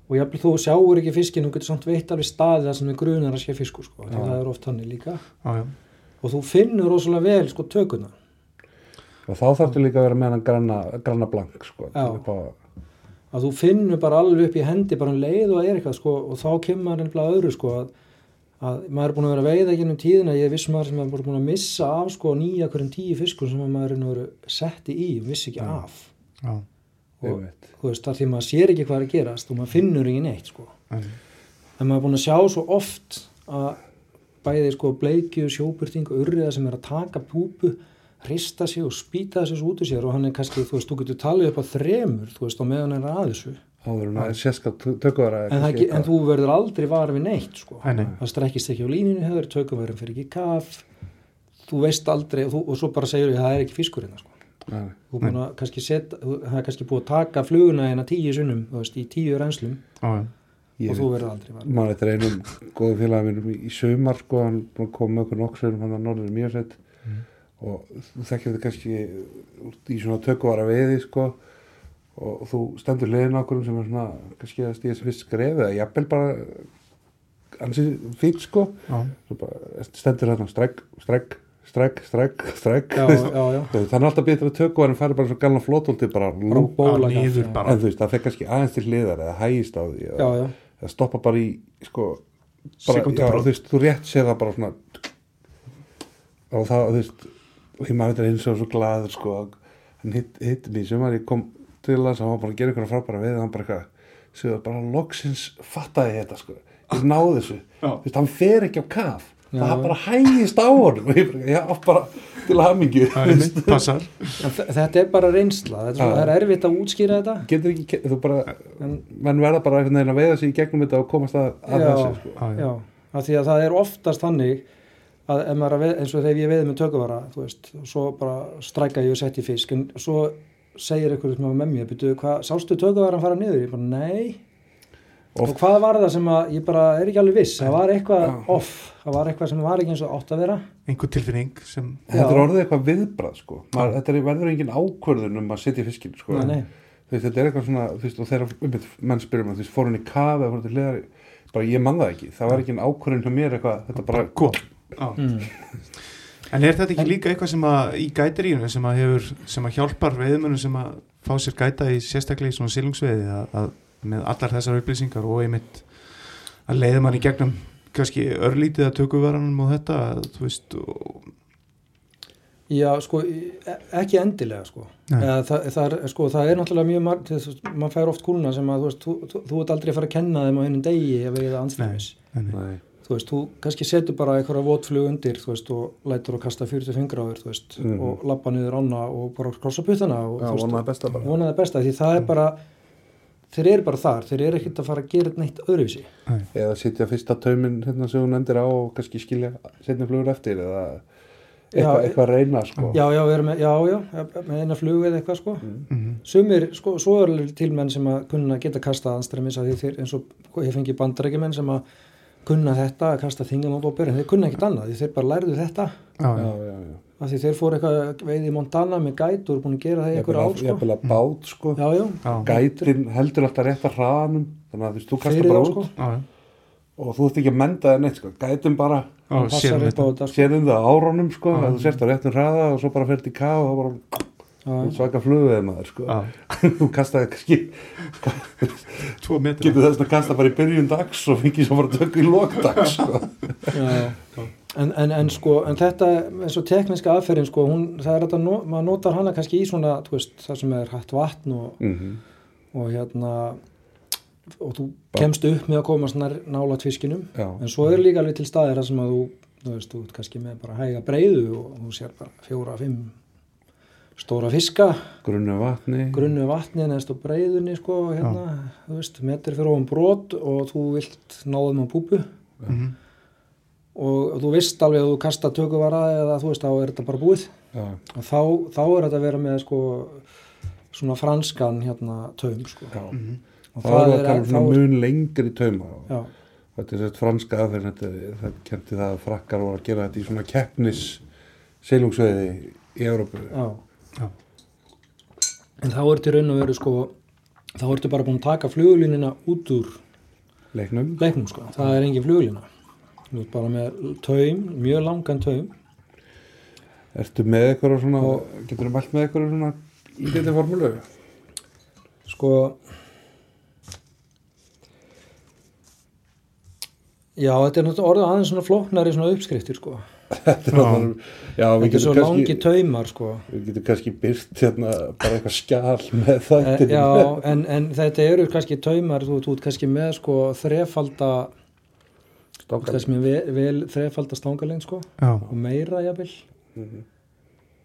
og 0.10 0.16
jafnvel 0.18 0.42
þú 0.42 0.54
sjáur 0.64 0.98
ekki 1.02 1.14
fiskinn, 1.14 1.46
þú 1.46 1.52
getur 1.54 1.70
samt 1.70 1.86
veitt 1.86 2.12
alveg 2.12 2.26
staðið 2.28 2.66
það 2.72 2.78
sem 2.80 2.89
er 2.89 2.98
grunar 2.98 3.38
að 3.38 3.44
sé 3.44 3.54
fiskur, 3.56 3.86
sko, 3.86 4.08
Já. 4.10 4.18
það 4.18 4.34
er 4.39 4.50
oft 4.50 4.66
hannig 4.66 4.89
líka. 4.89 5.14
Já, 5.46 5.52
já. 5.62 5.66
Og 6.22 6.34
þú 6.34 6.42
finnur 6.50 6.89
rosalega 6.96 7.24
vel, 7.30 7.48
sko, 7.54 7.64
tökuna. 7.70 8.10
og 9.30 9.38
þá 9.38 9.46
þarftu 9.62 9.80
líka 9.86 10.02
að 10.02 10.08
vera 10.10 10.16
með 10.18 10.34
hann 10.34 10.44
granna, 10.44 10.80
granna 11.06 11.28
blank 11.30 11.64
sko, 11.64 11.92
Já. 11.94 12.08
upp 12.18 12.26
á- 12.28 12.54
að 13.32 13.45
þú 13.45 13.51
finnur 13.55 13.99
bara 14.01 14.21
alveg 14.21 14.49
upp 14.49 14.57
í 14.59 14.63
hendi 14.67 14.97
bara 14.99 15.13
um 15.13 15.21
leið 15.21 15.53
og 15.55 15.63
er 15.63 15.77
eitthvað 15.77 15.97
sko 15.97 16.15
og 16.21 16.39
þá 16.41 16.49
kemur 16.65 16.88
maður 16.88 17.03
nefnilega 17.05 17.38
öðru 17.38 17.51
sko 17.55 17.73
að, 17.79 17.91
að 18.59 18.82
maður 18.89 19.13
er 19.13 19.15
búin 19.17 19.27
að 19.27 19.34
vera 19.34 19.43
að 19.43 19.49
veiða 19.51 19.77
gennum 19.79 19.99
tíðina 20.01 20.36
ég 20.38 20.47
er 20.47 20.53
viss 20.55 20.67
maður 20.73 20.91
sem 20.91 21.01
er 21.03 21.13
bara 21.13 21.27
búin 21.27 21.39
að 21.39 21.47
missa 21.47 21.89
af 22.01 22.11
sko 22.17 22.34
nýja 22.39 22.69
hverjum 22.73 22.91
tíu 22.95 23.17
fiskur 23.19 23.51
sem 23.51 23.61
maður 23.63 23.95
er 23.95 24.01
nú 24.01 24.11
verið 24.11 24.51
setti 24.59 24.95
í 24.95 25.09
og 25.21 25.29
vissi 25.32 25.51
ekki 25.53 25.63
af. 25.63 26.01
Já, 26.41 26.53
og 27.21 27.29
einmitt. 27.29 27.69
þú 27.79 27.91
veist 27.91 28.07
þar 28.07 28.19
því 28.19 28.27
maður 28.34 28.47
sér 28.49 28.73
ekki 28.73 28.88
hvað 28.89 28.97
er 28.97 29.07
að 29.07 29.15
gerast 29.15 29.53
og 29.53 29.61
maður 29.61 29.73
finnur 29.77 30.11
ekki 30.11 30.25
neitt 30.25 30.51
sko. 30.51 30.67
En, 30.91 31.07
en 31.77 31.88
maður 31.88 32.01
er 32.01 32.05
búin 32.07 32.19
að 32.19 32.25
sjá 32.25 32.38
svo 32.51 32.65
oft 32.79 33.21
að 33.47 33.71
bæði 34.41 34.73
sko 34.73 34.91
bleikju, 34.97 35.47
sjóbyrting 35.53 36.11
urriða 36.15 36.51
sem 36.55 36.65
er 36.67 36.77
að 36.77 36.86
taka 36.88 37.21
púpu 37.21 37.75
hrista 38.28 38.67
sig 38.69 38.84
og 38.86 38.93
spýta 38.93 39.41
þessu 39.45 39.65
út 39.65 39.82
úr 39.82 39.89
sér 39.89 40.05
og 40.05 40.13
hann 40.15 40.26
er 40.30 40.34
kannski, 40.38 40.61
þú 40.67 40.78
veist, 40.78 40.89
þú 40.91 40.97
getur 41.01 41.17
talið 41.24 41.49
upp 41.51 41.59
á 41.61 41.63
þremur, 41.74 42.30
þú 42.36 42.45
veist, 42.47 42.61
á 42.61 42.65
meðan 42.69 42.91
hann 42.97 43.03
er 43.09 43.15
að 43.17 43.30
þessu 43.32 43.53
áður 43.82 44.07
en 44.11 44.17
að 44.22 44.34
séska 44.38 44.72
tökuvara 44.78 45.39
en, 45.49 45.63
ge- 45.74 45.88
en 45.89 46.03
þú 46.05 46.17
verður 46.28 46.51
aldrei 46.53 46.86
var 46.91 47.09
við 47.15 47.24
neitt 47.26 47.55
sko. 47.63 47.80
Nei, 47.86 47.95
nei. 47.97 48.05
það 48.19 48.30
strekkist 48.30 48.69
ekki 48.76 48.86
á 48.86 48.93
líninu 48.93 49.24
hefur 49.26 49.47
tökuverðin 49.55 49.97
fyrir 49.97 50.13
ekki 50.22 50.28
kaf 50.36 50.84
þú 51.72 51.80
veist 51.86 52.11
aldrei 52.13 52.43
og, 52.45 52.51
þú, 52.53 52.61
og 52.69 52.78
svo 52.78 52.91
bara 52.93 53.09
segir 53.09 53.32
ég 53.34 53.39
það 53.41 53.55
er 53.55 53.63
ekki 53.65 53.78
fiskur 53.80 54.05
hérna 54.05 54.19
sko. 54.22 54.30
Nei, 54.69 54.84
þú 55.09 55.22
búin 55.24 55.39
að 55.41 55.55
kannski 55.57 55.82
setja 55.82 56.19
þú- 56.22 56.38
það 56.45 56.59
er 56.61 56.65
kannski 56.67 56.86
búið 56.91 57.01
að 57.01 57.07
taka 57.09 57.43
fluguna 57.49 57.88
hérna 57.89 58.05
tíu 58.11 58.36
sunnum 58.38 58.61
þú 58.69 58.84
veist, 58.84 58.99
í 59.01 59.07
tíu 59.09 59.39
renslum 59.41 59.74
já, 59.97 60.11
já. 60.13 60.22
ég 60.86 60.91
og 60.93 60.99
þú 61.01 61.09
verður 61.15 61.32
aldrei 61.32 61.55
var 61.57 61.65
maður 61.65 61.95
þetta 61.95 62.05
er 62.05 62.13
einum 62.13 62.38
góðu 62.78 62.99
félagi 63.01 63.26
minnum 63.32 63.49
í, 63.55 63.74
sumar 63.74 64.22
sko, 64.22 64.43
hann 64.45 64.61
búinn 64.78 64.91
að 64.91 64.93
koma 64.99 65.15
með 65.17 65.26
okkur 65.26 65.41
nokksverum 65.41 65.82
hann 65.88 65.97
að 65.97 66.05
norður 66.05 66.36
mjög 66.38 66.53
sett 66.59 66.78
og 67.62 67.86
þú 68.12 68.26
þekkir 68.26 68.51
þetta 68.51 68.64
kannski 68.66 68.93
í 69.93 69.99
svona 70.01 70.22
tökuvara 70.26 70.66
veiði 70.70 70.99
sko. 71.03 71.28
Og 72.22 72.41
þú 72.51 72.59
stendur 72.82 73.09
liðin 73.09 73.38
okkur 73.39 73.62
sem 73.66 73.78
er 73.80 73.88
svona 73.88 74.07
kannski 74.41 74.66
að 74.68 74.76
stíða 74.80 74.93
þessi 74.95 75.05
fyrst 75.07 75.24
skref 75.26 75.62
eða 75.62 75.70
jafnvel 75.78 76.07
bara 76.12 76.34
ansi 77.62 77.86
fíl 78.20 78.36
sko. 78.41 78.66
Já. 78.89 78.97
Bara 79.38 79.86
stendur 79.88 80.34
þarna 80.34 80.49
stregg, 80.51 80.82
stregg, 81.03 81.38
stregg, 81.70 82.01
stregg, 82.07 82.43
stregg. 82.57 82.97
Já, 82.97 83.05
já, 83.07 83.45
já, 83.55 83.62
þannig 83.93 83.95
er 84.01 84.07
alltaf 84.09 84.28
betur 84.28 84.49
að 84.51 84.57
tökuvarin 84.59 84.97
fari 84.99 85.18
bara 85.18 85.30
svo 85.32 85.38
galna 85.41 85.62
flótólti 85.64 86.09
bara 86.12 86.32
bara 86.34 86.57
lúp 86.57 86.74
bóla 86.80 87.12
Já, 87.14 87.22
niður 87.22 87.51
bara. 87.55 87.76
en 87.76 87.82
þú 87.84 87.89
veist 87.89 88.01
það 88.01 88.14
fekk 88.16 88.26
kannski 88.28 88.49
aðeins 88.49 88.76
til 88.76 88.86
hliðar 88.89 89.24
eða 89.28 89.38
hægist 89.39 89.78
á 89.78 89.84
því 89.86 90.01
já, 90.07 90.12
eða, 90.18 90.32
já, 90.41 90.47
eða 90.82 90.91
stoppa 90.95 91.22
bara 91.24 91.41
í 91.41 91.47
sko 91.88 92.07
bara, 92.88 93.05
já, 93.05 93.30
þú 93.38 93.45
veist, 93.47 93.70
þú 93.72 93.84
rétt 93.86 94.09
séð 94.09 94.32
það 94.32 94.39
bara 94.41 94.57
svona. 94.57 94.74
Og 96.51 96.68
það, 96.68 96.88
þú 96.89 96.97
veist 96.99 97.28
og 97.82 97.89
ég 97.89 97.97
maður 97.97 98.19
þetta 98.19 98.29
eins 98.32 98.47
og 98.51 98.59
svo 98.61 98.69
glaður 98.71 99.15
sko 99.17 99.34
að 99.39 99.57
hann 100.03 100.15
hitt, 100.19 100.39
hitt 100.41 100.69
mér 100.73 100.88
sem 100.89 101.01
var 101.03 101.17
ég 101.17 101.25
kom 101.29 101.43
til 101.86 101.97
þess 101.97 102.21
að 102.21 102.23
hann 102.27 102.34
var 102.36 102.41
bara 102.45 102.53
að 102.53 102.59
gera 102.61 102.73
ykkur 102.75 102.89
frábæra 102.93 103.21
við 103.25 103.38
hann 103.41 103.51
bara 103.53 103.65
eitthvað, 103.65 104.09
séu 104.38 104.57
bara 104.65 104.82
loksins 104.95 105.45
fattaði 105.73 106.15
ég 106.15 106.25
þetta 106.25 106.39
sko, 106.45 106.57
ég 106.95 107.05
náði 107.11 107.38
þessu 107.39 107.59
Já. 107.82 107.88
þú 107.89 108.01
veist, 108.07 108.17
hann 108.21 108.32
fer 108.39 108.67
ekki 108.69 108.84
á 108.84 108.88
kaf 108.97 109.29
Já. 109.51 109.63
það 109.65 109.82
bara 109.84 109.97
hægist 110.05 110.61
á 110.61 110.67
honum 110.71 111.07
og 111.11 111.17
ég 111.19 111.32
bara, 111.34 111.47
já, 111.51 111.61
bara 111.86 112.03
til 112.47 112.57
þe- 114.55 114.67
þetta 114.73 115.01
er 115.01 115.09
bara 115.13 115.29
reynsla 115.34 115.84
þetta 115.89 116.05
er, 116.05 116.13
Já. 116.15 116.21
er 116.23 116.32
erfitt 116.38 116.67
að 116.67 116.77
útskýra 116.82 117.17
þetta 117.21 117.36
getur 117.51 117.73
ekki, 117.75 117.99
þú 118.07 118.19
bara 118.23 118.38
en, 118.82 118.95
menn 119.27 119.41
verða 119.43 119.61
bara 119.65 119.82
einhvern 119.82 119.99
veginn 119.99 120.13
að 120.13 120.21
veiða 120.21 120.38
sig 120.41 120.53
í 120.53 120.55
gegnum 120.61 120.86
þetta 120.86 121.01
og 121.03 121.09
komast 121.11 121.38
að, 121.38 121.51
að 121.67 121.84
Já. 121.84 121.89
þessu 121.91 122.13
sko. 122.21 122.34
Já, 122.38 122.47
já. 122.47 122.61
já, 122.63 122.71
af 123.19 123.27
því 123.27 123.38
að 123.41 123.49
það 123.51 123.65
er 123.67 123.75
oftast 123.82 124.23
þannig 124.25 124.63
að 125.32 125.65
að 125.65 125.82
veið, 125.82 125.93
eins 126.01 126.13
og 126.15 126.23
þegar 126.23 126.39
ég 126.41 126.51
veiði 126.51 126.67
með 126.69 126.77
tökuvara 126.82 127.19
þú 127.34 127.43
veist, 127.43 127.71
svo 127.89 128.05
bara 128.19 128.38
strækka 128.63 129.03
ég 129.05 129.15
og 129.15 129.19
setti 129.19 129.41
fisk 129.45 129.71
en 129.75 129.84
svo 129.95 130.15
segir 130.79 131.11
einhverju 131.15 131.36
sem 131.36 131.45
var 131.45 131.57
með 131.59 131.69
mér, 131.75 131.86
byrju, 131.89 132.15
hvað, 132.21 132.38
sástu 132.47 132.77
tökuvaran 132.79 133.21
fara 133.23 133.36
niður? 133.36 133.61
Ég 133.65 133.71
bara, 133.73 133.84
nei 133.91 134.23
Oft- 135.32 135.53
og 135.53 135.59
hvað 135.61 135.77
var 135.79 135.95
það 135.95 136.09
sem 136.11 136.25
að, 136.27 136.49
ég 136.57 136.63
bara 136.67 136.84
er 136.99 137.07
ekki 137.07 137.19
alveg 137.21 137.36
viss 137.39 137.59
það 137.61 137.71
var 137.71 137.88
eitthvað 137.93 138.23
Já. 138.25 138.34
off 138.51 138.71
það 139.03 139.13
var 139.15 139.25
eitthvað 139.32 139.49
sem 139.49 139.61
var 139.63 139.77
ekki 139.79 139.93
eins 139.93 140.01
og 140.03 140.11
átt 140.17 140.32
að 140.36 140.41
vera 140.43 140.57
einhver 140.91 141.09
tilfinning 141.15 141.53
sem 141.63 141.86
þetta 142.11 142.25
er 142.25 142.36
Já. 142.36 142.41
orðið 142.41 142.59
eitthvað 142.65 142.88
viðbrað 142.89 143.36
sko. 143.39 143.55
Maður, 143.75 143.93
þetta 143.95 144.11
er, 144.11 144.17
verður 144.27 144.51
engin 144.51 144.73
ákvörðun 144.75 145.39
um 145.39 145.53
að 145.55 145.61
setja 145.63 145.88
fiskinn 145.88 146.17
sko. 146.19 146.36
nei, 146.36 146.45
nei, 146.51 146.61
veist, 147.07 147.23
þetta 147.23 147.39
er 147.39 147.45
eitthvað 147.47 147.67
svona 147.69 147.86
þú 147.93 148.03
veist, 148.03 148.19
og 148.19 148.27
þegar 148.27 148.47
menn 148.99 149.23
spyrir 149.23 149.45
maður, 149.47 149.55
þú 149.55 149.63
veist, 149.63 149.71
fór 149.71 149.88
en 154.98 155.14
mm. 155.18 155.46
En 156.52 156.66
er 156.68 156.76
þetta 156.76 156.92
ekki 156.92 157.08
líka 157.08 157.30
eitthvað 157.32 157.48
sem 157.54 157.62
að 157.64 157.94
í 158.02 158.06
gætirínu 158.12 158.68
sem 158.72 158.86
að 158.89 158.98
hefur, 159.00 159.28
sem 159.48 159.68
að 159.70 159.78
hjálpar 159.78 160.18
veiðmönnum 160.20 160.60
sem 160.60 160.74
að 160.76 160.98
fá 161.24 161.32
sér 161.39 161.56
gæta 161.56 161.88
í 161.94 162.02
sérstaklega 162.04 162.52
í 162.52 162.58
svona 162.58 162.74
silungsveiði 162.74 163.30
að, 163.32 163.54
að 163.56 163.70
með 164.12 164.26
allar 164.34 164.56
þessar 164.58 164.82
upplýsingar 164.82 165.28
og 165.30 165.44
einmitt 165.46 165.80
að 166.68 166.82
leiða 166.82 167.04
mann 167.06 167.16
í 167.16 167.22
gegnum 167.24 167.54
kannski 167.96 168.26
örlítið 168.36 168.89
að 168.89 168.98
tökuvaranum 169.00 169.64
og 169.64 169.72
þetta, 169.78 170.02
þú 170.36 170.44
veist 170.44 170.78
og, 170.82 171.32
já, 172.72 172.89
sko, 173.08 173.24
e- 173.24 173.80
ekki 174.02 174.20
endilega 174.20 174.68
sko. 174.68 174.86
Eða, 175.12 175.42
það, 175.48 175.66
það, 175.76 175.82
er, 175.88 176.06
sko, 176.14 176.30
það 176.36 176.52
er 176.52 176.62
náttúrulega 176.62 176.92
mjög 176.92 177.04
marg, 177.08 177.26
þess, 177.32 177.60
maður 177.72 177.96
fær 177.98 178.14
oft 178.14 178.24
kúluna 178.28 178.54
sem 178.56 178.72
að 178.72 178.84
þú 178.84 178.92
veist, 178.92 179.04
þú, 179.08 179.18
þú, 179.32 179.44
þú 179.50 179.64
ert 179.64 179.76
aldrei 179.76 179.92
að 179.92 180.00
fara 180.00 180.12
að 180.12 180.16
kenna 180.20 180.46
þeim 180.48 180.60
á 180.60 180.66
hennum 180.68 180.86
degi 180.88 181.20
að 181.28 181.38
veiða 181.39 181.66
anstæmis 181.66 182.14
nei, 182.36 182.44
nei, 182.44 182.56
Nei. 182.56 182.80
Þú 183.12 183.18
veist, 183.20 183.30
þú 183.32 183.39
kannski 183.68 183.86
setur 183.91 184.16
bara 184.16 184.38
einhverja 184.39 184.64
votflug 184.66 185.07
undir, 185.12 185.38
þú 185.43 185.51
veist, 185.53 185.72
og 185.76 185.93
lætur 186.07 186.38
að 186.39 186.43
kasta 186.47 186.66
45 186.72 187.07
gráður, 187.12 187.41
þú 187.43 187.51
veist, 187.51 187.80
Mhm. 187.84 187.99
og 188.01 188.24
lappa 188.32 188.51
niður 188.55 188.80
ána 188.80 189.03
og 189.12 189.34
bara 189.36 189.51
krossa 189.51 189.84
puttana 189.84 190.22
og 190.26 190.39
veist, 190.41 190.64
vonaði 190.66 190.86
besta 190.86 191.09
bara. 191.12 191.26
vonaði 191.26 191.55
besta, 191.57 191.80
því 191.84 191.93
það 191.99 192.16
er 192.18 192.22
bara 192.32 192.47
þeir 193.51 193.68
eru 193.74 193.84
bara 193.84 193.97
þar, 193.97 194.24
þeir 194.24 194.41
eru 194.47 194.57
ekkert 194.62 194.80
að 194.80 194.86
fara 194.88 195.01
að 195.03 195.09
gera 195.12 195.32
neitt 195.36 195.57
öðruvísi. 195.68 196.03
eða 196.55 196.76
setja 196.80 197.05
fyrsta 197.05 197.36
taumin 197.36 197.84
hérna 197.84 198.07
sem 198.09 198.22
hún 198.24 198.34
endir 198.36 198.55
á 198.55 198.64
og 198.66 198.93
kannski 198.95 199.20
skilja 199.20 199.51
setna 199.86 200.07
flugur 200.07 200.30
eftir 200.32 200.55
eða 200.55 201.01
eitthvað, 201.74 202.03
eitthvað 202.05 202.24
að 202.28 202.32
reyna 202.36 202.62
sko. 202.66 202.91
Já, 202.95 203.05
já, 203.12 203.22
við 203.28 203.34
erum 203.34 203.45
með, 203.47 203.59
já, 203.59 203.74
já, 203.91 204.26
með 204.47 204.62
eina 204.62 204.76
flug 204.76 205.03
eða 205.07 205.20
eitthvað, 205.22 205.38
sko. 205.41 205.57
Mhm. 205.62 206.16
Sumir, 206.24 206.70
sko, 206.76 206.95
svo 206.99 207.24
er 207.24 207.51
til 207.55 207.72
menn 207.72 207.89
sem 207.89 208.03
að 208.05 208.26
kunna 208.28 208.57
geta 208.59 208.80
kastað 208.80 209.20
anstræmis 209.20 209.57
að 209.57 209.70
því 209.72 209.76
þeir, 209.84 209.99
eins 209.99 210.14
og 210.14 210.24
ég 210.64 210.74
fengi 210.74 210.93
bandarækjumenn 210.95 211.53
sem 211.53 211.66
að 211.68 211.82
kunna 212.48 212.74
þetta, 212.78 213.14
að 213.14 213.22
kasta 213.22 213.46
þingum 213.48 213.78
á 213.78 213.80
bópir, 213.84 214.10
en 214.12 214.18
þeir 214.20 214.28
kunna 214.32 214.50
ekkert 214.50 214.66
annað, 214.68 214.89
því 214.89 215.00
þeir 215.02 215.14
bara 215.16 215.32
lærðu 215.36 215.56
þetta, 215.60 215.86
Já, 216.22 216.30
já, 216.38 216.50
já. 216.66 216.98
því 217.22 217.39
þeir 217.44 217.56
fóru 217.60 217.78
eitthvað 217.78 218.24
veið 218.28 218.48
í 218.50 218.54
Montana 218.56 219.00
með 219.02 219.16
gæt 219.22 219.50
og 219.50 219.54
eru 219.56 219.62
búin 219.66 219.78
að 219.78 219.84
gera 219.86 220.06
það 220.06 220.12
í 220.12 220.20
einhver 220.22 220.39
ár, 220.42 220.54
sko. 220.58 220.68
jafnvel 220.72 220.92
að 220.96 221.08
bát 221.12 221.50
sko. 221.52 221.74
Já, 221.78 221.88
já, 221.98 222.06
gætin 222.50 223.08
heldur 223.16 223.48
alltaf 223.48 223.68
rétt 223.68 223.86
að 223.86 223.98
hraðanum 224.00 224.46
þannig 224.72 224.86
að 224.88 224.92
þú 224.92 225.00
veist, 225.00 225.10
þú 225.12 225.20
kastar 225.22 225.38
fyrir 225.38 225.52
bara 225.52 225.62
út 225.62 225.72
sko. 225.72 225.84
já, 225.98 226.08
já. 226.12 226.22
og 227.02 227.16
þú 227.18 227.28
ert 227.30 227.39
ekki 227.42 227.52
að 227.54 227.60
menda 227.62 227.92
það 227.92 228.02
neitt 228.06 228.20
sko. 228.22 228.34
gætin 228.42 228.78
bara 228.80 229.00
þetta, 229.30 230.12
sko. 230.18 230.34
sérum 230.34 230.66
það 230.66 230.82
á 230.82 230.89
árónum 230.92 231.32
sko, 231.34 231.56
að 231.62 231.78
þú 231.78 231.84
sért 231.86 232.02
á 232.02 232.06
réttum 232.10 232.36
hraða 232.36 232.66
og 232.74 232.82
svo 232.82 232.92
bara 232.98 233.10
fyrir 233.12 233.24
til 233.28 233.36
ká 233.38 233.52
og 233.54 233.70
það 233.70 233.78
bara 233.82 234.26
svaka 234.95 235.22
fluguðið 235.24 235.62
maður 235.68 235.89
sko. 235.89 236.18
Þú 236.80 236.88
kastaði 236.93 237.30
kannski 237.34 237.59
tvo 239.26 239.39
metra. 239.41 239.68
Getur 239.68 239.88
þess 239.88 240.01
að 240.01 240.12
kasta 240.16 240.38
bara 240.38 240.51
í 240.51 240.55
byrjun 240.57 240.89
dags 240.91 241.22
og 241.32 241.39
fengið 241.41 241.70
svo 241.70 241.80
bara 241.82 241.93
tökku 241.95 242.22
í 242.22 242.28
lokdags 242.28 242.97
sko. 242.97 243.22
En, 244.80 244.93
en, 244.95 245.12
en 245.12 245.30
sko, 245.34 245.57
en 245.68 245.76
þetta 245.76 246.07
eins 246.45 246.55
og 246.55 246.64
tekniska 246.70 247.12
aðferðin 247.12 247.49
sko, 247.49 247.66
hún, 247.68 247.88
það 247.99 248.14
er 248.14 248.24
þetta, 248.24 248.38
maður 248.72 248.86
notar 248.88 249.18
hana 249.18 249.34
kannski 249.36 249.59
í 249.59 249.66
svona, 249.68 249.97
veist, 250.07 250.38
það 250.45 250.62
sem 250.62 250.76
er 250.78 250.93
hægt 250.93 251.12
vatn 251.18 251.57
og, 251.57 251.74
mm 251.84 252.14
og 252.72 252.91
hérna 252.91 253.32
og 254.62 254.76
þú 254.78 254.88
kemst 255.18 255.45
upp 255.47 255.70
með 255.70 255.82
að 255.82 256.18
nær 256.20 256.36
nála 256.49 256.78
tviskinum, 256.80 257.26
já, 257.36 257.47
en 257.47 257.72
svo 257.72 257.89
er 257.91 258.01
líka 258.01 258.22
alveg 258.22 258.39
til 258.39 258.47
staðir 258.47 258.80
þar 258.80 258.88
sem 258.88 259.01
að 259.03 259.12
þú, 259.14 259.22
þú 259.62 259.74
veist, 259.76 259.91
þú 259.91 260.03
ert 260.03 260.14
kannski 260.18 260.41
með 260.41 260.55
bara 260.64 260.78
hæga 260.80 261.01
breyðu 261.07 261.57
og 261.59 261.74
þú 261.82 261.95
sér 261.95 262.14
bara 262.20 262.32
fjóra, 262.47 262.78
fimm 262.80 263.12
stóra 264.22 264.51
fiska, 264.53 264.91
grunnu 265.26 265.57
vatni. 265.59 266.07
Grunnu 266.13 266.45
vatni 266.49 266.86
neðst 266.89 267.09
á 267.09 267.15
breyðunni 267.17 267.76
sko, 267.80 268.01
hérna, 268.15 268.57
þú 268.88 268.99
veist, 268.99 269.22
metri 269.26 269.55
fyrir 269.57 269.72
ofan 269.74 269.88
brot 269.89 270.36
og 270.38 270.67
þú 270.72 270.84
vilt 270.97 271.39
náðum 271.45 271.84
á 271.84 271.86
púpu. 271.91 272.22
Mhm. 272.61 272.91
og 274.01 274.38
þú 274.39 274.49
veist 274.53 274.80
alveg 274.86 275.01
að 275.01 275.09
þú 275.09 275.15
kasta 275.19 275.49
tökuvara 275.51 275.99
eða 276.15 276.38
þú 276.39 276.47
veist 276.47 276.61
þá 276.63 276.69
er 276.72 276.91
þetta 276.91 277.05
bara 277.05 277.19
búið. 277.19 277.41
Já, 277.76 277.84
og 278.15 278.24
þá, 278.24 278.39
þá 278.72 278.84
er 278.86 279.03
þetta 279.03 279.17
að 279.17 279.26
vera 279.26 279.41
með 279.41 279.57
sko 279.65 279.80
svona 280.95 281.17
franskan 281.19 281.82
hérna 281.84 282.17
taum 282.39 282.61
sko. 282.67 282.88
Já. 282.91 283.03
og 283.76 283.84
Þá 283.84 283.89
er 283.89 283.97
það 283.97 284.13
að 284.15 284.26
tala 284.26 284.38
um 284.39 284.47
svona 284.49 284.72
mun 284.72 284.95
lengri 285.03 285.51
tauma 285.55 285.86
og 285.88 286.11
já, 286.11 286.22
þetta 286.78 286.95
er 286.95 287.03
þetta 287.05 287.22
franska 287.22 287.59
aðferð 287.65 287.88
þetta, 287.89 288.09
það 288.41 288.57
kemti 288.67 288.97
það 288.97 289.05
að 289.07 289.22
frakkar 289.28 289.63
voru 289.63 289.80
að 289.80 289.86
gera 289.88 290.07
þetta 290.07 290.19
í 290.22 290.26
svona 290.28 290.43
keppnis 290.49 291.03
seilungsveiði 291.91 292.49
í 292.99 293.07
Európu 293.07 293.43
já. 293.45 293.65
Já. 294.20 294.28
en 295.84 295.91
þá 295.91 296.01
ertu 296.12 296.30
í 296.30 296.34
raun 296.36 296.49
og 296.53 296.59
veru 296.62 296.74
sko 296.78 296.91
þá 297.78 297.86
ertu 297.95 298.09
bara 298.12 298.24
búin 298.28 298.39
að 298.41 298.47
taka 298.49 298.70
flugulínina 298.70 299.36
út 299.47 299.72
úr 299.72 299.88
leiknum. 300.76 301.16
leiknum 301.20 301.47
sko, 301.47 301.62
það 301.76 301.95
er 301.97 302.03
engin 302.07 302.24
flugulína. 302.26 302.62
Þú 303.32 303.39
ert 303.45 303.51
bara 303.51 303.70
með 303.72 304.20
taum, 304.22 304.57
mjög 304.84 305.03
langan 305.05 305.39
taum. 305.39 305.70
Ertu 307.16 307.43
með 307.43 307.66
eitthvað 307.76 308.01
svona, 308.01 308.20
Og- 308.24 308.45
getur 308.68 308.88
þú 308.88 308.91
mælt 308.91 309.12
með 309.14 309.24
eitthvað 309.28 309.49
svona 309.49 309.74
lítið 310.20 310.53
formúlu? 310.53 310.91
sko 312.28 312.49
já, 317.36 317.51
þetta 317.55 317.78
er 317.82 317.86
náttúrulega 317.88 318.12
orðið 318.12 318.28
aðeins 318.28 318.49
svona 318.51 318.66
flóknari 318.68 319.14
svona 319.16 319.32
uppskriftir 319.36 319.76
sko. 319.80 319.97
Þetta 319.97 320.20
já, 320.32 321.67
þetta 321.82 321.97
er 321.97 322.03
svo 322.03 322.13
getum 322.15 322.23
langi 322.23 322.45
kannski, 322.45 322.55
taumar 322.63 323.09
sko. 323.09 323.29
við 323.51 323.65
getum 323.69 323.84
kannski 323.89 324.13
byrt 324.21 324.61
hérna 324.63 324.91
bara 325.21 325.38
eitthvað 325.38 325.55
skjál 325.57 326.05
með 326.21 326.29
Eh, 326.36 326.43
þættir. 326.49 326.93
Já, 326.95 327.05
en, 327.51 327.63
en 327.77 327.89
þetta 327.97 328.27
eru 328.34 328.45
kannski 328.53 328.77
taumar, 328.82 329.25
þú 329.27 329.39
ert 329.55 329.63
kannski 329.65 329.89
með 329.91 330.13
sko 330.19 330.38
þrefalda, 330.61 331.32
kannski 332.71 333.88
þrefalda 333.91 334.38
stangalinn 334.39 334.82
sko 334.84 335.01
Já, 335.19 335.34
og 335.36 335.55
meira 335.57 336.03
jafnvel. 336.05 336.29
Mhm. 336.75 337.01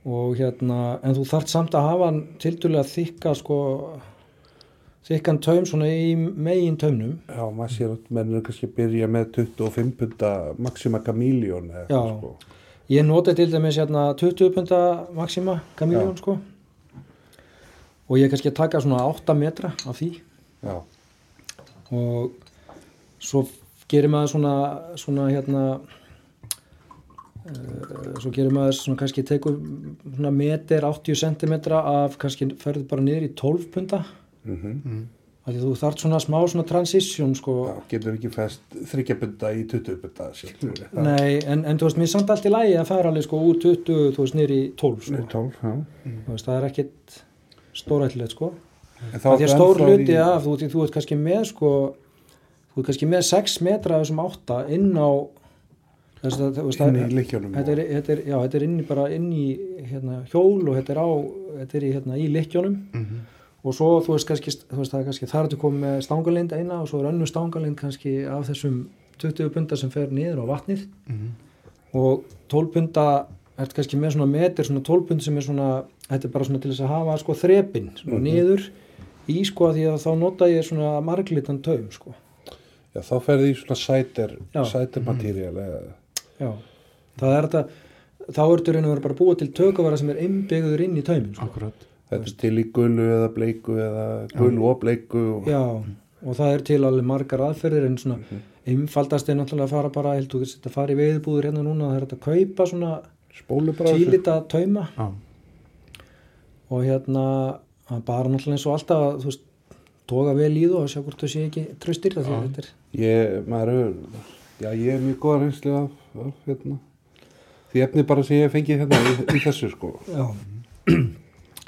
og 0.07 0.36
hérna, 0.38 1.01
en 1.03 1.14
þú 1.16 1.24
þarft 1.26 1.51
samt 1.51 1.72
að 1.74 1.88
hafa 1.90 2.05
hann 2.12 2.20
tildulega 2.38 2.84
þykka 2.86 3.32
sko 3.40 3.57
þykkan 5.07 5.39
taum 5.45 5.67
svona 5.69 5.87
í 5.87 6.15
megin 6.17 6.77
taumnum 6.81 7.15
Já, 7.29 7.45
maður 7.55 7.75
sér 7.77 7.95
að 7.95 8.11
menn 8.17 8.35
er 8.35 8.45
kannski 8.47 8.69
byrja 8.77 9.07
með 9.11 9.29
25 9.39 9.93
punta 10.01 10.33
Maxima 10.59 10.99
Chameleon 11.07 11.71
eða 11.71 11.87
Já. 11.87 12.01
eitthvað 12.01 12.19
sko. 12.19 12.55
Ég 12.91 13.07
nota 13.07 13.35
til 13.35 13.49
dæmis 13.51 13.79
hérna 13.79 14.09
20 14.19 14.53
punta 14.55 14.81
Maxima 15.15 15.61
Já. 15.79 16.03
sko 16.19 16.39
og 18.07 18.19
ég 18.19 18.31
kannski 18.31 18.55
taka 18.55 18.81
svona 18.83 19.03
8 19.07 19.35
metra 19.35 19.73
af 19.87 20.01
því 20.01 20.11
Já, 20.67 20.81
og 21.93 22.33
svo 23.23 23.47
gerir 23.91 24.11
maður 24.11 24.33
svona, 24.35 24.55
svona 24.99 25.29
hérna 25.31 25.63
uh, 27.47 28.19
svo 28.23 28.31
gerir 28.35 28.51
maður 28.55 28.79
svona 28.79 28.99
kannski 28.99 29.23
tekur 29.27 29.59
svona 30.03 30.33
meter 30.35 30.87
80 30.89 31.15
cm 31.23 31.55
af 31.79 32.19
kannski 32.19 32.51
ferður 32.59 32.89
bara 32.91 33.07
niður 33.07 33.29
í 33.29 33.35
12 33.39 33.69
punta 33.75 34.03
mm 34.47 35.07
af 35.47 35.55
því 35.55 35.61
þú 35.62 35.72
þarft 35.78 36.01
svona 36.03 36.18
smá 36.18 36.36
svona 36.51 36.64
transition 36.66 37.34
sko 37.38 37.53
Já, 37.68 37.74
getur 37.92 38.14
ekki 38.16 38.30
fest 38.34 38.61
þryggja 38.90 39.14
punta 39.20 39.53
í 39.55 39.61
20 39.70 40.01
punta 40.03 40.24
sjálfur. 40.34 40.72
Nei, 41.07 41.36
en, 41.47 41.62
en 41.64 41.78
þú 41.78 41.86
veist, 41.86 41.97
mér 42.01 42.09
er 42.09 42.11
samt 42.11 42.30
allt 42.34 42.49
í 42.49 42.51
lægi 42.51 42.74
að 42.80 42.88
fara 42.88 43.12
alveg 43.12 43.22
sko 43.28 43.38
úr 43.47 43.61
20, 43.62 44.09
þú 44.16 44.24
veist, 44.24 44.34
í 44.34 44.59
12 44.74 45.05
sko. 45.07 45.12
Nei, 45.14 45.28
12, 45.30 45.53
já. 45.62 46.11
Þú 46.26 46.32
veist, 46.34 46.49
það 46.49 46.57
er 46.59 46.66
ekkit 46.72 47.20
stórættilegt 47.78 48.34
sko 48.34 48.49
En 49.12 49.20
þá 49.22 49.28
Af 49.28 49.36
því 49.36 49.36
að 49.36 49.47
ertu 49.47 49.55
stór 49.55 49.80
hluti 49.86 50.16
af, 50.18 50.42
þú, 50.42 50.57
þú 50.74 50.82
ert 50.88 50.94
kannski 50.99 51.16
með 51.20 51.47
sko, 51.53 51.70
þú 52.74 52.82
ert 52.82 52.86
kannski 52.90 53.07
með 53.14 53.22
6 53.30 53.57
metra 53.68 53.94
af 53.94 54.03
þessum 54.03 54.22
8 54.26 54.59
inn 54.74 54.90
á 54.99 55.11
veist, 56.26 56.80
inn 56.80 56.97
í 56.97 57.05
það- 57.07 57.14
leikjunum. 57.20 57.55
þetta 57.55 57.70
er, 57.76 57.84
þetta 58.01 58.12
er, 58.16 58.22
já, 58.26 58.36
þetta 58.42 58.57
er 58.59 58.66
inn 58.66 58.76
í 58.80 58.86
bara 58.88 59.07
inn 59.14 59.30
í 59.30 59.47
hérna, 59.92 60.18
hjól 60.32 60.68
og 60.68 60.74
þetta 60.80 60.90
er 60.97 61.01
á, 61.07 61.09
þetta 61.62 61.78
er 61.78 61.86
í, 61.86 61.92
hérna, 61.94 62.18
í 62.18 62.26
leikjónum 62.34 62.76
Mhm. 62.92 63.24
Og 63.67 63.75
svo 63.75 63.89
þú 64.07 64.14
veist 64.14 64.29
kannski, 64.29 64.53
þú 64.71 64.79
veist 64.79 64.93
það 64.95 65.01
er 65.03 65.07
kannski 65.11 65.29
þar 65.31 65.49
ertu 65.49 65.59
komið 65.59 65.83
með 65.85 65.97
stangalind 66.07 66.53
eina 66.55 66.81
og 66.83 66.89
svo 66.91 67.01
er 67.03 67.09
önnu 67.11 67.27
stangalind 67.27 67.77
kannski 67.81 68.12
af 68.31 68.47
þessum 68.51 68.85
20 69.19 69.51
punda 69.55 69.77
sem 69.81 69.91
fer 69.91 70.12
niður 70.14 70.45
á 70.45 70.51
vatnið 70.55 70.87
Mhm. 71.09 71.29
og 71.95 72.25
12 72.53 72.73
punda 72.73 73.27
er 73.59 73.67
kannski 73.73 73.97
með 73.99 74.12
svona 74.17 74.29
meter, 74.31 74.64
svona 74.64 74.83
12 74.85 75.07
pund 75.09 75.23
sem 75.23 75.37
er 75.37 75.41
svona, 75.43 75.85
þetta 76.11 76.25
er 76.29 76.33
bara 76.35 76.45
svona 76.45 76.61
til 76.61 76.71
þess 76.71 76.85
að 76.85 76.93
hafa 76.93 77.19
sko 77.19 77.33
þrepin, 77.35 77.91
svona 77.97 78.19
Mhm. 78.21 78.25
niður 78.29 78.69
í 79.29 79.45
sko 79.45 79.64
að 79.71 79.75
því 79.75 79.85
að 79.91 79.99
þá 80.05 80.19
nota 80.19 80.45
ég 80.47 80.62
svona 80.64 81.01
marglitan 81.03 81.62
taum 81.62 81.91
sko, 81.91 82.14
Já, 82.95 83.01
þá 83.03 83.21
ferði 83.23 83.51
í 83.53 83.57
svona 83.57 83.77
sæter, 83.77 84.37
Já. 84.55 84.62
sæter 84.64 85.03
materjál 85.05 85.53
eða... 85.53 85.81
já 86.41 86.53
það 87.19 87.33
er 87.39 87.43
þetta, 87.49 87.69
þá 88.33 88.43
ertu 88.57 88.73
raun 88.73 88.85
og 88.85 88.93
verið 88.97 89.03
bara 89.03 89.14
að 89.14 89.19
búa 89.19 89.35
til 89.39 89.49
tökuvara 89.53 89.99
sem 89.99 90.11
er 90.11 90.17
innbyggður 90.17 90.81
inn 90.85 90.97
í 90.97 91.03
taumin 91.03 91.35
sko. 91.35 91.45
Akkurat. 91.45 91.75
Þetta 92.07 92.31
er 92.31 92.35
til 92.39 92.53
í 92.61 92.65
gulu 92.75 93.07
eða 93.17 93.31
bleiku 93.35 93.79
eða 93.83 94.05
gulu 94.37 94.67
og 94.71 94.77
bleiku 94.85 95.23
og... 95.41 95.49
já, 95.51 95.63
og 96.23 96.37
það 96.39 96.53
er 96.53 96.63
til 96.69 96.79
alveg 96.87 97.09
margar 97.09 97.43
aðferðir 97.49 97.89
en 97.89 97.99
svona 97.99 98.41
einfaldast 98.67 99.31
er 99.31 99.39
náttúrulega 99.39 99.67
að 99.67 99.75
fara 99.75 99.91
bara, 99.95 100.15
held 100.19 100.31
þú 100.31 100.43
að 100.47 100.73
fara 100.75 100.95
í 100.95 100.99
veiðbúður 100.99 101.49
hérna 101.51 101.65
núna, 101.67 101.91
það 101.91 101.99
er 101.99 102.07
að 102.07 102.23
kaupa 102.27 102.67
svona 102.71 102.93
tílita 103.83 104.39
tauma 104.51 104.87
Já. 104.97 105.07
og 106.71 106.87
hérna 106.87 107.27
að 107.91 108.01
bara 108.09 108.31
náttúrulega 108.33 108.57
eins 108.57 108.67
og 108.67 108.79
alltaf 108.79 109.05
að, 109.09 109.21
þú 109.23 109.31
veist, 109.31 109.45
toga 110.07 110.35
vel 110.39 110.55
í 110.55 110.65
þú 110.71 110.81
og 110.81 110.91
sjá 110.91 111.03
hvort 111.03 111.23
þú 111.23 111.31
sé 111.31 111.45
ekki 111.51 111.67
tröstir 111.83 112.17
það 112.17 112.31
að 112.31 112.35
Já. 112.35 112.43
þetta 112.47 112.65
er 112.65 112.73
Ég, 112.97 113.39
maður 113.51 113.73
já, 114.63 114.71
ég 114.73 114.95
er 114.95 115.03
mjög 115.05 115.19
góða 115.21 115.41
reynsli 115.43 115.73
af, 115.77 115.91
af 116.17 116.47
hérna. 116.47 116.79
Því 117.73 117.83
efni 117.85 118.07
bara 118.09 118.25
sem 118.25 118.39
ég 118.39 118.47
hef 118.47 118.55
fengið 118.57 118.85
hérna 118.85 119.01
í, 119.03 119.15
í 119.37 119.43
þessu, 119.45 119.71
sko. 119.75 119.93
já. 120.09 120.27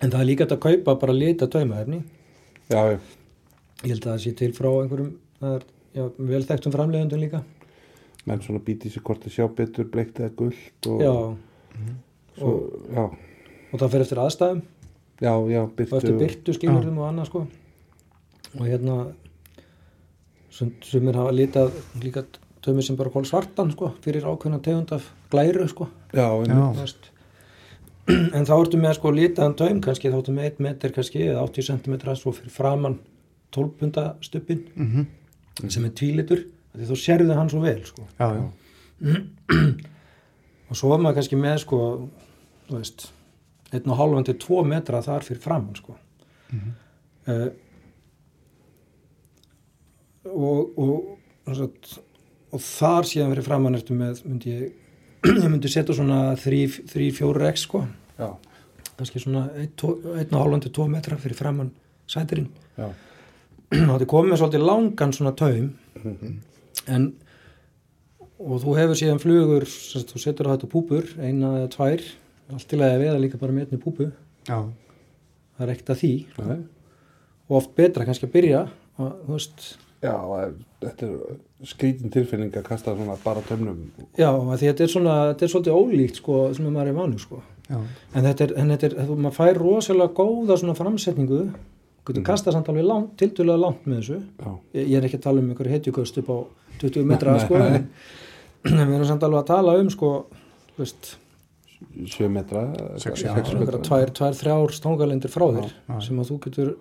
En 0.02 0.12
það 0.12 0.20
er 0.20 0.28
líka 0.28 0.46
að 0.48 0.60
kaupa 0.62 0.94
bara 1.00 1.16
lita 1.16 1.48
taumaefni. 1.50 2.02
Já, 2.68 2.80
já. 2.92 2.98
ég 3.84 3.92
held 3.92 4.02
að 4.04 4.10
það 4.12 4.22
sé 4.24 4.32
til 4.38 4.50
frá 4.56 4.68
einhverjum 4.70 5.12
það 5.40 5.54
er 5.58 5.68
já, 5.98 6.04
vel 6.32 6.42
þekktum 6.48 6.74
framleiðundum 6.74 7.22
líka. 7.22 7.42
Menn 8.28 8.42
svona 8.44 8.62
býti 8.64 8.90
sér 8.92 9.04
hvort 9.06 9.24
að 9.24 9.36
sjá 9.36 9.46
betur 9.60 9.88
bleikt 9.92 10.18
eða 10.20 10.34
gullt 10.36 10.90
og 10.90 11.04
já, 11.04 11.14
svo, 12.36 12.56
já, 12.92 13.04
og 13.72 13.80
það 13.80 13.94
fer 13.94 14.04
eftir 14.04 14.22
aðstæðum. 14.24 14.66
Já, 15.18 15.32
já, 15.50 15.62
og 15.64 15.72
byrtu 15.78 15.98
eftir 15.98 16.18
byrtu 16.20 16.54
skilurðum 16.54 17.00
og 17.02 17.08
annað 17.08 17.30
sko. 17.30 17.46
Og 18.58 18.64
hérna 18.66 18.98
sem, 20.54 20.70
sem 20.84 21.08
er 21.10 21.18
hafa 21.18 21.34
litað 21.34 21.74
líka 22.02 22.24
taumir 22.64 22.86
sem 22.86 22.98
bara 22.98 23.12
kól 23.14 23.26
svartan 23.28 23.72
sko 23.74 23.92
fyrir 24.04 24.26
ákveðna 24.28 24.60
tegund 24.62 24.92
af 24.94 25.08
glæru 25.32 25.66
sko. 25.70 25.88
Já, 26.12 26.28
Já. 26.46 26.88
en, 28.36 28.44
Þú 28.44 28.48
þá 28.48 28.54
ertu 28.56 28.78
með 28.80 28.94
sko 28.98 29.10
litaðan 29.12 29.56
taum 29.60 29.80
kannski 29.84 30.10
þá 30.12 30.18
ertu 30.20 30.32
með 30.36 30.46
1 30.52 30.62
metr 30.66 30.92
kannski 30.96 31.24
eða 31.28 31.42
80 31.46 31.68
cm 31.68 32.14
svo 32.16 32.32
fyrir 32.36 32.52
framann 32.54 32.98
12 33.56 33.74
punda 33.80 34.06
stuppin 34.24 34.64
Mhm. 34.76 35.06
sem 35.68 35.84
er 35.84 35.90
tvílitur 35.98 36.44
því 36.76 36.86
þá 36.88 36.96
sérðu 37.02 37.34
hann 37.36 37.48
svo 37.50 37.60
vel 37.64 37.80
sko 37.84 38.06
Já, 38.20 38.28
já. 38.38 38.44
og 40.70 40.76
svo 40.76 40.92
er 40.94 41.00
maður 41.02 41.18
kannski 41.20 41.38
með 41.40 41.56
sko 41.64 41.78
þú 42.68 42.76
veist 42.78 43.08
1,5 43.72 44.24
til 44.30 44.36
2 44.46 44.64
metra 44.68 45.00
þar 45.04 45.24
fyrir 45.26 45.40
framann 45.44 45.76
sko 45.76 45.96
uh, 47.28 47.48
og 50.28 50.78
og, 50.78 51.18
og, 51.48 51.72
og 52.52 52.60
þar 52.64 53.08
síðan 53.08 53.32
fyrir 53.34 53.46
framann 53.46 53.76
ertu 53.78 53.96
með 53.96 54.22
myndi 54.28 54.54
ég 54.54 54.76
ég 55.42 55.48
myndi 55.48 55.70
setja 55.72 55.96
svona 55.96 56.34
3-4 56.38 57.50
x 57.52 57.66
sko. 57.66 57.84
Já, 58.18 58.30
kannski 58.98 59.22
svona 59.22 59.46
1,5 59.64 60.60
til 60.64 60.74
2 60.80 60.88
metra 60.92 61.18
fyrir 61.20 61.38
framann 61.38 61.72
sætirinn. 62.10 62.50
Það 63.72 64.00
er 64.00 64.08
komið 64.08 64.40
svolítið 64.40 64.66
langan 64.68 65.14
svona 65.16 65.34
taum. 65.36 65.72
Mhm. 65.98 66.36
en 66.88 67.08
og 68.38 68.60
þú 68.62 68.74
hefur 68.78 68.98
síðan 68.98 69.18
flugur 69.18 69.64
sem 69.66 69.98
sagt, 70.00 70.12
þú 70.14 70.20
setur 70.22 70.48
á 70.48 70.54
þetta 70.54 70.68
púpur, 70.70 71.08
eina 71.18 71.56
eða 71.58 71.70
tvær 71.74 72.04
allt 72.54 72.68
til 72.70 72.78
að 72.80 73.00
veða 73.02 73.18
líka 73.20 73.40
bara 73.40 73.52
með 73.52 73.66
einni 73.66 73.82
púpu. 73.82 74.12
Já. 74.48 74.62
það 75.58 75.64
er 75.66 75.72
ekkert 75.74 75.90
að 75.92 76.00
því. 76.02 76.12
Og 77.48 77.56
oft 77.58 77.74
betra 77.76 78.06
kannski 78.06 78.28
að 78.28 78.34
byrja 78.36 78.60
að, 79.00 79.10
þú 79.26 79.34
veist, 79.34 79.66
já, 80.02 80.14
þetta 80.84 81.06
er 81.08 81.38
skrítin 81.66 82.12
tilfinning 82.14 82.54
að 82.54 82.66
kasta 82.68 82.94
svona 82.96 83.16
bara 83.24 83.40
tömnum 83.48 83.80
já, 84.18 84.28
þetta 84.62 84.84
er 84.86 84.92
svona 84.92 85.14
þetta 85.32 85.44
er 85.48 85.52
svolítið 85.54 85.78
ólíkt 85.80 86.20
sko 86.22 86.42
sem 86.54 86.68
maður 86.70 86.92
er 86.92 86.98
vanur 87.00 87.18
sko 87.24 87.40
Já. 87.68 87.76
en 88.16 88.24
þetta 88.24 88.44
er, 88.46 88.52
en 88.62 88.70
þetta 88.72 88.86
er, 88.88 88.94
þú, 89.04 89.16
maður 89.20 89.34
fær 89.36 89.58
rosalega 89.60 90.14
góða 90.16 90.54
svona 90.56 90.74
framsetningu 90.78 91.40
getur 92.08 92.22
kastað 92.24 92.54
samt 92.56 92.68
alveg 92.72 92.86
langt, 92.88 93.10
tildulega 93.20 93.60
langt 93.60 93.82
með 93.84 93.98
þessu 93.98 94.16
já, 94.22 94.52
ég, 94.78 94.86
ég 94.88 94.96
er 94.96 95.04
ekki 95.10 95.18
að 95.18 95.24
tala 95.26 95.42
um 95.42 95.50
einhverju 95.52 95.74
hetjuköst 95.74 96.20
upp 96.22 96.30
á 96.32 96.38
20 96.80 97.04
metra 97.10 97.34
sko 97.42 97.58
en, 97.60 97.88
en 98.64 98.80
við 98.88 98.94
erum 98.96 99.08
samt 99.10 99.26
alveg 99.28 99.42
að 99.42 99.50
tala 99.50 99.74
um 99.82 99.90
sko 99.92 100.12
þú 100.76 100.80
veist, 100.86 101.10
7 102.08 102.30
metra 102.32 102.62
Sex, 102.96 103.20
sex 103.20 103.26
já. 103.26 103.34
metra. 103.36 103.58
einhverja 103.58 103.82
tvær, 103.90 104.14
tvær, 104.16 104.38
þrjár 104.40 104.72
stangalindir 104.78 105.30
frá 105.30 105.44
þér 105.58 105.68
já. 105.68 105.98
sem 106.08 106.22
að 106.24 106.30
þú 106.32 106.38
getur 106.46 106.72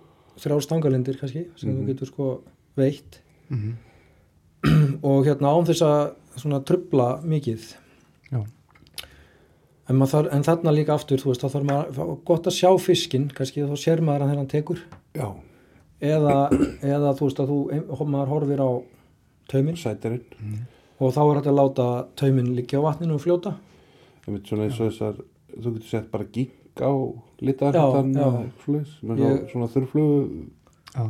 þrjár 0.46 0.64
stangalindir 0.70 1.20
kannski 1.20 1.44
sem 1.60 1.70
Mhm. 1.74 1.82
þú 1.82 1.88
getur 1.92 2.14
sko 2.14 2.30
veitt 2.78 3.20
Mhm. 3.50 3.76
og 5.04 5.26
hérna 5.26 5.54
án 5.56 5.66
þess 5.68 5.82
að 5.86 6.14
svona 6.42 6.60
trubla 6.66 7.22
mikið 7.24 7.74
Já. 8.32 8.42
en, 9.90 10.00
þarf, 10.02 10.28
en 10.34 10.44
þarna 10.44 10.74
líka 10.76 10.96
aftur 10.98 11.22
þú 11.22 11.32
veist, 11.32 11.44
þá 11.46 11.54
þarf 11.56 11.68
maður 11.70 12.18
gott 12.28 12.50
að 12.50 12.58
sjá 12.58 12.72
fiskinn 12.82 13.30
kannski 13.34 13.64
þá 13.64 13.76
sér 13.80 14.02
maður 14.04 14.28
þegar 14.28 14.42
hann 14.42 14.52
tekur 14.52 14.82
Já, 15.16 15.30
eða, 16.02 16.36
eða 16.84 17.14
þú 17.18 17.30
veist 17.30 17.40
að 17.44 17.54
þú 17.54 18.10
maður 18.12 18.34
horfir 18.34 18.60
á 18.66 18.70
tauminn 19.48 19.80
sætirinn. 19.80 20.66
og 21.00 21.14
þá 21.16 21.22
er 21.24 21.36
hægt 21.40 21.48
að 21.54 21.60
láta 21.62 21.88
tauminn 22.20 22.56
liggja 22.58 22.82
á 22.84 22.88
vatninu 22.90 23.16
og 23.16 23.24
fljóta 23.24 23.56
Ég 24.28 24.34
veit 24.36 24.50
svona 24.50 24.66
eins 24.68 24.80
og 24.82 24.90
þessar, 24.92 25.22
þú 25.56 25.74
getur 25.78 25.88
sett 25.94 26.12
bara 26.12 26.26
gík 26.26 26.82
á 26.84 26.92
litaðar 27.40 27.78
Já, 27.78 27.86
hættan 27.88 28.12
já. 28.14 28.26
eða 28.28 28.42
svoleiðis, 28.66 28.96
með 29.08 29.18
Ég- 29.24 29.24
svona, 29.24 29.52
svona 29.54 29.70
þurrflugu 29.72 30.18
Já, 30.98 31.08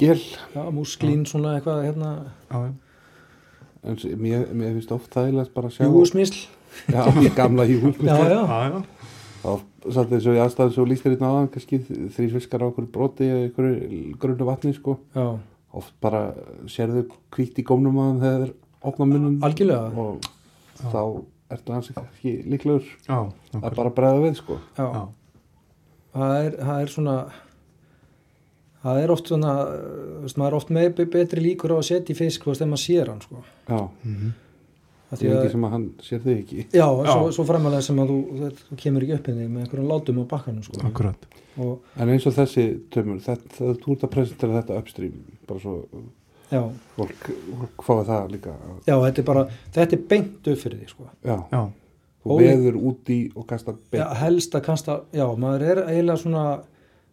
gel. 0.00 0.20
já, 0.54 0.62
músklín 0.72 1.24
svona 1.28 1.56
eitthvað 1.58 1.82
hérna, 1.88 2.10
já, 2.50 2.58
já. 2.64 2.72
En 3.84 3.98
mér, 4.16 4.46
mér 4.56 4.72
finnst 4.78 4.92
oft 4.96 5.10
þægilegt 5.12 5.52
bara 5.54 5.68
að 5.68 5.74
sjá. 5.76 5.84
júsmísl 5.92 6.46
Já, 6.88 7.04
gamla 7.36 7.66
júsmísl. 7.68 8.06
já, 8.08 8.16
já, 8.32 8.40
Já, 8.48 8.60
já. 8.72 8.82
Þá 9.44 9.92
satt 9.92 10.12
eins 10.16 10.24
og 10.30 10.34
í 10.38 10.40
aðstæðum 10.40 10.72
svo 10.72 10.84
lístir 10.88 11.12
hérna 11.12 11.28
áðan, 11.34 11.50
kannski 11.52 11.78
þrý 12.16 12.28
fiskar 12.32 12.62
á 12.64 12.66
okkur 12.70 12.86
broti 12.88 13.26
eða 13.28 13.42
einhverju 13.50 14.14
grunnu 14.22 14.46
vatni, 14.48 14.72
sko. 14.72 14.94
já, 15.14 15.26
Oft 15.74 15.92
bara 16.00 16.22
sérðu 16.70 17.02
kvíkt 17.34 17.58
í 17.60 17.64
gómnum 17.66 17.96
að 17.98 18.20
þegar 18.22 18.42
þeir 18.46 18.52
opna 18.88 19.06
munnum 19.10 19.36
algjörlega 19.42 19.90
og 19.98 20.28
þá 20.80 21.00
ertu 21.50 21.74
hans 21.74 21.90
ekki 21.92 22.32
líklegur 22.48 22.86
Já, 23.08 23.18
að 23.60 23.74
bara 23.76 23.90
bregða 23.92 24.22
við, 24.24 24.36
sko. 24.40 24.56
já, 24.78 24.86
Já, 24.86 25.02
það 26.14 26.34
er, 26.46 26.56
það 26.64 26.80
er 26.86 26.92
svona 26.94 27.16
það 28.84 29.02
er 29.02 29.12
oft 29.14 29.28
svona 29.32 29.52
þú 29.64 30.22
veist, 30.26 30.38
maður 30.40 30.52
er 30.52 30.58
oft 30.60 30.72
með 30.76 30.88
be- 30.98 31.06
betri 31.16 31.40
líkur 31.44 31.74
á 31.74 31.76
að 31.80 31.86
setja 31.90 32.14
í 32.14 32.18
fisk 32.18 32.46
ef 32.48 32.60
maður 32.64 32.82
sér 32.84 33.08
hann 33.12 33.20
sko. 33.24 33.42
Já, 33.68 33.80
Af 35.14 35.20
því 35.20 35.28
því 35.28 35.34
ekki 35.36 35.46
að, 35.46 35.52
sem 35.52 35.64
að 35.66 35.70
hann 35.74 35.84
sér 36.02 36.20
þig 36.24 36.38
ekki. 36.42 36.62
já, 36.74 36.86
svo, 36.88 37.04
Já. 37.06 37.32
svo 37.36 37.44
framalega 37.46 37.82
sem 37.86 37.98
að 38.02 38.08
þú, 38.10 38.16
þú, 38.40 38.48
þú 38.70 38.76
kemur 38.82 39.04
ekki 39.04 39.14
upp 39.18 39.28
inn 39.30 39.40
með 39.52 39.60
einhverjum 39.64 39.90
látum 39.92 40.18
á 40.18 40.24
bakkanum 40.32 40.64
sko. 40.66 40.80
akkurat. 40.88 41.26
og 41.60 41.80
En 42.02 42.08
eins 42.10 42.26
og 42.26 42.34
þessi 42.34 42.64
tömur, 42.90 43.20
þetta, 43.22 43.52
það, 43.58 43.76
þú 43.84 43.92
ert 43.94 44.04
að 44.08 44.10
presentera 44.16 44.56
þetta 44.62 44.78
upstream, 44.80 45.20
bara 45.46 45.60
svo 45.60 45.74
já, 46.50 46.62
fólk, 46.96 47.28
fólk 47.60 47.84
fái 47.86 48.04
það 48.08 48.32
líka. 48.32 48.56
já, 48.88 48.94
þetta 49.04 49.18
er 49.22 49.28
bara 49.30 49.44
þetta 49.76 49.92
er 49.98 50.02
beint 50.08 50.50
upp 50.54 50.58
fyrir 50.64 50.78
því 50.82 50.88
sko. 50.90 51.08
Já, 51.22 51.36
Já, 51.52 51.62
þú 52.24 52.38
veður 52.40 52.80
út 52.90 53.10
í 53.14 53.20
og 53.36 53.46
kastar 53.46 53.74
já, 53.74 53.90
beint. 53.92 54.16
helst 54.24 54.54
að 54.58 54.64
kasta, 54.66 55.00
já, 55.12 55.26
maður 55.36 55.62
er 55.70 55.82
eiginlega 55.84 56.18
svona 56.24 56.44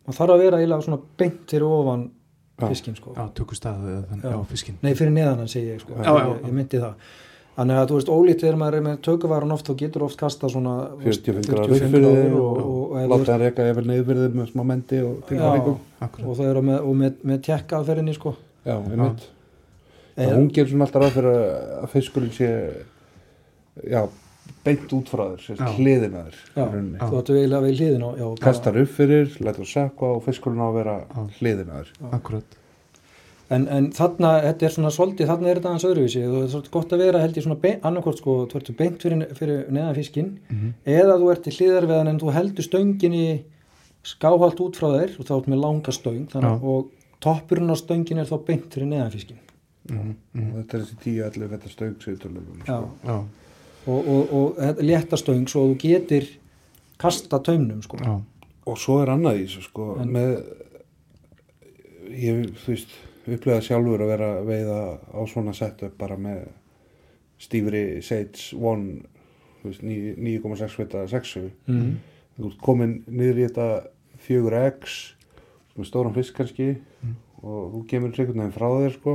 maður 0.05 0.17
þarf 0.21 0.35
að 0.35 0.43
vera 0.45 0.57
eiginlega 0.61 0.85
svona 0.87 1.01
beint 1.17 1.41
fyrir 1.51 1.67
ofan 1.67 2.07
Já. 2.61 2.67
fiskin 2.69 2.95
sko. 2.95 3.13
já, 3.17 3.25
tökur 3.33 3.57
staðu 3.57 3.91
eða 3.97 4.21
Já. 4.21 4.29
já, 4.31 4.37
fiskinn. 4.51 4.77
Nei, 4.83 4.93
fyrir 4.93 5.11
neðan 5.15 5.37
hann 5.41 5.47
segi 5.51 5.71
ég 5.73 5.81
sko. 5.81 5.93
Já, 5.97 6.11
já. 6.13 6.27
Ég, 6.29 6.45
ég 6.45 6.53
myndi 6.53 6.81
það. 6.81 6.93
Þannig 7.51 7.77
að 7.81 7.87
þú 7.89 7.95
veist, 7.97 8.09
ólítið 8.15 8.41
þegar 8.45 8.57
maður 8.61 8.75
er 8.77 8.83
með 8.85 8.99
tökuvaran 9.05 9.51
oft 9.51 9.67
þá 9.67 9.73
getur 9.81 10.03
oft 10.05 10.17
kasta 10.17 10.47
svona 10.49 10.75
þú 10.93 11.03
veist, 11.03 11.25
45 11.25 11.49
gráður 11.51 11.73
45 11.73 11.83
upp 11.83 11.91
fyrir 11.91 12.35
og, 12.37 12.45
og, 12.45 12.61
og, 12.61 12.93
og, 12.95 13.09
láta 13.11 13.27
það 13.31 13.41
reyka 13.43 13.65
yfir 13.73 13.89
neyðbyrðið 13.89 14.37
með 14.39 14.47
smá 14.53 14.63
mendi 14.69 15.01
og 15.03 15.17
Já. 15.17 15.25
tilfæringum. 15.31 15.77
Akkurat. 16.01 16.27
og 16.31 16.37
það 16.39 16.49
eru 16.53 16.61
með, 16.69 16.79
og 16.87 16.95
með, 17.01 17.17
með 17.31 17.41
tekka 17.49 17.77
aðferðinni 17.81 18.15
sko. 18.15 18.33
Já, 18.65 18.75
einmitt. 18.77 19.27
Eh, 20.15 20.25
Það 20.27 20.35
hún 20.37 20.47
gerir 20.55 20.71
svona 20.71 20.85
alltaf 20.87 21.01
ráð 21.03 21.13
fyrir 21.17 21.35
að- 21.41 21.83
að 21.83 21.91
fiskurinn 21.91 22.31
sé, 22.35 22.49
já, 23.91 24.01
beint 24.65 24.91
út 24.93 25.09
frá 25.09 25.23
þér, 25.35 25.75
hliðin 25.77 26.15
að 26.19 26.31
þér. 26.31 26.39
Í. 26.53 26.97
Þú 27.01 27.19
ættu 27.21 27.35
eiginlega 27.37 27.65
við 27.65 27.77
hliðin 27.79 28.03
á 28.05 28.09
Kastar 28.43 28.77
upp 28.81 28.91
fyrir, 28.97 29.31
lætur 29.41 29.65
sökva 29.69 30.09
og 30.15 30.23
fiskurinn 30.27 30.61
á 30.61 30.67
að 30.69 30.75
vera 30.79 30.95
hliðin 31.39 31.71
að 31.71 31.85
þér. 31.85 32.11
Akkurat. 32.19 32.57
en, 33.51 33.65
en 33.67 33.87
þarna, 33.91 34.29
þetta 34.45 34.65
er 34.67 34.71
svona 34.75 34.91
svolítið, 34.95 35.27
þarna 35.27 35.49
er 35.51 35.57
þetta 35.59 35.71
aðeins 35.73 35.87
öðruvísi 35.89 36.21
það 36.23 36.37
er 36.45 36.51
svolítið 36.53 36.71
gott 36.71 36.93
að 36.95 37.01
vera 37.03 37.19
held 37.19 37.35
ég 37.39 37.43
svona 37.43 37.71
annarkort 37.89 38.21
sko, 38.21 38.35
þú 38.47 38.59
ertu 38.61 38.75
beint 38.79 39.01
fyrir, 39.03 39.25
fyrir 39.35 39.65
neðan 39.75 39.97
fiskinn 39.97 40.29
Mhm. 40.47 40.69
eða 40.87 41.17
þú 41.19 41.31
ert 41.33 41.49
í 41.49 41.55
hliðar 41.57 41.87
við 41.89 41.97
hann 41.97 42.07
en 42.13 42.19
þú 42.21 42.31
heldur 42.31 42.63
stönginni 42.69 43.25
skáhalt 44.07 44.61
út 44.63 44.79
frá 44.79 44.87
þér 44.95 45.19
og 45.19 45.25
þá 45.27 45.33
ert 45.35 45.49
með 45.51 45.59
langa 45.65 45.91
stöng 45.91 46.27
þannig, 46.31 46.63
og 46.63 46.87
toppurinn 47.19 47.69
á 47.69 47.75
stöngin 47.75 48.19
er 48.23 48.25
þá 48.31 48.37
beint 48.45 48.69
fyrir 48.71 48.87
neðan 48.87 49.11
fiskinn 49.11 49.41
Mhm, 49.89 50.15
mhm. 50.37 50.49
Og 50.53 50.57
Þetta 50.61 50.77
er 50.77 50.81
þessi 50.85 50.97
10-11 51.03 51.49
þetta 51.49 51.65
og, 53.87 54.07
og, 54.07 54.33
og 54.33 54.57
þetta 54.59 54.85
létta 54.85 55.17
stöng 55.19 55.47
svo 55.49 55.67
þú 55.71 55.77
getur 55.81 56.27
kasta 57.01 57.39
taumnum 57.39 57.81
sko. 57.81 57.97
já, 57.97 58.19
Og 58.69 58.77
svo 58.77 58.99
er 59.01 59.09
annað 59.09 59.39
í 59.41 59.45
þessu 59.47 59.63
sko 59.65 59.85
En- 60.01 60.11
með 60.13 60.33
ég, 62.11 62.43
þú 62.61 62.73
veist, 62.75 62.91
upplega 63.31 63.61
sjálfur 63.65 64.03
að 64.03 64.11
vera 64.11 64.27
að 64.39 64.49
veiða 64.49 64.77
á 65.13 65.19
svona 65.29 65.53
setup 65.57 65.95
bara 66.01 66.17
með 66.19 66.43
stífri 67.41 67.83
Sage 68.05 68.51
1 68.57 68.85
þú 69.61 69.69
veist, 69.69 69.83
9 69.85 70.15
9,6 70.17 70.77
vita 70.81 71.03
6 71.09 71.35
mm. 71.67 71.91
þú 72.37 72.51
ert 72.51 72.61
komin 72.65 72.95
niður 73.07 73.41
í 73.41 73.47
þetta 73.47 73.67
4x 74.27 74.97
með 75.77 75.89
stóran 75.91 76.15
fisk 76.17 76.37
kannski 76.37 76.75
Mm. 77.01 77.15
og 77.41 77.71
þú 77.73 77.79
kemur 77.89 78.11
einhvern 78.13 78.37
veginn 78.43 78.51
frá 78.53 78.67
þér 78.69 78.91
sko 78.93 79.13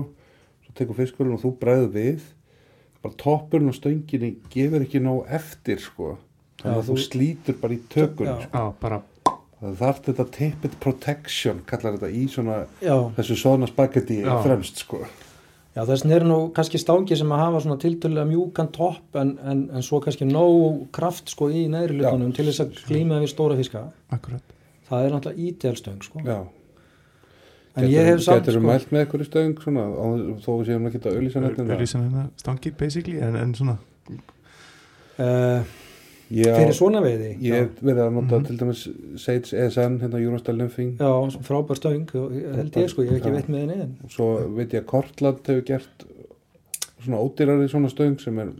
svo 0.66 0.72
tekur 0.74 0.96
fiskurinn 0.98 1.36
og 1.36 1.42
þú 1.44 1.52
bregður 1.60 1.92
við 1.94 2.24
bara 3.06 3.18
toppurinn 3.22 3.70
og 3.72 3.76
stönginni 3.78 4.32
gefur 4.52 4.84
ekki 4.86 5.00
nóg 5.02 5.28
eftir 5.38 5.80
sko. 5.82 6.16
Þannig 6.62 6.80
að 6.80 6.88
þú 6.88 6.96
þú- 6.96 7.04
slítur 7.04 7.60
bara 7.60 7.76
í 7.76 7.80
tökunni 7.92 8.32
Já. 8.32 8.48
sko. 8.48 8.64
bara, 8.80 9.02
það 9.60 9.76
þarf 9.82 10.02
þetta 10.08 10.26
tepid 10.38 10.80
protection 10.80 11.62
kallar 11.66 11.96
þetta 11.98 12.10
í 12.10 12.26
svona 12.32 12.58
já, 12.82 12.96
þessu 13.16 13.36
svona 13.36 13.68
spagetti 13.70 14.18
fremst 14.42 14.82
sko. 14.84 15.04
Já 15.76 15.84
þess 15.84 16.06
er 16.08 16.24
nú 16.24 16.38
kannski 16.56 16.78
stangi 16.80 17.16
sem 17.16 17.28
að 17.28 17.42
hafa 17.42 17.60
svona 17.60 17.76
tiltölulega 17.78 18.24
mjúkan 18.30 18.70
topp 18.72 19.16
en, 19.20 19.38
en, 19.44 19.70
en 19.76 19.82
svo 19.84 20.00
kannski 20.00 20.24
nóg 20.24 20.86
kraft 20.90 21.28
sko 21.28 21.50
í 21.52 21.66
neðri 21.68 22.00
lutunum 22.00 22.32
til 22.32 22.46
þess 22.48 22.64
að 22.64 22.78
glíma 22.88 23.20
við 23.20 23.28
stóra 23.34 23.56
fiska. 23.58 23.92
Akkurat. 24.10 24.40
það 24.88 25.04
er 25.04 25.12
náttúrulega 25.12 25.50
ídelstöng 25.50 26.02
sko. 26.02 26.22
Já 26.24 26.46
en 27.76 27.88
ég 27.92 28.06
hef 28.10 28.20
samt 28.24 28.42
getur 28.44 28.56
sko. 28.58 28.66
mælt 28.66 28.92
með 28.92 29.02
einhverju 29.04 29.26
stöng 29.28 29.56
svona 29.62 29.82
á- 29.86 30.38
þó 30.44 30.50
við 30.60 30.68
séum 30.70 30.86
ekki 30.88 31.00
að 31.00 31.06
það. 31.06 31.18
Öllísan 31.76 32.06
hérna 32.06 32.28
stangir 32.40 32.76
basically, 32.78 33.18
en, 33.20 33.36
en 33.36 33.54
svona, 33.54 33.76
uh, 35.18 35.62
fyrir 36.30 36.74
svona 36.74 37.00
veiði? 37.04 37.30
Ég 37.46 37.60
hef 37.60 37.82
verið 37.84 38.02
að 38.06 38.14
nota 38.16 38.40
til 38.48 38.56
dæmis 38.60 38.82
Sage 39.22 39.52
ESN, 39.66 39.98
hérna 40.02 40.20
Eurostar 40.22 40.56
Lymphing. 40.58 40.96
Já, 40.98 41.10
svona 41.30 41.46
frábær 41.46 41.78
stöng 41.78 42.08
held 42.10 42.80
ég 42.80 42.90
sko, 42.90 43.04
ég 43.06 43.12
hef 43.14 43.20
ekki 43.20 43.30
Já. 43.30 43.36
veit 43.38 43.50
með 43.52 43.62
henni 43.66 43.78
en 43.84 43.92
og 44.04 44.10
svo 44.16 44.30
veit 44.56 44.72
ég 44.74 44.82
að 44.82 44.88
Kortland 44.90 45.46
hefur 45.52 45.66
gert 45.68 46.06
svona 47.04 47.20
ódýrari 47.22 47.68
svona 47.70 47.92
stöng 47.92 48.18
sem 48.20 48.38
er 48.42 48.50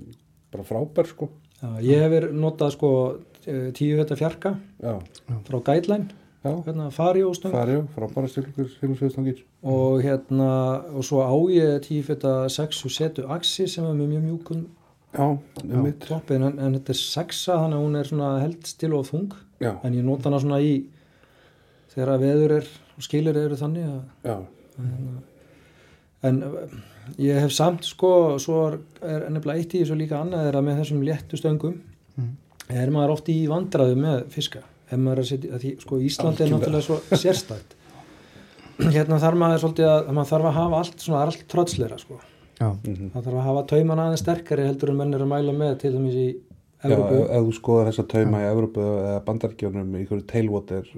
bara 0.52 0.64
frábær 0.68 1.08
sko. 1.10 1.28
Já, 1.62 1.72
ég 1.82 2.04
hef 2.04 2.12
verið 2.12 2.36
notað 2.38 2.74
sko 2.76 2.90
eh, 3.46 3.70
tíu 3.74 3.96
þetta 3.98 4.16
fjarka 4.20 4.54
Já, 4.82 4.94
frá 5.48 5.58
Guideline, 5.72 6.10
hérna 6.66 6.88
fari 6.94 7.22
og 7.26 7.34
stöng 7.36 7.53
farjó, 7.55 7.82
frábæra 7.94 8.28
styrkur 8.30 8.68
silfsveðstangir 8.78 9.42
og 9.66 10.03
hérna 10.05 10.49
og 10.92 11.05
svo 11.07 11.22
á 11.24 11.34
ég 11.53 11.78
tíu 11.86 12.03
þetta 12.07 12.34
sexu 12.53 12.90
setu 12.92 13.26
axi 13.32 13.66
sem 13.68 13.84
er 13.88 13.94
með 13.99 14.14
mjög 14.14 14.26
mjúkun 14.30 14.66
Já, 15.16 15.24
um 15.30 15.82
mitt 15.82 16.03
toppin 16.05 16.42
en, 16.44 16.59
en 16.61 16.74
þetta 16.76 16.92
er 16.92 16.99
sexa 17.01 17.55
þannig 17.62 17.78
að 17.78 17.84
hún 17.86 17.97
er 17.97 18.09
svona 18.11 18.30
held 18.42 18.66
stil 18.68 18.92
og 18.99 19.07
þung. 19.09 19.30
Já, 19.62 19.70
en 19.86 19.94
ég 19.97 20.05
nota 20.05 20.28
hana 20.28 20.40
svona 20.42 20.59
í 20.61 20.74
þegar 21.94 22.11
að 22.12 22.24
veður 22.26 22.55
er 22.59 22.66
og 22.97 23.07
skilir 23.07 23.38
eru 23.40 23.57
þannig 23.57 23.86
að, 23.88 24.03
já, 24.26 24.36
að 24.76 24.90
hérna, 24.90 25.22
en 26.28 26.42
eh, 26.44 26.76
ég 27.22 27.40
hef 27.47 27.55
samt 27.57 27.86
sko 27.88 28.11
svo 28.42 28.59
er, 28.70 28.78
er 29.07 29.26
nefnilega 29.32 29.62
eitt 29.62 29.76
í 29.76 29.80
þessu 29.84 29.97
líka 29.97 30.20
annað 30.20 30.51
er 30.51 30.59
að 30.61 30.66
með 30.68 30.82
þessum 30.82 31.05
léttu 31.07 31.40
stöngum 31.40 31.78
Mm. 32.16 32.30
er 32.72 32.88
maður 32.90 33.11
oft 33.12 33.26
í 33.28 33.34
vandraðu 33.47 33.97
með 34.01 34.22
fiska 34.32 34.62
ef 34.91 34.99
maður 34.99 35.18
er 35.18 35.22
að 35.24 35.28
setja, 35.32 35.51
að 35.57 35.61
því, 35.64 35.72
sko 35.82 35.99
Íslandi 36.07 36.45
er 36.47 36.51
náttúrulega 36.55 36.87
svo 36.87 36.99
sérstætt 37.22 37.74
hérna 38.97 39.18
þarf 39.22 39.39
maður 39.41 39.62
svolítið 39.64 39.89
að 39.93 40.11
maður 40.16 40.30
þarf 40.32 40.49
að 40.51 40.57
hafa 40.61 40.80
allt 40.82 41.05
svona, 41.07 41.22
allt 41.26 41.45
tröllsleira 41.53 41.99
sko 42.03 42.18
já, 42.61 42.68
mhm. 42.70 43.11
það 43.14 43.22
þarf 43.28 43.39
að 43.41 43.47
hafa 43.49 43.64
tauman 43.72 44.03
aðeins 44.05 44.22
sterkari 44.24 44.66
heldur 44.68 44.93
en 44.93 45.01
menn 45.01 45.14
er 45.16 45.24
að 45.26 45.32
mæla 45.32 45.55
með 45.57 45.76
til 45.84 45.95
dæmis 45.97 46.16
í 46.20 46.26
Já, 46.84 46.91
Evrópu 46.93 47.14
ef, 47.22 47.30
ef 47.32 47.45
þú 47.47 47.53
skoðar 47.57 47.87
þessa 47.89 48.03
tauma 48.12 48.41
í 48.45 48.49
Evrópu 48.51 48.82
eða 48.84 49.20
bandaríkjónum 49.26 49.95
í 49.97 50.01
einhverju 50.03 50.26
tailwater 50.28 50.91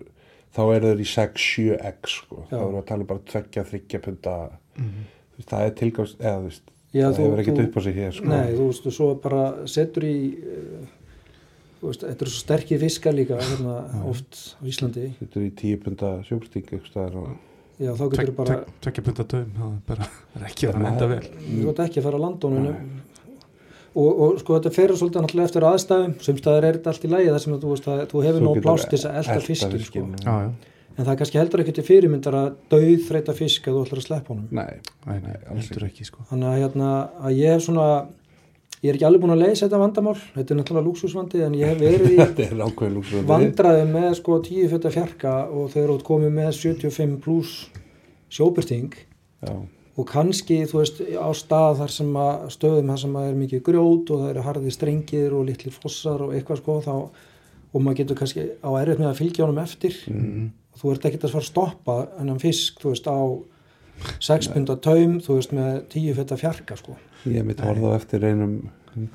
þá 0.57 0.61
eru 0.74 0.89
þeir 0.91 1.03
í 1.05 1.07
6-7x 1.12 2.16
sko. 2.18 2.41
þá 2.51 2.55
Já. 2.57 2.62
eru 2.66 2.80
að 2.80 2.86
tala 2.89 3.05
um 3.05 3.09
bara 3.12 3.22
tveggja, 3.30 3.64
þryggja 3.70 4.01
punta 4.05 4.34
Mhm. 4.78 5.07
Þú 5.39 5.39
veist, 5.39 5.49
það 5.53 5.62
er 5.68 5.72
tilgáðs 5.78 6.12
eða 6.18 6.34
þú 6.39 6.45
veist, 6.49 6.62
Já, 6.95 7.03
það 7.07 7.14
þú- 7.16 7.24
hefur 7.28 7.41
ekkert 7.43 7.57
þú- 7.59 7.64
upp 7.68 7.76
á 7.78 7.80
sig 7.86 7.95
hér 7.99 8.12
sko. 8.18 8.26
Nei, 8.28 8.53
þú 8.59 8.66
veist, 8.68 8.86
og 8.86 8.93
svo 8.99 9.07
bara 9.22 9.43
setur 9.66 10.03
í 10.07 10.16
uh, 10.34 10.84
þú 10.86 10.97
veist, 11.82 12.02
þetta 12.04 12.24
eru 12.26 12.32
svo 12.34 12.42
sterkir 12.42 12.80
fiskar 12.82 13.14
líka 13.14 13.38
hérna, 13.38 13.74
oft 14.10 14.40
á 14.58 14.62
Íslandi. 14.66 15.10
Þetta 15.20 15.40
er 15.40 15.44
í 15.46 15.50
10 15.62 15.82
punta 15.84 16.12
sjókstík 16.28 16.72
og... 16.74 17.28
já, 17.78 17.90
þá 17.94 18.04
getur 18.14 18.32
bara 18.38 18.54
tvek- 18.56 18.72
tvekja 18.86 19.04
punta 19.06 19.26
döum, 19.34 19.50
það 19.58 19.74
er 19.74 19.82
bara 19.92 20.08
er 20.40 20.46
ekki 20.50 20.70
að 20.72 20.80
enda 20.92 21.10
vel. 21.12 21.20
þú 21.46 21.66
veit 21.68 21.84
ekki 21.86 22.00
að 22.02 22.08
fara 22.08 22.18
að 22.18 22.24
landónunum 22.26 22.80
og, 23.98 24.08
og 24.22 24.40
sko 24.42 24.58
þetta 24.58 24.72
fer 24.74 24.92
svolítið 24.94 25.24
náttúrulega 25.24 25.48
eftir 25.48 25.64
aðstæðum. 25.68 26.16
Sem 26.22 26.36
staðar 26.38 26.66
er 26.68 26.76
þetta 26.78 26.92
allt 26.92 27.06
í 27.06 27.12
lægi 27.12 27.30
þar 27.34 27.42
sem 27.44 27.54
að, 27.54 27.62
þú, 27.64 27.70
veist, 27.72 27.86
að, 27.94 28.02
þú 28.12 28.24
hefur 28.26 28.44
nóg 28.44 28.60
plást 28.66 28.90
til 28.90 28.98
þess 28.98 29.08
að 29.08 29.16
elda 29.22 29.36
elta 29.38 29.46
fiskin 29.48 29.86
sko. 29.88 30.02
já, 30.22 30.34
en 30.98 31.06
það 31.06 31.12
er 31.14 31.18
kannski 31.22 31.38
heldur 31.40 31.62
ekki 31.64 31.74
til 31.78 31.86
fyrirmyndar 31.88 32.36
að 32.38 32.46
dauð 32.74 33.02
þreita 33.08 33.34
fisk 33.38 33.66
að 33.70 33.76
þú 33.78 33.82
ætlar 33.86 34.00
að 34.02 34.06
sleppa 34.08 34.32
honum. 34.34 34.48
Nei, 34.50 34.78
nei, 35.08 35.18
Nei, 35.24 35.34
heldur 35.62 35.86
ekki, 35.88 36.06
sko. 36.10 36.26
þannig 36.30 36.48
að, 36.52 36.60
hérna, 36.64 36.92
að 37.22 37.36
ég 37.38 37.54
hef 37.56 37.64
svona 37.66 37.88
ég 38.82 38.90
er 38.90 38.98
ekki 38.98 39.06
alveg 39.08 39.22
búin 39.24 39.34
að 39.34 39.42
leysa 39.44 39.66
þetta 39.66 39.80
vandamál. 39.82 40.16
Þetta 40.34 40.54
er 40.54 40.58
náttúrulega 40.60 40.86
lúksusvandi 40.86 41.42
en 41.46 41.56
ég 41.58 41.72
hef 41.72 41.80
verið 41.82 42.14
í 42.14 43.24
vandræðum 43.32 43.96
með 43.96 44.10
sko 44.20 44.38
10 44.46 44.70
fjötta 44.72 44.92
fjarka 44.94 45.34
og 45.50 45.72
þau 45.72 45.80
eru 45.82 45.96
út 45.98 46.06
komið 46.06 46.36
með 46.38 46.52
75 46.60 47.18
pluss 47.24 47.56
sjóbyrting 48.28 48.94
já, 48.94 49.54
og 49.98 50.06
kannski 50.08 50.60
þú 50.68 50.82
veist 50.82 51.00
á 51.16 51.28
stað 51.36 51.80
þar 51.82 51.94
sem 51.94 52.20
að 52.22 52.46
stöðum 52.54 52.92
þar 52.92 53.02
sem 53.02 53.18
að 53.18 53.28
er 53.30 53.40
mikið 53.42 53.64
grjót 53.66 54.12
og 54.12 54.22
það 54.22 54.30
eru 54.34 54.46
harði 54.46 54.74
strengir 54.74 55.34
og 55.34 55.48
litlir 55.48 55.74
fossar 55.74 56.24
og 56.26 56.36
eitthvað 56.36 56.62
sko 56.62 56.78
þá 56.84 56.94
og 57.68 57.84
maður 57.84 58.00
getur 58.02 58.18
kannski 58.22 58.46
á 58.64 58.70
erfitt 58.80 59.02
með 59.02 59.10
að 59.10 59.20
fylgja 59.20 59.44
honum 59.44 59.62
eftir. 59.62 59.96
Mhm. 60.08 60.50
og 60.72 60.80
þú 60.80 60.92
ert 60.92 61.06
ekkert 61.08 61.24
að 61.24 61.38
að 61.38 61.48
stoppa 61.48 61.96
enn 62.20 62.38
fisk 62.38 62.80
þú 62.80 62.92
veist 62.92 63.08
á 63.10 63.18
6 64.24 64.51
punda 64.55 64.78
taum 64.82 65.18
þú 65.24 65.38
veist 65.38 65.55
með 65.57 65.72
10 65.94 66.18
fjötta 66.18 66.40
fjarka 66.40 66.78
sko. 66.78 66.96
Ég 67.28 67.46
mitt 67.46 67.62
horfði 67.64 67.92
á 67.92 67.99
eftir 67.99 68.26
einum 68.28 68.59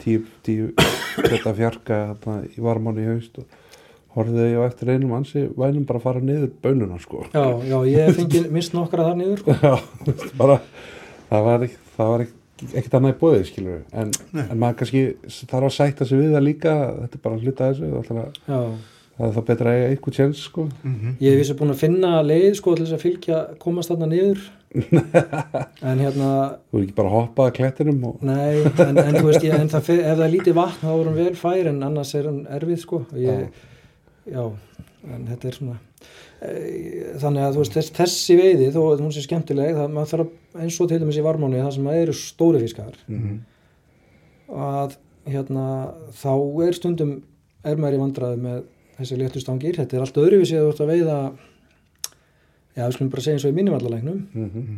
tíu, 0.04 0.24
tíu 0.46 0.72
þetta 1.18 1.54
fjarka 1.58 2.00
þarna 2.14 2.40
í 2.52 2.64
varmáni 2.64 3.04
í 3.06 3.10
haust 3.12 3.40
og 3.42 3.60
horfði 4.14 4.52
ég 4.52 4.62
á 4.62 4.68
eftir 4.68 4.94
einum 4.94 5.16
ansi 5.18 5.48
vænum 5.58 5.88
bara 5.90 6.00
að 6.00 6.06
fara 6.08 6.24
niður 6.24 6.54
bönuna 6.64 7.00
sko. 7.02 7.26
Já, 7.34 7.46
já, 7.66 7.78
ég 7.90 8.16
fengi 8.20 8.46
mist 8.54 8.76
nokkra 8.78 9.10
þar 9.10 9.20
niður 9.20 9.44
sko. 9.44 9.58
Já, 9.64 9.74
bara 10.38 10.60
það 11.30 11.46
var, 11.50 11.68
ekki, 11.68 11.78
það 11.98 12.12
var 12.14 12.26
ekki, 12.26 12.40
ekkert 12.70 12.98
annað 13.00 13.14
í 13.14 13.20
bóðið 13.24 13.46
skilur 13.50 13.84
en, 13.92 14.16
en 14.46 14.58
maður 14.62 14.82
kannski 14.82 15.06
þarf 15.50 15.70
að 15.70 15.78
sætta 15.80 16.10
sig 16.10 16.22
við 16.22 16.36
það 16.38 16.48
líka 16.50 16.74
þetta 17.02 17.20
er 17.20 17.24
bara 17.24 17.40
hluta 17.42 17.70
af 17.70 17.80
þessu 17.80 18.26
já. 18.54 18.60
það 19.18 19.26
er 19.28 19.34
það 19.38 19.48
betra 19.50 19.72
að 19.72 19.80
eiga 19.80 19.90
eitthvað 19.90 20.18
tjens 20.20 20.44
sko. 20.50 20.68
Mhm. 20.84 21.16
Ég 21.24 21.34
hef 21.34 21.42
vissi 21.42 21.58
búin 21.58 21.74
að 21.74 21.82
finna 21.82 22.14
leið 22.26 22.52
sko 22.62 22.76
til 22.78 22.86
þess 22.86 22.98
að 23.00 23.06
fylgja, 23.08 23.42
komast 23.64 23.94
þarna 23.94 24.12
niður 24.14 24.46
en 25.90 26.00
hérna 26.02 26.30
þú 26.72 26.80
er 26.80 26.84
ekki 26.88 26.96
bara 26.98 27.10
að 27.12 27.16
hoppa 27.18 27.46
að 27.50 27.56
klettinum 27.60 28.04
og 28.10 28.24
nei, 28.26 28.64
en, 28.84 28.98
en 29.04 29.18
þú 29.20 29.26
veist 29.30 29.46
ég, 29.46 29.54
en 29.60 29.70
það, 29.72 29.90
ef 30.00 30.16
það 30.18 30.24
er 30.28 30.34
lítið 30.34 30.58
vatn 30.58 30.82
þá 30.84 30.92
er 30.94 31.08
hann 31.10 31.18
vel 31.20 31.36
fær 31.40 31.70
en 31.72 31.82
annars 31.90 32.14
er 32.18 32.30
hann 32.30 32.40
erfið 32.58 32.80
sko. 32.82 33.02
Ég, 33.22 33.64
já, 34.34 34.44
en 35.14 35.28
þetta 35.30 35.50
er 35.52 35.58
svona 35.60 35.78
e, 36.42 36.52
þannig 37.22 37.46
að 37.46 37.56
þú 37.58 37.64
veist 37.64 37.78
þess, 37.78 37.94
þessi 38.00 38.38
veiði 38.40 38.70
þó 38.76 38.82
að 38.90 39.04
hún 39.06 39.14
sé 39.16 39.24
skemmtileg 39.28 39.78
það 39.78 39.94
maður 39.98 40.12
þarf 40.16 40.62
eins 40.66 40.80
og 40.84 40.90
til 40.92 41.02
dæmis 41.04 41.20
í 41.22 41.26
varmáni 41.26 41.62
það 41.64 41.74
sem 41.78 41.90
eru 41.94 42.18
stóri 42.24 42.64
fiskar 42.66 42.98
Mhm. 43.08 43.40
að 44.54 44.98
hérna 45.30 45.68
þá 46.20 46.32
er 46.68 46.76
stundum 46.78 47.14
er 47.64 47.78
maður 47.80 47.96
í 47.98 48.02
vandræði 48.04 48.42
með 48.44 48.64
þessi 48.98 49.18
léttu 49.18 49.42
stangir, 49.42 49.78
þetta 49.80 49.98
er 49.98 50.04
allt 50.06 50.18
öðruvísi 50.22 50.58
að 50.60 50.66
þú 50.68 50.74
ert 50.74 50.82
að 50.84 50.92
veiða 50.94 51.18
já, 52.76 52.86
við 52.88 52.94
skulum 52.96 53.10
bara 53.14 53.22
segja 53.26 53.38
eins 53.38 53.46
og 53.46 53.52
í 53.54 53.58
mínumallalegnum 53.60 54.22
Mhm. 54.34 54.78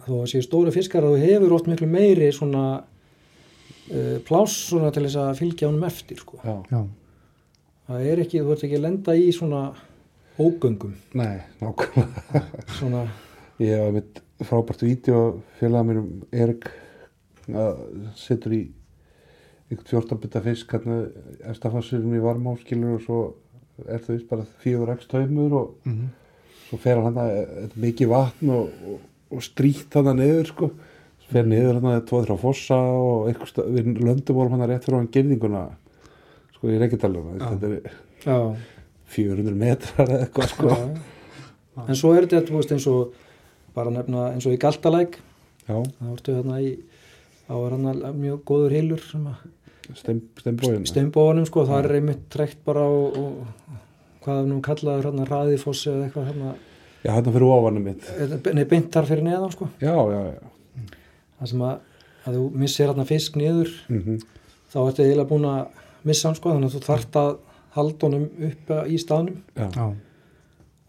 þó 0.00 0.14
að 0.22 0.30
séu 0.32 0.42
stóri 0.42 0.72
fiskar 0.72 1.04
að 1.04 1.16
þú 1.16 1.26
hefur 1.26 1.52
oft 1.52 1.66
miklu 1.68 1.86
meiri 1.90 2.30
svona 2.32 2.64
uh, 3.92 4.18
pláss 4.26 4.56
svona 4.70 4.90
til 4.94 5.04
þess 5.04 5.16
að 5.20 5.38
fylgja 5.42 5.68
honum 5.68 5.84
eftir 5.84 6.16
sko. 6.22 6.38
já, 6.44 6.56
Já. 6.70 6.86
það 7.88 8.06
er 8.12 8.18
ekki, 8.24 8.40
þú 8.40 8.52
ert 8.54 8.64
ekki 8.64 8.78
að 8.78 8.84
lenda 8.86 9.14
í 9.18 9.30
svona 9.36 9.62
ógöngum 10.40 10.94
nei, 11.14 11.40
nákvæmlega 11.60 12.42
svona, 12.78 13.06
ég 13.60 13.76
hef 13.76 13.92
mitt 13.98 14.22
frábært 14.40 14.80
vídeo 14.86 15.42
félaga 15.60 15.84
mér 15.90 15.98
um 16.00 16.22
Erik 16.32 16.70
að 17.50 17.82
setur 18.16 18.52
í 18.56 18.62
einhvern 19.70 19.90
14 19.90 20.18
bita 20.22 20.40
fisk 20.40 20.72
hérna 20.72 21.02
efstafassurum 21.50 22.14
í 22.16 22.22
varmáskilur 22.24 22.94
og 22.96 23.02
svo 23.04 23.18
er 23.86 23.98
það 24.00 24.16
vist 24.16 24.28
bara 24.30 24.46
fjögur 24.64 24.94
x 24.96 25.06
taumur 25.10 25.52
og 25.60 25.74
Mhm. 25.84 26.08
Svo 26.70 26.78
fer 26.78 27.00
hann 27.00 27.10
hann 27.10 27.20
að 27.26 27.76
mikið 27.82 28.10
vatn 28.12 28.54
og, 28.54 28.72
og, 28.86 29.04
og 29.34 29.44
strýtt 29.44 29.98
hann 29.98 30.12
niður 30.20 30.50
sko. 30.52 30.70
Svo 31.24 31.34
fer 31.34 31.48
niður 31.50 31.80
hann 31.80 31.88
að 31.92 32.04
tvoð 32.08 32.28
þrjá 32.28 32.40
fossa 32.44 32.78
og 32.78 33.30
eitthvað 33.30 33.72
við 33.74 33.90
löndum 33.98 34.38
vorum 34.38 34.54
hann 34.56 34.70
rétt 34.70 34.86
fyrir 34.86 35.00
hann 35.00 35.10
gerðinguna 35.14 35.64
sko 36.54 36.70
í 36.70 36.78
Reykjadalum 36.78 37.32
Já. 37.34 37.46
þetta 37.48 37.72
er 37.72 37.96
já, 38.24 38.38
400 39.16 39.58
metrar 39.58 40.14
eða 40.14 40.26
eitthvað 40.28 40.54
sko. 40.54 40.70
Já. 40.70 41.84
en 41.86 41.98
svo 41.98 42.14
er 42.14 42.28
þetta, 42.30 42.54
veist, 42.54 42.74
eins 42.76 42.88
og 42.90 43.18
bara 43.74 43.92
nefna 43.94 44.30
eins 44.34 44.46
og 44.46 44.54
í 44.54 44.60
Galtalæk. 44.60 45.18
Já, 45.66 45.76
þá 45.76 46.06
ertu 46.14 46.34
hérna 46.38 46.60
í 46.62 46.74
þá 47.50 47.54
er 47.58 47.74
hann 47.74 48.20
mjög 48.20 48.42
góður 48.46 48.76
hilur 48.76 49.06
að 49.18 49.40
steinbóðunum 49.98 51.46
sko, 51.48 51.64
það 51.66 51.80
er 51.88 51.96
einmitt 51.98 52.26
trekt 52.30 52.60
bara 52.66 52.84
og, 52.86 53.16
og 53.18 53.80
hvað 54.24 54.42
er 54.42 54.50
nú 54.50 54.58
kallaður 54.64 55.10
hérna 55.10 55.28
ræðifossi 55.28 55.92
eða 55.92 56.08
eitthvað 56.08 56.28
hérna? 56.30 56.56
Já, 57.00 57.12
hérna 57.14 57.32
fyrir 57.36 57.52
ofanum 57.54 57.86
mitt. 57.88 58.10
Nei, 58.52 58.64
beint 58.68 58.90
þar 58.92 59.08
fyrir 59.08 59.24
neðan 59.24 59.54
sko. 59.54 59.70
Já, 59.80 59.94
já, 59.96 60.20
já. 60.34 60.90
Það 61.40 61.52
sem 61.54 61.64
að, 61.64 61.88
að 62.28 62.36
þú 62.36 62.44
missir 62.60 62.90
hérna 62.90 63.08
fisk 63.08 63.40
niður 63.40 63.72
mm 63.88 64.20
þá 64.70 64.78
ertu 64.84 65.04
eiginlega 65.04 65.30
búin 65.30 65.48
að 65.50 65.80
missa 66.06 66.28
hann 66.28 66.38
sko 66.38 66.52
þannig 66.54 66.70
að 66.70 66.76
þú 66.76 66.82
þarft 66.86 67.18
að 67.20 67.32
halda 67.74 68.06
honum 68.08 68.28
upp 68.50 68.70
í 68.86 69.00
staðnum. 69.00 69.40
Já, 69.56 69.66
Já. 69.74 69.86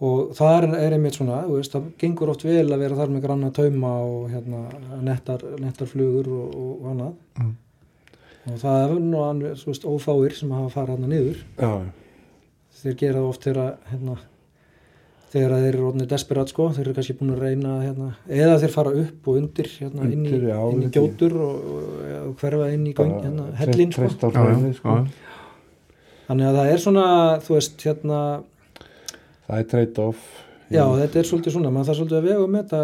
og 0.07 0.36
það 0.38 0.67
er, 0.77 0.95
einmitt 0.97 1.17
svona 1.17 1.41
veist, 1.49 1.73
það 1.75 1.89
gengur 2.01 2.34
oft 2.34 2.45
vel 2.45 2.67
að 2.67 2.84
vera 2.84 2.99
þar 2.99 3.13
með 3.13 3.25
granna 3.25 3.51
tauma 3.55 3.95
og 4.05 4.29
hérna 4.34 4.61
nettar, 5.05 5.45
nettar 5.61 5.89
flugur 5.89 6.29
og, 6.38 6.55
og 6.61 6.88
annað. 6.93 7.17
Mm. 7.41 7.51
og 8.51 8.61
það 8.61 8.86
er 8.86 8.95
nú 9.05 9.25
ófáir 9.95 10.38
sem 10.38 10.53
hafa 10.57 10.73
farið 10.75 10.95
hérna 10.95 11.11
niður. 11.11 11.43
Já, 11.57 11.73
þeir 12.82 12.95
gera 13.01 13.19
það 13.21 13.29
oft 13.32 13.47
þegar 13.47 13.73
hérna, 13.91 14.15
þeir 15.32 15.53
eru 15.57 15.84
orðinni 15.88 16.07
desperat 16.11 16.51
sko, 16.51 16.69
þeir 16.75 16.86
eru 16.88 16.93
kannski 16.97 17.15
búin 17.19 17.34
að 17.36 17.43
reyna 17.45 17.75
hérna, 17.86 18.07
eða 18.27 18.57
þeir 18.63 18.73
fara 18.73 18.93
upp 19.03 19.27
og 19.32 19.38
undir 19.39 19.69
hérna, 19.77 20.07
inn, 20.09 20.25
í, 20.25 20.32
Undir, 20.32 20.47
já, 20.51 20.59
inn 20.75 20.82
í 20.88 20.89
gjótur 20.95 21.36
og, 21.39 21.67
og, 21.75 21.91
og 22.27 22.34
hverfa 22.41 22.69
inn 22.75 22.88
í 22.89 22.93
göng, 22.97 23.13
hérna, 23.23 23.45
hellin 23.61 23.93
sko. 23.95 24.09
hraunið, 24.34 24.73
sko. 24.82 24.95
þannig 26.27 26.49
að 26.49 26.57
það 26.59 26.71
er 26.73 26.84
svona 26.86 27.05
þú 27.45 27.55
veist 27.57 27.86
hérna 27.88 28.19
það 29.47 29.55
er 29.61 29.69
trade-off 29.75 30.25
já 30.71 30.84
þetta 31.01 31.19
er 31.21 31.29
svolítið 31.32 31.55
svona, 31.57 31.71
maður 31.75 31.89
þarf 31.91 31.99
svolítið 32.01 32.19
að 32.19 32.27
vega 32.29 32.43
um 32.47 32.57
þetta 32.59 32.82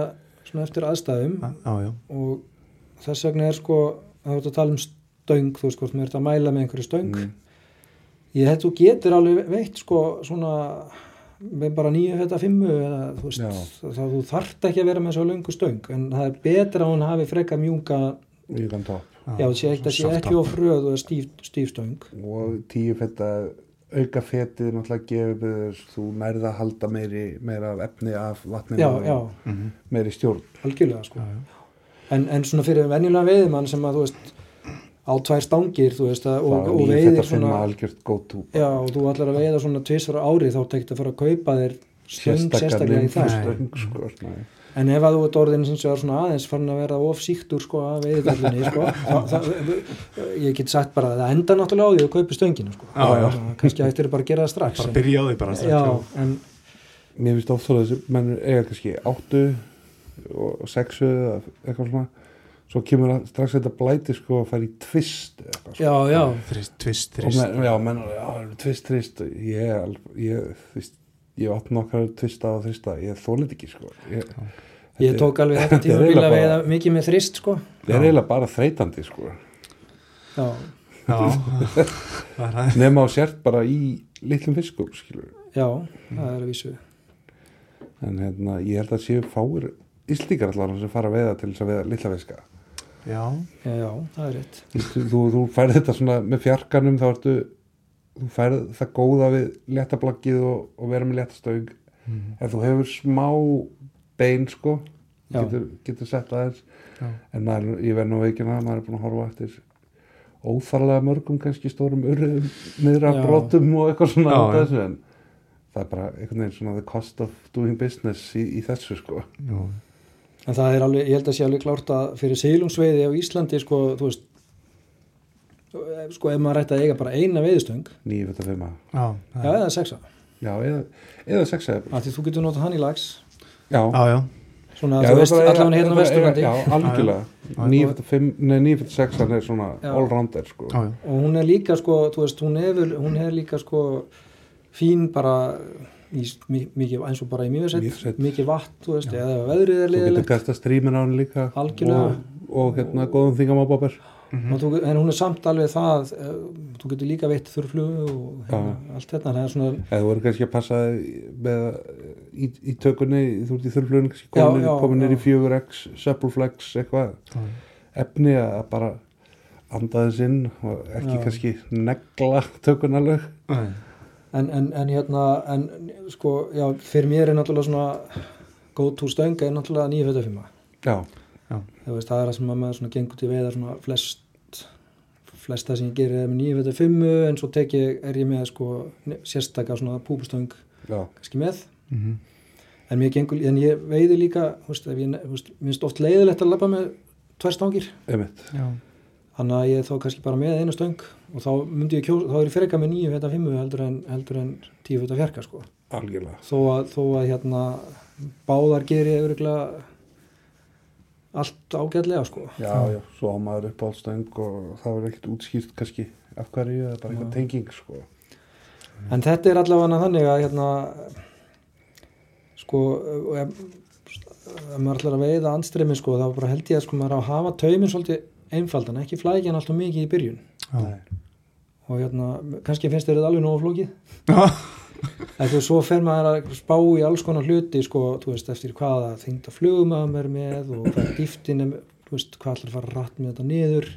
svona 0.47 0.63
eftir 0.67 0.87
aðstæðum 0.87 1.35
Já, 1.43 1.73
já. 1.83 1.91
og 2.15 3.03
þess 3.05 3.27
vegna 3.27 3.49
er 3.51 3.57
sko 3.59 3.77
það 4.23 4.37
er 4.39 4.47
að 4.51 4.55
tala 4.57 4.73
um 4.75 4.79
stöng, 4.83 5.51
þú 5.59 5.67
veist 5.67 5.81
hvort 5.83 5.95
maður 5.95 6.07
ert 6.09 6.17
að 6.19 6.25
mæla 6.29 6.51
með 6.55 6.65
einhverju 6.65 6.87
stöng 6.87 7.11
Mm. 7.17 7.29
Ég 8.37 8.47
þetta 8.51 8.63
þú 8.67 8.71
getur 8.79 9.17
alveg 9.17 9.51
veitt 9.51 9.81
sko 9.83 9.99
svona 10.27 10.53
með 11.41 11.75
bara 11.77 11.91
nýju 11.93 12.15
þetta 12.23 12.39
fimmu 12.41 12.69
eða 12.73 13.01
þú 13.19 13.27
veist, 13.29 13.75
þá 13.83 14.01
þú 14.13 14.21
þarft 14.31 14.65
ekki 14.71 14.81
að 14.81 14.89
vera 14.89 15.03
með 15.05 15.17
svo 15.19 15.25
löngu 15.29 15.53
stöng 15.53 15.91
en 15.93 16.07
það 16.15 16.25
er 16.31 16.39
betra 16.47 16.85
að 16.87 16.91
hún 16.95 17.05
hafi 17.05 17.27
freka 17.29 17.59
mjúka 17.61 17.99
mjög 18.49 18.73
topp 18.87 19.13
já, 19.27 19.45
það 19.45 19.55
sé 19.59 19.69
ekki, 19.75 19.91
ekki 20.17 20.31
top. 20.31 20.39
of 20.41 20.51
fröð 20.55 20.87
og 20.93 20.97
stíf, 21.01 21.27
stíf 21.45 21.69
stöng 21.75 22.07
og 22.23 22.55
tíu 22.73 22.95
fetta 22.97 23.27
auka 23.87 24.19
fetið 24.19 24.73
náttúrulega 24.75 25.05
gefur 25.11 25.77
þú 25.93 26.07
nærða 26.19 26.49
að 26.49 26.57
halda 26.61 26.89
meiri 26.91 27.21
meira 27.39 27.69
af 27.75 27.83
efni 27.85 28.15
af 28.19 28.41
vatninu 28.43 28.81
já, 28.81 28.87
og 28.89 29.05
já, 29.05 29.17
Mhm. 29.45 29.69
meiri 29.91 30.11
stjórn 30.11 30.41
algjörlega 30.65 31.03
sko 31.05 31.19
Já, 31.19 31.25
já. 31.27 32.15
en, 32.17 32.27
en 32.29 32.43
svona 32.43 32.63
fyrir 32.67 32.87
venjulega 32.89 33.29
veiðimann 33.29 33.67
sem 33.67 33.85
að 33.85 33.93
þú 33.95 34.01
veist 34.07 34.33
á 35.07 35.13
tvær 35.23 35.41
stangir 35.45 35.95
þú 35.95 36.09
veist 36.09 36.25
að, 36.27 36.43
og, 36.43 36.67
og 36.67 36.81
er 36.83 36.91
veiðir 36.97 37.25
svona 37.29 37.53
algjört 37.63 38.03
go 38.03 38.17
to 38.27 38.43
já, 38.51 38.67
og 38.67 38.91
þú 38.91 39.05
ætlar 39.13 39.31
að 39.31 39.39
veiða 39.41 39.61
svona 39.63 39.81
tvisvar 39.87 40.19
á 40.19 40.27
ári 40.27 40.51
þá 40.51 40.61
tekst 40.73 40.91
að 40.91 40.99
fara 41.01 41.13
að 41.13 41.19
kaupa 41.23 41.55
þér 41.61 41.75
stöng 42.07 42.53
sérstaklega 42.55 43.03
í 43.07 43.11
það 43.11 43.33
stöng 43.37 43.81
sko. 43.81 44.31
En 44.77 44.91
ef 44.93 45.01
að 45.07 45.15
þú 45.17 45.21
ert 45.25 45.37
orðin 45.41 45.63
sem 45.65 45.77
sé 45.81 45.89
svona 45.97 46.17
aðeins 46.27 46.43
farin 46.51 46.69
að 46.69 46.81
vera 46.83 46.97
of 47.01 47.21
síktur 47.25 47.63
sko 47.63 47.79
að 47.81 48.03
veiðvöldinni 48.05 48.67
sko, 48.67 48.83
þá, 49.09 49.15
það, 49.31 49.47
ég 50.43 50.53
get 50.59 50.69
sagt 50.69 50.91
bara 50.93 51.15
að 51.15 51.23
það 51.23 51.33
enda 51.33 51.55
náttúrulega 51.57 51.87
á 51.87 51.93
því 51.97 52.03
að 52.05 52.11
kaupi 52.13 52.37
stönginu 52.37 52.75
sko. 52.75 52.89
Já, 52.93 53.07
já. 53.07 53.25
Það- 53.25 53.55
Kannski 53.63 53.85
ættir 53.87 54.09
bara 54.13 54.21
að 54.27 54.29
gera 54.29 54.45
það 54.45 54.53
strax. 54.53 54.77
Bara 54.83 54.91
en- 54.91 54.97
byrja 54.99 55.17
á 55.17 55.25
því 55.31 55.39
bara 55.41 55.55
strax. 55.57 55.73
Já, 55.73 56.21
en 56.21 56.35
mér 57.17 57.39
finnst 57.39 57.51
að 57.55 57.65
þessi 57.79 57.97
menn 58.13 58.29
eiga 58.37 58.67
kannski 58.69 58.93
áttu 59.13 59.43
og 60.37 60.69
sexu 60.69 61.09
eða 61.09 61.35
eitthvað 61.65 61.89
svona 61.89 62.07
svo 62.67 62.81
kemur 62.83 63.13
að 63.13 63.25
strax 63.29 63.53
þetta 63.55 63.71
blæti 63.79 64.13
sko 64.17 64.41
að 64.41 64.49
fara 64.51 64.65
í 64.67 64.69
tvist 64.83 65.39
eða 65.41 65.51
eitthvað 65.53 65.73
sko. 65.77 65.83
já, 65.83 65.93
já, 66.11 66.21
Þrist, 66.51 66.73
tvist, 66.83 67.17
og 67.17 67.23
þrist. 67.23 67.41
menn, 67.41 67.63
já, 67.67 67.73
menn, 67.87 67.99
já, 68.11 68.27
tvist, 68.63 68.85
trist 68.89 69.21
ég, 69.23 69.97
ég, 70.19 70.49
þú 70.73 70.79
veist 70.81 70.95
ég 71.37 71.53
átt 71.53 71.69
nokkar 71.77 72.07
tvista 72.19 72.51
og 72.57 72.63
þrista 72.65 72.95
ég 72.99 73.19
þólið 73.23 73.53
ekki 73.55 73.69
sko 73.71 73.91
ég, 74.11 74.31
ég 75.05 75.15
tók 75.21 75.39
alveg 75.45 75.59
þetta 75.63 75.79
tíma 75.85 76.09
bara- 76.17 76.63
mikið 76.67 76.95
með 76.97 77.07
þrist 77.11 77.39
sko. 77.43 77.55
er 77.87 78.01
eiginlega 78.01 78.27
bara 78.27 78.49
þreytandi 78.51 79.05
sko 79.07 79.31
Já, 80.37 80.49
Já, 81.07 81.17
það 82.35 82.51
það. 82.57 82.75
nema 82.83 83.05
á 83.05 83.07
sért 83.09 83.37
bara 83.45 83.63
í 83.63 83.77
litlum 84.27 84.57
fiskum 84.59 84.91
skilur 84.97 85.29
já, 85.55 85.65
það 86.11 86.27
er 86.33 86.41
að 86.43 86.49
vísu. 86.51 86.73
en 88.03 88.19
hérna, 88.21 88.59
ég 88.59 88.81
held 88.83 88.91
að 88.97 89.05
séu 89.07 89.23
fáir 89.31 89.69
íslíkar 90.11 90.51
allar 90.51 90.75
sem 90.81 90.91
fara 90.91 91.09
að 91.09 91.15
veiða 91.17 91.37
til 91.39 91.49
þess 91.53 91.63
að 91.63 91.71
veiða 91.71 91.87
litla 91.93 92.11
fiska 92.17 92.37
Já, 93.07 93.23
Já, 93.63 93.73
já, 93.79 93.91
það 94.15 94.25
er 94.27 94.33
rétt. 94.37 94.61
þú, 94.73 95.03
þú, 95.11 95.21
þú 95.35 95.43
færð 95.55 95.73
þetta 95.77 95.93
svona 95.95 96.17
með 96.27 96.41
fjarkanum 96.43 96.97
þá 96.99 97.05
ertu 97.13 97.35
þú 98.17 98.27
færð 98.33 98.59
það 98.79 98.91
góða 98.97 99.27
við 99.35 99.47
léttablaggið 99.77 100.39
og, 100.43 100.63
og 100.77 100.89
vera 100.93 101.05
með 101.05 101.19
léttastöng 101.21 101.67
Mhm. 102.07 102.37
ef 102.39 102.53
þú 102.53 102.59
hefur 102.63 102.87
smá 102.87 103.25
bein 104.17 104.45
sko 104.47 104.77
Já. 105.31 105.41
getur, 105.43 105.65
getur 105.83 106.07
sett 106.07 106.29
aðeins 106.31 106.61
já. 107.01 107.07
en 107.33 107.43
maður, 107.43 107.81
ég 107.83 107.95
verð 107.97 108.07
nú 108.13 108.19
veikina 108.21 108.61
maður 108.63 108.77
er 108.77 108.85
búin 108.85 108.95
að 108.95 109.03
horfa 109.03 109.25
eftir 109.27 109.57
óþarlega 110.47 111.03
mörgum 111.03 111.39
kannski 111.43 111.67
stórum 111.69 112.05
urðum 112.07 112.47
niður 112.79 113.07
af 113.09 113.15
Já. 113.19 113.23
brotum 113.27 113.75
og 113.75 113.89
eitthvað 113.91 114.13
svona 114.13 114.31
Já, 114.31 114.39
já. 114.39 114.53
þessu 114.61 114.79
en 114.85 114.95
það 115.73 115.81
er 115.83 115.89
bara 115.91 116.05
einhvern 116.15 116.39
veginn 116.45 116.55
svona 116.61 116.75
the 116.79 116.85
cost 116.93 117.19
of 117.21 117.29
doing 117.53 117.75
business 117.77 118.23
í, 118.39 118.45
í 118.55 118.63
þessu 118.63 118.95
sko 119.01 119.23
Jú. 119.43 119.67
En 120.47 120.55
það 120.55 120.75
er 120.77 120.83
alveg, 120.85 121.07
ég 121.09 121.17
held 121.17 121.27
að 121.27 121.35
sé 121.35 121.43
alveg 121.45 121.61
klárt 121.65 121.89
að 121.91 122.13
fyrir 122.21 122.39
seilungsveiði 122.39 123.03
á 123.03 123.11
Íslandi, 123.19 123.59
sko, 123.59 123.79
þú 123.99 124.07
veist, 124.07 124.21
sko, 126.15 126.31
ef 126.31 126.39
maður 126.41 126.61
ætti 126.63 126.75
að 126.77 126.83
eiga 126.85 126.95
bara 126.99 127.11
eina 127.17 127.43
veiðistöng, 127.43 127.89
9.5 128.07 128.63
Já, 128.63 128.69
já, 128.95 129.09
það 129.35 129.45
er- 129.51 129.57
eða 129.59 129.69
sexa, 129.75 129.97
já, 130.41 130.53
eða, 130.69 130.83
eða 131.27 131.45
sexa 131.51 131.75
af 131.91 132.03
því 132.05 132.13
þú 132.15 132.23
getur 132.29 132.45
notað 132.45 132.63
hann 132.65 132.77
í 132.77 132.79
lags, 132.81 133.05
já, 133.69 133.81
já, 133.83 134.03
já, 134.13 134.17
svona, 134.79 135.01
Já, 135.03 135.09
þú 135.09 135.11
það 135.11 135.19
veist, 135.19 135.33
allavega 135.33 135.77
hérna 135.81 135.91
það 135.91 136.01
Vesturlandi, 136.01 136.41
Já, 136.41 136.53
algjörlega. 136.77 137.25
Já. 137.47 137.61
9.5, 137.67 138.31
nei 138.39 138.59
9.6 138.75 139.19
hann 139.19 139.31
er 139.37 139.41
svona 139.41 139.67
Já. 139.83 139.91
all-rounder 139.93 140.45
sko. 140.47 140.67
Já, 140.71 140.81
já. 140.87 140.91
og 141.03 141.21
hún 141.25 141.35
er 141.39 141.43
líka, 141.47 141.75
sko, 141.79 141.99
þú 142.15 142.23
veist, 142.23 142.39
hún 142.45 142.57
er, 142.61 142.81
hún 142.97 143.17
er 143.17 143.31
líka, 143.35 143.57
sko, 143.59 144.05
fín 144.71 145.07
bara, 145.11 145.57
mikið, 146.11 147.01
eins 147.07 147.21
og 147.23 147.29
bara 147.31 147.47
í 147.47 147.51
Mývatnssveit. 147.51 147.87
mjög 147.87 148.21
mikið 148.27 148.45
vatn, 148.47 148.75
þú 148.85 148.93
veist, 148.97 149.13
eða 149.13 149.39
veðrið 149.47 149.81
er 149.81 149.89
Þú 149.89 149.95
getur 149.95 149.95
liðilegt, 149.97 150.29
að 150.53 150.59
strímin 150.61 150.95
á 150.95 151.01
hann 151.03 151.17
líka 151.19 151.47
og, 151.55 152.21
og 152.49 152.77
hérna 152.79 153.07
góðum 153.11 153.35
þingamababber 153.41 153.97
og 154.27 154.59
þú, 154.59 154.69
en 154.83 154.97
hún 154.99 155.07
er 155.11 155.15
samt 155.15 155.45
alveg 155.47 155.69
það, 155.71 156.09
eh, 156.19 156.31
þú 156.81 156.89
getur 156.93 157.07
líka 157.07 157.29
veitt 157.31 157.51
þurrflugu 157.51 158.07
og 158.11 158.49
hérna, 158.49 158.73
allt 158.97 159.13
þetta, 159.13 159.33
það 159.33 159.41
er 159.43 159.53
svona, 159.53 159.69
eða 159.87 160.01
þú 160.01 160.09
voru 160.09 160.23
kannski 160.25 160.47
að 160.47 160.51
passa 160.51 160.79
með 161.47 161.67
í, 162.33 162.49
í 162.63 162.75
tökunni, 162.83 163.23
þú 163.47 163.57
ert 163.57 163.67
í 163.67 163.73
Já, 164.27 164.31
komin, 164.35 164.63
já, 164.65 164.67
já. 164.67 164.79
er 165.07 165.15
í 165.15 165.19
4x, 165.23 165.83
Suppleflex 166.03 166.71
eitthvað 166.83 167.15
efni 167.97 168.35
að 168.37 168.63
bara 168.71 168.93
anda 169.73 170.05
þess 170.07 170.23
inn 170.23 170.37
og 170.63 170.87
ekki 170.95 171.15
Já. 171.15 171.21
kannski 171.25 171.51
negla 171.71 172.43
tökun 172.63 172.95
alveg 172.99 173.25
Nei. 173.51 173.67
En, 174.33 174.49
en, 174.51 174.73
en 174.75 174.89
hérna, 174.91 175.21
en 175.47 175.91
sko, 176.11 176.49
já, 176.53 176.65
fyrir 176.83 177.07
mér 177.09 177.29
er 177.31 177.37
náttúrulega 177.37 177.63
svona 177.63 177.99
go 178.75 178.89
to 178.91 179.07
stönga 179.07 179.45
er 179.47 179.53
náttúrulega 179.55 179.87
945. 179.87 180.43
já, 181.49 181.61
Það 181.85 181.95
er 181.95 182.07
það 182.09 182.31
sem 182.35 182.49
að 182.51 182.57
maður 182.61 182.77
svona 182.79 182.91
gengur 182.91 183.17
til 183.21 183.29
veiða 183.31 183.51
svona 183.55 183.75
flest, 183.85 184.19
flest 185.45 185.69
það 185.69 185.77
sem 185.79 185.87
ég 185.87 185.95
gerir 186.01 186.23
er 186.25 186.27
með 186.27 186.41
945 186.43 187.29
en 187.29 187.37
svo 187.39 187.49
tek 187.55 187.75
ég, 187.77 187.99
er 188.03 188.19
ég 188.19 188.27
með 188.27 188.43
sko 188.51 188.67
ne- 189.07 189.19
sérstaka 189.23 189.77
svona 189.79 189.99
púpustöng 190.03 190.51
já, 190.89 190.99
kannski 191.15 191.39
með. 191.39 191.63
Mhm. 191.89 192.17
En 192.89 192.99
mér 192.99 193.11
gengur, 193.11 193.39
en 193.43 193.57
ég 193.59 193.79
veiði 193.83 194.15
líka, 194.19 194.55
ef 194.69 194.85
ég, 194.85 195.07
mér 195.07 195.47
finnst 195.63 195.83
oft 195.83 195.99
leiðilegt 195.99 196.41
að 196.43 196.51
labba 196.53 196.67
með 196.71 196.91
tvær 197.39 197.51
stangir. 197.55 197.89
Þannig 199.37 199.53
að 199.57 199.67
ég 199.69 199.79
er 199.81 199.85
þá 199.85 199.95
kannski 200.01 200.23
bara 200.25 200.39
með 200.41 200.61
einu 200.61 200.73
stöng 200.73 201.01
og 201.33 201.43
þá 201.43 201.51
myndi 201.69 201.99
ég 201.99 202.07
kjósa, 202.07 202.29
þá 202.31 202.37
er 202.39 202.47
ég 202.47 202.53
freka 202.55 202.79
með 202.81 202.93
945 202.95 203.59
heldur 203.59 203.83
en, 203.85 203.97
heldur 204.09 204.39
en 204.41 204.47
10 204.87 205.03
fyrir 205.03 205.19
fjarka 205.19 205.43
sko. 205.45 205.61
algjörlega. 205.93 206.39
Þó 206.47 206.57
að, 206.73 206.87
þó 206.95 207.03
að 207.19 207.27
hérna 207.29 207.61
báðar 208.49 208.85
gerir 208.89 209.27
öruglega 209.27 209.67
allt 211.37 211.77
ágætlega 211.77 212.23
sko. 212.25 212.47
Já, 212.57 212.73
já, 212.95 212.99
svo 213.19 213.33
á 213.33 213.37
maður 213.37 213.69
upp 213.69 213.83
á 213.85 213.89
stöng 213.99 214.39
og 214.41 214.55
það 214.81 214.95
var 214.97 215.09
ekkert 215.11 215.29
útskýrt 215.35 215.75
kannski 215.77 216.07
af 216.37 216.49
hverju, 216.53 216.87
er 216.89 217.01
bara 217.01 217.13
eitthvað 217.13 217.33
tenging 217.35 217.73
sko. 217.75 218.01
En 219.13 219.21
þetta 219.21 219.51
er 219.51 219.59
allavega 219.61 219.99
þannig 220.01 220.25
að 220.31 220.41
hérna 220.47 220.69
sko 222.57 222.81
ef, 223.37 223.53
ef 224.09 224.79
maður 224.81 224.97
ætlar 224.97 225.19
að 225.19 225.27
veiða 225.27 225.53
andstremi 225.53 225.97
sko 225.99 226.17
þá 226.17 226.25
bara 226.39 226.49
held 226.55 226.73
ég 226.73 226.81
að 226.81 226.87
sko 226.87 226.97
maður 226.97 227.15
á 227.15 227.19
að 227.19 227.29
hafa 227.29 227.53
taumin 227.61 227.93
svolítið 227.93 228.25
einfaldan, 228.55 228.99
ekki 229.03 229.19
flækja 229.19 229.51
hann 229.51 229.59
alltaf 229.59 229.77
mikið 229.77 230.05
í 230.05 230.11
byrjun. 230.11 230.41
Já. 230.67 230.81
Nei. 230.83 231.23
og 231.87 232.01
hérna, 232.01 232.25
kannski 232.67 232.89
finnst 232.91 233.07
þér 233.07 233.21
þetta 233.21 233.29
alveg 233.29 233.43
nógu 233.45 233.61
flókið. 233.63 233.93
Þú 235.51 235.59
svo 235.61 235.77
fer 235.85 236.01
maður 236.03 236.31
að 236.31 236.49
spá 236.57 236.73
í 236.75 237.03
alls 237.05 237.21
konar 237.23 237.45
hluti 237.45 237.83
sko, 237.85 238.17
þú 238.23 238.33
veist, 238.33 238.49
eftir 238.49 238.73
hvaða 238.75 239.11
þingda 239.21 239.53
flugum 239.53 239.93
að 239.93 240.07
maður 240.09 240.25
er 240.25 240.33
með 240.33 240.71
og 240.73 240.87
hvað 240.89 241.11
dýftin 241.19 241.63
er, 241.63 241.75
þú 242.07 242.15
veist, 242.15 242.39
hvað 242.41 242.63
að 242.65 242.73
fara 242.73 242.93
rætt 242.95 243.19
með 243.21 243.29
þetta 243.29 243.45
niður. 243.51 243.89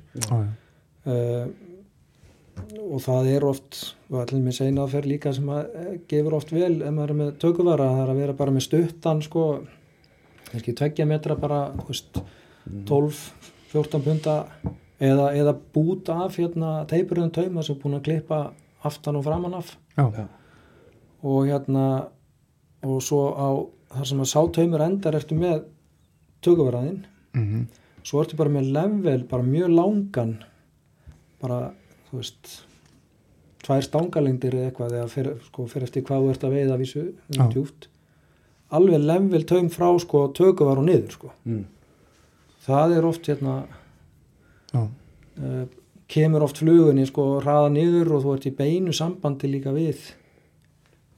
Uh, 1.08 1.48
og 2.78 3.00
það 3.04 3.28
er 3.34 3.46
oft 3.48 3.78
og 4.10 4.18
allir 4.22 4.42
með 4.44 4.56
seina 4.58 4.84
aðferð 4.84 5.10
líka 5.12 5.32
sem 5.34 5.48
að 5.52 5.76
eh, 5.80 5.92
gefur 6.10 6.36
oft 6.36 6.52
vel 6.54 6.80
ef 6.82 6.92
maður 6.94 7.12
er 7.14 7.18
með 7.20 7.30
tökuvara 7.42 7.88
það 7.94 8.02
er 8.02 8.12
að 8.12 8.20
vera 8.22 8.36
bara 8.40 8.54
með 8.54 8.66
stuttan 8.66 9.22
sko 9.24 9.44
kannski 10.50 10.74
tveggja 10.76 11.06
metra 11.08 11.36
bara 11.40 11.60
þú 11.78 11.86
veist, 11.88 12.20
12-14 13.72 14.02
punta 14.04 14.34
eða, 15.00 15.30
eða 15.36 15.54
bút 15.74 16.08
af 16.12 16.36
hérna 16.38 16.72
teipurinn 16.90 17.30
tauma 17.34 17.62
sem 17.62 17.76
er 17.76 17.82
búin 17.82 17.98
að 17.98 18.04
klippa 18.08 18.40
aftan 18.84 19.16
og 19.20 19.24
framan 19.26 19.54
af 19.54 19.74
Já. 19.96 20.06
Já. 20.16 20.26
og 21.22 21.46
hérna 21.46 21.84
og 22.82 23.02
svo 23.04 23.20
á 23.36 23.48
þar 23.96 24.06
sem 24.08 24.20
að 24.24 24.30
sátaumur 24.32 24.84
endar 24.86 25.16
eftir 25.18 25.38
með 25.38 25.62
tökuvaraðinn 26.42 27.04
Mhm. 27.34 27.66
svo 28.02 28.22
ertu 28.24 28.36
bara 28.36 28.50
með 28.50 28.72
level, 28.72 29.22
bara 29.28 29.42
mjög 29.42 29.68
langan 29.74 30.38
bara, 31.40 31.70
þú 32.10 32.16
veist 32.18 32.62
tvær 33.62 33.82
stangalengdir 33.84 34.54
eða 34.56 34.70
eitthvað 34.70 34.92
eða 34.96 35.08
fyrir, 35.12 35.36
sko, 35.46 35.66
fyrir 35.68 35.84
eftir 35.86 36.02
hvað 36.02 36.24
þú 36.24 36.30
ert 36.30 36.44
að 36.48 36.54
veiða 36.56 36.78
vísu, 36.80 37.04
djúpt 37.52 37.86
alveg 38.72 39.04
level 39.04 39.44
taum 39.44 39.68
frá 39.68 39.90
sko 40.00 40.28
tökuvar 40.32 40.78
og 40.80 40.86
niður 40.88 41.10
sko 41.12 41.30
mm. 41.44 41.64
Það 42.66 42.96
er 42.98 43.06
oft 43.08 43.26
hérna 43.30 43.54
uh, 44.74 45.64
kemur 46.10 46.42
oft 46.46 46.58
flugunni 46.60 47.06
sko 47.08 47.40
raða 47.44 47.70
niður 47.74 48.16
og 48.16 48.24
þú 48.24 48.34
ert 48.36 48.48
í 48.50 48.54
beinu 48.58 48.92
sambandi 48.96 49.50
líka 49.50 49.72
við 49.74 50.00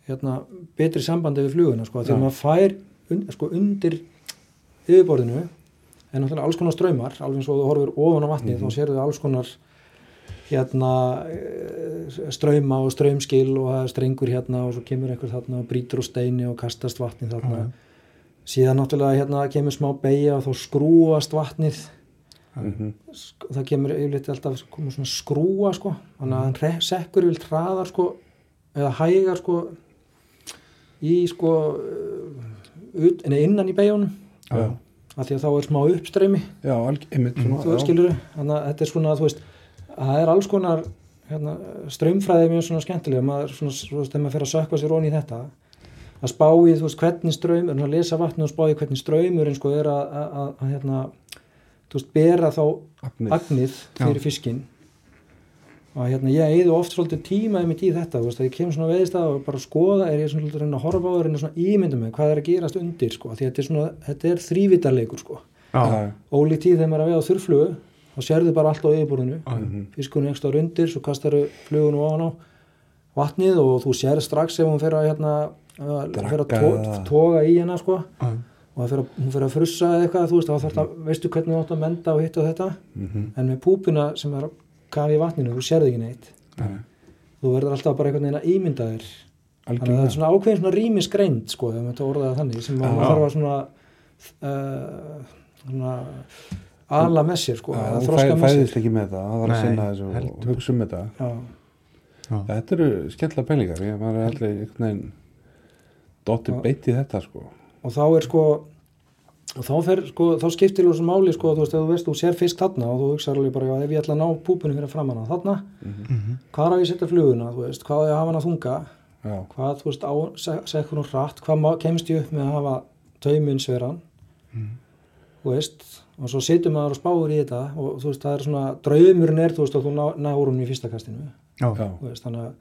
hérna 0.08 0.40
betri 0.76 1.02
sambandi 1.04 1.44
við 1.46 1.54
fluguna 1.56 1.86
sko 1.88 2.02
þegar 2.04 2.20
maður 2.24 2.38
fær 2.42 2.74
un, 3.12 3.20
sko 3.32 3.48
undir 3.54 3.98
yfirborðinu 4.88 5.42
en 6.12 6.20
náttúrulega 6.26 6.44
alls 6.44 6.58
konar 6.60 6.74
ströymar 6.76 7.14
alveg 7.22 7.38
eins 7.40 7.48
og 7.48 7.60
þú 7.60 7.68
horfir 7.70 7.92
ofan 7.96 8.26
á 8.26 8.32
vatnið 8.34 8.56
Mhm. 8.58 8.64
þá 8.66 8.76
sérðu 8.76 8.98
alls 9.00 9.18
konar 9.22 9.48
hérna 10.52 10.90
eh, 11.32 12.28
ströyma 12.34 12.82
og 12.84 12.90
ströymskil 12.92 13.54
og 13.56 13.70
það 13.72 13.82
er 13.86 13.92
strengur 13.94 14.28
hérna 14.28 14.66
og 14.66 14.74
svo 14.74 14.82
kemur 14.84 15.08
einhver 15.14 15.30
þarna 15.32 15.62
og 15.62 15.68
brýtur 15.70 16.02
og 16.02 16.04
steini 16.04 16.44
og 16.50 16.56
kastast 16.60 16.98
vatnið 17.00 17.30
þarna 17.32 17.56
Já. 17.62 17.70
Síðan 18.48 18.80
náttúrulega 18.80 19.20
hérna 19.22 19.44
kemur 19.52 19.74
smá 19.74 19.90
beigja 20.02 20.36
og 20.38 20.46
þá 20.46 20.52
skrúast 20.58 21.34
vatnið. 21.36 21.78
Mm 22.56 22.92
sk- 23.16 23.48
það 23.54 23.64
kemur 23.70 23.94
yfirleitt 23.96 24.28
alltaf 24.28 24.58
skrúa 25.08 25.72
sko. 25.74 25.94
Þannig 26.18 26.36
að 26.36 26.44
hann 26.44 26.80
sekkur 26.84 27.24
yfirleitt 27.24 27.48
hraðar 27.48 27.88
sko 27.88 28.08
eða 28.76 28.90
hægar 28.98 29.36
sko 29.40 29.56
í 31.02 31.26
sko 31.30 31.52
uh, 31.76 32.42
ut, 32.94 33.22
innan 33.26 33.68
í 33.68 33.74
beigunum 33.76 34.10
já, 34.50 34.68
af 35.16 35.26
því 35.28 35.34
að 35.36 35.42
þá 35.44 35.48
er 35.58 35.66
smá 35.68 35.80
uppstreymi. 35.96 36.42
Já, 36.62 36.76
einmitt 37.10 37.38
þannig 38.36 38.54
að 38.56 38.66
þetta 38.68 38.84
er 38.86 38.92
svona 38.92 39.16
þú 39.18 39.26
veist 39.28 39.42
að 39.92 40.06
það 40.12 40.20
er 40.22 40.32
alls 40.34 40.46
konar 40.52 40.84
hérna, 41.32 41.56
ströymfræði 41.92 42.50
mjög 42.52 42.64
svona 42.68 42.84
skemmtilega. 42.84 43.24
Maður 43.24 43.56
svona, 43.56 43.72
svona 43.76 44.06
þegar 44.08 44.22
maður 44.26 44.36
fer 44.36 44.46
að 44.46 44.52
sökva 44.52 44.80
sér 44.82 44.94
onni 44.96 45.10
í 45.10 45.14
þetta 45.16 45.40
að 46.22 46.30
spá 46.30 46.48
í 46.48 46.74
þú 46.76 46.86
veist 46.86 47.00
hvernig 47.00 47.36
ströym 47.36 47.70
að 47.72 47.94
lesa 47.96 48.18
vatni 48.20 48.46
og 48.46 48.52
spá 48.52 48.66
í 48.70 48.76
hvernig 48.78 49.00
ströymurinn 49.00 49.58
sko 49.58 49.72
er 49.74 49.88
að, 49.90 50.18
að, 50.22 50.52
að, 50.52 50.68
hérna, 50.70 51.00
þú 51.90 51.98
veist 51.98 52.12
bera 52.14 52.52
þá 52.54 52.62
Agnið. 53.02 53.32
agnið 53.38 53.72
Já. 53.72 54.04
fyrir 54.04 54.22
fiskinn 54.22 54.60
og 55.92 56.08
hérna 56.08 56.32
ég 56.32 56.54
eigðu 56.56 56.72
oft 56.72 56.94
svolítið 56.94 57.24
tíma 57.26 57.60
einmitt 57.60 57.82
í 57.84 57.90
þetta, 57.92 58.22
þú 58.22 58.30
veist, 58.30 58.40
að 58.40 58.46
ég 58.46 58.54
kemur 58.54 58.76
svona 58.76 58.92
veðist 58.94 59.16
að 59.18 59.32
og 59.34 59.40
bara 59.44 59.58
skoða, 59.60 60.06
er 60.08 60.22
ég 60.22 60.30
svona 60.32 60.46
svolítið 60.46 60.60
að 60.60 60.62
reyna 60.64 60.78
að 60.78 60.86
horfa 60.86 61.10
á 61.10 61.12
og 61.12 61.24
reyna 61.26 61.40
svona 61.42 61.64
ímynda 61.66 61.98
mig, 62.00 62.12
hvað 62.16 62.32
er 62.32 62.40
að 62.40 62.46
gerast 62.46 62.78
undir 62.80 63.12
sko, 63.12 63.32
því 63.36 63.48
þetta 63.48 63.60
er 63.60 63.66
svona, 63.66 63.88
þetta 64.06 64.30
er 64.30 64.40
þrývitarleikur 64.46 65.20
sko, 65.20 65.40
Já. 65.72 65.82
Já, 65.82 65.98
ólík 66.32 66.62
tíð 66.64 66.78
þegar 66.78 66.88
maður 66.92 67.02
er 67.02 67.04
að 67.04 67.12
veða 67.12 67.20
á 67.20 67.28
þurrflugu, 67.28 67.68
þá 68.14 68.24
sérðu 68.30 68.54
bara 68.56 68.72
allt 68.72 68.88
á 68.88 68.90
yfirborðinu, 68.92 69.36
Já. 69.42 69.52
mhm. 69.52 69.84
fiskunni 69.98 70.32
ekstra 70.32 70.54
undir, 70.62 70.88
svo 70.88 71.04
kastaru 71.04 71.42
flugunum 71.68 72.06
ofan 72.06 72.24
á 72.24 72.28
vatnið 73.18 73.60
og 73.60 73.82
þú 73.84 73.94
sér 73.96 74.20
strax 74.24 74.56
ef 74.62 74.68
hún 74.68 74.80
fer 74.80 74.96
að 74.96 75.10
hérna, 75.10 75.32
að 75.80 76.18
fer 76.28 76.42
að 76.44 77.04
toga 77.08 77.42
í 77.48 77.58
hennar 77.58 77.80
sko. 77.80 77.98
Já. 78.20 78.30
og 78.72 78.84
að, 78.86 79.02
hún 79.18 79.32
fer 79.34 79.44
að 79.46 79.52
frussa 79.52 79.88
eða 79.96 80.06
eitthvað, 80.06 80.30
þú 80.30 80.38
veist, 80.38 80.48
þá 80.48 80.62
þarf 80.66 80.76
það, 80.78 80.94
veistu 81.08 81.28
hvernig 81.32 81.52
þú 81.52 81.58
átt 81.60 81.74
að 81.74 81.82
menda 81.82 82.14
og 82.14 82.22
hitt 82.22 82.38
og 82.40 82.46
þetta? 82.48 82.68
Mhm. 82.96 83.26
en 83.36 83.50
með 83.50 83.58
púpuna 83.66 84.06
sem 84.16 84.34
er 84.34 84.46
að 84.48 84.54
kafa 84.92 85.12
í 85.12 85.20
vatninu 85.20 85.52
þú 85.56 85.64
sérði 85.66 85.90
ekki 85.92 86.00
neitt. 86.00 86.30
Nei, 86.58 86.78
þú 87.42 87.52
verður 87.56 87.76
alltaf 87.76 87.96
bara 87.96 88.08
einhvern 88.08 88.26
veginn 88.28 88.40
að 88.40 88.48
ímynda 88.54 88.88
þér. 88.92 89.06
Þannig 89.62 89.82
að 89.82 89.96
það 89.96 90.04
er 90.04 90.14
svona 90.16 90.30
ákveðin 90.32 90.58
svona 90.58 90.74
rýmisgreind 90.74 91.52
sko, 91.52 91.70
ef 91.70 91.84
maður 91.86 92.08
orðaði 92.08 92.28
það 92.32 92.40
þannig 92.42 92.62
sem 92.66 92.78
maður 92.82 93.04
þarf 93.06 93.22
að 93.22 93.32
svona 93.36 93.54
uh, 94.42 95.22
svona 95.62 95.92
ala 96.92 97.24
með 97.26 97.40
sér 97.40 97.58
sko, 97.60 97.74
eða 97.78 98.00
fæ, 98.02 98.12
með 98.12 98.22
sér. 98.22 98.38
fæðist 98.42 98.78
ekki 98.80 98.92
með 98.92 99.12
það, 99.14 99.26
það 99.30 99.42
var 99.42 99.52
að 99.54 99.62
sinna 99.62 99.88
þessu 99.90 100.08
og 100.08 100.46
hugsa 100.50 100.72
um 100.72 100.82
þetta. 100.82 101.02
Já, 101.18 101.28
Já. 102.28 102.36
þetta 102.50 102.76
eru 102.76 102.88
skemmtilega 103.14 103.48
pælingar 103.48 103.82
ég 103.86 104.02
er 104.02 104.22
allir 104.26 104.48
einhvern 104.50 104.86
veginn 104.86 105.02
beitt 106.62 106.86
í 106.88 106.92
þetta 106.96 107.20
sko. 107.22 107.44
Og 107.84 107.90
þá 107.92 108.02
er 108.16 108.22
sko 108.28 108.42
og 109.52 109.64
þá, 109.66 109.72
fer, 109.84 110.00
sko, 110.08 110.26
þá 110.40 110.46
skiptir 110.54 110.86
þú 110.86 110.92
svo 110.96 111.04
máli 111.04 111.32
sko, 111.34 111.50
þú 111.54 111.60
veist, 111.64 111.72
þú 111.74 111.88
veist, 111.90 112.06
þú 112.06 112.12
sér 112.16 112.34
fisk 112.38 112.56
þarna 112.62 112.86
og 112.88 113.00
þú 113.02 113.08
hugsaður 113.12 113.38
alveg 113.42 113.52
bara, 113.52 113.66
já, 113.66 113.82
ef 113.84 113.90
ég 113.90 114.00
ætla 114.00 114.14
að 114.14 114.20
ná 114.22 114.28
púpunum 114.46 114.76
fyrir 114.78 114.88
framann 114.88 115.18
á 115.20 115.24
þarna, 115.28 115.54
Mhm. 115.82 116.36
hvað 116.52 116.66
er 116.66 116.72
að 116.72 116.80
ég 116.80 116.88
setja 116.92 117.08
fluguna, 117.10 117.50
þú 117.52 117.66
veist, 117.66 117.84
hvað 117.84 117.98
á 118.00 118.04
ég 118.08 118.12
að 118.12 118.20
hafa 118.20 118.32
hann 118.32 118.40
að 118.40 118.46
þunga? 118.46 118.86
Já, 119.24 119.46
hvað, 119.52 119.74
þú 119.82 119.84
veist, 119.90 120.02
á, 120.08 120.12
se- 120.36 120.62
sekkur 120.72 120.98
hún 121.02 121.10
hratt 121.10 121.40
hvað 121.42 121.60
má- 121.60 121.78
kemst 121.78 122.06
ég 122.08 122.20
upp 122.22 122.30
með 122.32 122.46
að 122.46 122.52
hafa 122.56 122.82
tauminn 123.20 123.58
sveran? 123.60 124.00
Þú 125.42 125.50
veist, 125.56 125.82
og 126.22 126.28
svo 126.30 126.40
situr 126.40 126.70
maður 126.72 126.94
og 126.94 126.98
spáur 127.00 127.32
í 127.34 127.38
þetta 127.44 127.76
og 127.76 128.00
þú 128.00 128.08
veist, 128.12 128.22
það 128.22 128.34
er 128.38 128.44
svona 128.46 128.64
draumurinn 128.86 129.38
er, 129.42 129.50
þú 129.50 129.64
veist, 129.66 129.74
að 129.74 129.82
þú 129.88 129.92
ná, 129.96 130.04
náur 130.22 130.46
hún 130.48 130.60
í 130.62 130.66
fyrsta 130.68 130.88
kastinu. 130.92 131.28
Já, 131.60 131.68
já, 131.76 131.88
þú 131.98 132.08
veist, 132.08 132.22
þannig 132.24 132.44
að 132.46 132.52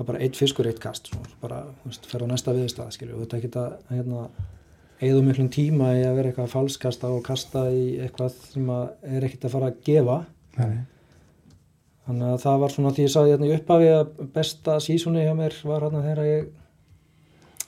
það 0.00 0.06
er 0.06 0.08
bara 0.14 0.22
eitt 0.24 0.38
fiskur, 0.40 0.68
eitt 0.70 0.80
kast 0.80 1.10
svo 1.10 1.20
bara, 1.42 1.60
þú 1.82 1.90
veist, 1.90 2.06
fer 2.08 2.24
á 2.24 2.26
næsta 2.30 2.54
viðstað 2.56 2.94
skilju, 2.96 3.18
þetta 3.20 3.36
er 3.36 3.42
ekki 3.44 3.60
að, 3.60 3.74
hérna 3.92 4.22
eigðu 5.00 5.24
miklum 5.24 5.50
tíma 5.52 5.90
í 5.96 6.04
að 6.04 6.16
vera 6.16 6.30
eitthvað 6.30 6.46
að 6.46 6.54
falskasta 6.54 7.10
og 7.12 7.20
kasta 7.26 7.66
í 7.72 7.84
eitthvað 8.04 8.38
sem 8.52 8.72
að 8.72 9.12
er 9.16 9.26
ekkert 9.28 9.44
að 9.48 9.54
fara 9.54 9.68
að 9.68 9.82
gefa. 9.84 10.16
Nei, 10.56 10.78
þannig 12.08 12.30
að 12.30 12.40
það 12.46 12.64
var 12.64 12.74
svona 12.74 12.94
því 12.96 13.06
ég 13.06 13.12
sagði 13.14 13.34
hérna 13.34 13.48
í 13.48 13.54
upphafi 13.58 13.92
að 13.98 14.10
besta 14.38 14.78
sísoni 14.84 15.26
hjá 15.26 15.34
mér 15.36 15.56
var 15.68 15.86
hérna 15.86 16.02
þegar 16.06 16.30
ég 16.30 16.50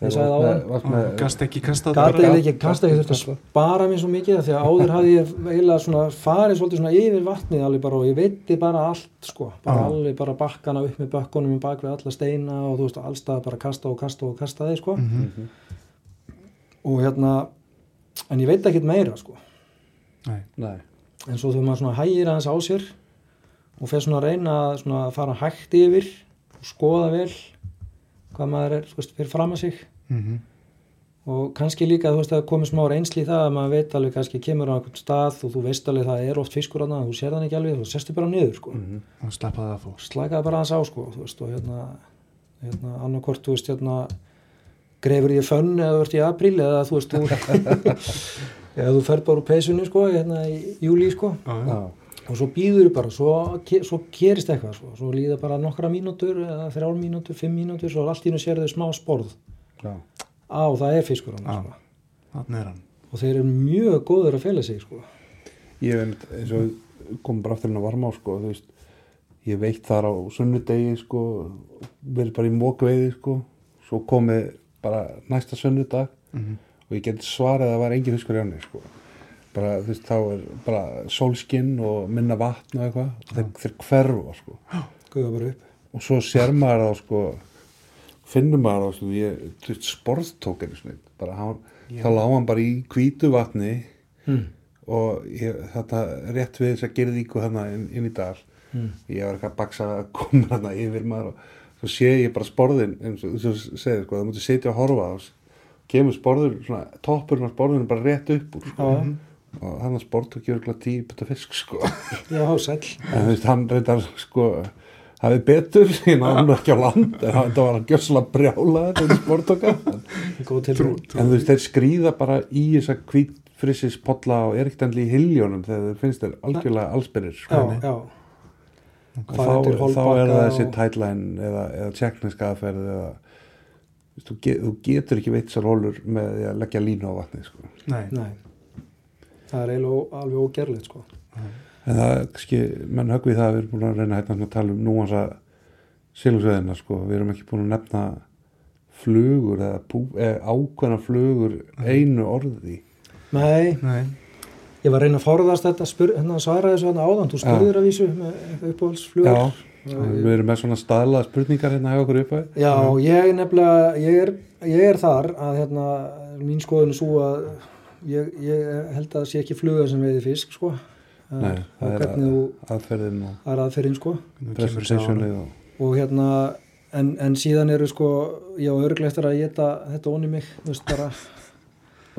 ég 0.02 0.12
sagði 0.12 0.30
Varst 0.32 0.42
með- 0.42 0.52
áðan. 0.52 0.68
varst 0.72 0.86
með- 0.92 1.16
gast 1.20 1.42
ekki 1.46 1.60
kastað 1.62 1.94
Gat 1.94 2.12
bara- 2.12 2.22
eða 2.28 2.38
ekki, 2.40 2.52
kannski 2.58 2.86
ekki 2.88 2.98
þurfti 3.00 3.14
að 3.16 3.36
spara 3.48 3.88
mér 3.88 3.98
svo 4.02 4.08
mikið 4.12 4.38
af 4.38 4.44
því 4.46 4.52
að 4.56 4.66
áður 4.68 4.90
hafði 4.96 5.12
ég 5.16 5.32
eiginlega 5.52 5.80
svona 5.84 6.02
farið 6.10 6.56
svolítið 6.60 6.78
svona 6.82 6.92
yfir 6.92 7.22
vatnið 7.28 7.64
alveg 7.66 7.80
bara 7.82 7.96
og 7.96 8.04
ég 8.06 8.14
veitti 8.16 8.56
bara 8.58 8.78
allt 8.88 9.08
sko, 9.22 9.52
bara 9.64 9.78
Já. 9.80 9.86
alveg 9.92 10.16
bara 10.16 10.34
bakkana 10.34 10.84
upp 10.84 10.98
með 10.98 11.10
bökkunum 11.16 11.60
bak 11.60 11.80
við 11.82 11.90
alla 11.96 12.10
steina 12.10 12.52
og 12.70 12.78
þú 12.78 12.88
veist 12.88 13.02
allstað 13.02 13.42
bara 13.44 13.56
kasta 13.56 13.88
og 13.88 13.98
kasta 13.98 14.26
og 14.26 14.36
kasta 14.38 14.64
þeir 14.64 14.76
sko. 14.78 14.96
Mhm. 14.96 15.48
og 16.84 16.98
hérna 17.00 17.48
en 18.30 18.40
ég 18.40 18.46
veit 18.46 18.62
ekkert 18.66 18.82
meira 18.84 19.16
sko. 19.16 19.36
Nei, 20.26 20.40
nei, 20.56 20.76
en 21.28 21.38
svo 21.38 21.52
þegar 21.52 21.64
maður 21.66 21.80
svona 21.82 21.94
hægir 21.96 22.26
aðeins 22.30 22.46
á 22.50 22.54
sér 22.62 22.82
og 23.80 23.88
fer 23.88 24.00
svona 24.00 24.20
að 24.20 24.26
reyna 24.28 24.56
að 24.72 24.82
svona 24.82 25.12
fara 25.14 25.34
hægt 25.34 25.74
yfir 25.74 26.06
og 26.58 26.64
skoða 26.66 27.10
vel 27.10 27.30
hvað 28.34 28.48
maður 28.48 28.72
er, 28.78 28.82
þú 28.90 28.96
veist, 28.96 29.14
fyrir 29.16 29.28
fram 29.30 29.52
að 29.52 29.58
sig 29.58 29.74
Mhm. 30.12 30.40
og 31.32 31.52
kannski 31.54 31.86
líka 31.86 32.10
þú 32.10 32.18
veist 32.18 32.32
að 32.34 32.46
komið 32.50 32.70
smá 32.72 32.82
reynsli 32.90 33.22
í 33.22 33.26
það 33.28 33.42
að 33.46 33.52
maður 33.54 33.74
veit 33.76 33.92
alveg 33.94 34.14
kannski 34.16 34.40
kemur 34.42 34.70
á 34.70 34.74
einhvern 34.74 34.98
stað 34.98 35.44
og 35.46 35.52
þú 35.54 35.60
veist 35.68 35.88
alveg 35.88 36.08
það 36.08 36.24
er 36.30 36.38
oft 36.42 36.56
fiskur 36.56 36.82
annað 36.82 37.06
þú 37.06 37.14
sér 37.18 37.30
þann 37.36 37.46
ekki 37.46 37.58
alveg, 37.60 37.76
þú 37.78 37.86
sestu 37.92 38.12
bara 38.16 38.26
niður 38.32 38.56
sko. 38.58 38.72
og 39.22 39.32
slappaði 39.36 39.74
að 39.76 39.84
fór 39.84 40.02
slakaði 40.08 40.44
bara 40.48 40.58
aðeins 40.62 40.74
á 40.74 40.80
sko, 40.90 41.06
veist, 41.20 41.42
og 41.42 41.48
hérna, 41.54 41.86
hérna 42.64 42.96
annarkort, 43.06 43.42
þú 43.46 43.54
veist, 43.54 43.70
hérna 43.70 44.08
greifur 45.02 45.30
ég 45.34 45.46
fönn 45.46 45.72
eða 45.78 46.02
ert 46.02 46.14
í 46.14 46.22
apríl 46.26 46.58
eða 46.58 46.82
þú 46.90 46.98
veist, 46.98 47.14
eða 48.76 48.92
þú 48.96 49.02
fer 49.06 49.22
bara 49.26 49.38
úr 49.38 49.46
peysunni 49.46 49.86
sko, 49.86 50.06
hérna 50.10 50.42
í 50.48 50.76
júli 50.82 51.10
sko. 51.12 51.36
Já, 51.46 51.90
og 52.28 52.36
svo 52.38 52.46
býður 52.54 52.92
bara, 52.94 53.10
svo, 53.10 53.60
svo 53.82 54.02
gerist 54.14 54.50
eitthvað 54.50 54.76
svo, 54.78 54.92
svo 54.98 55.10
líða 55.14 55.38
bara 55.40 55.58
nokkra 55.58 55.90
mínútur 55.90 56.38
eða 56.38 56.68
þrjár 56.74 56.94
mínútur, 56.98 57.34
fimm 57.38 57.54
mínútur, 57.58 57.90
svo 57.90 58.06
allt 58.08 58.26
í 58.26 58.30
hennu 58.30 58.42
sér 58.42 58.62
þau 58.62 58.70
smá 58.70 58.86
sporð 58.94 59.32
já, 59.82 59.92
á, 60.50 60.62
það 60.78 60.96
er 60.98 61.02
fiskur 61.08 61.34
hann 61.38 61.64
sko. 61.64 61.74
Hann 62.32 62.82
og 63.12 63.20
þeir 63.20 63.34
eru 63.36 63.44
mjög 63.44 64.04
góður 64.08 64.38
að 64.38 64.44
fela 64.46 64.62
sig 64.62 64.80
sko. 64.80 65.02
ég 65.82 65.98
veit 65.98 66.26
eins 66.38 66.52
og 66.56 67.18
kom 67.26 67.42
bara 67.42 67.54
aftur 67.56 67.70
að 67.74 67.82
varma 67.84 68.08
á 68.08 68.12
sko, 68.16 68.38
veist 68.46 68.64
ég 69.46 69.58
veit 69.58 69.82
þar 69.84 70.06
á 70.06 70.12
sunnudegi 70.30 70.96
sko, 71.02 71.22
verið 72.06 72.32
bara 72.36 72.48
í 72.48 72.54
mókveiði 72.56 73.12
sko, 73.18 73.40
svo 73.88 74.00
komið 74.06 74.52
bara 74.82 75.06
næsta 75.28 75.56
sunnudag 75.56 76.08
Mhm. 76.32 76.56
og 76.90 76.96
ég 76.96 77.02
get 77.02 77.18
svarað 77.20 77.68
að 77.68 77.72
það 77.74 77.78
var 77.82 77.92
engin 77.92 78.16
fiskur 78.18 78.36
í 78.40 78.62
sko. 78.62 78.80
bara 79.54 79.80
þú 79.82 79.86
veist 79.86 80.02
þá 80.08 80.14
er 80.32 80.40
bara 80.64 81.04
sólskinn 81.08 81.78
og 81.80 82.08
minna 82.08 82.36
vatn 82.36 82.78
og 82.78 82.84
eitthvað 82.86 83.10
þeir, 83.34 83.50
þeir 83.52 83.74
hverfa 83.78 84.34
sko. 84.34 84.58
guða 85.12 85.32
bara 85.38 85.50
upp 85.50 85.94
og 85.94 86.00
svo 86.00 86.16
sér 86.24 86.52
maður 86.56 86.86
þá 86.88 86.96
sko 86.96 87.34
finnur 88.32 88.62
maður 88.62 88.88
þá 88.88 88.98
sko, 88.98 89.12
ég, 89.16 89.44
sporðtók 89.92 90.64
einu 90.66 90.80
snið 90.80 90.98
bara 91.20 91.36
hann, 91.38 91.60
þá 91.92 92.08
lá 92.10 92.24
hann 92.24 92.48
bara 92.48 92.64
í 92.64 92.72
hvítu 92.92 93.32
vatni 93.34 93.74
mm. 94.26 94.46
og 94.88 95.28
ég, 95.28 95.60
þetta 95.74 96.06
rétt 96.32 96.62
við 96.62 96.74
þess 96.74 96.88
að 96.88 96.96
gerðíku 96.98 97.44
þarna 97.44 97.68
inn, 97.74 97.86
inn 97.92 98.08
í 98.08 98.14
dal 98.16 98.36
Mm. 98.72 98.92
ég 99.12 99.26
var 99.26 99.36
eitthvað 99.36 99.50
að 99.50 99.58
baksa 99.58 99.86
að 99.98 100.06
koma 100.16 100.46
þarna 100.48 100.70
yfir 100.80 101.02
maður 101.04 101.34
og 101.34 101.82
svo 101.82 101.90
sé 101.92 102.08
ég 102.22 102.32
bara 102.32 102.48
sporðin 102.48 102.94
eins 103.04 103.24
og 103.26 103.34
þú 103.42 103.50
segir 103.58 104.06
sko, 104.06 104.16
það 104.16 104.28
múti 104.30 104.44
sitja 104.44 104.70
og 104.72 104.78
horfa 104.78 105.08
á 105.12 105.14
kemur 105.92 106.16
sporður, 106.16 106.54
svona, 106.64 107.00
toppurinn 107.04 107.50
á 107.50 107.52
sporðinu 107.52 107.88
bara 107.90 108.04
rétt 108.06 108.32
upp 108.32 108.56
úr 108.56 108.70
sko. 108.70 108.86
Já. 108.88 109.58
og 109.60 109.74
hann 109.82 109.98
að 109.98 110.04
sport 110.06 110.38
og 110.38 110.48
gjör 110.48 110.62
tíu 110.80 111.02
betta 111.04 111.28
fisk 111.28 111.52
sko 111.58 111.82
já, 112.32 112.46
sæll 112.56 112.94
en 113.12 113.26
þú 113.26 113.26
veist, 113.28 113.48
hann 113.50 113.66
reyndar 113.68 114.06
sko 114.16 114.46
hafið 115.22 115.42
betur, 115.46 115.92
ég 116.10 116.22
hann 116.24 116.50
ekki 116.56 116.74
á 116.74 116.78
land 116.82 117.20
en 117.22 117.36
hann 117.36 117.52
það 117.54 117.62
var 117.66 117.76
hann 117.78 117.86
gjössalega 117.90 118.32
brjála 118.34 118.82
þetta 118.90 119.18
sportoka 119.20 119.74
en 119.76 121.28
þú 121.28 121.30
veist, 121.36 121.46
þeir 121.50 121.62
skrýða 121.66 122.12
bara 122.18 122.40
í 122.50 122.64
þessa 122.76 122.96
hvítfrissis 123.12 123.98
podla 124.02 124.40
og 124.48 124.56
er 124.58 124.66
ekkert 124.70 124.88
endli 124.88 125.04
í 125.06 125.12
hiljónum 125.12 125.62
þegar 125.66 125.84
þeir 125.90 126.00
finnst 126.02 126.24
þeir 126.26 126.34
algjörlega 126.48 126.96
allsbyrðir 126.98 127.38
já, 127.38 127.44
sko. 127.44 127.62
já, 127.82 127.94
Og 129.12 129.26
Hvað 129.28 129.44
þá, 129.44 129.50
heitir 129.52 129.74
þá 129.92 130.04
er 130.16 130.30
það 130.30 130.38
þessi 130.46 130.64
og- 130.64 130.70
tætlæn 130.74 131.18
eða, 131.44 131.62
eða 131.76 131.88
tjekkneska 131.98 132.46
aðferð 132.54 132.86
eða 132.94 133.08
þú, 134.24 134.36
get, 134.46 134.62
þú 134.62 134.70
getur 134.86 135.20
ekki 135.20 135.32
veit 135.34 135.52
sér 135.52 135.66
hólur 135.68 135.98
með 136.16 136.38
að 136.48 136.62
leggja 136.62 136.80
línu 136.80 137.10
á 137.12 137.14
vatni 137.18 137.42
sko. 137.44 137.60
Nei, 137.92 138.06
nei. 138.16 138.30
Það 139.52 139.60
er 139.66 139.72
eiginlega 139.74 140.22
alveg 140.22 140.40
ógerlegt 140.46 140.88
sko. 140.88 141.04
En 141.86 141.98
það 141.98 142.12
er 142.16 142.26
kannski, 142.34 142.60
menn 142.88 143.14
högvið 143.14 143.38
það 143.38 143.46
að 143.46 143.54
við 143.54 143.62
erum 143.62 143.72
búin 143.72 143.88
að 143.88 144.00
reyna 144.00 144.20
hérna 144.20 144.36
að 144.46 144.52
tala 144.52 144.74
um 144.74 144.84
núansa 144.86 145.22
silungsveðina 146.22 146.76
sko, 146.78 147.00
við 147.08 147.18
erum 147.18 147.32
ekki 147.32 147.48
búin 147.48 147.64
að 147.64 147.72
nefna 147.74 148.02
flugur 149.02 149.62
eða, 149.64 149.80
eða 150.28 150.54
ákveðna 150.54 150.98
flugur 151.02 151.58
einu 151.80 152.26
orði. 152.28 152.78
Nei, 153.32 153.74
nei. 153.82 154.02
Ég 154.82 154.90
var 154.90 154.98
að 154.98 155.06
reyna 155.06 155.20
að 155.20 155.26
forðast 155.26 155.66
þetta 155.66 155.86
spyr, 155.88 156.14
hérna, 156.18 156.38
svara 156.42 156.72
þessu 156.74 156.90
hérna 156.90 157.06
áðan, 157.06 157.30
þú 157.30 157.42
spurður 157.42 157.78
að 157.78 157.86
vísu 157.86 158.08
með 158.10 158.64
uppáhaldsflugur. 158.72 159.30
Já, 159.32 159.68
við 159.82 160.30
erum 160.36 160.46
með 160.46 160.60
svona 160.60 160.78
staðlaða 160.78 161.26
spurningar 161.26 161.74
hérna 161.74 161.94
hjá 161.94 162.00
okkur 162.04 162.18
upphæð 162.20 162.58
Já, 162.62 162.74
ég 163.02 163.32
nefnilega, 163.34 163.86
ég 163.98 164.18
er, 164.22 164.30
ég 164.70 164.84
er 164.92 164.98
þar 165.00 165.32
að 165.34 165.58
hérna, 165.58 165.86
mín 166.38 166.62
skoðun 166.62 166.92
er 166.92 166.98
svo 166.98 167.22
að 167.22 167.40
ég, 168.12 168.28
ég 168.46 168.92
held 168.94 169.08
að 169.08 169.16
það 169.16 169.28
sé 169.32 169.42
ekki 169.42 169.58
fluga 169.58 169.88
sem 169.90 170.02
veiði 170.02 170.22
fisk, 170.28 170.54
sko. 170.54 170.70
Nei, 171.32 171.62
það 171.80 171.92
er 171.94 172.02
aðferðin 172.76 173.22
og 173.24 173.36
það 173.44 173.52
er 173.54 173.60
aðferðin, 173.66 173.94
sko. 173.96 174.12
Og 175.80 175.86
Og 175.88 175.94
hérna, 175.96 176.26
en, 176.92 177.14
en 177.24 177.34
síðan 177.40 177.70
eru, 177.72 177.86
sko, 177.88 178.08
ég 178.60 178.68
á 178.68 178.76
örglega 178.76 179.08
eftir 179.08 179.24
að 179.30 179.38
geta 179.40 179.68
þetta 179.94 180.10
onni 180.12 180.28
mig, 180.34 180.44
þú 180.64 180.74
veist, 180.74 180.84
bara 180.90 181.06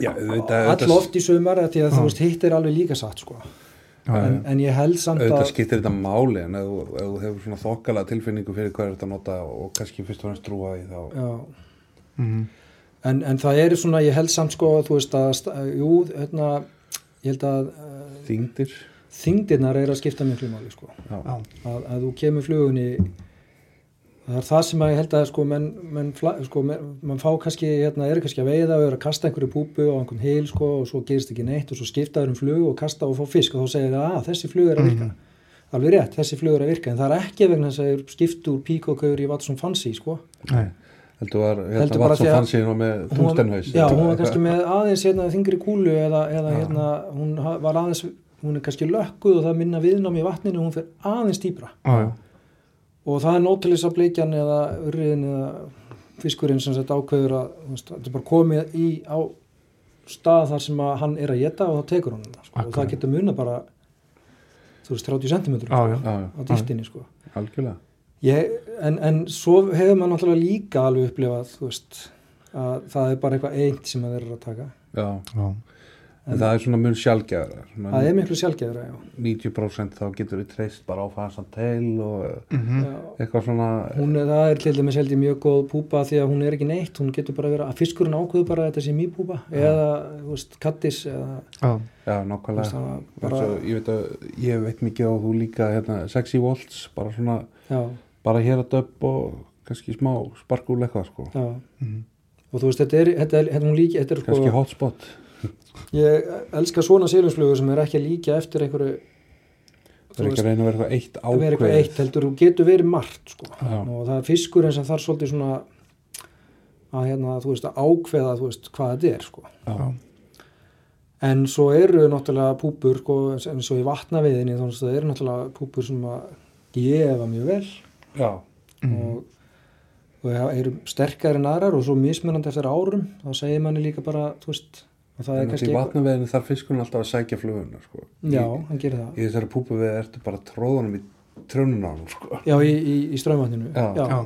Já, 0.02 0.10
all 0.10 0.92
oft 0.96 1.14
í 1.16 1.22
sumar, 1.22 1.60
af 1.62 1.70
því 1.76 1.84
að 1.86 1.92
þú 1.94 2.08
veist, 2.08 2.18
hitt 2.26 2.44
er 2.50 2.56
alveg 2.58 2.74
líka 2.74 2.96
satt, 2.98 3.22
sko. 3.22 3.38
Já, 4.08 4.16
En, 4.20 4.40
en 4.50 4.60
ég 4.60 4.74
held 4.76 4.98
samt 5.00 5.22
auðvitað 5.22 5.44
að, 5.46 5.52
skiptir 5.54 5.80
þetta 5.80 5.92
máli 5.96 6.42
en 6.44 6.56
ef, 6.60 6.66
þú- 6.68 6.96
ef 6.98 7.06
þú 7.08 7.20
hefur 7.22 7.44
svona 7.46 7.60
þokkala 7.62 8.02
tilfinningu 8.10 8.56
fyrir 8.58 8.74
hvað 8.76 8.88
er 8.90 8.96
þetta 8.98 9.06
að 9.08 9.12
nota 9.14 9.36
og 9.48 9.70
kannski 9.78 10.04
fyrst 10.04 10.26
og 10.26 10.28
fremst 10.32 10.44
trúa 10.44 10.74
í 10.76 10.82
þá 10.90 10.98
já, 11.16 11.30
Mhm. 12.18 12.42
en, 13.06 13.22
en 13.24 13.38
það 13.38 13.62
eru 13.64 13.76
svona, 13.80 14.02
ég 14.04 14.14
held 14.18 14.30
samt, 14.34 14.52
sko, 14.58 14.74
þú 14.84 14.98
veist, 14.98 15.16
að, 15.16 15.70
jú, 15.78 15.92
hérna, 16.18 16.50
ég 17.24 17.32
held 17.32 17.46
að 17.48 17.70
uh, 17.70 18.10
þingdir 18.28 18.74
þingdirnar 19.14 19.78
er 19.84 19.92
að 19.94 20.00
skipta 20.02 20.26
miklu 20.28 20.50
máli, 20.52 20.72
sko. 20.74 20.90
að, 21.10 21.44
að 21.66 22.02
þú 22.08 22.12
kemur 22.20 22.46
flugunni 22.48 22.88
það 24.24 24.38
er 24.40 24.46
það 24.48 24.62
sem 24.70 24.84
að 24.86 24.92
ég 24.94 25.00
held 25.02 25.14
að 25.20 25.26
sko, 25.30 25.44
menn, 25.48 25.66
menn, 25.98 26.12
sko, 26.48 26.62
menn, 26.64 26.86
mann 27.04 27.20
fá 27.20 27.28
kannski 27.44 27.68
hérna, 27.84 28.08
eru 28.08 28.24
kannski 28.24 28.40
að 28.44 28.50
veiða 28.54 28.78
og 28.80 28.86
eru 28.88 28.96
að 28.98 29.02
kasta 29.04 29.28
einhverju 29.30 29.50
púpu 29.52 29.88
á 29.92 29.96
einhvern 30.00 30.24
heil 30.24 30.48
sko, 30.48 30.70
og 30.80 30.88
svo 30.90 31.02
gerist 31.08 31.34
ekki 31.34 31.44
neitt 31.48 31.74
og 31.76 31.80
svo 31.82 31.88
skiptaður 31.90 32.32
um 32.32 32.38
flug 32.40 32.64
og 32.70 32.78
kasta 32.80 33.10
og 33.10 33.18
fá 33.20 33.26
fisk 33.36 33.58
og 33.58 33.66
þá 33.68 33.74
segir 33.76 33.92
það 33.98 34.16
að 34.22 34.30
þessi 34.32 34.52
flug 34.54 34.72
er 34.72 34.80
að 34.82 34.90
virka. 34.92 35.10
Alveg 35.74 35.94
rétt, 35.96 36.16
þessi 36.16 36.38
flug 36.40 36.56
er 36.56 36.64
að 36.64 36.72
virka 36.72 36.92
en 36.94 37.00
það 37.02 37.12
er 37.18 37.28
ekki 37.28 37.50
vegna 37.52 37.70
þess 37.72 37.82
að 37.84 37.88
það 37.90 37.94
er 37.98 38.16
skipt 38.16 38.50
úr 38.54 38.60
píkókaur 38.68 39.24
í 39.24 39.30
Watson 39.32 39.58
Fancy 39.60 39.94
sko. 39.98 40.20
nei 40.54 40.66
heldur 41.24 41.40
var, 41.40 41.60
Heldur 41.64 41.80
heldur 41.80 42.02
bara 42.02 42.10
var 42.14 42.18
svo 42.20 42.26
því 42.26 42.30
að- 42.30 42.36
fann 42.36 42.48
síðan 42.52 42.80
með 42.80 42.94
Hún 42.94 43.10
var- 43.10 43.18
tungstenhaus 43.18 43.68
já, 43.74 43.84
hún 43.90 44.08
var 44.08 44.18
kannski 44.20 44.40
með 44.44 44.64
aðeins 44.76 45.04
hérna, 45.08 45.28
þingri 45.34 45.60
kúlu 45.62 45.94
eða, 45.94 46.22
eða 46.40 46.52
hérna, 46.58 46.88
hún 47.16 47.30
var 47.64 47.80
aðeins 47.80 48.02
hún 48.44 48.58
er 48.60 48.64
kannski 48.66 48.88
lökkuð 48.90 49.40
og 49.40 49.48
það 49.48 49.62
minna 49.62 49.82
viðnám 49.84 50.20
í 50.20 50.26
vatninu 50.26 50.60
og 50.60 50.68
hún 50.68 50.76
fer 50.76 50.90
aðeins 51.08 51.42
dýpra. 51.44 51.72
Já, 51.86 51.94
já, 52.04 52.10
og 53.06 53.24
það 53.24 53.38
er 53.38 53.46
nótilis 53.46 53.86
að 53.88 53.96
bleikjan 53.98 54.36
eða 54.38 54.60
urriðin 54.88 55.24
eða 55.30 55.48
fiskurinn 56.24 56.62
sem 56.64 56.76
sett 56.76 56.92
ákveður 56.92 57.38
að 57.40 57.48
þú 57.64 57.76
veist, 57.76 57.90
þetta 57.92 58.10
er 58.10 58.16
bara 58.16 58.30
komið 58.30 58.76
í 58.80 58.88
á 59.08 59.18
stað 60.14 60.50
þar 60.52 60.64
sem 60.66 60.84
að 60.84 60.94
hann 61.02 61.16
er 61.24 61.34
að 61.34 61.42
geta 61.44 61.70
og 61.70 61.80
þá 61.80 61.90
tekur 61.94 62.16
hann 62.18 62.28
það 62.28 62.48
sko. 62.50 62.64
og 62.64 62.76
það 62.76 62.90
getur 62.94 63.14
muna 63.14 63.36
bara 63.38 63.58
þú 64.84 64.96
veist 64.96 65.10
30 65.10 65.34
cm 65.34 65.58
já, 65.64 65.82
já, 66.04 66.16
á 66.28 66.42
dýftinni 66.50 66.88
sko. 66.88 67.06
algjörlega. 67.34 67.76
Ég, 68.24 68.52
en, 68.80 69.00
en 69.04 69.24
svo 69.32 69.66
hefur 69.76 69.98
maður 70.00 70.14
náttúrulega 70.14 70.44
líka 70.44 70.86
alveg 70.88 71.12
upplifað 71.12 71.56
þú 71.58 71.70
veist 71.70 72.02
að 72.54 72.90
það 72.94 73.12
er 73.12 73.22
bara 73.24 73.38
eitthvað 73.38 73.62
eint 73.66 73.90
sem 73.90 74.04
að 74.04 74.14
þeir 74.14 74.26
eru 74.26 74.36
að 74.38 74.44
taka. 74.44 74.68
Já, 74.94 75.08
já. 75.34 75.48
En 76.26 76.38
það 76.40 76.54
er 76.56 76.60
svona 76.64 76.78
mun 76.80 76.94
sjálfgjafra. 76.96 77.64
það 77.84 78.06
er 78.08 78.14
miklu 78.16 78.36
sjálfgeðra, 78.40 78.84
já. 78.88 78.94
90% 79.20 79.96
þá 79.98 80.04
getur 80.16 80.40
við 80.40 80.46
treyst 80.54 80.86
bara 80.88 81.04
á 81.04 81.08
fasan 81.12 81.46
teil 81.52 82.00
og 82.00 82.44
Mhm. 82.50 82.84
já. 82.84 82.94
eitthvað 83.20 83.44
svona, 83.44 83.68
Hún 83.98 84.16
er, 84.16 84.26
það 84.30 84.52
er 84.52 84.56
til 84.64 84.74
dæmis 84.78 84.96
held 84.96 85.10
ég 85.12 85.18
mjög 85.20 85.40
góð 85.44 85.68
púpa 85.68 86.04
því 86.08 86.22
að 86.24 86.30
hún 86.32 86.44
er 86.48 86.52
ekki 86.56 86.66
neitt, 86.70 86.94
hún 86.98 87.12
getur 87.12 87.36
bara 87.36 87.50
verið 87.50 87.68
að 87.68 87.76
fiskurinn 87.76 88.14
ákveður 88.16 88.46
bara 88.48 88.62
að 88.64 88.72
þetta 88.72 88.84
sé 88.88 88.94
mýpúpa 88.96 89.40
eða, 89.52 90.22
þú 90.22 90.30
veist, 90.32 90.60
kattis 90.60 91.06
eða, 91.06 91.42
Já, 91.62 91.80
já, 92.08 92.24
þú 92.24 92.28
nákvæmlega. 92.32 92.56
veist, 92.56 93.04
Bara... 93.22 93.36
Svo, 93.36 93.60
ég 93.60 93.74
veit 93.74 93.88
að 93.88 94.18
ég 94.40 94.64
veit 94.64 94.80
mikið 94.82 95.06
á 95.12 95.14
þú 95.20 95.34
líka 95.40 95.68
hérna, 95.76 96.08
sexy 96.10 96.38
volts, 96.40 96.88
bara 96.96 97.12
svona, 97.12 97.44
já, 97.70 97.90
bara 98.24 98.40
hér 98.40 98.64
að 98.64 98.70
döpp 98.70 99.04
og 99.04 99.34
kannski 99.68 99.98
smá 100.00 100.32
sparkúl 100.40 100.80
eitthvað 100.88 101.06
sko. 101.06 101.28
já. 101.36 101.60
Mhm. 101.82 102.04
Og 102.54 102.62
þú 102.62 102.66
veist, 102.72 102.80
þetta 102.80 102.94
er, 102.94 103.06
þetta 103.18 103.34
er, 103.40 103.46
þetta 103.52 103.56
er 103.56 103.68
hún 103.68 103.76
líki, 103.76 104.00
þetta 104.00 104.12
er 104.12 104.20
sko, 104.22 104.32
Kannski 104.32 104.52
hotspot. 104.52 104.96
Ég 105.94 106.30
elska 106.54 106.84
svona 106.86 107.08
sílumsflugur 107.12 107.58
sem 107.60 107.70
er 107.74 107.82
ekki 107.86 108.00
að 108.00 108.08
líka 108.10 108.38
eftir 108.38 108.68
einhverju, 108.68 109.00
Það 110.14 110.20
er 110.22 110.28
ekki 110.30 110.42
að 110.44 110.46
reyna 110.46 110.62
að 110.62 110.68
vera 110.68 110.78
eitthvað 110.78 110.92
eitt 110.94 111.16
að 111.18 111.40
vera 111.42 111.56
eitthvað 111.56 111.70
ákveð. 111.72 111.78
eitt 111.80 112.00
heldur, 112.04 112.26
þú 112.28 112.36
getur 112.38 112.66
verið 112.68 112.90
margt, 112.94 113.32
sko. 113.34 113.48
Og 113.66 114.02
það 114.06 114.18
er 114.20 114.28
fiskurinn 114.28 114.74
sem 114.76 114.84
þarf 114.86 115.02
svolítið 115.08 115.32
svona 115.32 115.48
að, 116.94 117.08
hérna, 117.10 117.38
þú 117.42 117.50
veist, 117.50 117.66
að 117.66 117.80
ákveða, 117.82 118.36
þú 118.38 118.50
veist, 118.52 118.70
hvað 118.78 118.92
þetta 118.94 119.10
er, 119.16 119.26
sko. 119.26 119.44
Já. 119.66 119.88
En 121.24 121.44
svo 121.48 121.66
eru 121.74 122.06
náttúrulega 122.12 122.60
púpur, 122.62 123.00
sko, 123.02 123.18
eins 123.40 123.72
og 123.74 123.80
í 123.82 123.88
vatnaviðinni, 123.88 124.58
þannig 124.60 124.78
að 124.78 124.86
það 124.86 124.98
eru 125.00 125.10
náttúrulega 125.10 125.52
púpur 125.58 125.88
sem 125.90 126.06
að 126.14 126.24
gefa 126.78 127.28
mjög 127.34 127.46
vel 127.50 127.68
Já. 128.20 128.32
Mhm. 128.84 129.04
og, 129.08 129.24
og 130.24 130.32
eru 130.54 130.74
sterkari 130.86 131.40
en 131.42 131.50
aðrar 131.50 131.74
og 131.78 131.86
svo 131.88 131.96
mismunandi 131.98 132.52
eftir 132.54 132.70
árum, 132.70 133.08
þá 133.24 133.34
segir 133.40 133.62
manni 133.66 133.82
líka 133.82 134.04
bara, 134.06 134.34
þú 134.44 134.54
veist, 134.54 134.84
að 135.20 135.28
það 135.28 135.36
er 135.38 135.44
En 135.44 135.52
kannski 135.52 135.70
í 135.70 135.76
vatnaveðinu 135.78 136.30
þarf 136.32 136.48
fiskunum 136.50 136.84
alltaf 136.84 137.04
að 137.04 137.10
sækja 137.12 137.38
fluguna 137.42 137.82
sko. 137.84 138.06
Já, 138.24 138.42
Í, 138.44 138.64
hann 138.70 138.80
gerir 138.82 139.02
það. 139.02 139.12
í 139.18 139.28
þessari 139.28 139.50
púpuveð 139.54 139.98
ertu 140.00 140.24
bara 140.26 140.40
tróðunum 140.50 140.96
í 140.98 141.04
hann 141.84 142.08
sko. 142.10 142.40
Já, 142.48 142.56
í, 142.64 142.72
í, 142.74 142.96
í. 143.14 143.20
Já. 143.98 144.18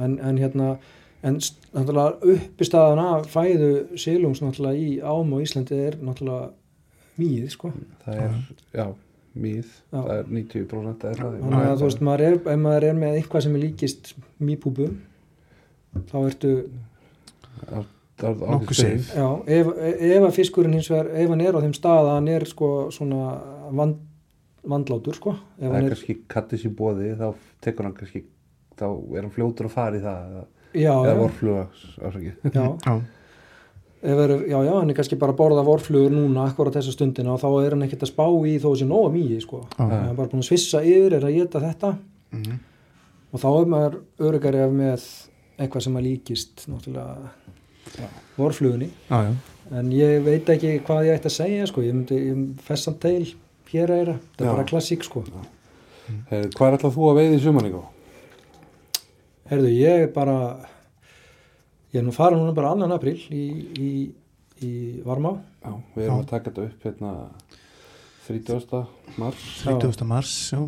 En, 0.00 0.16
en 0.24 0.40
hérna, 0.40 0.70
en 1.26 1.36
náttúrulega 1.74 2.32
uppistaðan 2.32 3.02
af 3.04 3.28
fæðu 3.32 3.70
sílungs 4.00 4.40
náttúrulega 4.44 4.80
í 4.80 4.98
ám 5.04 5.34
og 5.36 5.44
Íslandi 5.44 5.80
er 5.90 5.98
náttúrulega 6.00 6.50
mýð, 7.20 7.48
sko. 7.52 7.72
Það 8.06 8.20
er, 8.24 8.36
já, 8.72 8.86
mýð. 9.36 9.72
Já. 9.90 9.98
Það 9.98 10.12
er 10.16 10.30
90% 10.38 11.08
eða 11.10 11.18
það. 11.20 11.38
Þannig 11.42 11.66
að 11.66 11.80
þú 11.82 11.88
veist, 11.90 12.04
maður 12.08 12.26
er, 12.30 12.38
ef 12.40 12.62
maður 12.64 12.88
er 12.88 13.00
með 13.02 13.18
eitthvað 13.18 13.44
sem 13.46 13.56
er 13.58 13.64
líkist 13.66 14.12
mýpúpu, 14.40 14.88
þá 16.08 16.16
ertu, 16.24 16.54
Það 17.60 17.74
er 17.82 17.88
Nokkuð 18.22 18.80
já, 19.16 19.26
ef, 19.46 19.66
ef 20.00 20.22
að 20.28 20.34
fiskurinn 20.36 20.72
hins 20.76 20.90
vegar, 20.90 21.08
ef 21.16 21.28
hann 21.32 21.40
er 21.40 21.54
á 21.56 21.60
þeim 21.64 21.74
stað 21.76 22.04
að 22.06 22.14
hann 22.18 22.28
er 22.28 22.44
sko 22.44 22.68
svona 22.92 23.40
vand, 23.72 23.96
vandlátur, 24.66 25.14
sko. 25.16 25.36
Ef 25.58 25.64
Það 25.64 25.72
hann 25.72 25.84
er 25.84 25.90
er, 25.90 25.94
kannski 25.94 26.18
kattis 26.28 26.64
í 26.68 26.72
bóði, 26.76 27.14
þá 27.16 27.28
tekur 27.64 27.84
hann 27.88 27.94
kannski, 27.96 28.24
þá 28.76 28.84
er 29.16 29.22
hann 29.24 29.30
fljótur 29.34 29.66
að 29.70 29.74
fara 29.76 29.96
í 29.96 30.02
það. 30.04 30.26
eða- 30.30 30.48
já, 30.74 30.92
Eða 31.04 31.16
vorfluga, 31.18 31.66
já, 31.98 32.66
Já, 32.80 33.00
ef 34.02 34.18
er, 34.24 34.30
já, 34.48 34.58
já, 34.64 34.72
hann 34.78 34.90
er 34.90 34.94
kannski 34.96 35.18
bara 35.18 35.32
að 35.34 35.36
borða 35.42 35.64
vorflugur 35.66 36.10
núna 36.14 36.46
akkurat 36.48 36.72
þessa 36.76 36.92
stundina 36.94 37.34
og 37.34 37.40
þá 37.42 37.48
er 37.66 37.70
hann 37.74 37.82
ekkert 37.88 38.04
að 38.06 38.12
spá 38.14 38.24
í 38.48 38.54
þó 38.60 38.70
þessi 38.72 38.86
nóga 38.88 39.10
mýi, 39.12 39.40
sko. 39.42 39.64
Hann 39.76 39.92
er 39.92 40.14
bara 40.14 40.28
búin 40.28 40.40
að 40.44 40.48
svissa 40.52 40.80
yfir, 40.84 41.12
er 41.18 41.26
að 41.26 41.34
geta 41.36 41.60
þetta 41.60 41.96
Mhm. 42.32 42.58
og 43.34 43.40
þá 43.40 43.48
er 43.60 43.66
maður 43.66 43.98
örugari 44.20 44.62
af 44.64 44.70
með 44.70 45.04
eitthvað 45.58 45.82
sem 45.82 45.94
að 45.96 46.06
líkist 46.06 46.66
náttúrulega 46.68 47.30
vorflugunni 48.38 48.90
en 49.70 49.92
ég 49.94 50.24
veit 50.26 50.48
ekki 50.50 50.80
hvað 50.86 51.06
ég 51.06 51.18
ætti 51.18 51.30
að 51.30 51.36
segja 51.36 51.66
sko, 51.70 51.84
ég 51.86 51.94
myndi, 51.94 52.18
myndi 52.34 52.66
fessan 52.66 52.96
teil 53.02 53.28
hér 53.70 53.92
eira, 53.94 54.16
þetta 54.18 54.44
er 54.46 54.54
bara 54.56 54.68
klassík 54.68 55.04
sko 55.06 55.24
Hey, 56.26 56.48
hvað 56.56 56.66
er 56.66 56.74
alltaf 56.74 56.96
þú 56.96 57.04
að 57.06 57.18
veiði 57.20 57.36
í 57.36 57.42
sumaníku? 57.44 57.80
Herðu, 59.50 59.68
ég 59.76 60.06
er 60.06 60.10
bara 60.14 60.34
ég 61.92 62.00
er 62.00 62.06
nú 62.06 62.14
farin 62.14 62.40
núna 62.42 62.54
bara 62.56 62.72
annan 62.74 62.90
april 62.96 63.14
í, 63.30 63.44
í, 63.78 63.90
í 64.66 64.72
Varmá 65.06 65.36
Já, 65.60 65.70
við 65.94 66.04
erum 66.06 66.18
Já. 66.18 66.24
að 66.24 66.28
taka 66.32 66.50
þetta 66.50 66.66
upp 66.66 66.84
hérna 66.88 67.12
30. 68.26 68.82
mars, 69.18 69.46
30. 69.64 70.04
mars, 70.06 70.34
já. 70.54 70.60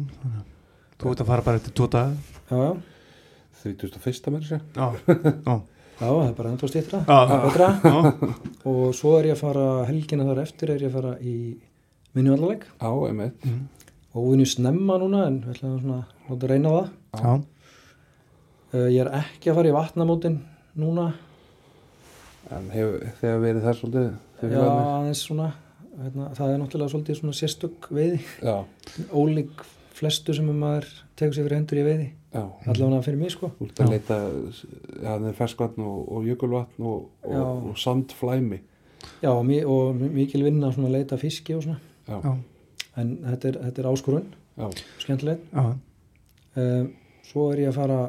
Þú 0.98 1.12
ert 1.12 1.22
að 1.22 1.28
fara 1.30 1.44
bara 1.46 1.60
eftir 1.60 1.74
tvo 1.78 1.86
daga. 1.90 2.16
já, 2.50 2.56
já, 2.58 2.72
31. 3.62 4.32
mér 4.34 4.48
sér. 4.48 4.64
Já, 4.74 4.88
já. 5.46 5.60
já, 6.02 6.08
það 6.10 6.24
er 6.28 6.34
bara 6.38 6.50
ennþá 6.52 6.68
stýttra 6.72 7.00
Já, 7.06 7.18
betra. 7.46 7.68
Já. 7.86 7.94
og 8.72 8.80
svo 8.98 9.12
er 9.20 9.28
ég 9.30 9.36
að 9.36 9.42
fara 9.44 9.66
helgina 9.88 10.26
þar 10.28 10.40
eftir 10.42 10.72
er 10.74 10.82
ég 10.82 10.90
að 10.90 10.96
fara 10.98 11.12
í 11.22 11.36
minnivallaleg 12.16 12.66
Já, 12.82 12.90
einmitt. 13.08 13.46
Mhm. 13.46 13.62
og 14.12 14.26
við 14.26 14.34
erum 14.36 14.50
snemma 14.52 14.98
núna 15.00 15.22
en 15.30 15.38
við 15.46 15.54
ætlum 15.56 15.78
svona 15.80 16.00
að 16.32 16.46
reyna 16.50 16.68
á 16.68 16.74
það. 16.76 16.90
Já, 17.22 17.32
uh, 18.74 18.88
ég 18.92 19.00
er 19.06 19.12
ekki 19.22 19.50
að 19.52 19.58
fara 19.60 19.70
í 19.72 19.76
vatnamótin 19.78 20.38
núna. 20.82 21.06
En 22.52 22.66
hefur 22.74 23.06
þegar 23.20 23.40
verið 23.46 23.62
það 23.68 23.78
svolítið? 23.80 24.10
já, 24.42 24.62
aðeins 24.66 25.22
svona. 25.28 25.52
Hérna, 26.02 26.26
það 26.36 26.50
er 26.52 26.58
náttúrulega 26.62 26.92
svolítið 26.92 27.18
svona 27.20 27.36
sérstök 27.38 27.88
veiði. 27.94 28.20
Já, 28.42 28.56
ólík 29.12 29.62
flestu 30.02 30.34
sem 30.36 30.50
maður 30.50 30.90
tegur 31.18 31.36
sér 31.36 31.46
fyrir 31.46 31.60
hendur 31.60 31.80
í 31.80 31.86
veiði. 31.86 32.10
Já. 32.32 32.46
allavega 32.72 33.02
fyrir 33.04 33.18
mig 33.20 33.32
sko. 33.34 33.50
Þú 33.58 33.66
ert 33.68 33.80
að 33.84 33.90
leita, 33.92 34.18
er 35.14 35.34
ferskvatn 35.36 35.84
og, 35.84 35.98
og 36.16 36.28
jökulvatn 36.30 36.86
og, 36.88 37.02
og, 37.28 37.66
og 37.70 37.78
sandflæmi. 37.80 38.62
já, 39.22 39.30
og, 39.30 39.44
mi 39.46 39.60
og 39.64 40.00
mikil 40.00 40.44
vinna 40.46 40.70
að 40.72 40.88
leita 40.94 41.18
fiski 41.20 41.54
og 41.58 41.66
svona. 41.66 41.78
Já, 42.08 42.16
já, 42.24 42.32
en 43.02 43.12
þetta 43.26 43.48
er, 43.48 43.60
þetta 43.66 43.82
er 43.82 43.90
áskorun, 43.92 44.26
já, 44.56 44.70
skemmtilegt. 45.04 45.44
Já. 45.52 45.76
um, 46.56 46.90
svo 47.28 47.50
er 47.52 47.64
ég 47.66 47.72
að 47.72 47.78
fara 47.78 48.00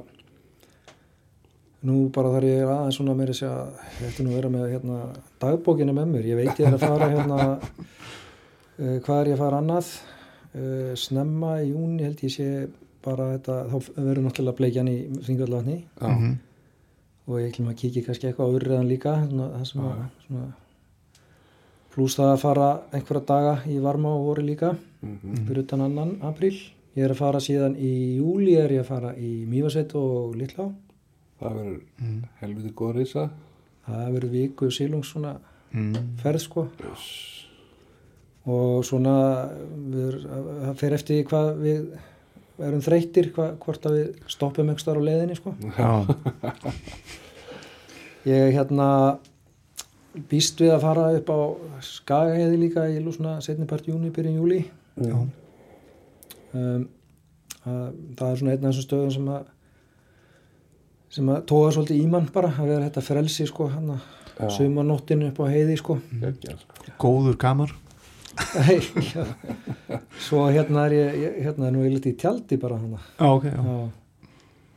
nú 1.84 2.08
bara 2.16 2.32
þar 2.38 2.48
ég 2.48 2.64
er 2.64 2.72
aðeins 2.72 2.98
svona 3.02 3.18
meira 3.20 3.36
að 3.36 3.42
segja 3.42 3.60
ég 4.00 4.08
ætti 4.08 4.24
nú 4.24 4.32
að 4.32 4.40
vera 4.40 4.54
með 4.56 4.66
hérna, 4.72 5.02
dagbókina 5.44 5.96
með 6.00 6.16
mér. 6.16 6.32
Ég 6.32 6.40
veit 6.40 6.64
ég 6.64 6.70
er 6.70 6.78
að 6.78 6.88
fara 6.88 7.12
hérna 7.12 7.40
uh, 7.60 8.98
hvað 9.04 9.18
er 9.20 9.34
ég 9.34 9.36
að 9.36 9.44
fara 9.44 9.60
annað 9.60 9.96
uh, 10.56 10.96
snemma 10.96 11.62
í 11.64 11.72
júni 11.72 12.04
held 12.04 12.20
ég 12.24 12.32
sé 12.32 12.48
bara 13.04 13.38
þetta, 13.38 13.56
þá 13.70 13.78
verður 13.98 14.24
náttúrulega 14.28 14.58
bleikjan 14.58 14.88
í 14.88 14.98
þingvallatni 15.28 15.78
já, 16.02 16.08
Mhm. 16.08 16.38
og 17.28 17.40
ég 17.40 17.52
ætlum 17.54 17.70
að 17.72 17.80
kíkja 17.82 18.06
kannski 18.06 18.28
eitthvað 18.28 18.48
á 18.48 18.56
urriðan 18.56 18.88
líka 18.90 19.14
svona, 19.30 19.50
það 19.58 19.66
sem 19.68 19.82
að 19.82 19.98
svona, 20.28 20.54
pluss 21.94 22.16
það 22.18 22.32
að 22.34 22.40
fara 22.42 22.70
einhverja 22.94 23.26
daga 23.30 23.56
í 23.70 23.80
varma 23.84 24.10
og 24.18 24.26
voru 24.26 24.42
líka 24.48 24.72
mhm, 25.04 25.46
fyrir 25.48 25.64
utan 25.64 25.82
annan 25.82 26.16
apríl 26.22 26.56
ég 26.96 27.04
er 27.06 27.12
að 27.14 27.18
fara 27.22 27.40
síðan 27.40 27.76
í 27.78 28.18
júli 28.20 28.56
er 28.58 28.70
ég 28.72 28.82
að 28.84 28.90
fara 28.90 29.14
í 29.16 29.46
Mývasveit 29.50 29.94
og 29.96 30.36
Lillá 30.36 30.72
það 31.40 31.54
verður 31.60 31.82
Mhm. 32.00 32.22
helviti 32.42 32.72
góð 32.74 32.94
reysa. 32.96 33.30
það 33.88 34.12
verður 34.16 34.30
viku 34.32 34.72
sílungs 34.72 35.12
svona 35.14 35.38
Mhm. 35.74 36.18
ferð 36.24 36.40
sko 36.40 36.68
og 38.44 38.82
svona 38.88 39.16
við, 39.94 40.24
það 40.28 40.74
fer 40.82 40.96
eftir 40.98 41.22
hvað 41.30 41.52
við 41.64 41.94
erum 42.64 42.82
þreyttir 42.84 43.30
hva, 43.36 43.52
hvort 43.62 43.86
að 43.88 44.00
við 44.00 44.32
stoppum 44.32 44.68
einhver 44.68 44.84
starf 44.84 45.00
á 45.00 45.08
leiðinni 45.08 45.38
sko 45.40 45.54
Já, 45.78 45.92
ég 48.34 48.52
hérna 48.58 48.90
býst 50.30 50.60
við 50.62 50.74
að 50.76 50.84
fara 50.84 51.08
upp 51.18 51.32
á 51.34 51.40
Skagaheiði 51.88 52.60
líka 52.62 52.86
í 52.92 53.00
svona 53.08 53.40
setnipart 53.44 53.88
júni, 53.90 54.12
byrjun 54.14 54.38
júli 54.42 54.60
já, 55.00 55.16
um, 56.54 56.86
að, 57.64 57.88
það 58.20 58.28
er 58.28 58.42
svona 58.42 58.54
einn 58.54 58.68
af 58.68 58.70
þessum 58.70 58.88
stöðum 58.88 59.16
sem 59.18 59.32
að 59.34 59.50
sem 61.14 61.30
að 61.30 61.44
tóa 61.50 61.72
svolítið 61.74 62.02
í 62.02 62.10
mann 62.10 62.28
bara 62.34 62.50
að 62.58 62.70
vera 62.72 62.88
þetta 62.88 63.06
frelsi 63.06 63.46
sko 63.50 63.70
hann 63.70 63.96
að 63.96 64.06
Já. 64.34 64.48
sumarnóttinu 64.56 65.28
upp 65.30 65.42
á 65.46 65.54
heiði 65.54 65.76
sko 65.78 66.00
sko. 66.02 66.94
góður 67.02 67.36
kamar. 67.38 67.74
Já. 69.14 69.26
svo 70.20 70.46
hérna 70.50 70.86
er 70.90 70.94
ég, 70.98 71.36
hérna 71.46 71.68
er 71.70 71.76
nú 71.76 71.84
ég 71.86 71.94
litið 71.98 72.14
í 72.14 72.18
tjaldi 72.24 72.58
bara 72.62 72.78
hann 72.82 72.96
Já, 72.98 73.28
ok, 73.30 73.44
já. 73.46 73.60
Já. 73.62 73.90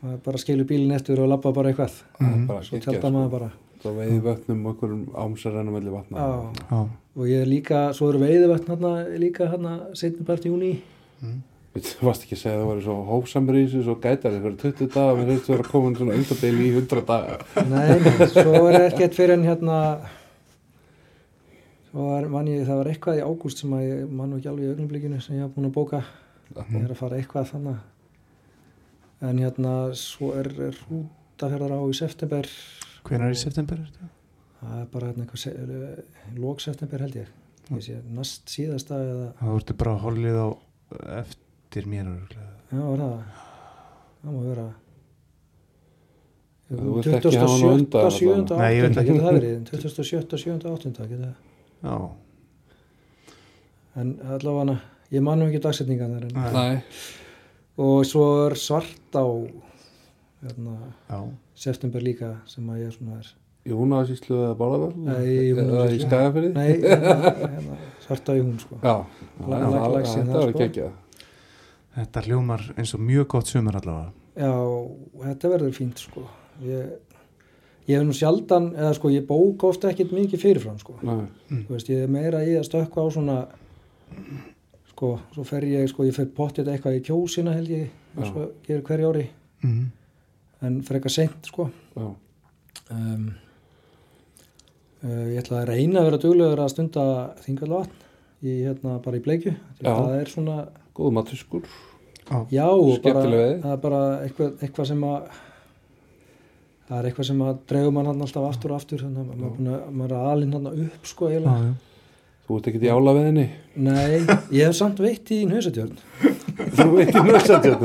Það 0.02 0.12
er 0.12 0.18
bara 0.26 0.38
skilur 0.42 0.68
bílinn 0.68 0.92
eftir 0.96 1.20
og 1.24 1.28
labba 1.32 1.52
bara 1.56 1.72
eitthvað 1.72 1.94
er 2.20 2.26
Mhm. 2.26 2.46
bara 2.46 2.62
svo 2.62 2.78
tjálta 2.84 3.10
maður 3.12 3.30
bara 3.38 3.50
Það 3.82 3.96
veiði 4.00 4.20
vötnum 4.24 4.62
og 4.66 4.72
einhverjum 4.74 5.02
ámsarænum 5.14 5.72
melli 5.76 5.90
vatna. 5.92 6.18
Já. 6.18 6.52
Já, 6.70 6.78
og 7.16 7.26
ég 7.28 7.42
er 7.42 7.46
líka, 7.46 7.92
svo 7.94 8.08
eru 8.10 8.18
veiðivötn 8.18 8.70
hérna 8.72 8.92
líka 9.20 9.46
hérna 9.52 9.74
setnipart 9.94 10.44
júni 10.48 10.78
Þú 11.76 12.06
varst 12.08 12.22
ekki 12.24 12.32
að 12.36 12.40
segja 12.40 12.56
að 12.56 12.60
það 12.62 12.68
var 12.70 12.78
svo 12.86 12.94
hófsamur 13.04 13.56
í 13.60 13.64
þessu, 13.66 13.82
svo 13.84 13.94
gætar 14.00 14.32
þið 14.32 14.44
fyrir 14.46 14.56
20 14.62 14.86
daga, 14.94 15.14
menn 15.18 15.28
þetta 15.28 15.50
verður 15.52 15.64
að 15.66 15.70
koma 15.74 15.90
svona 15.98 16.14
undarbeil 16.16 16.60
í 16.64 16.68
100 16.72 17.02
daga. 17.10 17.34
Nei, 17.68 17.98
nei, 18.00 18.28
svo 18.32 18.62
er 18.70 18.78
ekkert 18.86 19.14
fyrir 19.18 19.34
en 19.36 19.44
hérna 19.44 19.80
svo 21.96 22.04
var, 22.10 22.26
man 22.28 22.48
ég, 22.50 22.64
það 22.68 22.76
var 22.82 22.88
eitthvað 22.90 23.18
í 23.20 23.24
ágúst 23.24 23.62
sem 23.62 23.72
að 23.72 23.84
ég 23.86 24.10
man 24.12 24.28
nú 24.32 24.36
ekki 24.36 24.50
alveg 24.50 24.66
í 24.66 24.72
augnumblíkinu 24.74 25.20
sem 25.24 25.36
ég 25.38 25.46
hafa 25.46 25.54
búin 25.56 25.68
að 25.70 25.76
bóka 25.78 26.00
ég 26.68 26.82
er 26.84 26.92
að 26.92 26.98
fara 27.00 27.16
eitthvað 27.16 27.48
þannig 27.54 27.78
en 29.30 29.40
hérna 29.40 29.72
svo 29.96 30.34
er, 30.36 30.50
er 30.68 30.76
rútaferðar 30.90 31.72
á 31.72 31.80
í 31.88 31.96
september 31.96 32.50
hvenær 33.08 33.32
í 33.32 33.40
september 33.40 33.80
er 33.80 33.88
þetta? 33.88 34.10
það 34.60 34.82
er 34.82 34.90
bara 34.92 35.08
hérna 35.08 35.24
eitthvað 35.24 35.42
se- 35.46 36.36
lók 36.36 36.60
september 36.66 37.06
held 37.06 37.16
ég 37.22 37.32
ég 37.72 37.82
sé 37.88 37.96
næst 38.12 38.52
síðasta 38.52 39.00
eða, 39.00 39.30
Það 39.40 39.54
vortu 39.56 39.78
bara 39.80 39.96
hollið 40.04 40.36
á 40.36 40.48
eftir 41.22 41.88
mér 41.88 42.12
já, 42.12 42.76
var 42.76 43.00
það 43.00 43.16
það 44.20 44.36
má 44.36 44.42
vera 44.50 44.68
Þú 46.66 46.92
vilt 46.98 47.06
ekki 47.14 47.38
hafa 47.38 47.50
hann 47.54 47.62
á 47.62 47.70
undan, 47.72 48.06
27. 48.10 48.16
7. 48.18 48.30
allavega. 48.36 48.56
Nei, 48.58 48.70
ég 48.74 48.80
vil 48.82 48.90
8. 48.90 49.00
ekki. 49.00 49.12
getur 49.14 49.28
það 51.22 51.36
verið 51.86 51.94
27. 51.94 51.94
7. 51.94 51.94
8. 51.94 51.94
getur 51.94 51.94
það 51.94 51.94
Já, 51.94 51.96
en 53.96 54.12
allavega 54.36 54.76
ég 55.14 55.22
manum 55.24 55.48
ekki 55.48 55.62
dagsetningan 55.64 56.14
þar 56.16 56.24
en 56.26 56.36
og 57.78 58.04
svo 58.08 58.26
er 58.46 58.54
svart 58.60 59.16
á 59.16 59.24
hérna, 60.42 60.76
já, 61.10 61.18
september 61.54 62.00
líka 62.04 62.34
sem 62.46 62.68
að 62.72 62.82
ég 62.84 62.92
svona 62.96 63.18
er 63.22 63.30
í 63.66 63.72
húnaðarsýslu 63.74 64.36
eða 64.44 64.56
bálaverð 64.60 64.96
Nei, 65.06 65.22
í 65.26 65.54
eða 65.56 66.66
í 66.68 66.76
hérna, 66.76 67.46
hérna, 67.56 67.78
svart 68.04 68.28
á 68.30 68.32
í 68.36 68.42
hún 68.44 68.58
sko 68.62 68.78
Já, 68.82 68.94
lag- 69.48 69.96
lag 69.96 70.06
síðan 70.06 70.28
þetta 70.30 70.42
var 70.44 70.52
sko. 70.52 70.58
geggjað 70.60 70.92
þetta 71.96 72.22
hljómar 72.28 72.62
eins 72.76 72.92
og 72.94 73.00
mjög 73.00 73.26
gott 73.32 73.46
sumar 73.50 73.78
allavega. 73.80 74.12
já, 74.36 74.52
þetta 75.24 75.48
verður 75.54 75.72
fínt 75.72 75.98
sko 76.04 76.26
ég, 76.62 76.92
ég 77.86 77.98
hef 77.98 78.04
nú 78.06 78.14
sjaldan 78.16 78.72
eða 78.74 78.92
sko 78.96 79.10
ég 79.14 79.26
bóka 79.28 79.70
ofta 79.70 79.90
ekkit 79.92 80.12
mikið 80.14 80.42
fyrirfram 80.42 80.78
sko. 80.80 80.96
Nei, 81.06 81.24
Þú 81.50 81.76
veist, 81.76 81.90
ég 81.92 82.04
er 82.04 82.12
meira 82.12 82.42
í 82.46 82.56
að 82.58 82.66
stökkva 82.68 83.06
á 83.06 83.08
svona 83.14 83.38
sko, 84.92 85.16
svo 85.34 85.46
fer 85.46 85.66
ég 85.70 85.88
sko, 85.92 86.06
ég 86.08 86.16
fer 86.16 86.28
pottið 86.36 86.72
eitthvað 86.72 86.98
í 86.98 87.02
kjósina 87.06 87.56
held 87.56 87.72
ég, 87.72 87.90
eins 88.16 88.30
og 88.32 88.54
gerir 88.66 88.84
hverju 88.86 89.10
ári. 89.12 89.26
Mm. 89.64 89.90
en 90.66 90.78
frekar 90.84 91.12
seint 91.12 91.48
sko. 91.48 91.68
Já, 91.96 92.06
um, 92.94 93.26
uh, 95.02 95.26
ég 95.32 95.40
ætla 95.42 95.62
að 95.62 95.70
reyna 95.72 96.00
að 96.00 96.08
vera 96.10 96.20
duglegur 96.22 96.62
að 96.64 96.72
stunda 96.72 97.04
þingalvatn 97.44 98.04
í 98.46 98.60
hérna 98.62 98.96
bara 99.04 99.18
í 99.18 99.24
bleikju. 99.24 99.52
Það 99.82 100.14
er 100.20 100.32
svona, 100.32 100.56
góð 100.96 101.14
matuskur 101.18 101.68
Já, 102.26 102.40
já 102.50 102.66
og 102.66 102.96
bara, 103.04 103.22
það 103.22 103.72
er 103.72 103.82
bara 103.82 104.00
eitthvað, 104.24 104.54
eitthvað 104.64 104.88
sem 104.88 105.02
að 105.06 105.42
það 106.88 106.98
er 107.00 107.08
eitthvað 107.10 107.26
sem 107.30 107.42
að 107.46 107.58
dregur 107.70 107.92
mann 107.96 108.06
hann 108.10 108.20
alltaf 108.26 108.46
aftur 108.50 108.72
og 108.74 108.80
aftur 108.80 109.02
þannig 109.02 109.26
að 109.26 109.42
maður 109.42 109.56
er 109.56 109.76
að- 109.80 109.92
maður 110.00 110.14
er 110.20 110.30
alinn 110.32 110.52
hann 110.56 110.66
upp 110.86 111.06
sko 111.10 111.28
já, 111.30 111.36
eiginlega. 111.40 111.66
já. 111.66 111.74
Þú 112.46 112.56
ert 112.60 112.66
ekkert 112.70 112.84
í 112.86 112.90
álaveðinni 112.94 113.44
Nei, 113.82 114.12
ég 114.54 114.66
hef 114.68 114.74
samt 114.78 115.00
veitt 115.02 115.30
í 115.34 115.40
nöðsatjörn 115.50 115.96
Þú 116.78 116.84
veit 116.94 117.10
í 117.10 117.22
nössatjörn 117.26 117.80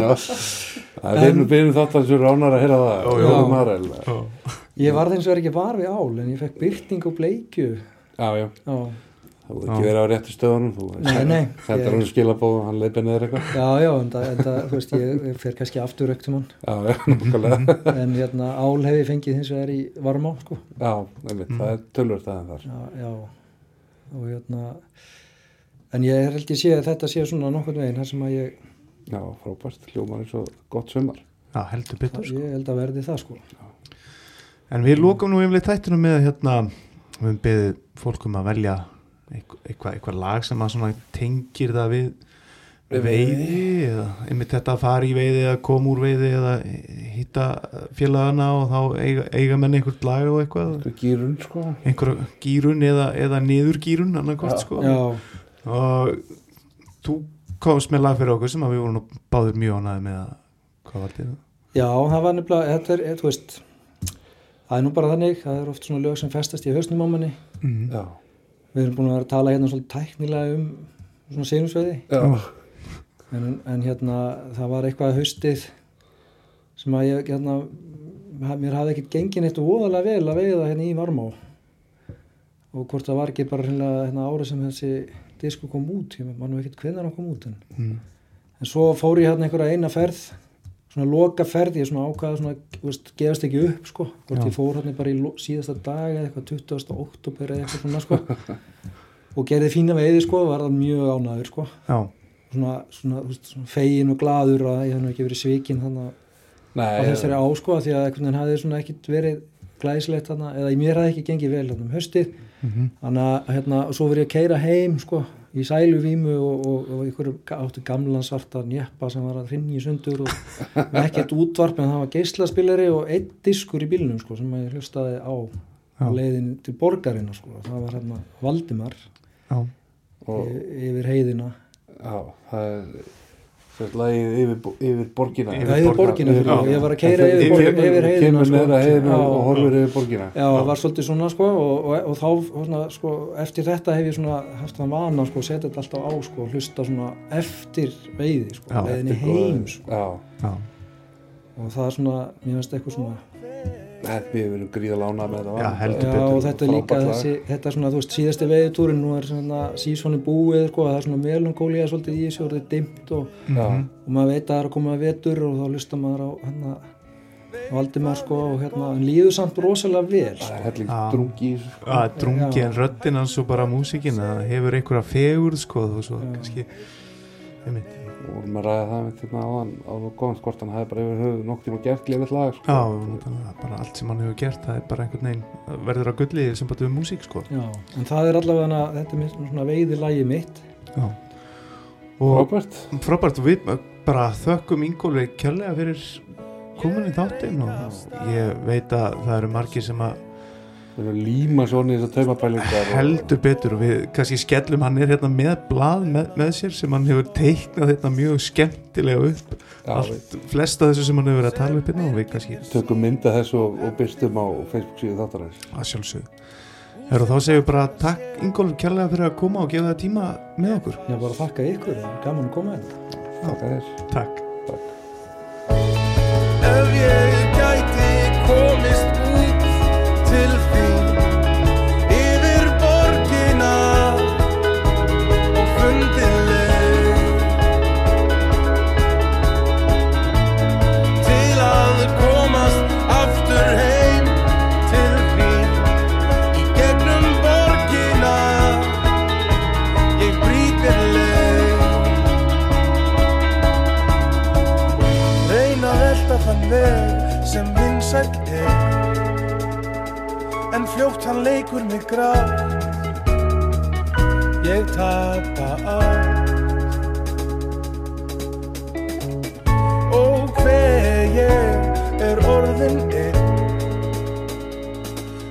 Það 1.01 1.17
er 1.17 1.31
einu 1.31 1.45
byrjun 1.49 1.73
þáttan 1.73 2.05
sem 2.05 2.21
ránar 2.21 2.53
að 2.53 2.61
heyra 2.61 2.77
það 2.77 3.07
Ó, 3.09 3.13
já. 3.23 3.31
Marel. 3.49 3.87
Já. 4.05 4.17
Ég 4.85 4.93
var 4.93 5.09
þeim 5.09 5.23
svo 5.25 5.33
ekki 5.33 5.53
var 5.55 5.79
við 5.81 5.89
ál 5.89 6.19
en 6.21 6.29
ég 6.29 6.37
fekk 6.43 6.59
byrting 6.61 7.07
og 7.09 7.15
bleikju 7.17 7.71
Já, 8.21 8.29
já, 8.37 8.45
Já, 8.69 8.77
þú 9.51 9.61
er 9.61 9.71
ekki 9.71 9.85
verið 9.87 9.99
á 10.01 10.05
réttu 10.11 10.33
stöðunum 10.35 10.71
Þú 10.77 10.87
Nei, 11.01 11.23
nei, 11.29 11.41
Þetta 11.65 11.75
er 11.75 11.81
ég- 11.85 11.91
hann 11.95 12.05
skilabóð, 12.11 12.55
hann 12.67 12.79
leipi 12.81 13.03
neður 13.05 13.25
eitthvað. 13.27 13.51
Já, 13.57 13.67
já 13.83 13.91
en 14.01 14.09
það, 14.13 14.25
en 14.31 14.41
það 14.45 14.57
þú 14.71 14.77
veist, 14.79 14.93
ég, 15.01 15.37
fer 15.43 15.55
kannski 15.59 15.81
aftur 15.83 16.13
öktum 16.15 16.37
hann 16.37 16.47
Já, 16.67 16.75
já, 16.87 16.95
nákvæmlega. 17.11 17.77
En 18.03 18.13
hérna 18.17 18.49
ál 18.57 18.85
hef 18.87 18.97
ég 19.01 19.09
fengið 19.11 19.37
hins 19.39 19.51
vegar 19.55 19.73
í 19.75 19.79
varmá 20.07 20.33
sko. 20.41 20.57
Já, 20.79 20.93
nefnir, 21.27 21.49
það 21.57 21.71
er 21.75 21.81
tölvört 21.99 22.27
aðeins 22.35 22.51
þar. 22.51 22.67
Já, 22.71 23.05
já. 23.05 23.11
Og 24.11 24.27
hérna 24.27 24.63
en 25.93 26.03
ég 26.07 26.31
held 26.37 26.51
ég 26.55 26.59
sé 26.61 26.71
að 26.77 26.85
þetta 26.87 27.07
sé 27.11 27.25
svona 27.27 27.49
nokkurn 27.51 27.81
veginn 27.83 27.99
þar 27.99 28.09
sem 28.13 28.21
að 28.27 28.35
ég, 28.37 28.53
Já, 29.11 29.19
frábært, 29.43 29.87
hljómar 29.91 30.21
eins 30.23 30.33
og 30.37 30.47
gott 30.71 30.91
sumar. 30.93 31.17
Já, 31.51 31.63
heldur 31.73 31.97
betur 31.99 32.23
sko. 32.23 32.37
ég 32.39 32.53
held 32.53 32.69
að 32.71 32.77
verði 32.79 33.01
það 33.03 33.17
sko. 33.25 33.37
En 34.71 34.85
við 34.87 35.01
lókum 35.03 35.33
nú 35.33 35.41
yfirleitt 35.43 35.67
þættinu 35.67 35.97
með 35.99 36.21
hérna, 36.29 36.53
við 37.19 37.39
beðið 37.43 37.71
fólkum 37.99 38.37
að 38.39 38.45
velja 38.53 38.75
eitthvað, 39.35 39.93
eitthvað, 39.95 40.19
lag 40.25 40.43
sem 40.47 40.61
að 40.67 40.99
tengir 41.15 41.73
það 41.77 41.89
við 41.95 42.11
Við 42.91 43.05
veiði? 43.05 43.57
eða 43.87 44.05
einmitt 44.27 44.51
þetta 44.51 44.73
að 44.73 44.81
fara 44.81 45.07
í 45.07 45.13
veiði 45.15 45.43
eða 45.45 45.59
koma 45.63 45.91
úr 45.93 46.01
veiði 46.03 46.31
eða 46.35 46.53
hitta 47.15 47.45
félagana 47.95 48.47
og 48.57 48.65
þá 48.67 48.79
eiga, 48.99 49.23
eiga 49.31 49.59
menn 49.61 49.77
einhvert 49.79 50.03
lag 50.03 50.27
og 50.27 50.41
eitthvað. 50.41 50.73
Eitthvað 50.81 50.97
gýrun, 50.99 51.37
sko. 51.39 51.63
Einhver 51.87 52.11
gýrun 52.43 52.83
eða, 52.83 53.05
eða 53.15 53.39
niður 53.45 53.79
gýrun 53.85 54.19
annarkvort 54.19 54.57
Já. 54.57 54.65
sko. 54.65 54.81
Já, 54.83 54.97
og 55.71 56.11
þú 57.07 57.15
komst 57.63 57.93
með 57.95 58.03
lag 58.09 58.19
fyrir 58.19 58.35
okkur 58.35 58.51
sem 58.51 58.67
að 58.67 58.75
við 58.75 58.83
vorum 58.83 59.23
báður 59.31 59.59
mjög 59.63 59.79
ánæði 59.79 60.05
með 60.09 60.19
að 60.19 60.31
hvað 60.91 61.01
var 61.05 61.15
þetta? 61.15 61.35
já, 61.79 61.87
það 62.11 62.23
var 62.27 62.33
nefnilega 62.41 62.71
þetta 62.75 62.93
er, 62.97 63.03
þú 63.21 63.27
veist 63.29 63.53
það 64.11 64.77
er 64.77 64.83
nú 64.83 64.91
bara 64.99 65.11
þannig, 65.13 65.37
það 65.45 65.61
er 65.61 65.69
oft 65.71 65.87
svona 65.87 66.03
lög 66.03 66.17
sem 66.19 66.31
festast 66.33 66.67
í 66.67 66.73
hausnum 66.75 67.03
á 67.03 67.07
manni. 67.13 67.31
Mm. 67.61 67.87
Já, 67.93 68.03
við 68.73 68.83
erum 68.85 68.95
búin 68.97 69.09
að 69.09 69.15
vera 69.17 69.25
að 69.25 69.31
tala 69.35 69.53
hérna 69.55 69.69
svolítið 69.71 69.93
tæknilega 69.95 70.55
um 70.55 70.65
svona 71.31 71.49
sinusveiði 71.51 71.95
en, 73.31 73.45
en 73.65 73.81
hérna 73.85 74.17
það 74.57 74.71
var 74.73 74.87
eitthvað 74.89 75.17
haustið 75.19 75.65
sem 76.81 76.97
að 76.97 77.07
ég 77.09 77.31
hérna 77.31 77.57
mér 78.59 78.73
hafði 78.79 78.95
ekkert 78.95 79.11
gengin 79.13 79.45
eitt 79.47 79.59
voðalega 79.61 80.15
vel 80.15 80.29
að 80.33 80.39
veiða 80.41 80.69
hérna 80.71 80.87
í 80.87 80.93
Varmá 80.97 81.27
og 82.71 82.85
hvort 82.87 83.05
það 83.07 83.19
var 83.19 83.31
ekki 83.33 83.45
bara 83.51 83.67
hérna, 83.67 83.89
hérna 84.07 84.29
árið 84.31 84.49
sem 84.51 84.63
þessi 84.63 84.91
disku 85.41 85.67
kom 85.71 85.85
út 85.91 86.15
ég 86.19 86.29
mann 86.39 86.55
ekkert 86.59 86.79
hvenær 86.81 87.03
hann 87.07 87.15
kom 87.15 87.27
út 87.33 87.45
en, 87.49 87.55
Mm. 87.77 87.99
en 88.61 88.65
svo 88.69 88.91
fór 88.95 89.19
ég 89.21 89.27
hérna 89.31 89.47
einhverja 89.47 89.73
eina 89.75 89.89
ferð 89.89 90.19
svona 90.91 91.07
loka 91.07 91.45
ferð, 91.47 91.79
ég 91.79 91.89
svona 91.89 92.07
ákvaða 92.09 92.39
svona, 92.39 92.55
veist, 92.83 93.11
gefast 93.19 93.45
ekki 93.47 93.61
upp 93.67 93.89
sko. 93.89 94.07
Hvort 94.29 94.41
Já. 94.41 94.47
ég 94.47 94.55
fór 94.55 94.79
hérna 94.79 94.95
bara 94.97 95.11
í 95.11 95.33
síðasta 95.41 95.75
dag 95.85 96.15
eða 96.15 96.25
eitthvað 96.27 96.47
20. 96.51 96.95
oktober 97.05 97.53
eða 97.53 97.65
eitthvað 97.65 97.85
svona 97.85 98.01
sko. 98.03 98.19
Og 99.39 99.47
gerði 99.47 99.69
fína 99.71 99.95
veiði 99.95 100.25
sko, 100.25 100.41
var 100.49 100.65
það 100.65 100.73
mjög 100.75 101.11
ánæður 101.15 101.51
sko. 101.51 101.67
Já, 101.87 101.99
svona, 102.51 102.73
svona, 102.91 103.21
veist, 103.29 103.53
svona 103.53 103.71
fegin 103.71 104.11
og 104.11 104.19
gladur 104.19 104.65
að 104.73 104.83
ég 104.89 104.99
nú 104.99 105.11
ekki 105.11 105.27
verið 105.27 105.39
svikinn 105.39 105.79
þannig 105.85 106.11
Nei, 106.71 106.87
þessari 107.07 107.35
á 107.35 107.43
sko 107.59 107.77
því 107.83 107.95
að 107.95 108.05
einhvern 108.05 108.27
veginn 108.27 108.39
hafði 108.39 108.59
svona 108.61 108.79
ekkit 108.79 109.07
verið 109.11 109.39
glæslegt 109.81 110.29
þannig 110.31 110.59
eða 110.61 110.71
í 110.71 110.77
mér 110.79 110.99
hafði 110.99 111.11
ekki 111.13 111.23
gengið 111.27 111.55
vel 111.55 111.65
þannig 111.71 111.85
um 111.87 111.95
haustið. 111.95 112.33
Mm 112.61 112.89
þannig 113.01 113.23
að 113.27 113.53
hérna, 113.55 113.79
og 113.87 113.95
svo 113.97 114.07
verið 114.11 114.21
ég 114.21 114.27
að 114.27 114.33
keira 114.35 114.57
heim 114.61 114.99
sko 115.01 115.23
í 115.51 115.65
sæluvímu 115.67 116.35
og, 116.35 116.67
og, 116.67 116.91
og 116.95 117.01
einhverju 117.05 117.33
áttu 117.57 117.83
gamlan 117.87 118.23
svarta 118.23 118.61
njeppa 118.63 119.09
sem 119.11 119.25
var 119.25 119.41
að 119.41 119.51
hrinni 119.51 119.79
í 119.79 119.83
sundur 119.83 120.23
og 120.23 120.31
ekkert 121.03 121.33
útvarp 121.35 121.81
en 121.81 121.91
það 121.91 122.03
var 122.03 122.13
geislaspilari 122.15 122.87
og 122.93 123.11
einn 123.11 123.27
diskur 123.43 123.83
í 123.83 123.89
bílnum 123.91 124.21
sko 124.21 124.39
sem 124.39 124.53
ég 124.61 124.77
hlustaði 124.77 125.19
á 125.19 125.35
Já. 126.01 126.07
leiðin 126.17 126.53
til 126.65 126.73
borgarina 126.79 127.33
sko. 127.35 127.59
Það 127.67 127.83
var 127.85 127.97
hérna 127.97 128.21
Valdimar 128.41 128.95
yfir 130.21 131.09
heiðina. 131.09 131.51
Já, 132.01 132.15
það 132.49 132.69
er 132.71 132.85
Þetta 133.81 133.99
lagið 134.01 134.35
yfir, 134.41 134.57
yfir 134.89 135.07
borgina. 135.17 135.55
Yfir 135.57 135.71
yfir 135.81 135.97
borgina. 135.97 136.35
fyrir 136.37 136.49
Já. 136.51 136.55
og 136.55 136.69
ég 136.71 136.83
var 136.83 136.95
að 136.95 136.99
keira 137.01 137.29
yfir, 137.31 137.63
yfir 137.71 138.07
heiðina 138.07 138.21
Kemur 138.21 138.49
sko. 138.49 138.61
Já, 138.71 139.15
og 139.17 139.41
horfir 139.47 139.77
yfir 139.79 139.93
borgina. 139.95 140.27
Já, 140.35 140.45
það 140.45 140.69
var 140.71 140.81
svolítið 140.83 141.07
svona 141.09 141.29
sko 141.33 141.49
og, 141.51 141.73
og, 141.91 141.95
og 142.11 142.19
þá 142.21 142.27
svona, 142.51 142.83
sko, 142.97 143.13
eftir 143.45 143.67
þetta 143.67 143.97
hef 143.97 144.11
ég 144.11 144.17
svona 144.19 144.41
haft 144.61 144.81
það 144.81 144.93
vana 144.95 145.27
sko, 145.31 145.45
setja 145.47 145.63
þetta 145.67 145.83
alltaf 145.83 146.05
á 146.05 146.11
sko, 146.29 146.47
hlusta 146.53 146.87
svona 146.87 147.11
eftir 147.41 147.97
veiði 148.19 148.59
sko, 148.59 148.69
veiðinni 148.89 149.19
heim 149.25 149.65
sko. 149.69 149.89
Já, 149.89 150.05
já, 150.45 150.53
og 151.57 151.75
það 151.75 151.85
er 151.87 151.97
svona, 151.97 152.17
mér 152.45 152.59
finnst 152.59 152.77
eitthvað 152.77 152.97
svona 152.99 153.30
við 154.31 154.45
erum 154.45 154.69
gríða 154.73 154.97
lána 155.01 155.27
með 155.31 155.49
þetta 155.49 155.63
Já, 155.63 155.69
heldur 155.81 156.07
já, 156.07 156.13
betur. 156.13 156.35
og 156.35 156.45
þetta 156.45 156.65
er 156.65 156.71
líka 156.75 157.01
þessi, 157.07 157.33
þetta 157.49 157.69
er 157.69 157.75
svona, 157.77 157.91
þú 157.91 157.99
veist, 158.01 158.15
síðasti 158.17 158.47
veiðitúrin 158.51 159.01
nú 159.01 159.17
er 159.17 159.27
svona 159.29 159.61
sísoni 159.83 160.21
búið 160.25 160.65
sko, 160.71 160.87
það 160.89 160.97
er 160.97 161.05
svona 161.07 161.21
melankólía 161.25 161.89
svolítið 161.91 162.17
í 162.17 162.23
þessu 162.29 162.45
orðið 162.47 162.65
dimmt 162.71 163.13
og, 163.17 163.27
Já, 163.47 163.67
og 163.67 164.09
maður 164.17 164.33
veit 164.33 164.41
að 164.41 164.49
það 164.53 164.59
er 164.61 164.71
að 164.71 164.73
koma 164.77 164.95
að 164.95 165.05
vetur 165.05 165.43
og 165.47 165.59
þá 165.59 165.67
hlusta 165.69 166.01
maður 166.01 166.25
á 166.25 166.29
hérna 166.47 166.79
Valdimar 167.71 168.15
sko 168.15 168.37
og 168.53 168.61
hérna 168.61 168.89
hann 168.93 169.03
líður 169.03 169.33
samt 169.35 169.57
rosalega 169.59 170.07
vel 170.07 170.37
það 170.39 170.45
sko. 170.45 170.55
er 170.55 170.63
helling 170.67 170.89
Já. 170.91 170.99
drungi 171.11 171.47
í 171.49 171.51
þessu 171.57 171.71
sko. 171.75 171.89
að 171.97 172.17
drungi 172.23 172.63
en 172.63 172.73
röddinn 172.77 173.19
hans 173.19 173.37
og 173.41 173.47
bara 173.49 173.65
músikinn 173.67 174.19
það 174.21 174.41
hefur 174.51 174.77
einhverja 174.79 175.03
fegurð 175.11 175.59
sko 175.65 175.83
og 175.97 176.05
svo 176.07 176.19
kannski 176.23 176.65
einmitt, 177.65 177.91
og 178.21 178.37
vorum 178.37 178.57
að 178.59 178.65
ræða 178.67 178.85
það 178.91 179.03
með 179.05 179.19
þetta 179.21 179.43
áðan 179.45 179.71
á 179.81 179.93
góðan 180.21 180.37
skort 180.39 180.63
hann 180.63 180.73
hefði 180.75 180.89
bara 180.91 181.05
yfir 181.05 181.21
höfuð 181.21 181.43
nokk 181.49 181.63
tíma 181.65 181.79
gert 181.85 182.11
lefið 182.11 182.33
lag 182.37 182.55
sko. 182.57 182.65
já, 182.67 182.81
náttúrulega, 183.11 183.53
bara 183.61 183.79
allt 183.81 184.01
sem 184.01 184.11
hann 184.11 184.23
hefur 184.23 184.37
gert 184.41 184.65
það 184.67 184.79
er 184.79 184.87
bara 184.91 185.05
einhvern 185.05 185.29
veginn 185.29 185.85
verður 185.89 186.11
að 186.11 186.17
gulli 186.21 186.47
sem 186.59 186.71
bara 186.71 186.85
við 186.85 186.93
músík 186.95 187.27
sko 187.27 187.43
Já, 187.51 187.63
en 187.97 188.09
það 188.11 188.31
er 188.31 188.41
allavega 188.41 188.67
hana, 188.67 188.81
þetta 188.97 189.21
er 189.21 189.31
svona 189.35 189.67
veiðilægi 189.71 190.25
mitt 190.31 190.63
já. 190.95 191.05
og 192.21 192.35
Robert, 192.39 192.81
frábært 193.05 193.41
og 193.41 193.47
við 193.49 193.71
bara 194.05 194.31
þökkum 194.41 194.87
Ingólfi 194.87 195.27
kjörlega 195.37 195.77
fyrir 195.77 196.05
komin 196.81 197.09
í 197.11 197.13
þáttinn 197.13 197.61
og 197.61 198.27
ég 198.33 198.53
veit 198.65 198.93
að 198.97 199.21
það 199.25 199.37
eru 199.37 199.49
margir 199.53 199.85
sem 199.85 200.01
að 200.01 200.27
líma 200.97 201.65
svona 201.69 201.95
í 201.95 201.99
þess 201.99 202.09
að 202.09 202.15
tauma 202.17 202.35
pælingar 202.39 202.89
heldur 202.91 203.39
betur 203.41 203.75
og 203.77 203.81
við 203.83 203.93
kannski 204.15 204.39
skellum 204.41 204.83
hann 204.85 204.99
er 205.01 205.13
hérna 205.13 205.29
með 205.31 205.53
blað 205.69 206.05
með, 206.11 206.31
með 206.41 206.51
sér 206.57 206.75
sem 206.75 206.95
hann 206.95 207.07
hefur 207.07 207.29
teiknað 207.37 207.93
hérna 207.93 208.11
mjög 208.17 208.41
skemmtilega 208.47 209.31
upp. 209.31 209.55
Já, 209.81 209.93
allt, 209.95 210.35
flesta 210.51 210.91
þessu 210.91 211.07
sem 211.07 211.21
hann 211.21 211.31
hefur 211.31 211.41
verið 211.41 211.51
að 211.53 211.59
tala 211.61 211.81
upp 211.81 211.91
hérna 211.91 212.09
og 212.09 212.19
við 212.19 212.29
kannski 212.35 212.59
tökum 212.73 213.01
mynda 213.01 213.35
þessu 213.39 213.59
og, 213.61 213.81
og 213.81 213.97
byrstum 214.01 214.37
á 214.43 214.45
Facebook 214.73 215.01
síðu 215.01 215.17
þáttarins. 215.23 215.65
Að 215.71 215.89
sjálfsög 215.93 216.39
Herru 217.11 217.27
þá 217.27 217.35
segjum 217.43 217.59
við 217.59 217.67
bara 217.67 217.87
takk 217.99 218.45
Ingólf 218.45 218.77
kærlega 218.79 219.11
fyrir 219.11 219.27
að 219.27 219.35
koma 219.41 219.65
og 219.65 219.73
gefa 219.73 219.89
það 219.89 219.99
tíma 220.05 220.29
með 220.55 220.77
okkur. 220.77 221.01
Já 221.09 221.17
bara 221.25 221.39
þakka 221.41 221.67
ykkur, 221.73 222.01
gaman 222.23 222.47
að 222.47 222.55
koma 222.55 222.79
hérna. 222.79 223.11
takk. 224.15 224.41
takk. 224.69 224.89
og 261.41 261.45
leikur 261.45 261.83
mig 261.83 262.01
grátt. 262.07 262.61
Ég 264.65 264.85
tapa 264.95 265.69
allt. 265.85 266.49
Og 270.13 270.49
hver 270.61 271.23
ég 271.35 272.21
er 272.21 272.37
orðin 272.45 273.01
einn 273.23 273.39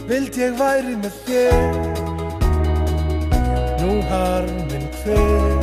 Vild 0.09 0.39
ég 0.39 0.55
væri 0.59 0.95
með 1.03 1.15
þér? 1.27 1.59
Nú 3.83 3.99
har 4.11 4.47
minn 4.71 4.87
hver. 5.03 5.60